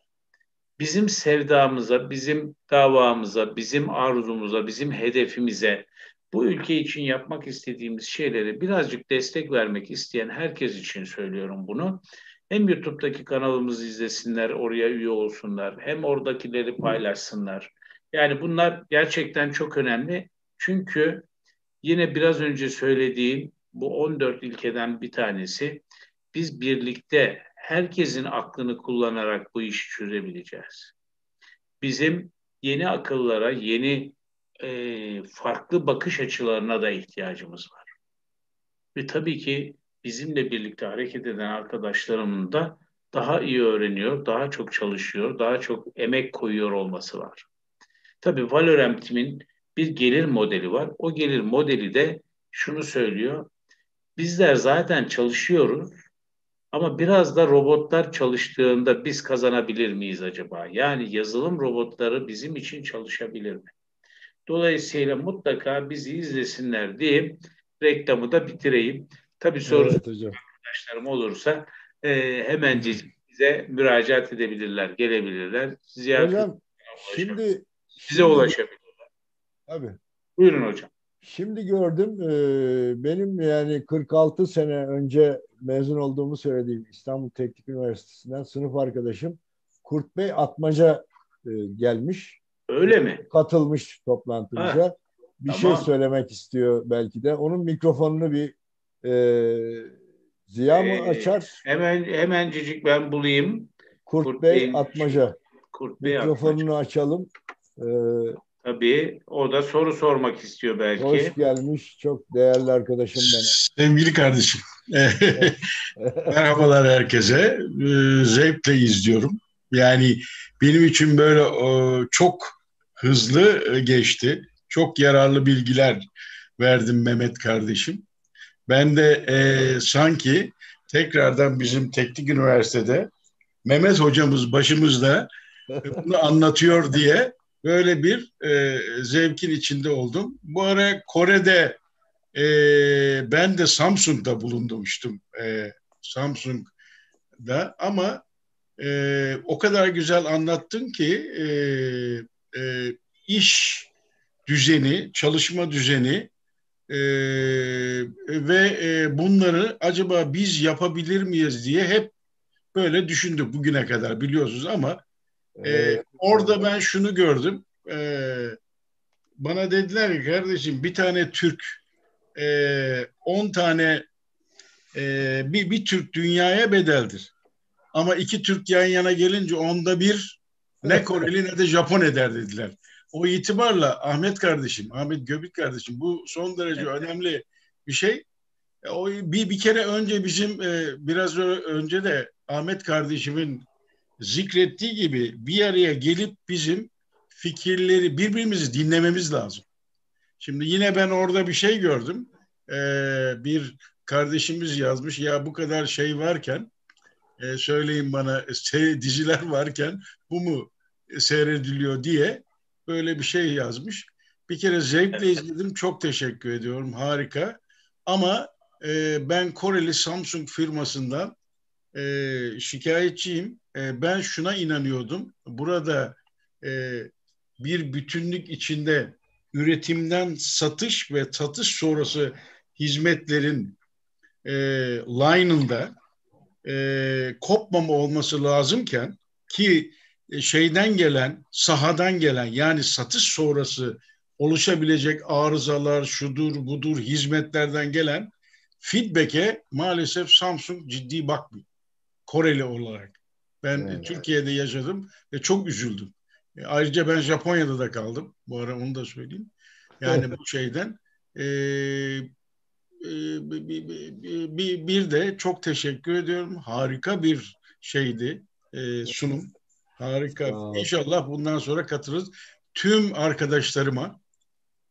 Bizim 0.79 1.09
sevdamıza, 1.09 2.09
bizim 2.09 2.55
davamıza, 2.71 3.55
bizim 3.55 3.89
arzumuza, 3.89 4.67
bizim 4.67 4.91
hedefimize, 4.91 5.85
bu 6.33 6.45
ülke 6.45 6.75
için 6.75 7.01
yapmak 7.01 7.47
istediğimiz 7.47 8.07
şeylere 8.07 8.61
birazcık 8.61 9.09
destek 9.09 9.51
vermek 9.51 9.91
isteyen 9.91 10.29
herkes 10.29 10.77
için 10.77 11.03
söylüyorum 11.03 11.67
bunu. 11.67 12.01
Hem 12.49 12.69
YouTube'daki 12.69 13.25
kanalımızı 13.25 13.85
izlesinler, 13.85 14.49
oraya 14.49 14.89
üye 14.89 15.09
olsunlar, 15.09 15.75
hem 15.79 16.03
oradakileri 16.03 16.77
paylaşsınlar. 16.77 17.71
Yani 18.13 18.41
bunlar 18.41 18.83
gerçekten 18.89 19.51
çok 19.51 19.77
önemli. 19.77 20.29
Çünkü 20.57 21.23
yine 21.83 22.15
biraz 22.15 22.41
önce 22.41 22.69
söylediğim 22.69 23.51
bu 23.73 24.01
14 24.03 24.43
ilkeden 24.43 25.01
bir 25.01 25.11
tanesi 25.11 25.81
biz 26.35 26.61
birlikte 26.61 27.43
herkesin 27.65 28.23
aklını 28.23 28.77
kullanarak 28.77 29.55
bu 29.55 29.61
işi 29.61 29.89
çözebileceğiz. 29.89 30.91
Bizim 31.81 32.31
yeni 32.61 32.89
akıllara, 32.89 33.51
yeni 33.51 34.13
e, 34.63 35.23
farklı 35.23 35.87
bakış 35.87 36.19
açılarına 36.19 36.81
da 36.81 36.89
ihtiyacımız 36.89 37.69
var. 37.73 37.83
Ve 38.97 39.07
tabii 39.07 39.37
ki 39.37 39.75
bizimle 40.03 40.51
birlikte 40.51 40.85
hareket 40.85 41.27
eden 41.27 41.49
arkadaşlarımın 41.49 42.51
da 42.51 42.79
daha 43.13 43.41
iyi 43.41 43.63
öğreniyor, 43.63 44.25
daha 44.25 44.51
çok 44.51 44.73
çalışıyor, 44.73 45.39
daha 45.39 45.59
çok 45.59 45.87
emek 45.95 46.33
koyuyor 46.33 46.71
olması 46.71 47.19
var. 47.19 47.45
Tabii 48.21 48.51
Valorant'imin 48.51 49.43
bir 49.77 49.87
gelir 49.87 50.25
modeli 50.25 50.71
var. 50.71 50.89
O 50.97 51.15
gelir 51.15 51.41
modeli 51.41 51.93
de 51.93 52.21
şunu 52.51 52.83
söylüyor. 52.83 53.49
Bizler 54.17 54.55
zaten 54.55 55.05
çalışıyoruz 55.07 56.04
ama 56.75 56.99
biraz 56.99 57.35
da 57.35 57.47
robotlar 57.47 58.11
çalıştığında 58.11 59.05
biz 59.05 59.23
kazanabilir 59.23 59.93
miyiz 59.93 60.21
acaba? 60.21 60.67
Yani 60.71 61.15
yazılım 61.15 61.59
robotları 61.59 62.27
bizim 62.27 62.55
için 62.55 62.83
çalışabilir 62.83 63.55
mi? 63.55 63.71
Dolayısıyla 64.47 65.15
mutlaka 65.15 65.89
bizi 65.89 66.17
izlesinler 66.17 66.99
diye 66.99 67.37
reklamı 67.83 68.31
da 68.31 68.47
bitireyim. 68.47 69.07
Tabii 69.39 69.61
soru 69.61 69.89
evet, 69.89 70.07
arkadaşlarım 70.07 71.07
olursa 71.07 71.65
e, 72.03 72.43
hemencecik 72.47 73.13
bize 73.29 73.65
müracaat 73.69 74.33
edebilirler, 74.33 74.89
gelebilirler. 74.89 75.75
Ziyaret 75.81 76.29
hocam, 76.29 76.59
şimdi 77.15 77.63
şimdi, 77.87 78.23
ulaşabilirler. 78.23 79.09
Tabii. 79.67 79.91
Buyurun 80.37 80.67
hocam. 80.67 80.89
Şimdi 81.21 81.65
gördüm 81.65 82.21
e, 82.21 83.03
benim 83.03 83.41
yani 83.41 83.85
46 83.85 84.47
sene 84.47 84.87
önce 84.87 85.41
mezun 85.65 85.99
olduğumu 85.99 86.37
söylediğim 86.37 86.87
İstanbul 86.91 87.29
Teknik 87.29 87.69
Üniversitesi'nden 87.69 88.43
sınıf 88.43 88.75
arkadaşım 88.75 89.39
Kurt 89.83 90.17
Bey 90.17 90.31
Atmaca 90.35 91.05
e, 91.45 91.49
gelmiş. 91.75 92.39
Öyle 92.69 92.99
mi? 92.99 93.27
Katılmış 93.31 93.99
toplantımıza. 93.99 94.83
Ha, 94.83 94.95
bir 95.39 95.51
şey 95.51 95.61
tamam. 95.61 95.77
şey 95.77 95.85
söylemek 95.85 96.31
istiyor 96.31 96.83
belki 96.85 97.23
de. 97.23 97.35
Onun 97.35 97.63
mikrofonunu 97.63 98.31
bir 98.31 98.53
e, 99.09 99.13
Ziya 100.47 100.83
mı 100.83 100.89
ee, 100.89 101.09
açar? 101.09 101.61
Hemen 101.65 102.03
hemencik 102.03 102.85
ben 102.85 103.11
bulayım. 103.11 103.69
Kurt, 104.05 104.25
Kurt 104.25 104.41
Bey 104.41 104.71
Atmaca. 104.73 105.35
Kurt 105.73 106.01
Bey 106.01 106.17
Mikrofonunu 106.17 106.75
Atmaca. 106.75 106.77
açalım. 106.77 107.27
Ee, 107.77 107.83
Tabii 108.63 109.19
o 109.27 109.51
da 109.51 109.61
soru 109.61 109.93
sormak 109.93 110.39
istiyor 110.39 110.79
belki. 110.79 111.03
Hoş 111.03 111.35
gelmiş. 111.35 111.97
Çok 111.99 112.33
değerli 112.33 112.71
arkadaşım 112.71 113.21
benim. 113.33 113.45
Sevgili 113.77 114.13
kardeşim. 114.13 114.61
Merhabalar 116.27 116.87
herkese. 116.87 117.59
Ee, 117.81 118.25
zevkle 118.25 118.77
izliyorum. 118.77 119.39
Yani 119.71 120.21
benim 120.61 120.85
için 120.85 121.17
böyle 121.17 121.43
çok 122.11 122.61
hızlı 122.95 123.79
geçti. 123.79 124.49
Çok 124.69 124.99
yararlı 124.99 125.45
bilgiler 125.45 126.07
verdim 126.59 127.03
Mehmet 127.03 127.37
kardeşim. 127.37 128.03
Ben 128.69 128.97
de 128.97 129.11
e, 129.27 129.79
sanki 129.79 130.51
tekrardan 130.87 131.59
bizim 131.59 131.91
teknik 131.91 132.29
üniversitede 132.29 133.09
Mehmet 133.65 133.99
hocamız 133.99 134.51
başımızda 134.51 135.27
bunu 136.05 136.25
anlatıyor 136.25 136.93
diye 136.93 137.33
böyle 137.63 138.03
bir 138.03 138.31
e, 138.45 138.79
zevkin 139.03 139.49
içinde 139.49 139.89
oldum. 139.89 140.39
Bu 140.43 140.63
ara 140.63 141.01
Kore'de 141.07 141.77
e, 142.37 142.41
ben 143.31 143.57
de 143.57 143.67
Samsung'da 143.67 144.41
bulundumuştum. 144.41 145.21
E, 145.41 145.73
Samsung'da 146.01 147.75
ama 147.79 148.23
e, 148.83 149.37
o 149.43 149.59
kadar 149.59 149.87
güzel 149.87 150.25
anlattın 150.25 150.91
ki 150.91 151.31
e, 151.37 151.45
e, 152.59 152.91
iş 153.27 153.81
düzeni, 154.47 155.11
çalışma 155.13 155.71
düzeni 155.71 156.29
e, 156.89 156.97
ve 158.27 158.79
e, 158.81 159.17
bunları 159.17 159.77
acaba 159.79 160.33
biz 160.33 160.61
yapabilir 160.61 161.23
miyiz 161.23 161.65
diye 161.65 161.83
hep 161.83 162.11
böyle 162.75 163.07
düşündük 163.07 163.53
bugüne 163.53 163.85
kadar 163.85 164.21
biliyorsunuz 164.21 164.65
ama 164.65 165.03
e, 165.65 166.03
orada 166.17 166.63
ben 166.63 166.79
şunu 166.79 167.15
gördüm. 167.15 167.65
E, 167.89 167.97
bana 169.37 169.71
dediler 169.71 170.13
ki 170.13 170.25
kardeşim 170.25 170.83
bir 170.83 170.93
tane 170.93 171.31
Türk 171.31 171.84
e, 172.39 173.07
on 173.25 173.51
tane 173.51 174.03
e, 174.95 175.43
bir, 175.45 175.69
bir 175.71 175.85
Türk 175.85 176.13
dünyaya 176.13 176.71
bedeldir. 176.71 177.33
Ama 177.93 178.15
iki 178.15 178.41
Türk 178.41 178.69
yan 178.69 178.85
yana 178.85 179.11
gelince 179.11 179.55
onda 179.55 179.99
bir 179.99 180.39
ne 180.83 181.03
Koreli 181.03 181.45
ne 181.45 181.57
de 181.57 181.65
Japon 181.65 182.01
eder 182.01 182.35
dediler. 182.35 182.71
O 183.11 183.27
itibarla 183.27 184.09
Ahmet 184.09 184.39
kardeşim, 184.39 184.91
Ahmet 184.91 185.27
Göbük 185.27 185.53
kardeşim 185.53 185.99
bu 185.99 186.23
son 186.27 186.57
derece 186.57 186.81
evet. 186.81 187.01
önemli 187.01 187.43
bir 187.87 187.93
şey. 187.93 188.23
E, 188.83 188.89
o 188.89 189.09
bir, 189.09 189.49
bir 189.49 189.59
kere 189.59 189.85
önce 189.85 190.23
bizim 190.23 190.61
e, 190.61 190.85
biraz 190.97 191.37
önce 191.37 192.03
de 192.03 192.31
Ahmet 192.47 192.83
kardeşimin 192.83 193.63
zikrettiği 194.19 194.95
gibi 194.95 195.33
bir 195.37 195.61
araya 195.61 195.93
gelip 195.93 196.35
bizim 196.49 196.89
fikirleri 197.29 198.17
birbirimizi 198.17 198.73
dinlememiz 198.73 199.33
lazım. 199.33 199.64
Şimdi 200.39 200.65
yine 200.65 200.95
ben 200.95 201.09
orada 201.09 201.47
bir 201.47 201.53
şey 201.53 201.79
gördüm. 201.79 202.29
Ee, 202.69 203.33
bir 203.37 203.75
kardeşimiz 204.05 204.79
yazmış 204.79 205.19
ya 205.19 205.45
bu 205.45 205.53
kadar 205.53 205.85
şey 205.85 206.17
varken 206.17 206.71
e, 207.39 207.57
söyleyin 207.57 208.13
bana 208.13 208.45
şey, 208.53 209.01
diziler 209.01 209.41
varken 209.45 210.01
bu 210.29 210.41
mu 210.41 210.71
seyrediliyor 211.19 212.03
diye 212.03 212.43
böyle 212.87 213.19
bir 213.19 213.23
şey 213.23 213.53
yazmış. 213.53 214.07
Bir 214.49 214.59
kere 214.59 214.81
zevkle 214.81 215.31
izledim. 215.31 215.73
Çok 215.73 216.01
teşekkür 216.01 216.49
ediyorum. 216.49 216.93
Harika. 216.93 217.59
Ama 218.05 218.49
e, 218.85 219.17
ben 219.29 219.53
Koreli 219.53 219.93
Samsung 219.93 220.49
firmasından 220.49 221.35
e, 221.95 222.59
şikayetçiyim. 222.59 223.59
E, 223.75 224.01
ben 224.01 224.21
şuna 224.21 224.55
inanıyordum. 224.55 225.33
Burada 225.47 226.15
e, 226.65 227.01
bir 227.59 227.93
bütünlük 227.93 228.49
içinde 228.49 229.15
üretimden 229.55 230.35
satış 230.35 231.11
ve 231.11 231.25
satış 231.31 231.75
sonrası 231.75 232.33
hizmetlerin 232.79 233.77
e, 234.45 234.53
line'ında 235.07 235.95
e, 236.67 237.35
kopmama 237.41 237.93
olması 237.93 238.43
lazımken 238.43 239.17
ki 239.49 239.91
e, 240.31 240.41
şeyden 240.41 240.97
gelen, 240.97 241.45
sahadan 241.51 242.19
gelen 242.19 242.45
yani 242.45 242.83
satış 242.83 243.23
sonrası 243.23 243.97
oluşabilecek 244.37 245.21
arızalar, 245.25 246.05
şudur 246.05 246.55
budur 246.55 246.99
hizmetlerden 246.99 247.91
gelen 247.91 248.31
feedback'e 248.79 249.63
maalesef 249.71 250.29
Samsung 250.29 250.89
ciddi 250.89 251.27
bakmıyor. 251.27 251.65
Koreli 252.25 252.63
olarak. 252.63 253.19
Ben 253.63 253.79
evet. 253.79 254.05
Türkiye'de 254.05 254.51
yaşadım 254.51 255.09
ve 255.33 255.41
çok 255.41 255.67
üzüldüm. 255.67 256.14
E, 256.57 256.65
ayrıca 256.65 257.07
ben 257.07 257.19
Japonya'da 257.19 257.79
da 257.79 257.91
kaldım. 257.91 258.35
Bu 258.47 258.59
ara 258.59 258.77
onu 258.77 258.95
da 258.95 259.05
söyleyeyim. 259.05 259.51
Yani 260.01 260.31
bu 260.31 260.47
şeyden. 260.47 260.97
E, 261.35 261.43
e, 263.05 263.11
bir, 263.51 263.87
bir, 264.57 264.87
bir 264.87 265.11
de 265.11 265.37
çok 265.37 265.63
teşekkür 265.63 266.13
ediyorum. 266.13 266.55
Harika 266.55 267.23
bir 267.23 267.57
şeydi 267.81 268.43
e, 268.73 269.05
sunum. 269.05 269.51
Harika. 269.85 270.49
İnşallah 270.75 271.27
bundan 271.27 271.57
sonra 271.57 271.85
katılırız. 271.85 272.31
Tüm 272.73 273.13
arkadaşlarıma 273.13 274.19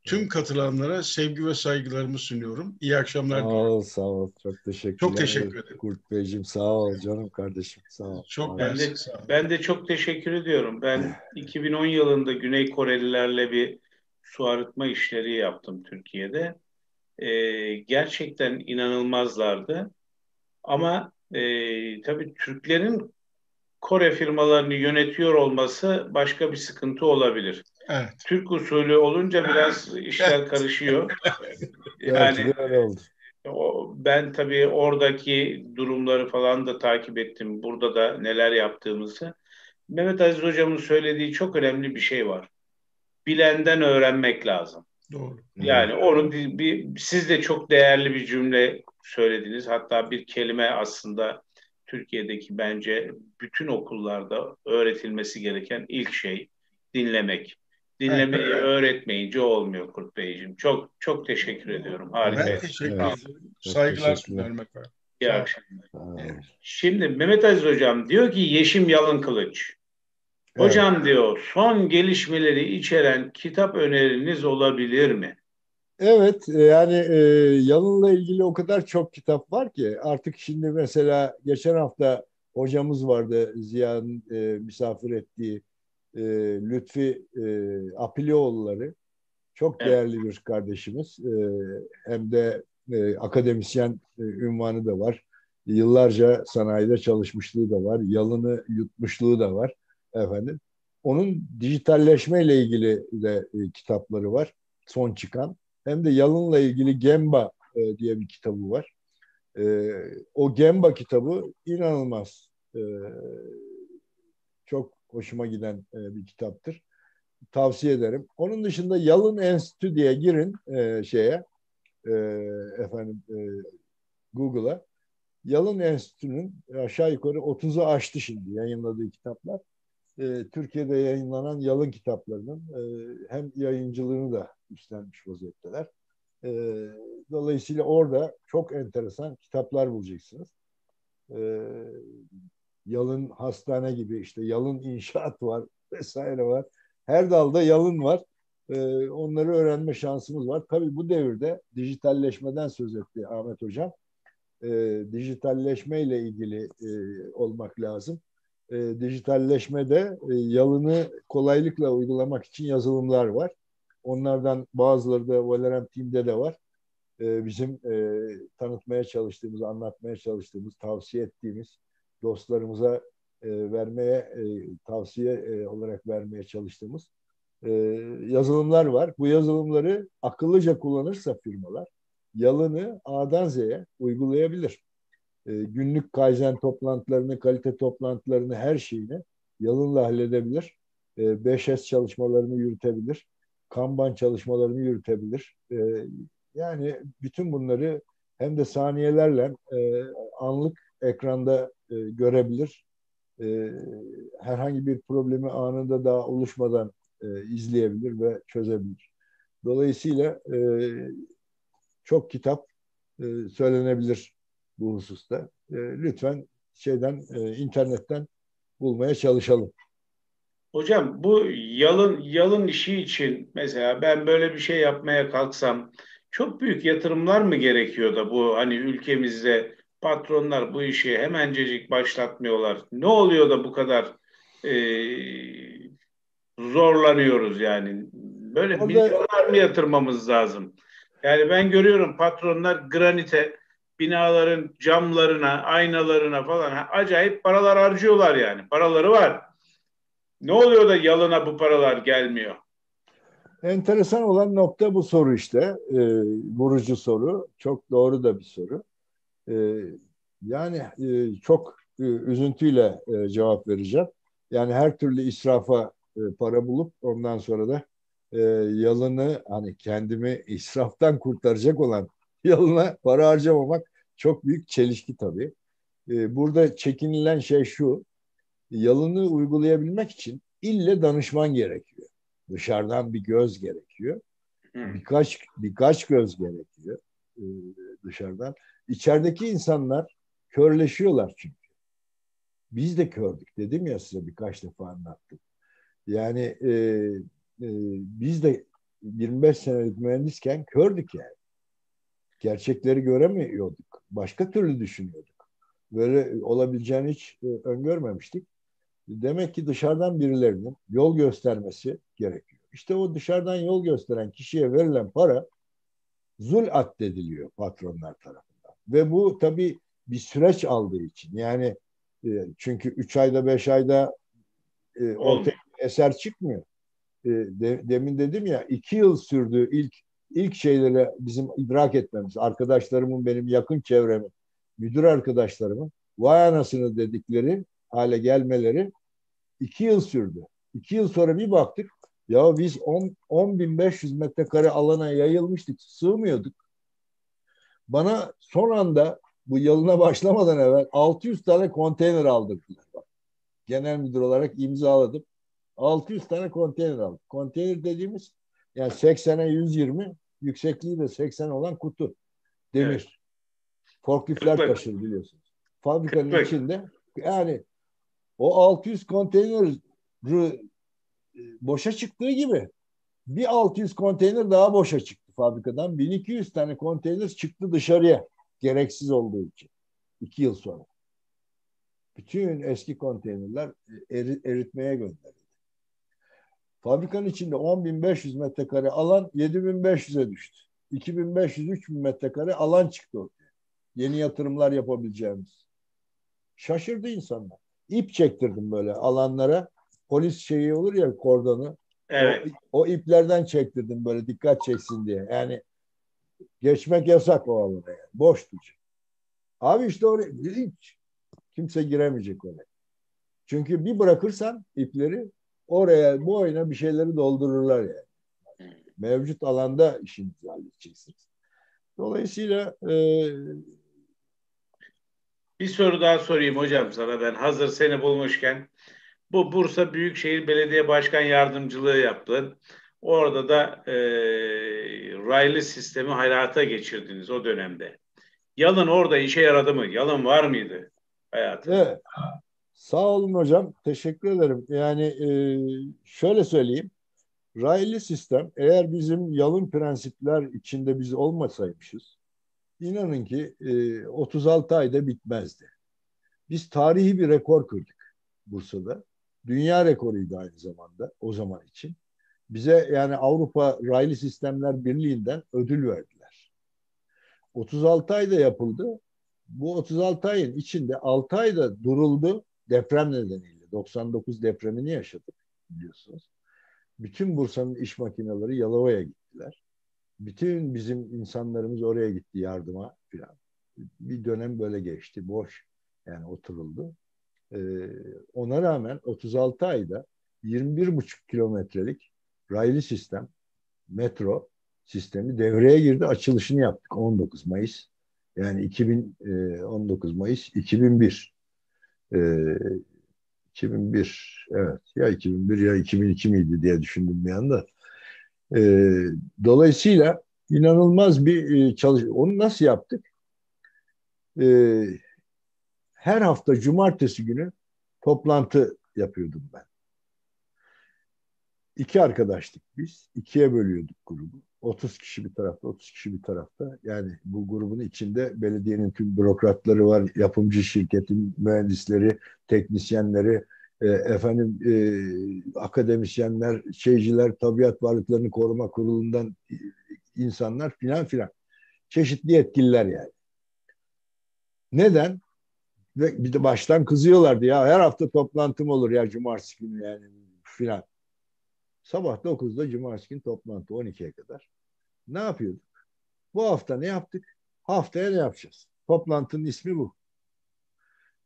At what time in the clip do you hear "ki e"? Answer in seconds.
453.25-454.07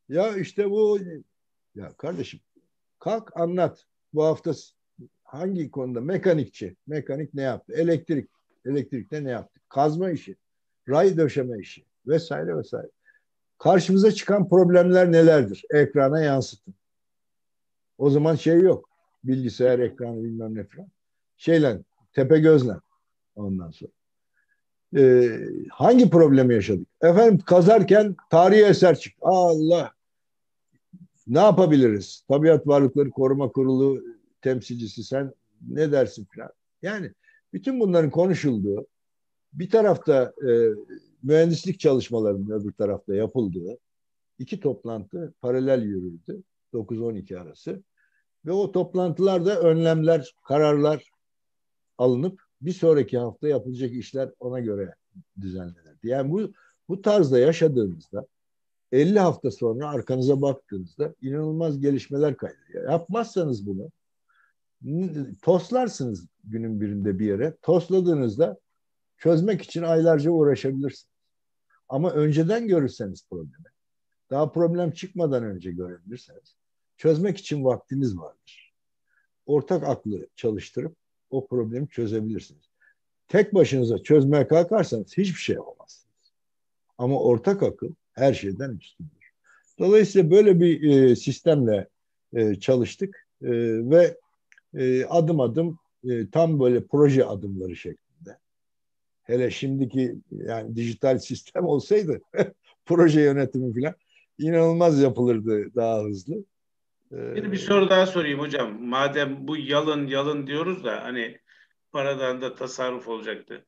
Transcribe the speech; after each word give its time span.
Ya 0.08 0.36
işte 0.36 0.70
bu 0.70 0.98
ya 1.74 1.94
kardeşim 1.96 2.40
kalk 2.98 3.36
anlat. 3.36 3.86
Bu 4.14 4.24
hafta 4.24 4.52
hangi 5.22 5.70
konuda? 5.70 6.00
Mekanikçi. 6.00 6.76
Mekanik 6.86 7.34
ne 7.34 7.42
yaptı? 7.42 7.72
Elektrik. 7.72 8.30
Elektrikte 8.64 9.24
ne 9.24 9.30
yaptı? 9.30 9.60
Kazma 9.68 10.10
işi. 10.10 10.36
Ray 10.88 11.16
döşeme 11.16 11.58
işi. 11.58 11.84
Vesaire 12.06 12.56
vesaire. 12.56 12.90
Karşımıza 13.58 14.12
çıkan 14.12 14.48
problemler 14.48 15.12
nelerdir? 15.12 15.64
Ekrana 15.70 16.20
yansıtın. 16.20 16.74
O 17.98 18.10
zaman 18.10 18.34
şey 18.34 18.60
yok. 18.60 18.88
Bilgisayar 19.24 19.78
ekranı 19.78 20.24
bilmem 20.24 20.54
ne 20.54 20.64
falan. 20.64 20.88
Şeyle, 21.36 21.78
tepe 22.12 22.38
gözle 22.38 22.72
ondan 23.36 23.70
sonra. 23.70 23.90
Ee, 24.96 25.40
hangi 25.70 26.10
problemi 26.10 26.54
yaşadık? 26.54 26.88
Efendim 27.02 27.38
kazarken 27.46 28.16
tarihi 28.30 28.64
eser 28.64 28.98
çıktı. 28.98 29.20
Allah! 29.22 29.92
Ne 31.26 31.38
yapabiliriz? 31.38 32.24
Tabiat 32.28 32.66
Varlıkları 32.66 33.10
Koruma 33.10 33.52
Kurulu 33.52 34.02
temsilcisi 34.42 35.04
sen 35.04 35.32
ne 35.68 35.92
dersin 35.92 36.28
falan. 36.36 36.50
Yani 36.82 37.12
bütün 37.52 37.80
bunların 37.80 38.10
konuşulduğu 38.10 38.86
bir 39.52 39.70
tarafta 39.70 40.32
e, 40.48 40.50
mühendislik 41.22 41.80
çalışmalarının 41.80 42.50
öbür 42.50 42.72
tarafta 42.72 43.14
yapıldığı 43.14 43.78
iki 44.38 44.60
toplantı 44.60 45.34
paralel 45.40 45.82
yürüdü 45.82 46.42
9-12 46.72 47.38
arası 47.38 47.82
ve 48.46 48.52
o 48.52 48.72
toplantılarda 48.72 49.60
önlemler, 49.60 50.34
kararlar 50.44 51.10
alınıp 51.98 52.42
bir 52.60 52.72
sonraki 52.72 53.18
hafta 53.18 53.48
yapılacak 53.48 53.92
işler 53.92 54.30
ona 54.40 54.60
göre 54.60 54.94
düzenlenirdi. 55.40 56.08
Yani 56.08 56.30
bu 56.30 56.52
bu 56.88 57.02
tarzda 57.02 57.38
yaşadığınızda 57.38 58.26
50 58.92 59.18
hafta 59.18 59.50
sonra 59.50 59.88
arkanıza 59.88 60.42
baktığınızda 60.42 61.14
inanılmaz 61.22 61.80
gelişmeler 61.80 62.36
kaydediyor. 62.36 62.90
Yapmazsanız 62.90 63.66
bunu 63.66 63.90
toslarsınız 65.42 66.26
günün 66.44 66.80
birinde 66.80 67.18
bir 67.18 67.26
yere. 67.26 67.56
Tosladığınızda 67.62 68.58
çözmek 69.18 69.62
için 69.62 69.82
aylarca 69.82 70.30
uğraşabilirsiniz. 70.30 71.18
Ama 71.88 72.10
önceden 72.10 72.68
görürseniz 72.68 73.28
problemi, 73.30 73.66
daha 74.30 74.52
problem 74.52 74.90
çıkmadan 74.90 75.44
önce 75.44 75.72
görebilirseniz 75.72 76.56
çözmek 76.96 77.38
için 77.38 77.64
vaktiniz 77.64 78.18
vardır. 78.18 78.74
Ortak 79.46 79.84
aklı 79.84 80.26
çalıştırıp 80.36 80.96
o 81.30 81.46
problemi 81.46 81.88
çözebilirsiniz. 81.88 82.64
Tek 83.28 83.54
başınıza 83.54 83.98
çözmeye 83.98 84.48
kalkarsanız 84.48 85.18
hiçbir 85.18 85.40
şey 85.40 85.56
yapamazsınız. 85.56 86.32
Ama 86.98 87.22
ortak 87.22 87.62
akıl 87.62 87.90
her 88.12 88.34
şeyden 88.34 88.76
üstündür. 88.76 89.32
Dolayısıyla 89.78 90.30
böyle 90.30 90.60
bir 90.60 90.90
e, 90.90 91.16
sistemle 91.16 91.88
e, 92.32 92.54
çalıştık 92.54 93.26
e, 93.42 93.50
ve 93.90 94.18
e, 94.74 95.04
adım 95.04 95.40
adım 95.40 95.78
e, 96.04 96.30
tam 96.30 96.60
böyle 96.60 96.86
proje 96.86 97.24
adımları 97.24 97.76
şeklinde. 97.76 98.07
Hele 99.28 99.50
şimdiki 99.50 100.14
yani 100.30 100.76
dijital 100.76 101.18
sistem 101.18 101.64
olsaydı 101.64 102.20
proje 102.86 103.20
yönetimi 103.20 103.80
falan 103.80 103.94
inanılmaz 104.38 105.02
yapılırdı 105.02 105.74
daha 105.74 106.02
hızlı. 106.02 106.34
Ee, 107.12 107.52
bir, 107.52 107.56
soru 107.56 107.90
daha 107.90 108.06
sorayım 108.06 108.40
hocam. 108.40 108.82
Madem 108.82 109.48
bu 109.48 109.56
yalın 109.56 110.06
yalın 110.06 110.46
diyoruz 110.46 110.84
da 110.84 111.04
hani 111.04 111.38
paradan 111.92 112.42
da 112.42 112.54
tasarruf 112.54 113.08
olacaktı. 113.08 113.66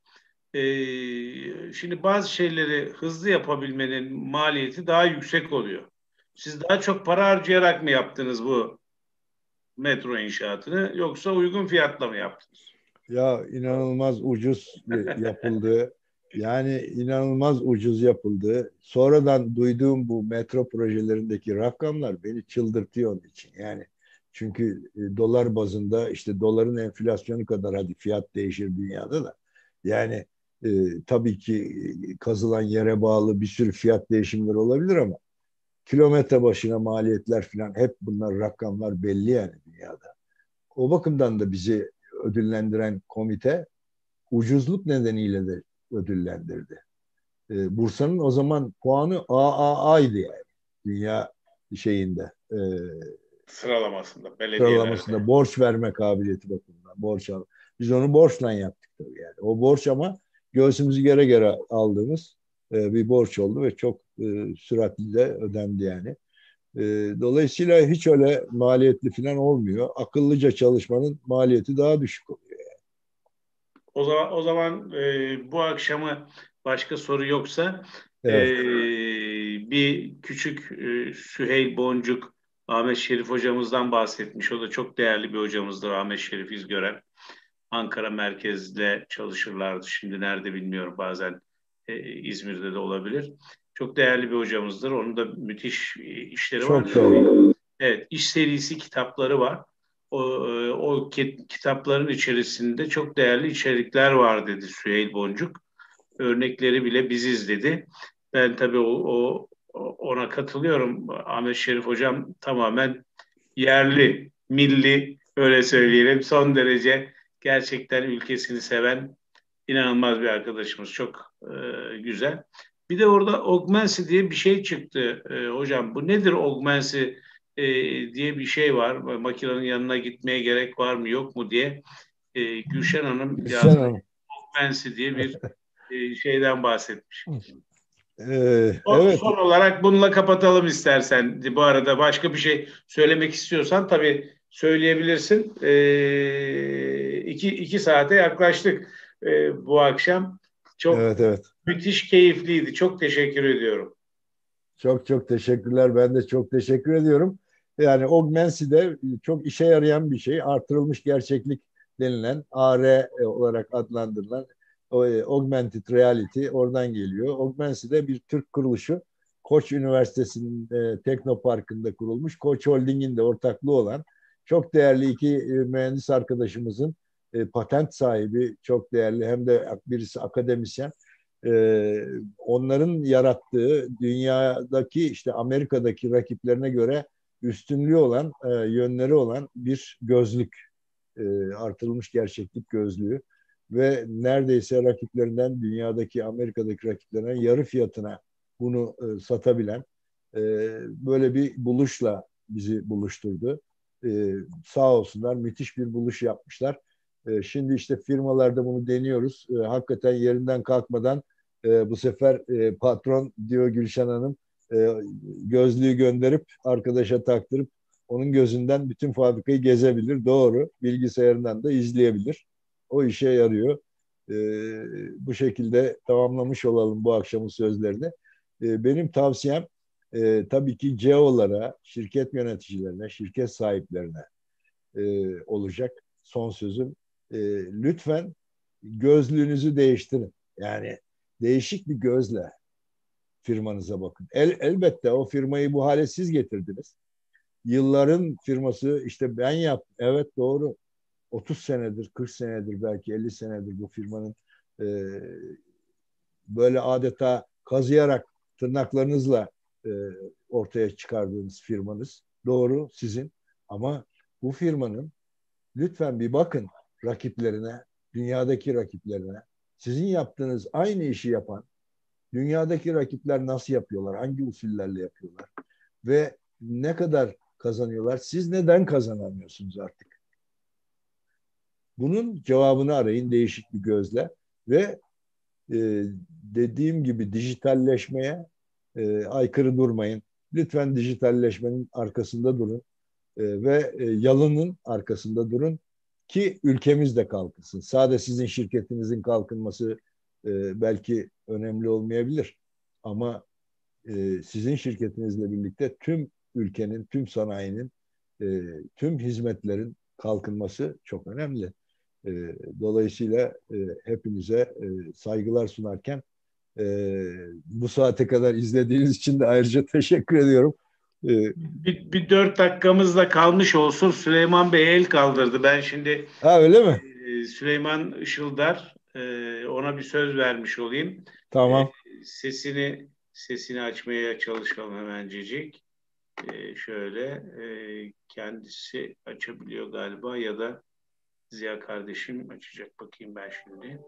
Ee, 0.55 1.73
şimdi 1.73 2.03
bazı 2.03 2.33
şeyleri 2.33 2.93
hızlı 2.93 3.31
yapabilmenin 3.31 4.13
maliyeti 4.13 4.87
daha 4.87 5.05
yüksek 5.05 5.53
oluyor. 5.53 5.83
Siz 6.35 6.61
daha 6.63 6.81
çok 6.81 7.07
para 7.07 7.27
harcayarak 7.27 7.83
mı 7.83 7.91
yaptınız 7.91 8.45
bu 8.45 8.79
metro 9.77 10.19
inşaatını 10.19 10.93
yoksa 10.95 11.33
uygun 11.33 11.67
fiyatla 11.67 12.09
mı 12.09 12.17
yaptınız? 12.17 12.70
Ya 13.11 13.47
inanılmaz 13.47 14.23
ucuz 14.23 14.85
yapıldı. 15.19 15.95
Yani 16.35 16.81
inanılmaz 16.81 17.63
ucuz 17.63 18.03
yapıldı. 18.03 18.73
Sonradan 18.81 19.57
duyduğum 19.57 20.09
bu 20.09 20.23
metro 20.23 20.69
projelerindeki 20.69 21.57
rakamlar 21.57 22.25
beni 22.25 22.45
çıldırtıyor 22.45 23.13
onun 23.13 23.29
için. 23.29 23.51
Yani 23.59 23.87
çünkü 24.33 24.91
e, 24.97 25.17
dolar 25.17 25.55
bazında 25.55 26.11
işte 26.11 26.41
doların 26.41 26.77
enflasyonu 26.77 27.47
kadar 27.47 27.75
hadi 27.75 27.95
fiyat 27.95 28.35
değişir 28.35 28.77
dünyada 28.77 29.25
da. 29.25 29.37
Yani 29.85 30.27
e, 30.65 30.69
tabii 31.07 31.39
ki 31.39 31.77
e, 32.09 32.17
kazılan 32.17 32.63
yere 32.63 33.03
bağlı 33.03 33.41
bir 33.41 33.47
sürü 33.47 33.73
fiyat 33.73 34.11
değişimleri 34.11 34.57
olabilir 34.57 34.97
ama 34.97 35.17
kilometre 35.87 36.43
başına 36.43 36.79
maliyetler 36.79 37.43
falan 37.43 37.75
hep 37.77 37.97
bunlar 38.01 38.39
rakamlar 38.39 39.03
belli 39.03 39.31
yani 39.31 39.53
dünyada. 39.67 40.15
O 40.77 40.91
bakımdan 40.91 41.41
da 41.41 41.53
bizi 41.53 41.91
ödüllendiren 42.25 43.03
komite 43.09 43.67
ucuzluk 44.31 44.87
nedeniyle 44.87 45.47
de 45.47 45.63
ödüllendirdi. 45.93 46.83
E, 47.51 47.77
Bursa'nın 47.77 48.19
o 48.19 48.31
zaman 48.31 48.75
puanı 48.83 49.25
AAA'ydı 49.29 50.19
yani. 50.19 50.45
Dünya 50.87 51.33
şeyinde. 51.77 52.33
E, 52.53 52.59
sıralamasında. 53.47 54.31
Sıralamasında 54.39 55.27
borç 55.27 55.59
verme 55.59 55.93
kabiliyeti 55.93 56.51
bakımından. 56.51 56.95
Borç 56.97 57.31
al. 57.31 57.45
Biz 57.81 57.93
onu 57.93 58.13
borçla 58.13 58.53
yaptık 58.53 58.91
tabii 58.99 59.21
yani. 59.21 59.35
O 59.41 59.61
borç 59.61 59.87
ama 59.87 60.19
göğsümüzü 60.53 61.03
gere 61.03 61.25
gere 61.25 61.59
aldığımız 61.71 62.37
e, 62.73 62.95
bir 62.95 63.09
borç 63.09 63.39
oldu 63.39 63.63
ve 63.63 63.77
çok 63.77 64.01
e, 64.19 64.55
süratli 64.57 65.15
de 65.15 65.25
ödendi 65.25 65.85
yani. 65.85 66.17
E, 66.77 66.81
dolayısıyla 67.21 67.87
hiç 67.87 68.07
öyle 68.07 68.45
maliyetli 68.51 69.11
falan 69.11 69.37
olmuyor. 69.37 69.89
Akıllıca 69.97 70.51
çalışmanın 70.51 71.21
maliyeti 71.27 71.77
daha 71.77 72.01
düşük 72.01 72.31
oluyor. 72.31 72.61
Yani. 72.61 72.81
O 73.95 74.05
zaman 74.05 74.33
o 74.33 74.43
zaman 74.43 74.93
e, 74.93 75.39
bu 75.53 75.63
akşamı 75.63 76.29
başka 76.65 76.97
soru 76.97 77.27
yoksa 77.27 77.85
evet. 78.25 78.59
e, 78.59 78.65
bir 79.71 80.21
küçük 80.23 80.73
e, 80.73 81.15
Süheyl 81.15 81.77
Boncuk 81.77 82.35
Ahmet 82.69 82.97
Şerif 82.97 83.31
hocamızdan 83.31 83.93
bahsetmiş. 83.93 84.53
O 84.53 84.61
da 84.61 84.71
çok 84.71 84.99
değerli 84.99 85.33
bir 85.33 85.39
hocamızdır 85.39 85.91
Ahmet 85.91 86.19
Şerif 86.19 86.53
İzgören. 86.53 87.03
Ankara 87.71 88.11
merkezde 88.11 89.07
çalışırlardı. 89.09 89.89
Şimdi 89.89 90.21
nerede 90.21 90.55
bilmiyorum 90.55 90.95
bazen 90.99 91.41
e, 91.89 91.99
İzmir'de 92.03 92.73
de 92.73 92.79
olabilir. 92.79 93.33
Çok 93.81 93.97
değerli 93.97 94.31
bir 94.31 94.37
hocamızdır. 94.37 94.91
Onun 94.91 95.17
da 95.17 95.25
müthiş 95.25 95.97
e, 95.97 96.23
işleri 96.23 96.61
çok 96.61 96.71
var. 96.71 96.85
Çok 96.85 96.95
doğru. 96.95 97.55
Evet, 97.81 98.07
iş 98.11 98.31
serisi 98.31 98.79
kitapları 98.79 99.41
var. 99.41 99.63
O, 100.11 100.23
e, 100.49 100.71
o 100.71 101.11
kitapların 101.49 102.09
içerisinde 102.09 102.89
çok 102.89 103.17
değerli 103.17 103.51
içerikler 103.51 104.13
var 104.13 104.47
dedi 104.47 104.67
Süheyl 104.67 105.13
Boncuk. 105.13 105.61
Örnekleri 106.19 106.85
bile 106.85 107.11
biziz 107.11 107.49
dedi. 107.49 107.87
Ben 108.33 108.57
tabii 108.57 108.79
o, 108.79 108.93
o 108.93 109.49
ona 109.99 110.29
katılıyorum. 110.29 111.07
Ahmet 111.11 111.57
Şerif 111.57 111.87
Hocam 111.87 112.35
tamamen 112.41 113.05
yerli, 113.57 114.31
milli 114.49 115.19
öyle 115.37 115.63
söyleyelim. 115.63 116.23
Son 116.23 116.55
derece 116.55 117.13
gerçekten 117.41 118.03
ülkesini 118.03 118.61
seven 118.61 119.17
inanılmaz 119.69 120.21
bir 120.21 120.29
arkadaşımız. 120.29 120.93
Çok 120.93 121.35
e, 121.43 121.53
güzel. 121.99 122.43
Bir 122.91 122.99
de 122.99 123.07
orada 123.07 123.43
Augmency 123.43 124.03
diye 124.09 124.31
bir 124.31 124.37
şey 124.37 124.63
çıktı 124.63 125.23
e, 125.31 125.49
hocam. 125.49 125.95
Bu 125.95 126.09
nedir 126.09 126.33
Augmency 126.33 127.03
e, 127.57 127.65
diye 128.15 128.39
bir 128.39 128.47
şey 128.47 128.77
var. 128.77 128.97
Makinenin 128.97 129.63
yanına 129.63 129.97
gitmeye 129.97 130.41
gerek 130.41 130.79
var 130.79 130.95
mı 130.95 131.09
yok 131.09 131.37
mu 131.37 131.51
diye 131.51 131.83
e, 132.35 132.61
Gülşen 132.61 133.05
Hanım 133.05 133.37
Gülşen 133.37 133.69
Hanım. 133.69 134.03
Augmency 134.29 134.89
diye 134.97 135.17
bir 135.17 135.37
e, 135.91 136.15
şeyden 136.17 136.63
bahsetmiş. 136.63 137.27
Ee, 138.29 138.73
son, 138.85 139.07
evet. 139.07 139.19
son 139.19 139.37
olarak 139.37 139.83
bununla 139.83 140.11
kapatalım 140.11 140.67
istersen. 140.67 141.43
Bu 141.57 141.63
arada 141.63 141.99
başka 141.99 142.33
bir 142.33 142.39
şey 142.39 142.69
söylemek 142.89 143.35
istiyorsan 143.35 143.89
tabii 143.89 144.31
söyleyebilirsin. 144.51 145.55
Ee, 145.63 147.21
iki, 147.21 147.49
iki 147.49 147.79
saate 147.79 148.15
yaklaştık 148.15 148.89
e, 149.23 149.67
bu 149.67 149.81
akşam. 149.81 150.40
Çok 150.81 150.99
evet, 150.99 151.21
evet. 151.21 151.47
müthiş 151.67 152.09
keyifliydi. 152.09 152.75
Çok 152.75 153.01
teşekkür 153.01 153.45
ediyorum. 153.45 153.95
Çok 154.77 155.07
çok 155.07 155.29
teşekkürler. 155.29 155.97
Ben 155.97 156.15
de 156.15 156.27
çok 156.27 156.51
teşekkür 156.51 156.93
ediyorum. 156.93 157.39
Yani 157.79 158.05
Augmency 158.05 158.65
de 158.71 158.97
çok 159.23 159.47
işe 159.47 159.65
yarayan 159.65 160.11
bir 160.11 160.19
şey. 160.19 160.43
Artırılmış 160.43 161.03
gerçeklik 161.03 161.63
denilen 162.01 162.45
AR 162.51 163.09
olarak 163.25 163.69
adlandırılan 163.73 164.47
e, 164.93 165.23
Augmented 165.23 165.91
Reality 165.91 166.51
oradan 166.53 166.93
geliyor. 166.93 167.39
Augmency 167.39 167.91
de 167.91 168.09
bir 168.09 168.19
Türk 168.19 168.53
kuruluşu. 168.53 169.03
Koç 169.45 169.73
Üniversitesi'nin 169.73 170.69
e, 170.75 171.03
Teknoparkı'nda 171.03 171.95
kurulmuş. 171.95 172.37
Koç 172.37 172.67
Holding'in 172.67 173.17
de 173.17 173.23
ortaklığı 173.23 173.73
olan 173.73 174.05
çok 174.45 174.75
değerli 174.75 175.11
iki 175.11 175.37
e, 175.37 175.53
mühendis 175.53 176.11
arkadaşımızın 176.11 176.95
e, 177.35 177.45
patent 177.45 177.95
sahibi 177.95 178.57
çok 178.63 178.93
değerli 178.93 179.27
hem 179.27 179.47
de 179.47 179.69
birisi 179.87 180.21
akademisyen 180.21 180.93
e, 181.47 182.07
onların 182.39 183.05
yarattığı 183.05 183.89
dünyadaki 184.01 185.09
işte 185.09 185.33
Amerika'daki 185.33 186.11
rakiplerine 186.11 186.71
göre 186.71 187.07
üstünlüğü 187.43 187.97
olan 187.97 188.33
e, 188.45 188.49
yönleri 188.49 189.15
olan 189.15 189.49
bir 189.57 189.99
gözlük 190.03 190.57
e, 191.17 191.53
artırılmış 191.55 192.11
gerçeklik 192.11 192.71
gözlüğü 192.71 193.23
ve 193.71 194.05
neredeyse 194.09 194.83
rakiplerinden 194.83 195.63
dünyadaki 195.63 196.25
Amerika'daki 196.25 196.89
rakiplerinden 196.89 197.37
yarı 197.37 197.65
fiyatına 197.65 198.21
bunu 198.61 198.97
e, 199.03 199.21
satabilen 199.21 199.85
e, 200.37 200.41
böyle 200.83 201.35
bir 201.35 201.65
buluşla 201.65 202.25
bizi 202.49 202.91
buluşturdu. 202.91 203.61
E, 204.05 204.35
sağ 204.67 204.95
olsunlar 204.95 205.35
müthiş 205.35 205.79
bir 205.79 205.93
buluş 205.93 206.23
yapmışlar. 206.23 206.79
E, 207.27 207.43
şimdi 207.43 207.75
işte 207.75 207.97
firmalarda 207.97 208.65
bunu 208.65 208.87
deniyoruz. 208.87 209.47
E, 209.51 209.67
hakikaten 209.67 210.15
yerinden 210.15 210.63
kalkmadan 210.63 211.23
e, 211.65 211.91
bu 211.91 211.97
sefer 211.97 212.43
patron 212.81 213.33
diyor 213.49 213.69
Gülşen 213.69 214.09
Hanım 214.09 214.37
gözlüğü 215.45 215.93
gönderip 215.93 216.45
arkadaşa 216.65 217.25
taktırıp 217.25 217.71
onun 218.09 218.33
gözünden 218.33 218.91
bütün 218.91 219.13
fabrikayı 219.13 219.63
gezebilir. 219.63 220.25
Doğru. 220.25 220.71
Bilgisayarından 220.83 221.63
da 221.63 221.73
izleyebilir. 221.73 222.47
O 222.89 223.05
işe 223.05 223.29
yarıyor. 223.29 223.79
Bu 225.19 225.35
şekilde 225.35 225.99
tamamlamış 226.07 226.65
olalım 226.65 227.05
bu 227.05 227.15
akşamın 227.15 227.49
sözlerini. 227.49 228.11
Benim 228.61 229.11
tavsiyem 229.11 229.67
tabii 230.51 230.77
ki 230.77 230.99
CEO'lara, 230.99 231.75
şirket 231.83 232.35
yöneticilerine, 232.35 233.09
şirket 233.09 233.51
sahiplerine 233.51 234.25
olacak 235.47 235.93
son 236.23 236.51
sözüm. 236.51 236.97
E, 237.31 237.39
lütfen 237.73 238.35
gözlüğünüzü 238.83 239.77
değiştirin. 239.77 240.35
Yani 240.59 240.99
değişik 241.41 241.89
bir 241.89 241.95
gözle 241.95 242.43
firmanıza 243.43 244.01
bakın. 244.01 244.29
El, 244.33 244.57
elbette 244.61 245.13
o 245.13 245.29
firmayı 245.29 245.73
bu 245.73 245.85
hale 245.85 246.07
siz 246.07 246.31
getirdiniz. 246.31 246.97
Yılların 247.65 248.37
firması 248.45 249.03
işte 249.07 249.37
ben 249.37 249.51
yaptım. 249.51 249.95
Evet 249.99 250.37
doğru. 250.37 250.77
30 251.31 251.59
senedir, 251.59 252.11
40 252.15 252.31
senedir 252.31 252.83
belki 252.83 253.13
50 253.13 253.31
senedir 253.31 253.81
bu 253.81 253.89
firmanın 253.89 254.35
e, 254.81 254.87
böyle 256.49 256.81
adeta 256.81 257.47
kazıyarak 257.65 258.27
tırnaklarınızla 258.59 259.51
e, 259.87 259.91
ortaya 260.49 260.97
çıkardığınız 260.97 261.61
firmanız. 261.61 262.23
Doğru 262.47 262.89
sizin 262.93 263.33
ama 263.69 264.05
bu 264.43 264.53
firmanın 264.53 265.13
lütfen 265.77 266.21
bir 266.21 266.33
bakın 266.33 266.67
rakiplerine, 267.05 267.85
dünyadaki 268.15 268.75
rakiplerine. 268.75 269.43
Sizin 269.79 270.05
yaptığınız 270.05 270.67
aynı 270.73 271.05
işi 271.05 271.31
yapan 271.31 271.65
dünyadaki 272.35 272.95
rakipler 272.95 273.47
nasıl 273.47 273.73
yapıyorlar? 273.73 274.17
Hangi 274.17 274.45
usullerle 274.45 275.01
yapıyorlar? 275.01 275.49
Ve 276.05 276.37
ne 276.61 276.97
kadar 276.97 277.37
kazanıyorlar? 277.59 278.17
Siz 278.17 278.49
neden 278.49 278.87
kazanamıyorsunuz 278.87 279.79
artık? 279.79 280.21
Bunun 281.99 282.43
cevabını 282.43 282.95
arayın 282.95 283.31
değişik 283.31 283.73
bir 283.73 283.79
gözle 283.79 284.31
ve 284.69 285.01
e, 285.73 286.05
dediğim 286.43 287.05
gibi 287.05 287.33
dijitalleşmeye 287.33 288.47
e, 288.97 289.27
aykırı 289.27 289.79
durmayın. 289.79 290.23
Lütfen 290.53 290.97
dijitalleşmenin 290.97 291.89
arkasında 291.93 292.59
durun 292.59 292.83
e, 293.37 293.63
ve 293.63 293.95
e, 293.99 294.05
yalının 294.05 294.77
arkasında 294.85 295.51
durun 295.51 295.79
ki 296.31 296.61
ülkemiz 296.63 297.17
de 297.17 297.29
kalkınsın. 297.29 297.81
Sadece 297.81 298.19
sizin 298.19 298.47
şirketinizin 298.47 299.23
kalkınması 299.23 299.99
e, 300.47 300.81
belki 300.81 301.31
önemli 301.49 301.89
olmayabilir 301.89 302.57
ama 303.03 303.45
e, 304.09 304.43
sizin 304.43 304.77
şirketinizle 304.77 305.53
birlikte 305.53 305.97
tüm 306.01 306.31
ülkenin, 306.55 307.05
tüm 307.05 307.29
sanayinin, 307.29 307.91
e, 308.43 308.63
tüm 308.97 309.19
hizmetlerin 309.19 309.97
kalkınması 310.17 310.99
çok 311.05 311.27
önemli. 311.27 311.73
E, 312.27 312.31
dolayısıyla 312.81 313.55
e, 313.73 313.77
hepinize 314.05 314.61
e, 314.61 315.13
saygılar 315.15 315.69
sunarken 315.69 316.23
e, 316.79 316.85
bu 317.65 317.89
saate 317.89 318.27
kadar 318.27 318.55
izlediğiniz 318.55 319.17
için 319.17 319.41
de 319.41 319.47
ayrıca 319.47 319.87
teşekkür 319.93 320.37
ediyorum. 320.37 320.75
E, 321.25 321.53
bir, 321.57 322.13
bir 322.13 322.29
dört 322.29 322.59
dakikamız 322.59 323.17
da 323.17 323.29
kalmış 323.29 323.75
olsun. 323.75 324.11
Süleyman 324.11 324.73
Bey 324.73 324.97
el 324.97 325.05
kaldırdı. 325.05 325.63
Ben 325.63 325.81
şimdi 325.81 326.29
ha 326.41 326.61
öyle 326.61 326.85
mi? 326.85 327.03
E, 327.27 327.45
Süleyman 327.45 328.13
Işıldar 328.13 328.95
e, 329.15 329.21
ona 329.67 329.97
bir 329.97 330.03
söz 330.03 330.37
vermiş 330.37 330.79
olayım. 330.79 331.25
Tamam. 331.51 331.93
E, 332.07 332.25
sesini 332.25 333.09
sesini 333.33 333.83
açmaya 333.83 334.39
çalışalım 334.39 334.99
hemencecik. 334.99 335.85
Şöyle 336.77 337.43
kendisi 338.29 339.17
açabiliyor 339.27 339.87
galiba 339.93 340.37
ya 340.37 340.59
da 340.59 340.83
Ziya 341.51 341.81
kardeşim 341.81 342.51
açacak 342.51 343.01
bakayım 343.01 343.35
ben 343.35 343.51
şimdi. 343.65 344.01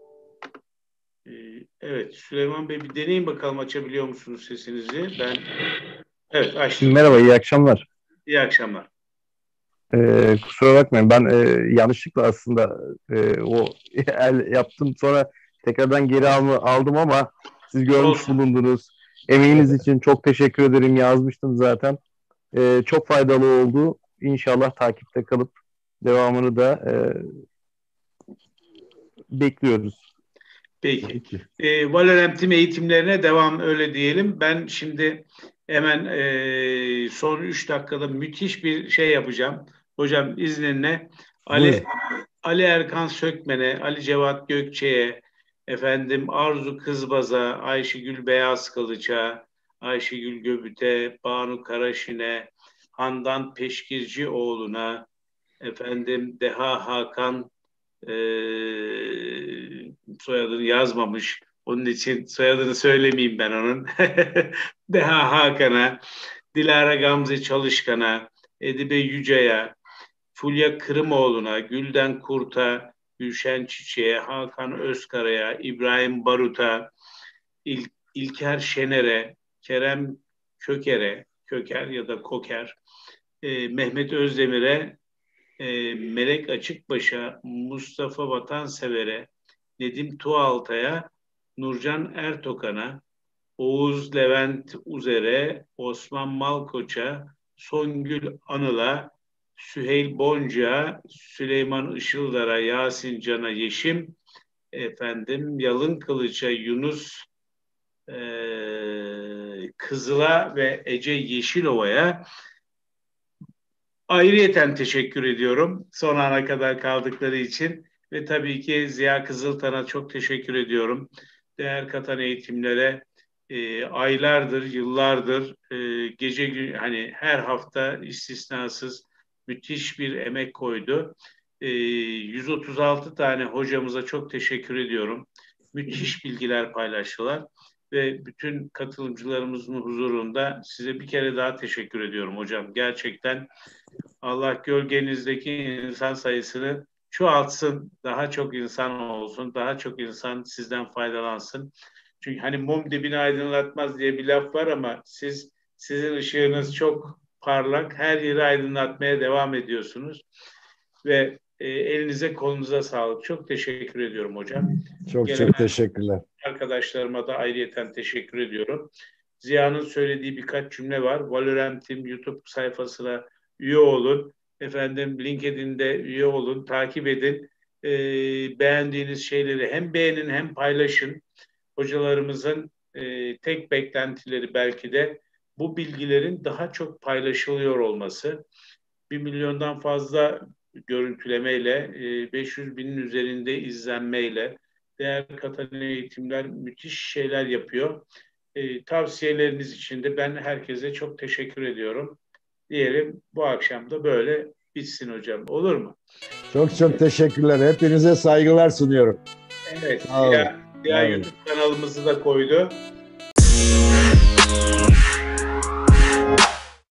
Ee, 1.27 1.65
evet 1.81 2.13
Süleyman 2.13 2.69
Bey 2.69 2.81
bir 2.81 2.95
deneyin 2.95 3.25
bakalım 3.25 3.59
açabiliyor 3.59 4.07
musunuz 4.07 4.45
sesinizi? 4.45 5.19
Ben 5.19 5.37
Evet 6.33 6.57
açtım. 6.57 6.93
Merhaba 6.93 7.19
iyi 7.19 7.33
akşamlar. 7.33 7.87
İyi 8.27 8.39
akşamlar. 8.39 8.87
Ee, 9.93 10.35
kusura 10.43 10.75
bakmayın 10.75 11.09
ben 11.09 11.25
e, 11.25 11.35
yanlışlıkla 11.73 12.21
aslında 12.21 12.77
e, 13.11 13.41
o 13.41 13.65
el 14.07 14.53
yaptım 14.53 14.93
sonra 15.01 15.31
tekrardan 15.65 16.07
geri 16.07 16.27
alma, 16.27 16.55
aldım 16.55 16.97
ama 16.97 17.31
siz 17.71 17.83
görmüş 17.83 18.05
Olsun. 18.05 18.39
bulundunuz. 18.39 18.89
Emeğiniz 19.29 19.73
için 19.73 19.99
çok 19.99 20.23
teşekkür 20.23 20.63
ederim 20.63 20.95
yazmıştım 20.95 21.57
zaten. 21.57 21.97
Ee, 22.57 22.81
çok 22.85 23.07
faydalı 23.07 23.45
oldu. 23.45 23.97
İnşallah 24.21 24.71
takipte 24.71 25.23
kalıp 25.23 25.51
devamını 26.01 26.55
da 26.55 26.71
e, 26.91 26.93
bekliyoruz. 29.29 30.13
Peki. 30.81 31.07
Peki. 31.07 31.41
E, 31.59 31.93
Valorem 31.93 32.51
eğitimlerine 32.51 33.23
devam 33.23 33.59
öyle 33.59 33.93
diyelim. 33.93 34.39
Ben 34.39 34.67
şimdi 34.67 35.25
hemen 35.67 36.05
e, 36.05 37.09
son 37.09 37.41
3 37.41 37.69
dakikada 37.69 38.07
müthiş 38.07 38.63
bir 38.63 38.89
şey 38.89 39.09
yapacağım. 39.09 39.65
Hocam 39.95 40.37
izninle 40.37 41.09
Ali 41.45 41.83
Ali 42.43 42.61
Erkan 42.61 43.07
Sökmen'e, 43.07 43.79
Ali 43.79 44.01
Cevat 44.01 44.49
Gökçe'ye, 44.49 45.21
efendim 45.67 46.29
Arzu 46.29 46.77
Kızbaz'a, 46.77 47.59
Ayşegül 47.59 48.25
Beyaz 48.25 48.69
Kılıç'a, 48.69 49.45
Ayşegül 49.81 50.37
Göbüt'e, 50.37 51.17
Banu 51.23 51.63
Karaşin'e, 51.63 52.49
Handan 52.91 53.53
Peşkircioğlu'na, 53.53 55.07
efendim 55.61 56.37
Deha 56.39 56.87
Hakan 56.87 57.51
e, 58.03 58.13
soyadını 60.19 60.63
yazmamış. 60.63 61.41
Onun 61.65 61.85
için 61.85 62.25
soyadını 62.25 62.75
söylemeyeyim 62.75 63.37
ben 63.37 63.51
onun. 63.51 63.87
Deha 64.89 65.31
Hakan'a, 65.31 65.99
Dilara 66.55 66.95
Gamze 66.95 67.41
Çalışkan'a, 67.41 68.29
Edibe 68.61 68.95
Yüce'ye, 68.95 69.73
Fulya 70.33 70.77
Kırımoğlu'na, 70.77 71.59
Gülden 71.59 72.19
Kurt'a, 72.19 72.93
Gülşen 73.19 73.65
Çiçek'e, 73.65 74.17
Hakan 74.17 74.79
Özkara'ya, 74.79 75.53
İbrahim 75.53 76.25
Barut'a, 76.25 76.91
İl 77.65 77.85
İlker 78.15 78.59
Şener'e, 78.59 79.35
Kerem 79.61 80.17
Köker'e, 80.59 81.25
Köker 81.45 81.87
ya 81.87 82.07
da 82.07 82.21
Koker, 82.21 82.75
e, 83.43 83.67
Mehmet 83.67 84.13
Özdemir'e, 84.13 84.97
e, 85.59 85.93
Melek 85.93 86.49
Açıkbaş'a, 86.49 87.39
Mustafa 87.43 88.29
Vatansever'e, 88.29 89.27
Nedim 89.79 90.17
Tuğaltay'a, 90.17 91.09
Nurcan 91.57 92.13
Ertokan'a, 92.15 93.01
Oğuz 93.57 94.15
Levent 94.15 94.75
Uzer'e, 94.85 95.65
Osman 95.77 96.27
Malkoç'a, 96.27 97.35
Songül 97.55 98.37
Anıl'a, 98.47 99.11
Süheyl 99.55 100.17
Bonca, 100.17 101.01
Süleyman 101.09 101.95
Işıldar'a, 101.95 102.59
Yasin 102.59 103.19
Can'a 103.19 103.49
Yeşim, 103.49 104.15
efendim 104.71 105.59
Yalın 105.59 105.99
Kılıç'a, 105.99 106.49
Yunus 106.49 107.23
e, 108.09 108.15
Kızıl'a 109.77 110.55
ve 110.55 110.83
Ece 110.85 111.11
Yeşilova'ya 111.11 112.25
ayrıyeten 114.07 114.75
teşekkür 114.75 115.23
ediyorum 115.23 115.87
son 115.91 116.15
ana 116.15 116.45
kadar 116.45 116.79
kaldıkları 116.79 117.37
için 117.37 117.85
ve 118.11 118.25
tabii 118.25 118.61
ki 118.61 118.89
Ziya 118.89 119.23
Kızıltan'a 119.23 119.85
çok 119.85 120.09
teşekkür 120.09 120.55
ediyorum. 120.55 121.09
Değer 121.59 121.87
katan 121.87 122.19
eğitimlere 122.19 123.03
e, 123.49 123.85
aylardır, 123.85 124.63
yıllardır 124.73 125.55
e, 125.71 126.07
gece 126.07 126.73
hani 126.73 127.11
her 127.15 127.39
hafta 127.39 127.97
istisnasız 127.97 129.03
müthiş 129.47 129.99
bir 129.99 130.15
emek 130.15 130.53
koydu. 130.53 131.15
E, 131.61 131.69
136 131.69 133.15
tane 133.15 133.43
hocamıza 133.45 134.05
çok 134.05 134.31
teşekkür 134.31 134.75
ediyorum. 134.75 135.27
Müthiş 135.73 136.25
bilgiler 136.25 136.73
paylaştılar 136.73 137.43
ve 137.91 138.25
bütün 138.25 138.69
katılımcılarımızın 138.69 139.81
huzurunda 139.81 140.61
size 140.63 140.99
bir 140.99 141.07
kere 141.07 141.35
daha 141.35 141.55
teşekkür 141.55 142.01
ediyorum 142.01 142.37
hocam. 142.37 142.73
Gerçekten 142.73 143.47
Allah 144.21 144.53
gölgenizdeki 144.53 145.51
insan 145.53 146.13
sayısını 146.13 146.85
çoğaltsın, 147.13 147.91
daha 148.03 148.31
çok 148.31 148.55
insan 148.55 148.99
olsun, 148.99 149.53
daha 149.53 149.77
çok 149.77 150.01
insan 150.01 150.43
sizden 150.43 150.91
faydalansın. 150.91 151.71
Çünkü 152.21 152.39
hani 152.39 152.57
mum 152.57 152.91
dibini 152.91 153.17
aydınlatmaz 153.17 153.99
diye 153.99 154.17
bir 154.17 154.25
laf 154.25 154.55
var 154.55 154.67
ama 154.67 155.01
siz 155.05 155.49
sizin 155.77 156.15
ışığınız 156.15 156.75
çok 156.75 157.19
parlak, 157.41 157.93
her 157.93 158.21
yeri 158.21 158.43
aydınlatmaya 158.43 159.19
devam 159.19 159.53
ediyorsunuz 159.55 160.21
ve 161.05 161.37
e, 161.59 161.69
elinize 161.69 162.33
kolunuza 162.33 162.83
sağlık. 162.83 163.23
Çok 163.23 163.47
teşekkür 163.47 163.99
ediyorum 163.99 164.35
hocam. 164.35 164.69
Çok 165.11 165.27
Gelen 165.27 165.47
çok 165.47 165.57
teşekkürler. 165.57 166.19
Arkadaşlarıma 166.45 167.27
da 167.27 167.35
ayrıyeten 167.35 167.91
teşekkür 167.91 168.37
ediyorum. 168.37 168.91
Ziya'nın 169.39 169.81
söylediği 169.81 170.37
birkaç 170.37 170.71
cümle 170.71 171.01
var. 171.01 171.19
Valorant'in 171.19 172.05
YouTube 172.05 172.41
sayfasına 172.45 173.25
üye 173.59 173.77
olun. 173.77 174.33
Efendim 174.63 175.19
LinkedIn'de 175.19 175.95
üye 175.95 176.25
olun, 176.25 176.65
takip 176.65 177.07
edin. 177.07 177.49
Ee, 177.83 177.89
beğendiğiniz 178.59 179.25
şeyleri 179.25 179.71
hem 179.71 179.93
beğenin 179.93 180.29
hem 180.29 180.53
paylaşın. 180.53 181.21
Hocalarımızın 181.75 182.71
e, 182.95 183.37
tek 183.37 183.71
beklentileri 183.71 184.53
belki 184.53 184.91
de 184.91 185.21
bu 185.57 185.77
bilgilerin 185.77 186.43
daha 186.43 186.71
çok 186.71 187.01
paylaşılıyor 187.01 187.79
olması. 187.79 188.45
Bir 189.11 189.17
milyondan 189.17 189.79
fazla 189.79 190.41
görüntülemeyle, 190.87 191.91
e, 191.95 192.31
500 192.31 192.77
binin 192.77 192.97
üzerinde 192.97 193.59
izlenmeyle 193.59 194.57
değer 194.99 195.27
katan 195.27 195.81
eğitimler 195.81 196.47
müthiş 196.47 197.11
şeyler 197.11 197.45
yapıyor. 197.45 198.05
E, 198.55 198.83
tavsiyeleriniz 198.83 199.73
için 199.73 200.03
de 200.03 200.17
ben 200.17 200.35
herkese 200.35 200.93
çok 200.93 201.17
teşekkür 201.17 201.61
ediyorum. 201.61 202.19
Diyelim 202.73 203.21
bu 203.35 203.45
akşam 203.45 203.89
da 203.91 204.03
böyle 204.03 204.47
bitsin 204.75 205.13
hocam. 205.13 205.45
Olur 205.47 205.75
mu? 205.75 205.95
Çok 206.53 206.75
çok 206.75 206.99
teşekkürler. 206.99 207.73
Hepinize 207.73 208.15
saygılar 208.15 208.69
sunuyorum. 208.69 209.19
Evet. 209.81 210.01
Sağ 210.01 210.21
olun. 210.21 210.33
Sağ 210.33 211.01
olun. 211.01 211.09
YouTube 211.09 211.33
kanalımızı 211.45 212.05
da 212.05 212.23
koydu. 212.23 212.69